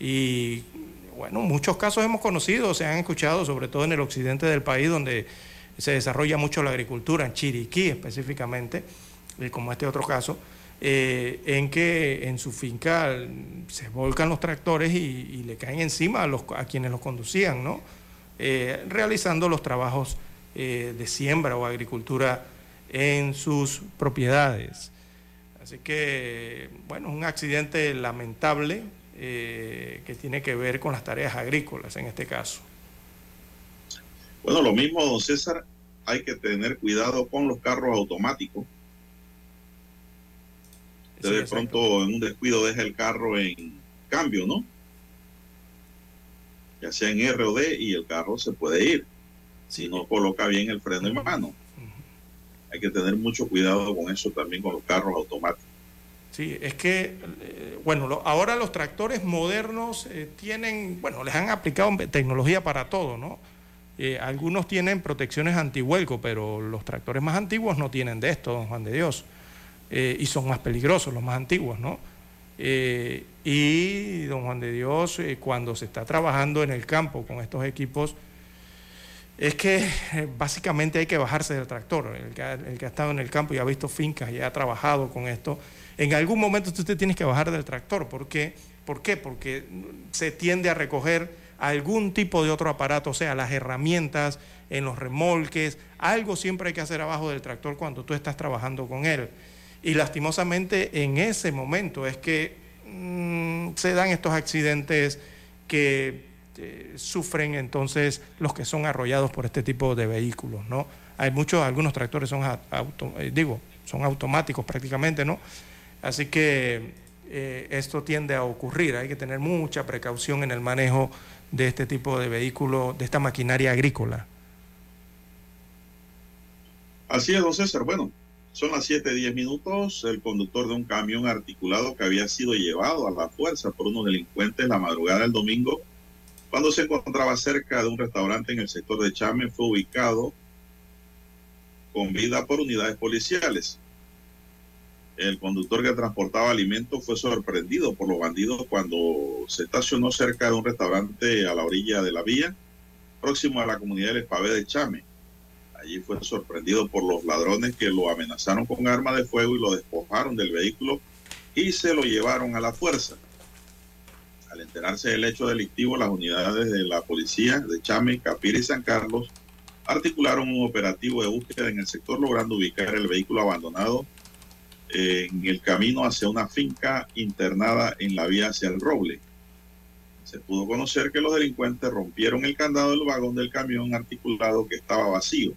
Y 0.00 0.64
bueno, 1.16 1.40
muchos 1.40 1.76
casos 1.76 2.04
hemos 2.04 2.20
conocido, 2.20 2.74
se 2.74 2.84
han 2.84 2.98
escuchado, 2.98 3.44
sobre 3.44 3.68
todo 3.68 3.84
en 3.84 3.92
el 3.92 4.00
occidente 4.00 4.46
del 4.46 4.62
país, 4.62 4.88
donde 4.88 5.26
se 5.78 5.92
desarrolla 5.92 6.36
mucho 6.36 6.62
la 6.62 6.70
agricultura, 6.70 7.26
en 7.26 7.32
Chiriquí 7.32 7.88
específicamente, 7.88 8.84
y 9.38 9.50
como 9.50 9.70
este 9.70 9.86
otro 9.86 10.02
caso, 10.02 10.38
eh, 10.80 11.40
en 11.46 11.70
que 11.70 12.28
en 12.28 12.38
su 12.38 12.52
finca 12.52 13.16
se 13.68 13.88
volcan 13.88 14.28
los 14.28 14.40
tractores 14.40 14.92
y, 14.92 15.42
le 15.44 15.56
caen 15.56 15.80
encima 15.80 16.22
a, 16.22 16.26
los, 16.26 16.44
a 16.56 16.64
quienes 16.64 16.90
los 16.90 17.00
conducían, 17.00 17.62
¿no? 17.62 17.82
Eh, 18.38 18.84
realizando 18.88 19.48
los 19.48 19.62
trabajos 19.62 20.16
eh, 20.54 20.94
de 20.96 21.06
siembra 21.06 21.56
o 21.56 21.66
agricultura 21.66 22.46
en 22.88 23.34
sus 23.34 23.82
propiedades. 23.98 24.90
Así 25.62 25.78
que, 25.78 26.68
bueno, 26.88 27.10
un 27.10 27.24
accidente 27.24 27.94
lamentable 27.94 28.82
eh, 29.16 30.02
que 30.04 30.14
tiene 30.14 30.42
que 30.42 30.54
ver 30.54 30.80
con 30.80 30.92
las 30.92 31.04
tareas 31.04 31.36
agrícolas 31.36 31.96
en 31.96 32.06
este 32.06 32.26
caso. 32.26 32.60
Bueno, 34.42 34.60
lo 34.60 34.72
mismo, 34.72 35.04
don 35.04 35.20
César, 35.20 35.64
hay 36.04 36.22
que 36.22 36.34
tener 36.34 36.78
cuidado 36.78 37.26
con 37.28 37.48
los 37.48 37.58
carros 37.58 37.96
automáticos. 37.96 38.64
Usted 41.28 41.40
de 41.40 41.46
pronto 41.46 42.04
en 42.04 42.14
un 42.14 42.20
descuido 42.20 42.66
deja 42.66 42.82
el 42.82 42.94
carro 42.94 43.38
en 43.38 43.80
cambio, 44.08 44.46
¿no? 44.46 44.64
ya 46.84 46.92
sea 46.92 47.10
en 47.10 47.20
R 47.20 47.42
o 47.44 47.54
D, 47.54 47.76
y 47.78 47.94
el 47.94 48.06
carro 48.06 48.38
se 48.38 48.52
puede 48.52 48.84
ir 48.84 49.06
si 49.68 49.88
no 49.88 50.06
coloca 50.06 50.46
bien 50.46 50.68
el 50.70 50.80
freno 50.80 51.08
en 51.08 51.14
mano. 51.14 51.54
Hay 52.70 52.80
que 52.80 52.90
tener 52.90 53.16
mucho 53.16 53.48
cuidado 53.48 53.96
con 53.96 54.12
eso 54.12 54.30
también 54.30 54.62
con 54.62 54.74
los 54.74 54.82
carros 54.82 55.14
automáticos. 55.14 55.64
Sí, 56.32 56.58
es 56.60 56.74
que, 56.74 57.16
eh, 57.40 57.78
bueno, 57.84 58.20
ahora 58.24 58.56
los 58.56 58.72
tractores 58.72 59.22
modernos 59.24 60.06
eh, 60.10 60.28
tienen, 60.36 61.00
bueno, 61.00 61.22
les 61.22 61.34
han 61.34 61.48
aplicado 61.48 61.90
tecnología 62.10 62.62
para 62.62 62.90
todo, 62.90 63.16
¿no? 63.16 63.38
Eh, 63.96 64.18
algunos 64.18 64.66
tienen 64.66 65.00
protecciones 65.00 65.56
antihuelco, 65.56 66.20
pero 66.20 66.60
los 66.60 66.84
tractores 66.84 67.22
más 67.22 67.36
antiguos 67.36 67.78
no 67.78 67.90
tienen 67.90 68.18
de 68.18 68.30
esto, 68.30 68.52
don 68.52 68.66
Juan 68.66 68.82
de 68.82 68.92
Dios, 68.92 69.24
y 69.96 70.26
son 70.26 70.48
más 70.48 70.58
peligrosos 70.58 71.14
los 71.14 71.22
más 71.22 71.36
antiguos, 71.36 71.78
¿no? 71.78 72.00
Eh, 72.58 73.24
y 73.42 74.24
don 74.26 74.44
Juan 74.44 74.60
de 74.60 74.72
Dios, 74.72 75.18
eh, 75.18 75.38
cuando 75.40 75.74
se 75.74 75.86
está 75.86 76.04
trabajando 76.04 76.62
en 76.62 76.70
el 76.70 76.86
campo 76.86 77.26
con 77.26 77.40
estos 77.40 77.64
equipos, 77.64 78.14
es 79.36 79.56
que 79.56 79.84
eh, 80.12 80.28
básicamente 80.38 81.00
hay 81.00 81.06
que 81.06 81.18
bajarse 81.18 81.54
del 81.54 81.66
tractor. 81.66 82.16
El 82.16 82.32
que, 82.32 82.42
ha, 82.42 82.52
el 82.52 82.78
que, 82.78 82.84
ha, 82.84 82.88
estado 82.88 83.10
en 83.10 83.18
el 83.18 83.30
campo 83.30 83.54
y 83.54 83.58
ha 83.58 83.64
visto 83.64 83.88
fincas 83.88 84.30
y 84.30 84.40
ha 84.40 84.52
trabajado 84.52 85.10
con 85.10 85.26
esto, 85.26 85.58
en 85.98 86.14
algún 86.14 86.38
momento 86.38 86.70
usted 86.70 86.96
tiene 86.96 87.14
que 87.14 87.24
bajar 87.24 87.50
del 87.50 87.64
tractor. 87.64 88.08
¿Por 88.08 88.28
qué? 88.28 88.54
¿Por 88.84 89.02
qué? 89.02 89.16
Porque 89.16 89.64
se 90.12 90.30
tiende 90.30 90.70
a 90.70 90.74
recoger 90.74 91.36
algún 91.58 92.12
tipo 92.12 92.44
de 92.44 92.50
otro 92.50 92.68
aparato, 92.70 93.10
o 93.10 93.14
sea, 93.14 93.34
las 93.34 93.50
herramientas 93.50 94.38
en 94.70 94.84
los 94.84 94.98
remolques, 94.98 95.78
algo 95.98 96.36
siempre 96.36 96.68
hay 96.68 96.74
que 96.74 96.80
hacer 96.80 97.00
abajo 97.00 97.30
del 97.30 97.42
tractor 97.42 97.76
cuando 97.76 98.04
tú 98.04 98.14
estás 98.14 98.36
trabajando 98.36 98.86
con 98.86 99.06
él. 99.06 99.30
Y 99.84 99.92
lastimosamente 99.92 101.02
en 101.04 101.18
ese 101.18 101.52
momento 101.52 102.06
es 102.06 102.16
que 102.16 102.56
mm, 102.86 103.74
se 103.76 103.92
dan 103.92 104.08
estos 104.08 104.32
accidentes 104.32 105.18
que 105.68 106.24
eh, 106.56 106.94
sufren 106.96 107.54
entonces 107.54 108.22
los 108.38 108.54
que 108.54 108.64
son 108.64 108.86
arrollados 108.86 109.30
por 109.30 109.44
este 109.44 109.62
tipo 109.62 109.94
de 109.94 110.06
vehículos, 110.06 110.66
¿no? 110.70 110.86
Hay 111.18 111.30
muchos, 111.30 111.62
algunos 111.62 111.92
tractores 111.92 112.30
son, 112.30 112.42
eh, 113.18 113.30
digo, 113.32 113.60
son 113.84 114.04
automáticos 114.04 114.64
prácticamente, 114.64 115.22
¿no? 115.26 115.38
Así 116.00 116.26
que 116.26 116.94
eh, 117.28 117.66
esto 117.70 118.02
tiende 118.02 118.34
a 118.34 118.42
ocurrir, 118.42 118.96
hay 118.96 119.06
que 119.06 119.16
tener 119.16 119.38
mucha 119.38 119.84
precaución 119.84 120.42
en 120.42 120.50
el 120.50 120.62
manejo 120.62 121.10
de 121.50 121.66
este 121.68 121.84
tipo 121.84 122.18
de 122.18 122.28
vehículos, 122.28 122.96
de 122.96 123.04
esta 123.04 123.18
maquinaria 123.18 123.72
agrícola. 123.72 124.26
Así 127.06 127.34
es, 127.34 127.42
don 127.42 127.52
César. 127.52 127.82
Bueno, 127.82 128.10
son 128.54 128.70
las 128.70 128.88
7:10 128.88 129.34
minutos. 129.34 130.04
El 130.04 130.22
conductor 130.22 130.68
de 130.68 130.74
un 130.74 130.84
camión 130.84 131.26
articulado 131.26 131.96
que 131.96 132.04
había 132.04 132.28
sido 132.28 132.54
llevado 132.54 133.08
a 133.08 133.10
la 133.10 133.28
fuerza 133.28 133.72
por 133.72 133.88
unos 133.88 134.04
delincuentes 134.06 134.68
la 134.68 134.78
madrugada 134.78 135.20
del 135.20 135.32
domingo, 135.32 135.82
cuando 136.50 136.70
se 136.70 136.82
encontraba 136.82 137.36
cerca 137.36 137.82
de 137.82 137.88
un 137.88 137.98
restaurante 137.98 138.52
en 138.52 138.60
el 138.60 138.68
sector 138.68 139.02
de 139.02 139.12
Chame, 139.12 139.50
fue 139.50 139.66
ubicado 139.66 140.32
con 141.92 142.12
vida 142.12 142.46
por 142.46 142.60
unidades 142.60 142.96
policiales. 142.96 143.80
El 145.16 145.40
conductor 145.40 145.82
que 145.82 145.92
transportaba 145.92 146.50
alimentos 146.50 147.04
fue 147.04 147.16
sorprendido 147.16 147.94
por 147.94 148.08
los 148.08 148.20
bandidos 148.20 148.66
cuando 148.68 148.96
se 149.48 149.64
estacionó 149.64 150.12
cerca 150.12 150.46
de 150.46 150.52
un 150.52 150.64
restaurante 150.64 151.48
a 151.48 151.56
la 151.56 151.64
orilla 151.64 152.02
de 152.02 152.12
la 152.12 152.22
vía, 152.22 152.54
próximo 153.20 153.60
a 153.60 153.66
la 153.66 153.80
comunidad 153.80 154.08
del 154.08 154.18
Espavé 154.18 154.54
de 154.54 154.64
Chame. 154.64 155.13
Allí 155.84 156.00
fue 156.00 156.16
sorprendido 156.22 156.88
por 156.88 157.04
los 157.04 157.24
ladrones 157.24 157.76
que 157.76 157.90
lo 157.90 158.08
amenazaron 158.08 158.64
con 158.64 158.88
arma 158.88 159.14
de 159.14 159.24
fuego 159.24 159.54
y 159.54 159.60
lo 159.60 159.76
despojaron 159.76 160.34
del 160.34 160.50
vehículo 160.50 160.98
y 161.54 161.72
se 161.72 161.92
lo 161.92 162.02
llevaron 162.02 162.56
a 162.56 162.60
la 162.60 162.72
fuerza. 162.72 163.16
Al 164.50 164.62
enterarse 164.62 165.10
del 165.10 165.24
hecho 165.24 165.46
delictivo, 165.46 165.98
las 165.98 166.08
unidades 166.08 166.72
de 166.72 166.84
la 166.84 167.02
policía 167.02 167.58
de 167.58 167.82
Chame, 167.82 168.18
Capira 168.18 168.58
y 168.58 168.62
San 168.62 168.82
Carlos 168.82 169.28
articularon 169.84 170.48
un 170.48 170.66
operativo 170.66 171.20
de 171.20 171.28
búsqueda 171.28 171.68
en 171.68 171.80
el 171.80 171.86
sector 171.86 172.18
logrando 172.18 172.56
ubicar 172.56 172.94
el 172.94 173.06
vehículo 173.06 173.42
abandonado 173.42 174.06
en 174.88 175.46
el 175.46 175.60
camino 175.60 176.06
hacia 176.06 176.30
una 176.30 176.48
finca 176.48 177.06
internada 177.14 177.94
en 177.98 178.16
la 178.16 178.26
vía 178.26 178.48
hacia 178.48 178.70
el 178.70 178.80
Roble. 178.80 179.20
Se 180.24 180.40
pudo 180.40 180.66
conocer 180.66 181.12
que 181.12 181.20
los 181.20 181.34
delincuentes 181.34 181.90
rompieron 181.90 182.46
el 182.46 182.56
candado 182.56 182.92
del 182.92 183.04
vagón 183.04 183.34
del 183.34 183.50
camión 183.50 183.94
articulado 183.94 184.66
que 184.66 184.76
estaba 184.76 185.08
vacío 185.08 185.52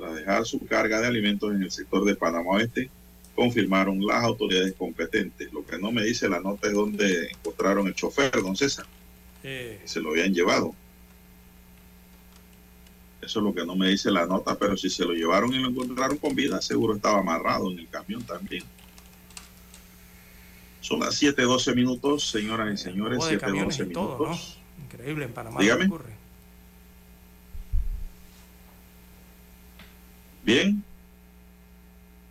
tras 0.00 0.14
dejar 0.14 0.46
su 0.46 0.66
carga 0.66 1.00
de 1.00 1.06
alimentos 1.06 1.52
en 1.54 1.62
el 1.62 1.70
sector 1.70 2.04
de 2.04 2.16
Panamá 2.16 2.52
Oeste, 2.52 2.90
confirmaron 3.34 4.04
las 4.04 4.24
autoridades 4.24 4.74
competentes. 4.74 5.52
Lo 5.52 5.64
que 5.64 5.78
no 5.78 5.92
me 5.92 6.02
dice 6.02 6.28
la 6.28 6.40
nota 6.40 6.68
es 6.68 6.74
dónde 6.74 7.28
encontraron 7.30 7.86
el 7.86 7.94
chofer, 7.94 8.32
don 8.32 8.56
César. 8.56 8.86
Se 9.42 10.00
lo 10.00 10.10
habían 10.10 10.34
llevado. 10.34 10.74
Eso 13.22 13.40
es 13.40 13.44
lo 13.44 13.54
que 13.54 13.66
no 13.66 13.76
me 13.76 13.88
dice 13.88 14.10
la 14.10 14.26
nota, 14.26 14.58
pero 14.58 14.76
si 14.76 14.88
se 14.88 15.04
lo 15.04 15.12
llevaron 15.12 15.52
y 15.52 15.58
lo 15.58 15.68
encontraron 15.68 16.16
con 16.16 16.34
vida, 16.34 16.60
seguro 16.62 16.96
estaba 16.96 17.20
amarrado 17.20 17.70
en 17.70 17.78
el 17.78 17.88
camión 17.88 18.22
también. 18.22 18.64
Son 20.80 21.00
las 21.00 21.22
7:12 21.22 21.74
minutos, 21.74 22.30
señoras 22.30 22.72
y 22.72 22.82
señores, 22.82 23.20
7:12 23.20 23.86
minutos. 23.86 24.58
Increíble 24.82 25.26
en 25.26 25.32
Panamá. 25.32 25.60
Dígame. 25.60 25.84
Ocurre. 25.86 26.19
Bien. 30.44 30.82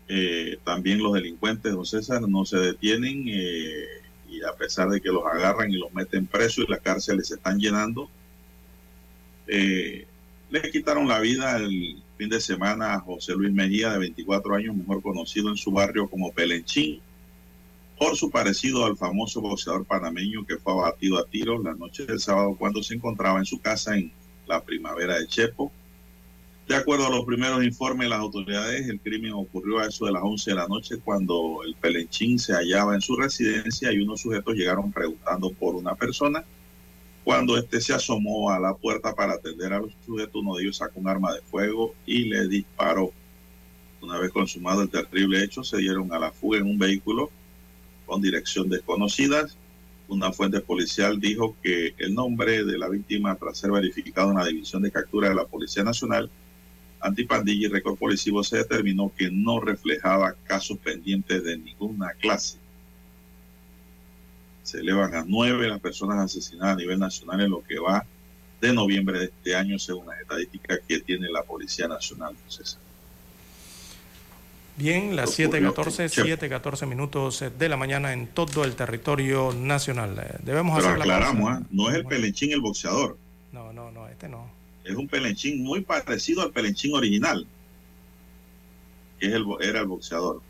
Eh, 0.07 0.57
también 0.63 1.03
los 1.03 1.13
delincuentes, 1.13 1.71
don 1.71 1.85
César, 1.85 2.21
no 2.27 2.43
se 2.43 2.57
detienen 2.57 3.25
eh, 3.27 3.85
y 4.27 4.41
a 4.43 4.53
pesar 4.53 4.89
de 4.89 4.99
que 4.99 5.09
los 5.09 5.23
agarran 5.25 5.71
y 5.71 5.77
los 5.77 5.93
meten 5.93 6.25
presos 6.25 6.65
y 6.67 6.71
las 6.71 6.81
cárceles 6.81 7.27
se 7.27 7.35
están 7.35 7.59
llenando, 7.59 8.09
eh, 9.47 10.07
le 10.49 10.71
quitaron 10.71 11.07
la 11.07 11.19
vida 11.19 11.57
el 11.57 12.01
fin 12.17 12.29
de 12.29 12.41
semana 12.41 12.95
a 12.95 12.99
José 13.01 13.33
Luis 13.33 13.53
Mejía, 13.53 13.91
de 13.91 13.99
24 13.99 14.55
años, 14.55 14.75
mejor 14.75 15.01
conocido 15.03 15.49
en 15.49 15.57
su 15.57 15.71
barrio 15.71 16.09
como 16.09 16.31
Pelenchín, 16.31 17.01
por 17.99 18.15
su 18.15 18.31
parecido 18.31 18.85
al 18.85 18.97
famoso 18.97 19.41
boxeador 19.41 19.85
panameño 19.85 20.45
que 20.45 20.57
fue 20.57 20.73
abatido 20.73 21.19
a 21.19 21.25
tiros 21.25 21.63
la 21.63 21.75
noche 21.75 22.05
del 22.05 22.19
sábado 22.19 22.55
cuando 22.57 22.81
se 22.81 22.95
encontraba 22.95 23.37
en 23.37 23.45
su 23.45 23.59
casa 23.59 23.95
en 23.95 24.11
la 24.47 24.63
primavera 24.63 25.19
de 25.19 25.27
Chepo 25.27 25.71
de 26.69 26.75
acuerdo 26.75 27.07
a 27.07 27.09
los 27.09 27.25
primeros 27.25 27.63
informes 27.63 28.05
de 28.05 28.09
las 28.09 28.19
autoridades, 28.19 28.87
el 28.87 28.99
crimen 28.99 29.33
ocurrió 29.33 29.79
a 29.79 29.87
eso 29.87 30.05
de 30.05 30.11
las 30.11 30.21
11 30.21 30.51
de 30.51 30.55
la 30.55 30.67
noche 30.67 30.99
cuando 31.03 31.61
el 31.65 31.73
Pelenchín 31.73 32.37
se 32.37 32.53
hallaba 32.53 32.93
en 32.93 33.01
su 33.01 33.15
residencia 33.15 33.91
y 33.91 33.97
unos 33.97 34.21
sujetos 34.21 34.53
llegaron 34.53 34.91
preguntando 34.91 35.51
por 35.51 35.73
una 35.73 35.95
persona. 35.95 36.45
Cuando 37.23 37.57
éste 37.57 37.81
se 37.81 37.95
asomó 37.95 38.51
a 38.51 38.59
la 38.59 38.75
puerta 38.75 39.15
para 39.15 39.33
atender 39.33 39.73
a 39.73 39.79
los 39.79 39.93
sujetos, 40.05 40.35
uno 40.35 40.57
de 40.57 40.61
ellos 40.61 40.77
sacó 40.77 40.99
un 40.99 41.07
arma 41.07 41.33
de 41.33 41.41
fuego 41.41 41.95
y 42.05 42.25
le 42.25 42.47
disparó. 42.47 43.11
Una 44.03 44.19
vez 44.19 44.29
consumado 44.29 44.83
el 44.83 44.91
terrible 44.91 45.43
hecho, 45.43 45.63
se 45.63 45.77
dieron 45.77 46.13
a 46.13 46.19
la 46.19 46.31
fuga 46.31 46.59
en 46.59 46.67
un 46.67 46.77
vehículo 46.77 47.31
con 48.05 48.21
dirección 48.21 48.69
desconocida. 48.69 49.47
Una 50.07 50.31
fuente 50.31 50.59
policial 50.59 51.19
dijo 51.19 51.55
que 51.63 51.95
el 51.97 52.13
nombre 52.13 52.63
de 52.63 52.77
la 52.77 52.89
víctima, 52.89 53.35
tras 53.37 53.57
ser 53.57 53.71
verificado 53.71 54.29
en 54.29 54.37
la 54.37 54.45
División 54.45 54.83
de 54.83 54.91
Captura 54.91 55.29
de 55.29 55.35
la 55.35 55.45
Policía 55.45 55.83
Nacional, 55.83 56.29
Antipandilla 57.01 57.67
y 57.67 57.71
Récord 57.71 57.97
Policivo, 57.97 58.43
se 58.43 58.57
determinó 58.57 59.11
que 59.15 59.29
no 59.31 59.59
reflejaba 59.59 60.35
casos 60.43 60.77
pendientes 60.77 61.43
de 61.43 61.57
ninguna 61.57 62.11
clase. 62.13 62.57
Se 64.63 64.79
elevan 64.79 65.15
a 65.15 65.23
nueve 65.25 65.67
las 65.67 65.79
personas 65.79 66.17
asesinadas 66.19 66.73
a 66.73 66.77
nivel 66.77 66.99
nacional 66.99 67.41
en 67.41 67.51
lo 67.51 67.63
que 67.63 67.79
va 67.79 68.05
de 68.61 68.73
noviembre 68.73 69.19
de 69.19 69.25
este 69.25 69.55
año, 69.55 69.79
según 69.79 70.07
las 70.07 70.19
estadísticas 70.19 70.79
que 70.87 70.99
tiene 70.99 71.29
la 71.31 71.43
Policía 71.43 71.87
Nacional. 71.87 72.35
Bien, 74.75 75.15
las 75.15 75.37
7:14, 75.37 76.09
7:14 76.09 76.85
minutos 76.85 77.43
de 77.57 77.69
la 77.69 77.77
mañana 77.77 78.13
en 78.13 78.27
todo 78.27 78.63
el 78.63 78.75
territorio 78.75 79.53
nacional. 79.53 80.17
Eh, 80.19 80.37
debemos 80.43 80.77
Pero 80.77 80.89
hacer 80.89 81.01
aclaramos, 81.01 81.49
la 81.49 81.57
¿ah? 81.57 81.63
no 81.71 81.89
es 81.89 81.95
el 81.95 82.05
pelenchín 82.05 82.51
el 82.51 82.61
boxeador. 82.61 83.17
No, 83.51 83.73
no, 83.73 83.91
no, 83.91 84.07
este 84.07 84.29
no. 84.29 84.58
Es 84.89 84.95
un 84.95 85.07
pelenchín 85.07 85.63
muy 85.63 85.81
parecido 85.81 86.41
al 86.41 86.51
pelenchín 86.51 86.95
original, 86.95 87.45
que 89.19 89.27
era 89.27 89.81
el 89.81 89.85
boxeador. 89.85 90.41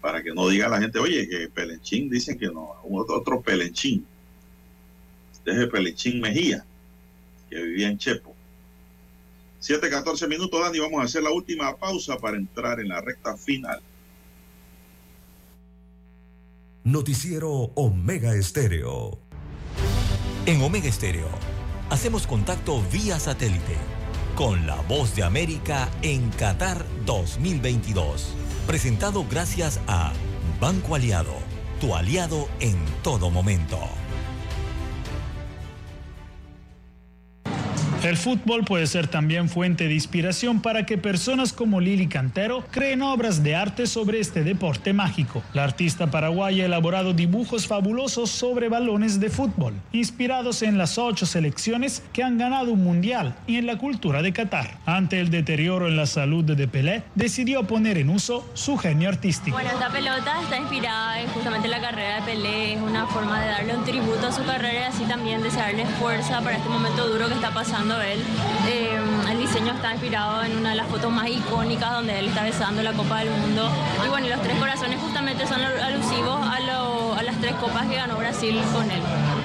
Para 0.00 0.20
que 0.20 0.34
no 0.34 0.48
diga 0.48 0.68
la 0.68 0.80
gente, 0.80 0.98
oye, 0.98 1.28
que 1.28 1.48
pelenchín 1.48 2.10
dicen 2.10 2.36
que 2.36 2.46
no, 2.46 2.74
otro, 2.82 3.20
otro 3.20 3.40
pelenchín. 3.40 4.04
Este 5.32 5.52
es 5.52 5.58
el 5.58 5.68
pelenchín 5.68 6.20
Mejía, 6.20 6.64
que 7.48 7.62
vivía 7.62 7.86
en 7.86 7.98
Chepo. 7.98 8.34
7:14 9.60 10.26
minutos, 10.26 10.60
Dani, 10.60 10.80
vamos 10.80 11.00
a 11.00 11.04
hacer 11.04 11.22
la 11.22 11.30
última 11.30 11.76
pausa 11.76 12.18
para 12.18 12.36
entrar 12.36 12.80
en 12.80 12.88
la 12.88 13.00
recta 13.00 13.36
final. 13.36 13.80
Noticiero 16.82 17.52
Omega 17.76 18.34
Estéreo. 18.34 19.20
En 20.46 20.60
Omega 20.62 20.88
Estéreo 20.88 21.28
hacemos 21.90 22.26
contacto 22.26 22.82
vía 22.92 23.18
satélite 23.18 23.76
con 24.34 24.66
la 24.66 24.76
voz 24.82 25.14
de 25.14 25.22
América 25.22 25.88
en 26.02 26.30
Qatar 26.30 26.84
2022. 27.04 28.34
Presentado 28.66 29.24
gracias 29.28 29.80
a 29.86 30.12
Banco 30.60 30.94
Aliado, 30.94 31.34
tu 31.80 31.94
aliado 31.94 32.48
en 32.60 32.76
todo 33.02 33.30
momento. 33.30 33.78
El 38.06 38.16
fútbol 38.16 38.64
puede 38.64 38.86
ser 38.86 39.08
también 39.08 39.48
fuente 39.48 39.88
de 39.88 39.94
inspiración 39.94 40.62
para 40.62 40.86
que 40.86 40.96
personas 40.96 41.52
como 41.52 41.80
Lili 41.80 42.06
Cantero 42.06 42.62
creen 42.70 43.02
obras 43.02 43.42
de 43.42 43.56
arte 43.56 43.88
sobre 43.88 44.20
este 44.20 44.44
deporte 44.44 44.92
mágico. 44.92 45.42
La 45.54 45.64
artista 45.64 46.08
paraguaya 46.08 46.62
ha 46.62 46.66
elaborado 46.66 47.14
dibujos 47.14 47.66
fabulosos 47.66 48.30
sobre 48.30 48.68
balones 48.68 49.18
de 49.18 49.28
fútbol, 49.28 49.74
inspirados 49.90 50.62
en 50.62 50.78
las 50.78 50.98
ocho 50.98 51.26
selecciones 51.26 52.04
que 52.12 52.22
han 52.22 52.38
ganado 52.38 52.70
un 52.70 52.84
mundial 52.84 53.34
y 53.48 53.56
en 53.56 53.66
la 53.66 53.76
cultura 53.76 54.22
de 54.22 54.32
Qatar. 54.32 54.78
Ante 54.86 55.18
el 55.18 55.30
deterioro 55.30 55.88
en 55.88 55.96
la 55.96 56.06
salud 56.06 56.44
de 56.44 56.68
Pelé, 56.68 57.02
decidió 57.16 57.64
poner 57.64 57.98
en 57.98 58.10
uso 58.10 58.48
su 58.54 58.76
genio 58.76 59.08
artístico. 59.08 59.56
Bueno, 59.56 59.72
esta 59.72 59.90
pelota 59.90 60.40
está 60.42 60.58
inspirada 60.58 61.20
en 61.20 61.28
justamente 61.30 61.66
la 61.66 61.80
carrera 61.80 62.20
de 62.20 62.22
Pelé, 62.22 62.74
es 62.74 62.80
una 62.80 63.04
forma 63.08 63.40
de 63.40 63.48
darle 63.48 63.76
un 63.76 63.82
tributo 63.82 64.28
a 64.28 64.32
su 64.32 64.44
carrera 64.44 64.82
y 64.82 64.84
así 64.84 65.02
también 65.06 65.42
desearle 65.42 65.84
fuerza 65.98 66.40
para 66.40 66.56
este 66.56 66.68
momento 66.68 67.08
duro 67.08 67.26
que 67.26 67.34
está 67.34 67.50
pasando 67.50 67.95
Eh, 68.02 68.98
el 69.30 69.38
diseño 69.38 69.72
está 69.72 69.92
inspirado 69.92 70.44
en 70.44 70.56
una 70.56 70.70
de 70.70 70.76
las 70.76 70.86
fotos 70.88 71.10
más 71.12 71.28
icónicas 71.28 71.92
donde 71.92 72.18
él 72.18 72.28
está 72.28 72.44
besando 72.44 72.82
la 72.82 72.92
Copa 72.92 73.20
del 73.20 73.30
Mundo. 73.30 73.70
Y 74.04 74.08
bueno, 74.08 74.26
y 74.26 74.30
los 74.30 74.42
tres 74.42 74.58
corazones 74.58 75.00
justamente 75.00 75.46
son 75.46 75.60
alusivos 75.60 76.40
a, 76.40 76.56
a 76.56 77.22
las 77.22 77.40
tres 77.40 77.54
copas 77.54 77.86
que 77.86 77.96
ganó 77.96 78.16
Brasil 78.18 78.56
con 78.72 78.90
él. 78.90 79.00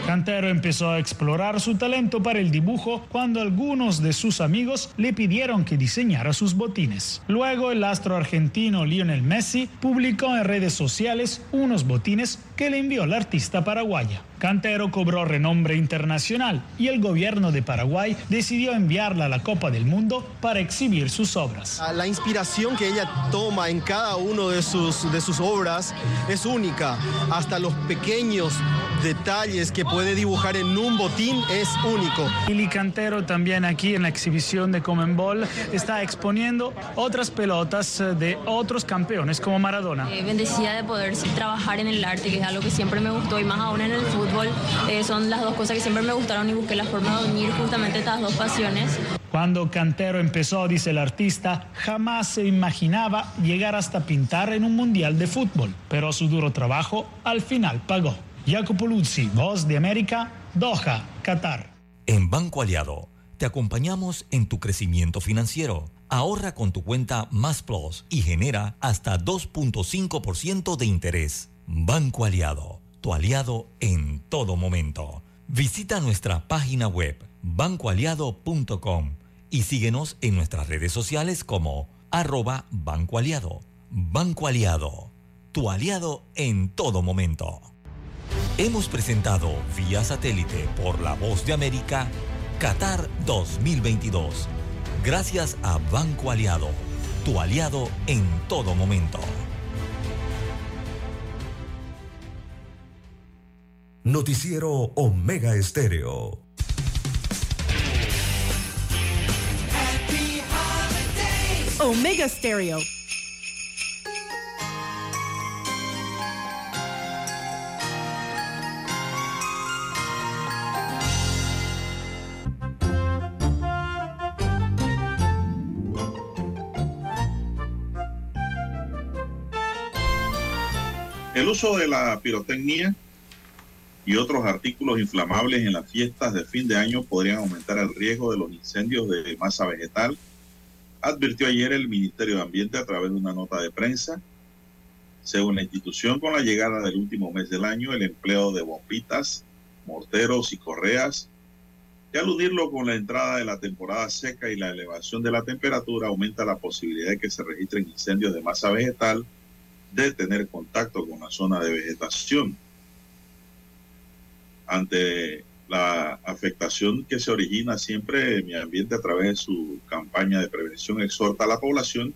Cantero 0.06 0.50
empezó 0.50 0.90
a 0.90 1.00
explorar 1.00 1.60
su 1.62 1.76
talento 1.76 2.22
para 2.22 2.40
el 2.40 2.52
dibujo 2.52 3.06
cuando 3.10 3.42
algunos 3.42 4.02
de 4.02 4.14
sus 4.14 4.42
amigos 4.42 4.90
le 4.98 5.14
pidieron 5.14 5.64
que 5.64 5.78
diseñara 5.78 6.34
sus 6.34 6.56
botines. 6.56 7.22
Luego 7.28 7.72
el 7.72 7.84
astro 7.84 8.16
argentino 8.16 8.86
Lionel 8.86 9.22
Messi 9.22 9.70
publicó 9.80 10.36
en 10.36 10.44
redes 10.44 10.74
sociales 10.74 11.42
unos 11.52 11.86
botines 11.86 12.40
que 12.56 12.70
le 12.70 12.80
envió 12.80 13.06
la 13.06 13.18
artista 13.18 13.64
paraguaya. 13.64 14.22
Cantero 14.42 14.90
cobró 14.90 15.24
renombre 15.24 15.76
internacional 15.76 16.64
y 16.80 16.88
el 16.88 17.00
gobierno 17.00 17.52
de 17.52 17.62
Paraguay 17.62 18.18
decidió 18.28 18.74
enviarla 18.74 19.26
a 19.26 19.30
la 19.30 19.44
Copa 19.44 19.70
del 19.70 19.86
Mundo 19.86 20.28
para 20.42 20.60
exhibir 20.60 21.12
sus 21.12 21.38
obras. 21.38 21.80
Ah, 21.80 21.94
La 21.94 22.08
inspiración 22.08 22.76
que 22.76 22.88
ella 22.88 23.08
toma 23.30 23.70
en 23.70 23.82
cada 23.82 24.16
uno 24.16 24.50
de 24.50 24.64
sus, 24.64 25.12
de 25.12 25.22
sus 25.22 25.40
obras 25.40 25.94
es 26.28 26.48
única. 26.48 26.98
Hasta 27.30 27.60
los 27.60 27.72
pequeños 27.88 28.56
detalles 29.04 29.72
que 29.72 29.86
puede 29.86 30.16
dibujar 30.16 30.58
en 30.58 30.76
un 30.76 30.98
botín 30.98 31.40
es 31.52 31.70
único. 31.86 32.28
Lili 32.48 32.68
Cantero 32.68 33.24
también 33.24 33.64
aquí 33.64 33.94
en 33.94 34.02
la 34.02 34.08
exhibición 34.08 34.72
de 34.72 34.82
Comenbol 34.82 35.48
está 35.72 36.02
exponiendo 36.02 36.74
otras 36.96 37.30
pelotas 37.30 38.02
eh, 38.02 38.16
de 38.16 38.40
otros 38.48 38.86
campeones 38.86 39.40
como 39.40 39.60
Maradona. 39.60 40.12
Eh, 40.12 40.24
bendecida 40.24 40.74
de 40.74 40.84
poder 40.84 41.14
trabajar 41.36 41.80
en 41.80 41.86
el 41.86 42.04
arte, 42.04 42.32
que 42.32 42.40
es 42.40 42.44
algo 42.44 42.64
que 42.64 42.72
siempre 42.72 43.00
me 43.00 43.12
gustó 43.12 43.40
y 43.40 43.44
más 43.44 43.60
aún 43.60 43.82
en 43.82 43.92
el 43.92 44.02
fútbol. 44.02 44.31
Eh, 44.90 45.04
son 45.04 45.30
las 45.30 45.42
dos 45.42 45.56
cosas 45.56 45.76
que 45.76 45.82
siempre 45.82 46.04
me 46.04 46.14
gustaron 46.14 46.50
y 46.50 46.54
busqué 46.54 46.76
la 46.76 46.86
forma 46.86 47.22
de 47.22 47.32
unir 47.32 47.52
justamente 47.52 48.00
estas 48.00 48.22
dos 48.22 48.34
pasiones. 48.34 49.00
Cuando 49.30 49.72
Cantero 49.72 50.20
empezó, 50.20 50.68
dice 50.68 50.90
el 50.90 50.98
artista, 50.98 51.70
jamás 51.74 52.28
se 52.28 52.46
imaginaba 52.46 53.34
llegar 53.42 53.76
hasta 53.76 54.06
pintar 54.06 54.52
en 54.54 54.64
un 54.64 54.76
mundial 54.76 55.18
de 55.18 55.28
fútbol, 55.28 55.74
pero 55.88 56.12
su 56.12 56.28
duro 56.28 56.52
trabajo 56.52 57.08
al 57.24 57.42
final 57.42 57.82
pagó. 57.88 58.16
Jacopo 58.46 58.88
Luzzi, 58.88 59.28
Voz 59.34 59.68
de 59.68 59.78
América, 59.78 60.32
Doha, 60.54 61.04
Qatar. 61.22 61.74
En 62.06 62.30
Banco 62.30 62.62
Aliado 62.62 63.10
te 63.38 63.46
acompañamos 63.46 64.26
en 64.32 64.48
tu 64.48 64.60
crecimiento 64.60 65.22
financiero. 65.22 65.86
Ahorra 66.10 66.54
con 66.54 66.72
tu 66.72 66.84
cuenta 66.84 67.28
Más 67.32 67.64
Plus 67.64 68.06
y 68.10 68.22
genera 68.22 68.76
hasta 68.82 69.18
2.5% 69.18 70.76
de 70.76 70.86
interés. 70.86 71.50
Banco 71.66 72.26
Aliado, 72.26 72.81
tu 73.02 73.14
aliado 73.16 73.68
en 73.80 74.20
todo 74.30 74.56
momento. 74.56 75.24
Visita 75.48 76.00
nuestra 76.00 76.48
página 76.48 76.88
web 76.88 77.18
bancoaliado.com 77.42 79.16
y 79.50 79.64
síguenos 79.64 80.18
en 80.22 80.36
nuestras 80.36 80.70
redes 80.70 80.92
sociales 80.92 81.44
como 81.44 81.90
arroba 82.12 82.66
Banco 82.70 83.18
Aliado. 83.18 83.60
Banco 83.90 84.48
Aliado, 84.48 85.12
tu 85.52 85.70
aliado 85.70 86.24
en 86.36 86.70
todo 86.70 87.02
momento. 87.02 87.60
Hemos 88.58 88.88
presentado 88.88 89.52
vía 89.76 90.04
satélite 90.04 90.70
por 90.82 91.02
la 91.02 91.16
voz 91.16 91.46
de 91.46 91.54
América 91.54 92.08
Qatar 92.60 93.10
2022. 93.26 94.48
Gracias 95.04 95.58
a 95.64 95.80
Banco 95.92 96.30
Aliado, 96.30 96.70
tu 97.26 97.40
aliado 97.40 97.90
en 98.06 98.24
todo 98.48 98.76
momento. 98.76 99.20
Noticiero 104.04 104.72
Omega 104.96 105.56
Estéreo. 105.56 106.40
Omega 111.80 112.28
Stereo. 112.28 112.80
El 131.36 131.48
uso 131.48 131.78
de 131.78 131.88
la 131.88 132.20
pirotecnia 132.20 132.96
y 134.06 134.16
otros 134.16 134.46
artículos 134.46 135.00
inflamables 135.00 135.66
en 135.66 135.74
las 135.74 135.90
fiestas 135.90 136.34
de 136.34 136.44
fin 136.44 136.68
de 136.68 136.76
año 136.76 137.04
podrían 137.04 137.38
aumentar 137.38 137.78
el 137.78 137.94
riesgo 137.94 138.32
de 138.32 138.38
los 138.38 138.52
incendios 138.52 139.08
de 139.10 139.38
masa 139.38 139.68
vegetal, 139.68 140.18
advirtió 141.02 141.48
ayer 141.48 141.74
el 141.74 141.88
Ministerio 141.88 142.36
de 142.36 142.42
Ambiente 142.42 142.78
a 142.78 142.86
través 142.86 143.12
de 143.12 143.18
una 143.18 143.34
nota 143.34 143.62
de 143.62 143.72
prensa. 143.72 144.22
Según 145.24 145.56
la 145.56 145.62
institución, 145.62 146.20
con 146.20 146.34
la 146.34 146.42
llegada 146.42 146.82
del 146.82 146.96
último 146.96 147.32
mes 147.32 147.50
del 147.50 147.64
año, 147.64 147.94
el 147.94 148.02
empleo 148.02 148.52
de 148.52 148.64
bombitas, 148.64 149.44
morteros 149.86 150.52
y 150.54 150.58
correas, 150.58 151.30
y 152.14 152.18
al 152.18 152.28
unirlo 152.28 152.72
con 152.72 152.88
la 152.88 152.96
entrada 152.96 153.38
de 153.38 153.46
la 153.46 153.60
temporada 153.60 154.10
seca 154.10 154.50
y 154.50 154.58
la 154.58 154.72
elevación 154.72 155.24
de 155.24 155.32
la 155.32 155.44
temperatura, 155.44 156.08
aumenta 156.08 156.44
la 156.44 156.58
posibilidad 156.58 157.12
de 157.12 157.20
que 157.20 157.30
se 157.30 157.44
registren 157.44 157.88
incendios 157.88 158.34
de 158.34 158.42
masa 158.42 158.72
vegetal 158.72 159.26
de 159.92 160.12
tener 160.12 160.48
contacto 160.48 161.08
con 161.08 161.20
la 161.20 161.30
zona 161.30 161.60
de 161.60 161.72
vegetación. 161.72 162.58
Ante 164.72 165.44
la 165.68 166.14
afectación 166.24 167.04
que 167.04 167.20
se 167.20 167.30
origina 167.30 167.78
siempre 167.78 168.42
mi 168.42 168.56
ambiente 168.56 168.96
a 168.96 169.02
través 169.02 169.28
de 169.28 169.36
su 169.36 169.80
campaña 169.90 170.40
de 170.40 170.48
prevención, 170.48 171.02
exhorta 171.02 171.44
a 171.44 171.48
la 171.48 171.60
población 171.60 172.14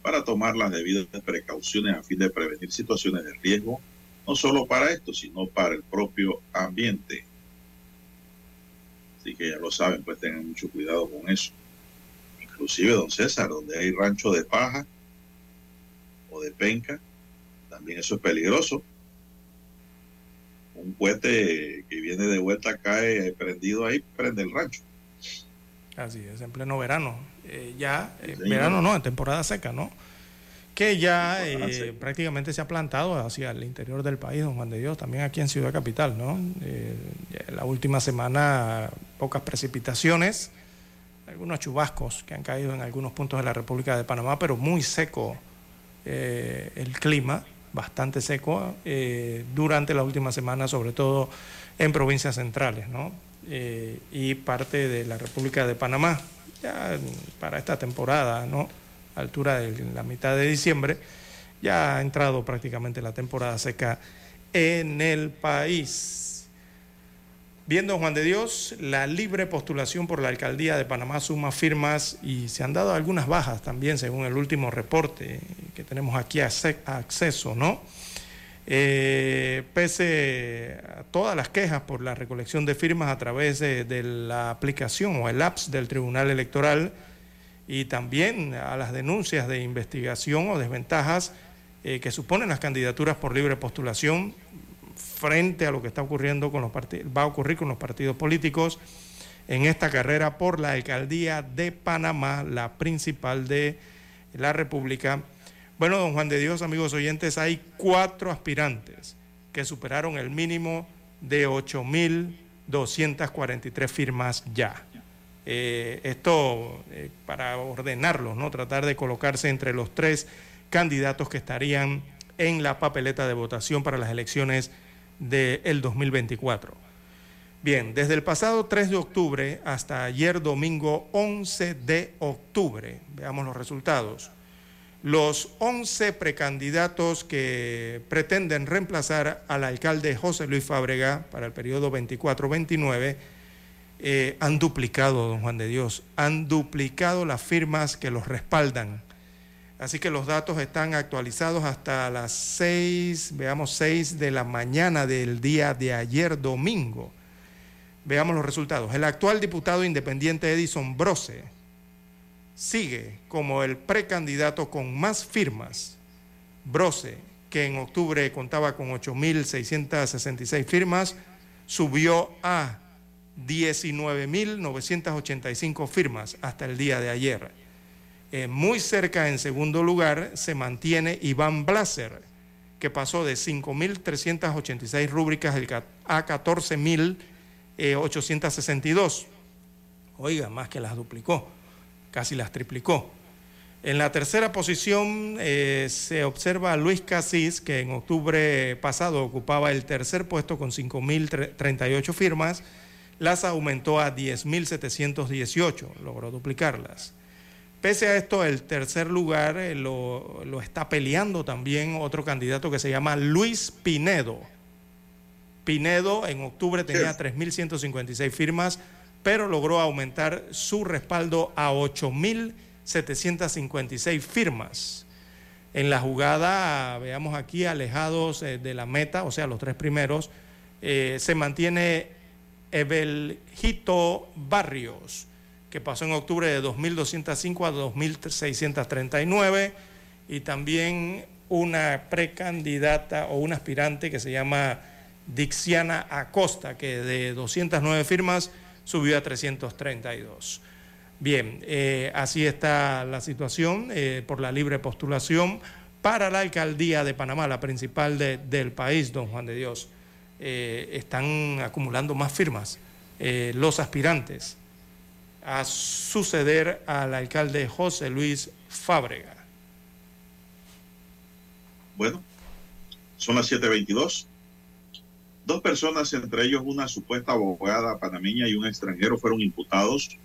para 0.00 0.22
tomar 0.22 0.54
las 0.54 0.70
debidas 0.70 1.06
precauciones 1.24 1.96
a 1.96 2.04
fin 2.04 2.20
de 2.20 2.30
prevenir 2.30 2.70
situaciones 2.70 3.24
de 3.24 3.34
riesgo 3.42 3.80
no 4.28 4.36
solo 4.36 4.64
para 4.66 4.92
esto, 4.92 5.12
sino 5.12 5.46
para 5.46 5.74
el 5.74 5.82
propio 5.82 6.40
ambiente. 6.52 7.24
Así 9.18 9.34
que 9.34 9.50
ya 9.50 9.56
lo 9.56 9.72
saben, 9.72 10.04
pues 10.04 10.20
tengan 10.20 10.46
mucho 10.46 10.68
cuidado 10.68 11.08
con 11.10 11.28
eso. 11.28 11.50
Inclusive, 12.42 12.92
don 12.92 13.10
César, 13.10 13.48
donde 13.48 13.76
hay 13.76 13.90
rancho 13.90 14.30
de 14.30 14.44
paja 14.44 14.86
o 16.30 16.40
de 16.42 16.52
penca, 16.52 17.00
también 17.70 17.98
eso 17.98 18.16
es 18.16 18.20
peligroso. 18.20 18.82
Un 20.82 20.92
cohete 20.92 21.84
que 21.88 22.00
viene 22.00 22.26
de 22.26 22.38
vuelta 22.38 22.76
cae 22.78 23.32
prendido 23.32 23.86
ahí, 23.86 24.02
prende 24.16 24.42
el 24.42 24.52
rancho. 24.52 24.82
Así 25.96 26.20
es, 26.32 26.40
en 26.40 26.50
pleno 26.50 26.78
verano. 26.78 27.18
Eh, 27.44 27.74
ya, 27.78 28.16
eh, 28.22 28.36
verano 28.38 28.80
no, 28.82 28.94
en 28.94 29.02
temporada 29.02 29.42
seca, 29.42 29.72
¿no? 29.72 29.90
que 30.78 30.96
ya 30.96 31.44
eh, 31.44 31.92
prácticamente 31.98 32.52
se 32.52 32.60
ha 32.60 32.68
plantado 32.68 33.18
hacia 33.18 33.50
el 33.50 33.64
interior 33.64 34.04
del 34.04 34.16
país, 34.16 34.44
don 34.44 34.54
Juan 34.54 34.70
de 34.70 34.78
Dios, 34.78 34.96
también 34.96 35.24
aquí 35.24 35.40
en 35.40 35.48
Ciudad 35.48 35.72
Capital, 35.72 36.16
¿no? 36.16 36.38
Eh, 36.62 36.94
la 37.48 37.64
última 37.64 37.98
semana 37.98 38.88
pocas 39.18 39.42
precipitaciones, 39.42 40.52
algunos 41.26 41.58
chubascos 41.58 42.22
que 42.22 42.34
han 42.34 42.44
caído 42.44 42.72
en 42.74 42.80
algunos 42.80 43.10
puntos 43.10 43.40
de 43.40 43.44
la 43.44 43.52
República 43.52 43.96
de 43.96 44.04
Panamá, 44.04 44.38
pero 44.38 44.56
muy 44.56 44.80
seco 44.82 45.36
eh, 46.04 46.70
el 46.76 46.92
clima, 46.92 47.44
bastante 47.78 48.20
seco 48.20 48.74
durante 49.54 49.94
la 49.94 50.02
última 50.02 50.32
semana, 50.32 50.66
sobre 50.66 50.90
todo 50.90 51.30
en 51.78 51.92
provincias 51.92 52.34
centrales, 52.34 52.88
¿no? 52.88 53.12
y 54.12 54.34
parte 54.34 54.88
de 54.88 55.06
la 55.06 55.16
República 55.16 55.64
de 55.64 55.76
Panamá, 55.76 56.20
ya 56.60 56.98
para 57.38 57.56
esta 57.56 57.78
temporada, 57.78 58.44
¿no? 58.46 58.68
altura 59.14 59.60
de 59.60 59.84
la 59.94 60.02
mitad 60.02 60.36
de 60.36 60.48
diciembre, 60.48 60.98
ya 61.62 61.96
ha 61.96 62.00
entrado 62.00 62.44
prácticamente 62.44 63.00
la 63.00 63.12
temporada 63.12 63.56
seca 63.58 63.98
en 64.52 65.00
el 65.00 65.30
país. 65.30 66.17
Viendo 67.68 67.98
Juan 67.98 68.14
de 68.14 68.24
Dios, 68.24 68.76
la 68.80 69.06
libre 69.06 69.44
postulación 69.44 70.06
por 70.06 70.22
la 70.22 70.28
alcaldía 70.28 70.78
de 70.78 70.86
Panamá 70.86 71.20
suma 71.20 71.52
firmas 71.52 72.16
y 72.22 72.48
se 72.48 72.64
han 72.64 72.72
dado 72.72 72.94
algunas 72.94 73.26
bajas 73.26 73.60
también, 73.60 73.98
según 73.98 74.24
el 74.24 74.38
último 74.38 74.70
reporte 74.70 75.40
que 75.74 75.84
tenemos 75.84 76.16
aquí 76.16 76.40
a 76.40 76.48
acceso, 76.86 77.54
¿no? 77.54 77.82
Eh, 78.66 79.64
pese 79.74 80.78
a 80.98 81.02
todas 81.10 81.36
las 81.36 81.50
quejas 81.50 81.82
por 81.82 82.00
la 82.00 82.14
recolección 82.14 82.64
de 82.64 82.74
firmas 82.74 83.10
a 83.10 83.18
través 83.18 83.58
de, 83.58 84.02
la 84.02 84.48
aplicación 84.48 85.16
o 85.16 85.28
el 85.28 85.42
apps 85.42 85.70
del 85.70 85.88
Tribunal 85.88 86.30
Electoral, 86.30 86.90
y 87.66 87.84
también 87.84 88.54
a 88.54 88.78
las 88.78 88.94
denuncias 88.94 89.46
de 89.46 89.60
investigación 89.60 90.48
o 90.48 90.58
desventajas 90.58 91.34
eh, 91.84 92.00
que 92.00 92.12
suponen 92.12 92.48
las 92.48 92.60
candidaturas 92.60 93.16
por 93.16 93.34
libre 93.34 93.56
postulación 93.56 94.34
frente 94.98 95.66
a 95.66 95.70
lo 95.70 95.80
que 95.80 95.88
está 95.88 96.02
ocurriendo 96.02 96.50
con 96.50 96.60
los 96.60 96.70
va 96.72 97.22
a 97.22 97.26
ocurrir 97.26 97.56
con 97.56 97.68
los 97.68 97.78
partidos 97.78 98.16
políticos 98.16 98.78
en 99.46 99.64
esta 99.64 99.88
carrera 99.90 100.36
por 100.38 100.58
la 100.60 100.72
alcaldía 100.72 101.40
de 101.42 101.72
Panamá, 101.72 102.44
la 102.44 102.74
principal 102.74 103.48
de 103.48 103.78
la 104.34 104.52
República. 104.52 105.22
Bueno, 105.78 105.96
don 105.96 106.12
Juan 106.12 106.28
de 106.28 106.38
Dios, 106.38 106.60
amigos 106.60 106.92
oyentes, 106.92 107.38
hay 107.38 107.62
cuatro 107.76 108.30
aspirantes 108.30 109.16
que 109.52 109.64
superaron 109.64 110.18
el 110.18 110.28
mínimo 110.28 110.86
de 111.20 111.48
8.243 111.48 113.88
firmas 113.88 114.44
ya. 114.52 114.84
Eh, 115.46 116.00
esto 116.02 116.84
eh, 116.90 117.08
para 117.24 117.56
ordenarlos, 117.56 118.36
¿no? 118.36 118.50
tratar 118.50 118.84
de 118.84 118.96
colocarse 118.96 119.48
entre 119.48 119.72
los 119.72 119.94
tres 119.94 120.26
candidatos 120.68 121.30
que 121.30 121.38
estarían 121.38 122.02
en 122.36 122.62
la 122.62 122.78
papeleta 122.78 123.26
de 123.26 123.32
votación 123.32 123.82
para 123.82 123.96
las 123.96 124.10
elecciones 124.10 124.70
del 125.18 125.80
2024. 125.80 126.88
Bien, 127.62 127.92
desde 127.92 128.14
el 128.14 128.22
pasado 128.22 128.66
3 128.66 128.90
de 128.90 128.96
octubre 128.96 129.60
hasta 129.64 130.04
ayer 130.04 130.40
domingo 130.40 131.08
11 131.12 131.74
de 131.74 132.14
octubre, 132.20 133.00
veamos 133.14 133.44
los 133.44 133.56
resultados. 133.56 134.30
Los 135.02 135.50
11 135.58 136.12
precandidatos 136.12 137.24
que 137.24 138.00
pretenden 138.08 138.66
reemplazar 138.66 139.44
al 139.48 139.64
alcalde 139.64 140.16
José 140.16 140.46
Luis 140.46 140.64
Fábrega 140.64 141.26
para 141.30 141.46
el 141.46 141.52
periodo 141.52 141.90
24-29 141.90 143.16
eh, 144.00 144.36
han 144.38 144.58
duplicado, 144.58 145.28
don 145.28 145.40
Juan 145.40 145.58
de 145.58 145.66
Dios, 145.66 146.04
han 146.14 146.46
duplicado 146.46 147.24
las 147.24 147.42
firmas 147.42 147.96
que 147.96 148.10
los 148.10 148.28
respaldan. 148.28 149.02
Así 149.78 149.98
que 150.00 150.10
los 150.10 150.26
datos 150.26 150.58
están 150.58 150.94
actualizados 150.94 151.62
hasta 151.62 152.10
las 152.10 152.32
6, 152.32 153.36
veamos, 153.36 153.70
6 153.74 154.18
de 154.18 154.32
la 154.32 154.42
mañana 154.42 155.06
del 155.06 155.40
día 155.40 155.72
de 155.72 155.94
ayer 155.94 156.40
domingo. 156.40 157.12
Veamos 158.04 158.34
los 158.34 158.44
resultados. 158.44 158.92
El 158.92 159.04
actual 159.04 159.38
diputado 159.38 159.84
independiente 159.84 160.52
Edison 160.52 160.96
Brose 160.96 161.44
sigue 162.56 163.20
como 163.28 163.62
el 163.62 163.76
precandidato 163.76 164.68
con 164.68 164.98
más 164.98 165.24
firmas. 165.24 165.96
Brose, 166.64 167.18
que 167.48 167.66
en 167.66 167.78
octubre 167.78 168.32
contaba 168.32 168.74
con 168.74 168.90
8.666 168.90 170.64
firmas, 170.64 171.14
subió 171.66 172.32
a 172.42 172.80
19.985 173.46 175.86
firmas 175.86 176.36
hasta 176.40 176.64
el 176.64 176.76
día 176.76 176.98
de 176.98 177.10
ayer. 177.10 177.67
Eh, 178.30 178.46
muy 178.46 178.78
cerca, 178.80 179.28
en 179.28 179.38
segundo 179.38 179.82
lugar, 179.82 180.32
se 180.34 180.54
mantiene 180.54 181.18
Iván 181.22 181.64
Blaser, 181.64 182.20
que 182.78 182.90
pasó 182.90 183.24
de 183.24 183.32
5.386 183.34 185.08
rúbricas 185.08 185.56
a 186.04 186.26
14.862. 186.26 189.24
Oiga, 190.18 190.50
más 190.50 190.68
que 190.68 190.80
las 190.80 190.94
duplicó, 190.94 191.48
casi 192.10 192.34
las 192.34 192.52
triplicó. 192.52 193.10
En 193.82 193.96
la 193.96 194.12
tercera 194.12 194.52
posición 194.52 195.36
eh, 195.38 195.86
se 195.88 196.24
observa 196.24 196.76
Luis 196.76 197.00
Casís, 197.00 197.60
que 197.60 197.80
en 197.80 197.92
octubre 197.92 198.74
pasado 198.76 199.22
ocupaba 199.22 199.70
el 199.70 199.84
tercer 199.84 200.26
puesto 200.28 200.58
con 200.58 200.70
5.038 200.70 202.12
firmas 202.12 202.64
las 203.18 203.44
aumentó 203.44 204.00
a 204.00 204.14
10.718, 204.14 205.96
logró 206.02 206.30
duplicarlas. 206.30 207.14
Pese 207.80 208.08
a 208.08 208.16
esto, 208.16 208.44
el 208.44 208.62
tercer 208.62 209.08
lugar 209.08 209.56
eh, 209.56 209.76
lo, 209.76 210.42
está 210.60 210.88
peleando 210.88 211.44
también 211.44 211.96
otro 212.00 212.24
candidato 212.24 212.72
que 212.72 212.80
se 212.80 212.90
llama 212.90 213.14
Luis 213.14 213.70
Pinedo. 213.70 214.40
Pinedo 215.64 216.26
en 216.26 216.42
octubre 216.42 216.82
tenía 216.82 217.16
3.156 217.16 218.32
firmas, 218.32 218.80
pero 219.22 219.46
logró 219.46 219.80
aumentar 219.80 220.42
su 220.50 220.84
respaldo 220.84 221.52
a 221.54 221.70
8.756 221.70 224.20
firmas. 224.20 225.06
En 225.72 225.88
la 225.88 226.00
jugada, 226.00 226.98
veamos 226.98 227.36
aquí, 227.36 227.64
alejados 227.64 228.42
eh, 228.42 228.58
de 228.58 228.74
la 228.74 228.86
meta, 228.86 229.22
o 229.22 229.30
sea, 229.30 229.46
los 229.46 229.60
tres 229.60 229.76
primeros, 229.76 230.30
eh, 230.82 231.18
se 231.20 231.36
mantiene 231.36 232.08
Ebeljito 232.72 234.26
Barrios, 234.34 235.27
pasó 235.80 236.04
en 236.04 236.12
octubre 236.12 236.46
de 236.46 236.62
2.205 236.62 237.66
a 237.66 237.72
2.639, 237.72 239.72
y 240.28 240.40
también 240.40 241.24
una 241.48 242.04
precandidata 242.10 243.26
o 243.26 243.38
un 243.38 243.52
aspirante 243.52 244.10
que 244.10 244.20
se 244.20 244.30
llama 244.30 244.80
Dixiana 245.26 246.06
Acosta, 246.10 246.76
que 246.76 246.98
de 246.98 247.34
209 247.34 248.04
firmas 248.04 248.50
subió 248.84 249.18
a 249.18 249.22
332. 249.22 250.60
Bien, 251.20 251.60
eh, 251.62 252.12
así 252.14 252.46
está 252.46 253.04
la 253.04 253.20
situación 253.20 253.88
eh, 253.90 254.22
por 254.26 254.40
la 254.40 254.52
libre 254.52 254.78
postulación 254.78 255.60
para 256.00 256.30
la 256.30 256.40
alcaldía 256.40 257.02
de 257.02 257.12
Panamá, 257.12 257.48
la 257.48 257.60
principal 257.60 258.18
del 258.18 258.72
país, 258.72 259.12
don 259.12 259.26
Juan 259.26 259.46
de 259.46 259.54
Dios. 259.54 259.88
Eh, 260.38 260.90
están 260.92 261.60
acumulando 261.60 262.14
más 262.14 262.32
firmas 262.32 262.78
los 263.18 263.80
aspirantes 263.80 264.57
a 265.44 265.64
suceder 265.64 266.82
al 266.86 267.14
alcalde 267.14 267.68
José 267.68 268.10
Luis 268.10 268.50
Fábrega. 268.68 269.36
Bueno, 271.96 272.22
son 273.16 273.36
las 273.36 273.50
7.22. 273.50 274.26
Dos 275.44 275.60
personas, 275.62 276.12
entre 276.12 276.44
ellos 276.44 276.62
una 276.64 276.86
supuesta 276.88 277.32
abogada 277.32 277.98
panameña 277.98 278.48
y 278.48 278.54
un 278.54 278.66
extranjero, 278.66 279.18
fueron 279.18 279.40
imputados 279.40 280.16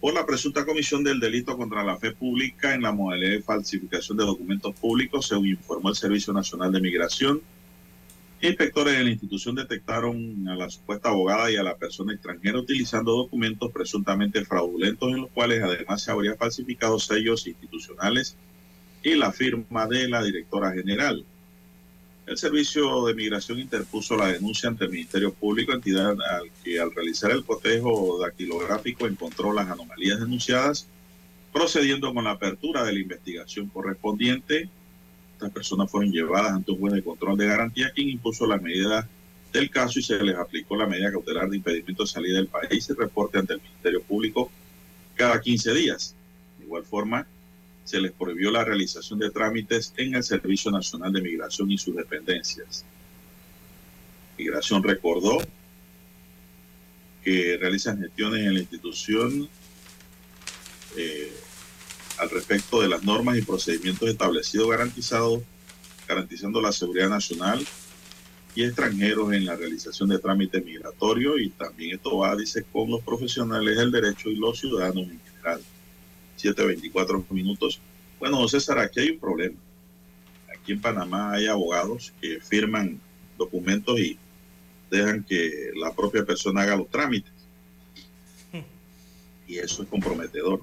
por 0.00 0.14
la 0.14 0.26
presunta 0.26 0.64
comisión 0.64 1.04
del 1.04 1.20
delito 1.20 1.56
contra 1.56 1.84
la 1.84 1.96
fe 1.96 2.12
pública 2.12 2.74
en 2.74 2.82
la 2.82 2.92
modalidad 2.92 3.32
de 3.32 3.42
falsificación 3.42 4.18
de 4.18 4.24
documentos 4.24 4.74
públicos, 4.74 5.26
según 5.28 5.48
informó 5.48 5.90
el 5.90 5.96
Servicio 5.96 6.32
Nacional 6.32 6.72
de 6.72 6.80
Migración 6.80 7.42
Inspectores 8.40 8.98
de 8.98 9.04
la 9.04 9.10
institución 9.10 9.54
detectaron 9.54 10.46
a 10.48 10.54
la 10.54 10.68
supuesta 10.68 11.08
abogada 11.08 11.50
y 11.50 11.56
a 11.56 11.62
la 11.62 11.76
persona 11.76 12.12
extranjera 12.12 12.58
utilizando 12.58 13.12
documentos 13.12 13.72
presuntamente 13.72 14.44
fraudulentos 14.44 15.08
en 15.10 15.22
los 15.22 15.30
cuales 15.30 15.62
además 15.62 16.02
se 16.02 16.10
habría 16.10 16.36
falsificado 16.36 16.98
sellos 16.98 17.46
institucionales 17.46 18.36
y 19.02 19.14
la 19.14 19.32
firma 19.32 19.86
de 19.86 20.08
la 20.08 20.22
directora 20.22 20.72
general. 20.72 21.24
El 22.26 22.36
Servicio 22.36 23.06
de 23.06 23.14
Migración 23.14 23.60
interpuso 23.60 24.16
la 24.16 24.26
denuncia 24.26 24.68
ante 24.68 24.84
el 24.84 24.90
Ministerio 24.90 25.32
Público, 25.32 25.72
entidad 25.72 26.16
que 26.62 26.80
al 26.80 26.92
realizar 26.92 27.30
el 27.30 27.44
cotejo 27.44 28.18
dactilográfico 28.20 29.06
encontró 29.06 29.52
las 29.52 29.70
anomalías 29.70 30.18
denunciadas, 30.18 30.88
procediendo 31.52 32.12
con 32.12 32.24
la 32.24 32.32
apertura 32.32 32.84
de 32.84 32.92
la 32.92 32.98
investigación 32.98 33.68
correspondiente. 33.68 34.68
Estas 35.36 35.50
personas 35.50 35.90
fueron 35.90 36.10
llevadas 36.10 36.52
ante 36.52 36.72
un 36.72 36.78
juez 36.78 36.94
de 36.94 37.02
control 37.02 37.36
de 37.36 37.44
garantía, 37.44 37.90
quien 37.94 38.08
impuso 38.08 38.46
la 38.46 38.56
medida 38.56 39.06
del 39.52 39.68
caso 39.68 39.98
y 39.98 40.02
se 40.02 40.18
les 40.22 40.34
aplicó 40.34 40.76
la 40.76 40.86
medida 40.86 41.12
cautelar 41.12 41.50
de 41.50 41.58
impedimento 41.58 42.04
de 42.04 42.08
salida 42.08 42.36
del 42.36 42.46
país 42.46 42.88
y 42.88 42.94
reporte 42.94 43.38
ante 43.38 43.52
el 43.52 43.60
Ministerio 43.60 44.02
Público 44.02 44.50
cada 45.14 45.38
15 45.38 45.74
días. 45.74 46.14
De 46.58 46.64
igual 46.64 46.84
forma, 46.84 47.26
se 47.84 48.00
les 48.00 48.12
prohibió 48.12 48.50
la 48.50 48.64
realización 48.64 49.18
de 49.18 49.30
trámites 49.30 49.92
en 49.98 50.14
el 50.14 50.22
Servicio 50.22 50.70
Nacional 50.70 51.12
de 51.12 51.20
Migración 51.20 51.70
y 51.70 51.76
sus 51.76 51.94
dependencias. 51.94 52.86
Migración 54.38 54.82
recordó 54.82 55.38
que 57.22 57.58
realizan 57.60 58.00
gestiones 58.00 58.46
en 58.46 58.54
la 58.54 58.60
institución 58.60 59.50
eh, 60.96 61.30
al 62.18 62.30
respecto 62.30 62.80
de 62.80 62.88
las 62.88 63.02
normas 63.02 63.38
y 63.38 63.42
procedimientos 63.42 64.08
establecidos 64.08 64.70
garantizados, 64.70 65.42
garantizando 66.08 66.60
la 66.60 66.72
seguridad 66.72 67.08
nacional 67.08 67.64
y 68.54 68.64
extranjeros 68.64 69.32
en 69.32 69.44
la 69.44 69.54
realización 69.54 70.08
de 70.08 70.18
trámites 70.18 70.64
migratorios 70.64 71.40
y 71.40 71.50
también 71.50 71.96
esto 71.96 72.18
va, 72.18 72.34
dice, 72.34 72.64
con 72.72 72.90
los 72.90 73.02
profesionales 73.02 73.76
del 73.76 73.90
derecho 73.90 74.30
y 74.30 74.36
los 74.36 74.58
ciudadanos 74.58 75.04
en 75.04 75.20
general. 75.20 75.60
7.24 76.38 77.24
minutos. 77.30 77.80
Bueno, 78.18 78.38
don 78.38 78.48
César, 78.48 78.78
aquí 78.78 79.00
hay 79.00 79.10
un 79.10 79.18
problema. 79.18 79.56
Aquí 80.54 80.72
en 80.72 80.80
Panamá 80.80 81.32
hay 81.32 81.46
abogados 81.46 82.12
que 82.20 82.40
firman 82.40 83.00
documentos 83.36 83.98
y 83.98 84.18
dejan 84.90 85.22
que 85.24 85.72
la 85.76 85.94
propia 85.94 86.24
persona 86.24 86.62
haga 86.62 86.76
los 86.76 86.88
trámites. 86.88 87.32
Y 89.46 89.58
eso 89.58 89.82
es 89.82 89.88
comprometedor. 89.88 90.62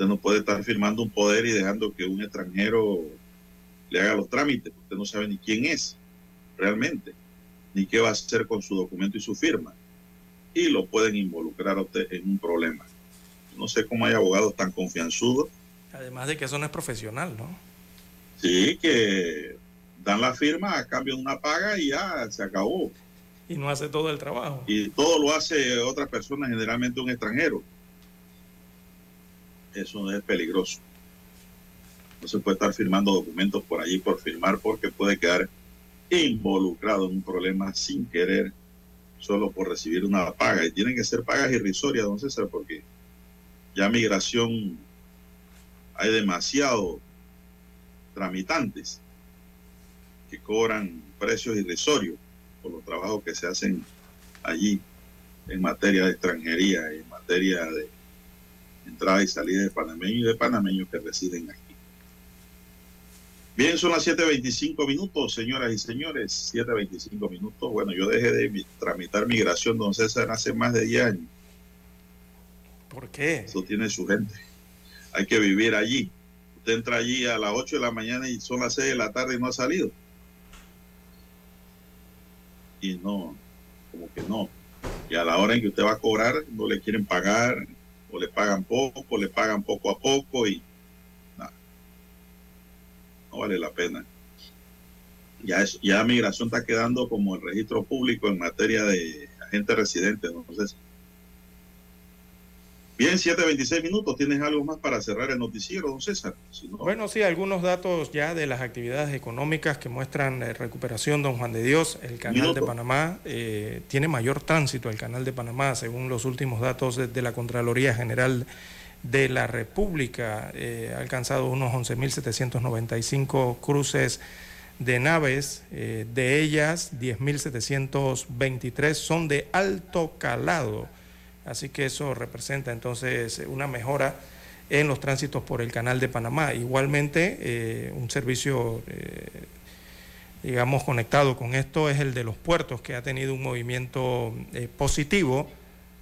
Usted 0.00 0.08
no 0.08 0.16
puede 0.16 0.38
estar 0.38 0.64
firmando 0.64 1.02
un 1.02 1.10
poder 1.10 1.44
y 1.44 1.52
dejando 1.52 1.92
que 1.94 2.06
un 2.06 2.22
extranjero 2.22 3.02
le 3.90 4.00
haga 4.00 4.14
los 4.14 4.30
trámites. 4.30 4.72
Usted 4.84 4.96
no 4.96 5.04
sabe 5.04 5.28
ni 5.28 5.36
quién 5.36 5.66
es 5.66 5.94
realmente, 6.56 7.12
ni 7.74 7.84
qué 7.84 8.00
va 8.00 8.08
a 8.08 8.12
hacer 8.12 8.46
con 8.46 8.62
su 8.62 8.74
documento 8.74 9.18
y 9.18 9.20
su 9.20 9.34
firma. 9.34 9.74
Y 10.54 10.70
lo 10.70 10.86
pueden 10.86 11.16
involucrar 11.16 11.76
a 11.76 11.82
usted 11.82 12.10
en 12.12 12.30
un 12.30 12.38
problema. 12.38 12.86
No 13.58 13.68
sé 13.68 13.84
cómo 13.84 14.06
hay 14.06 14.14
abogados 14.14 14.56
tan 14.56 14.72
confianzudos. 14.72 15.50
Además 15.92 16.28
de 16.28 16.38
que 16.38 16.46
eso 16.46 16.58
no 16.58 16.64
es 16.64 16.70
profesional, 16.70 17.36
¿no? 17.36 17.54
Sí, 18.38 18.78
que 18.80 19.58
dan 20.02 20.22
la 20.22 20.32
firma 20.32 20.78
a 20.78 20.86
cambio 20.86 21.14
de 21.14 21.20
una 21.20 21.38
paga 21.38 21.78
y 21.78 21.88
ya 21.88 22.26
se 22.30 22.42
acabó. 22.42 22.90
Y 23.50 23.58
no 23.58 23.68
hace 23.68 23.90
todo 23.90 24.10
el 24.10 24.16
trabajo. 24.16 24.64
Y 24.66 24.88
todo 24.88 25.22
lo 25.22 25.34
hace 25.34 25.76
otra 25.80 26.06
persona, 26.06 26.48
generalmente 26.48 27.02
un 27.02 27.10
extranjero. 27.10 27.62
Eso 29.74 30.10
es 30.10 30.22
peligroso. 30.22 30.80
No 32.20 32.28
se 32.28 32.38
puede 32.38 32.54
estar 32.54 32.72
firmando 32.74 33.12
documentos 33.12 33.62
por 33.62 33.80
allí 33.80 33.98
por 33.98 34.20
firmar 34.20 34.58
porque 34.58 34.90
puede 34.90 35.18
quedar 35.18 35.48
involucrado 36.10 37.06
en 37.06 37.16
un 37.16 37.22
problema 37.22 37.72
sin 37.72 38.04
querer, 38.06 38.52
solo 39.18 39.50
por 39.50 39.68
recibir 39.68 40.04
una 40.04 40.30
paga. 40.32 40.64
Y 40.66 40.72
tienen 40.72 40.96
que 40.96 41.04
ser 41.04 41.22
pagas 41.22 41.52
irrisorias, 41.52 42.04
don 42.04 42.18
César, 42.18 42.48
porque 42.48 42.82
ya 43.74 43.88
migración 43.88 44.76
hay 45.94 46.12
demasiado 46.12 47.00
tramitantes 48.14 49.00
que 50.30 50.38
cobran 50.38 51.02
precios 51.18 51.56
irrisorios 51.56 52.16
por 52.62 52.72
los 52.72 52.84
trabajos 52.84 53.22
que 53.22 53.34
se 53.34 53.46
hacen 53.46 53.84
allí 54.42 54.80
en 55.48 55.60
materia 55.60 56.04
de 56.04 56.12
extranjería, 56.12 56.92
en 56.92 57.08
materia 57.08 57.64
de 57.66 57.88
entrada 58.86 59.22
y 59.22 59.26
salida 59.26 59.62
de 59.62 59.70
panameños 59.70 60.24
y 60.24 60.26
de 60.28 60.34
panameños 60.34 60.88
que 60.88 60.98
residen 60.98 61.50
aquí. 61.50 61.70
Bien, 63.56 63.76
son 63.76 63.90
las 63.90 64.06
7.25 64.06 64.86
minutos, 64.86 65.34
señoras 65.34 65.72
y 65.72 65.78
señores. 65.78 66.52
7.25 66.54 67.30
minutos. 67.30 67.70
Bueno, 67.70 67.92
yo 67.92 68.08
dejé 68.08 68.32
de 68.32 68.64
tramitar 68.78 69.26
migración, 69.26 69.76
don 69.76 69.92
César, 69.92 70.30
hace 70.30 70.52
más 70.52 70.72
de 70.72 70.86
10 70.86 71.04
años. 71.04 71.28
¿Por 72.88 73.10
qué? 73.10 73.40
Eso 73.40 73.62
tiene 73.62 73.90
su 73.90 74.06
gente. 74.06 74.34
Hay 75.12 75.26
que 75.26 75.38
vivir 75.38 75.74
allí. 75.74 76.10
Usted 76.56 76.72
entra 76.72 76.96
allí 76.96 77.26
a 77.26 77.38
las 77.38 77.52
8 77.54 77.76
de 77.76 77.82
la 77.82 77.90
mañana 77.90 78.28
y 78.28 78.40
son 78.40 78.60
las 78.60 78.74
6 78.74 78.88
de 78.88 78.96
la 78.96 79.12
tarde 79.12 79.34
y 79.34 79.38
no 79.38 79.46
ha 79.46 79.52
salido. 79.52 79.90
Y 82.80 82.94
no, 82.94 83.36
como 83.90 84.12
que 84.14 84.22
no. 84.22 84.48
Y 85.10 85.16
a 85.16 85.24
la 85.24 85.36
hora 85.36 85.54
en 85.54 85.60
que 85.60 85.68
usted 85.68 85.82
va 85.82 85.92
a 85.92 85.98
cobrar, 85.98 86.34
no 86.50 86.66
le 86.66 86.80
quieren 86.80 87.04
pagar, 87.04 87.66
o 88.12 88.18
le 88.18 88.28
pagan 88.28 88.64
poco, 88.64 89.18
le 89.18 89.28
pagan 89.28 89.62
poco 89.62 89.90
a 89.90 89.98
poco 89.98 90.46
y. 90.46 90.62
No 93.32 93.38
vale 93.38 93.58
la 93.58 93.70
pena. 93.70 94.04
Ya, 95.44 95.62
es, 95.62 95.78
ya 95.82 96.02
migración 96.04 96.48
está 96.48 96.64
quedando 96.64 97.08
como 97.08 97.36
el 97.36 97.42
registro 97.42 97.84
público 97.84 98.28
en 98.28 98.38
materia 98.38 98.84
de 98.84 99.28
agentes 99.46 99.76
residentes. 99.76 100.30
Entonces, 100.30 100.76
Bien, 103.00 103.14
7.26 103.14 103.82
minutos. 103.82 104.14
¿Tienes 104.14 104.42
algo 104.42 104.62
más 104.62 104.76
para 104.76 105.00
cerrar 105.00 105.30
el 105.30 105.38
noticiero, 105.38 105.88
don 105.88 106.02
César? 106.02 106.34
Si 106.50 106.68
no... 106.68 106.76
Bueno, 106.76 107.08
sí, 107.08 107.22
algunos 107.22 107.62
datos 107.62 108.12
ya 108.12 108.34
de 108.34 108.46
las 108.46 108.60
actividades 108.60 109.14
económicas 109.14 109.78
que 109.78 109.88
muestran 109.88 110.42
eh, 110.42 110.52
recuperación, 110.52 111.22
don 111.22 111.38
Juan 111.38 111.54
de 111.54 111.62
Dios. 111.62 111.98
El 112.02 112.18
canal 112.18 112.42
Minuto. 112.42 112.60
de 112.60 112.66
Panamá 112.66 113.18
eh, 113.24 113.80
tiene 113.88 114.06
mayor 114.06 114.42
tránsito, 114.42 114.90
el 114.90 114.98
canal 114.98 115.24
de 115.24 115.32
Panamá, 115.32 115.74
según 115.76 116.10
los 116.10 116.26
últimos 116.26 116.60
datos 116.60 116.96
de, 116.96 117.06
de 117.06 117.22
la 117.22 117.32
Contraloría 117.32 117.94
General 117.94 118.44
de 119.02 119.30
la 119.30 119.46
República. 119.46 120.50
Eh, 120.52 120.92
ha 120.94 120.98
alcanzado 120.98 121.46
unos 121.46 121.72
11.795 121.72 123.60
cruces 123.60 124.20
de 124.78 125.00
naves, 125.00 125.62
de 125.70 126.40
ellas 126.40 126.92
10.723 127.00 128.92
son 128.94 129.26
de 129.28 129.48
alto 129.52 130.16
calado 130.18 130.86
Así 131.50 131.68
que 131.68 131.86
eso 131.86 132.14
representa 132.14 132.70
entonces 132.70 133.42
una 133.48 133.66
mejora 133.66 134.14
en 134.70 134.86
los 134.86 135.00
tránsitos 135.00 135.42
por 135.42 135.62
el 135.62 135.72
canal 135.72 135.98
de 135.98 136.08
Panamá. 136.08 136.54
Igualmente, 136.54 137.38
eh, 137.40 137.92
un 137.92 138.08
servicio, 138.08 138.82
eh, 138.86 139.26
digamos, 140.44 140.84
conectado 140.84 141.36
con 141.36 141.56
esto 141.56 141.90
es 141.90 141.98
el 141.98 142.14
de 142.14 142.22
los 142.22 142.36
puertos, 142.36 142.82
que 142.82 142.94
ha 142.94 143.02
tenido 143.02 143.34
un 143.34 143.42
movimiento 143.42 144.32
eh, 144.52 144.68
positivo 144.74 145.50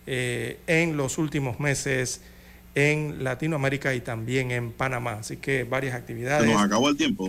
en 0.06 0.96
los 0.96 1.18
últimos 1.18 1.60
meses 1.60 2.22
en 2.74 3.24
Latinoamérica 3.24 3.94
y 3.94 4.00
también 4.00 4.50
en 4.50 4.72
Panamá. 4.72 5.18
Así 5.20 5.36
que 5.36 5.64
varias 5.64 5.94
actividades. 5.94 6.46
Se 6.46 6.52
nos 6.52 6.62
acabó 6.62 6.88
el 6.88 6.96
tiempo. 6.96 7.26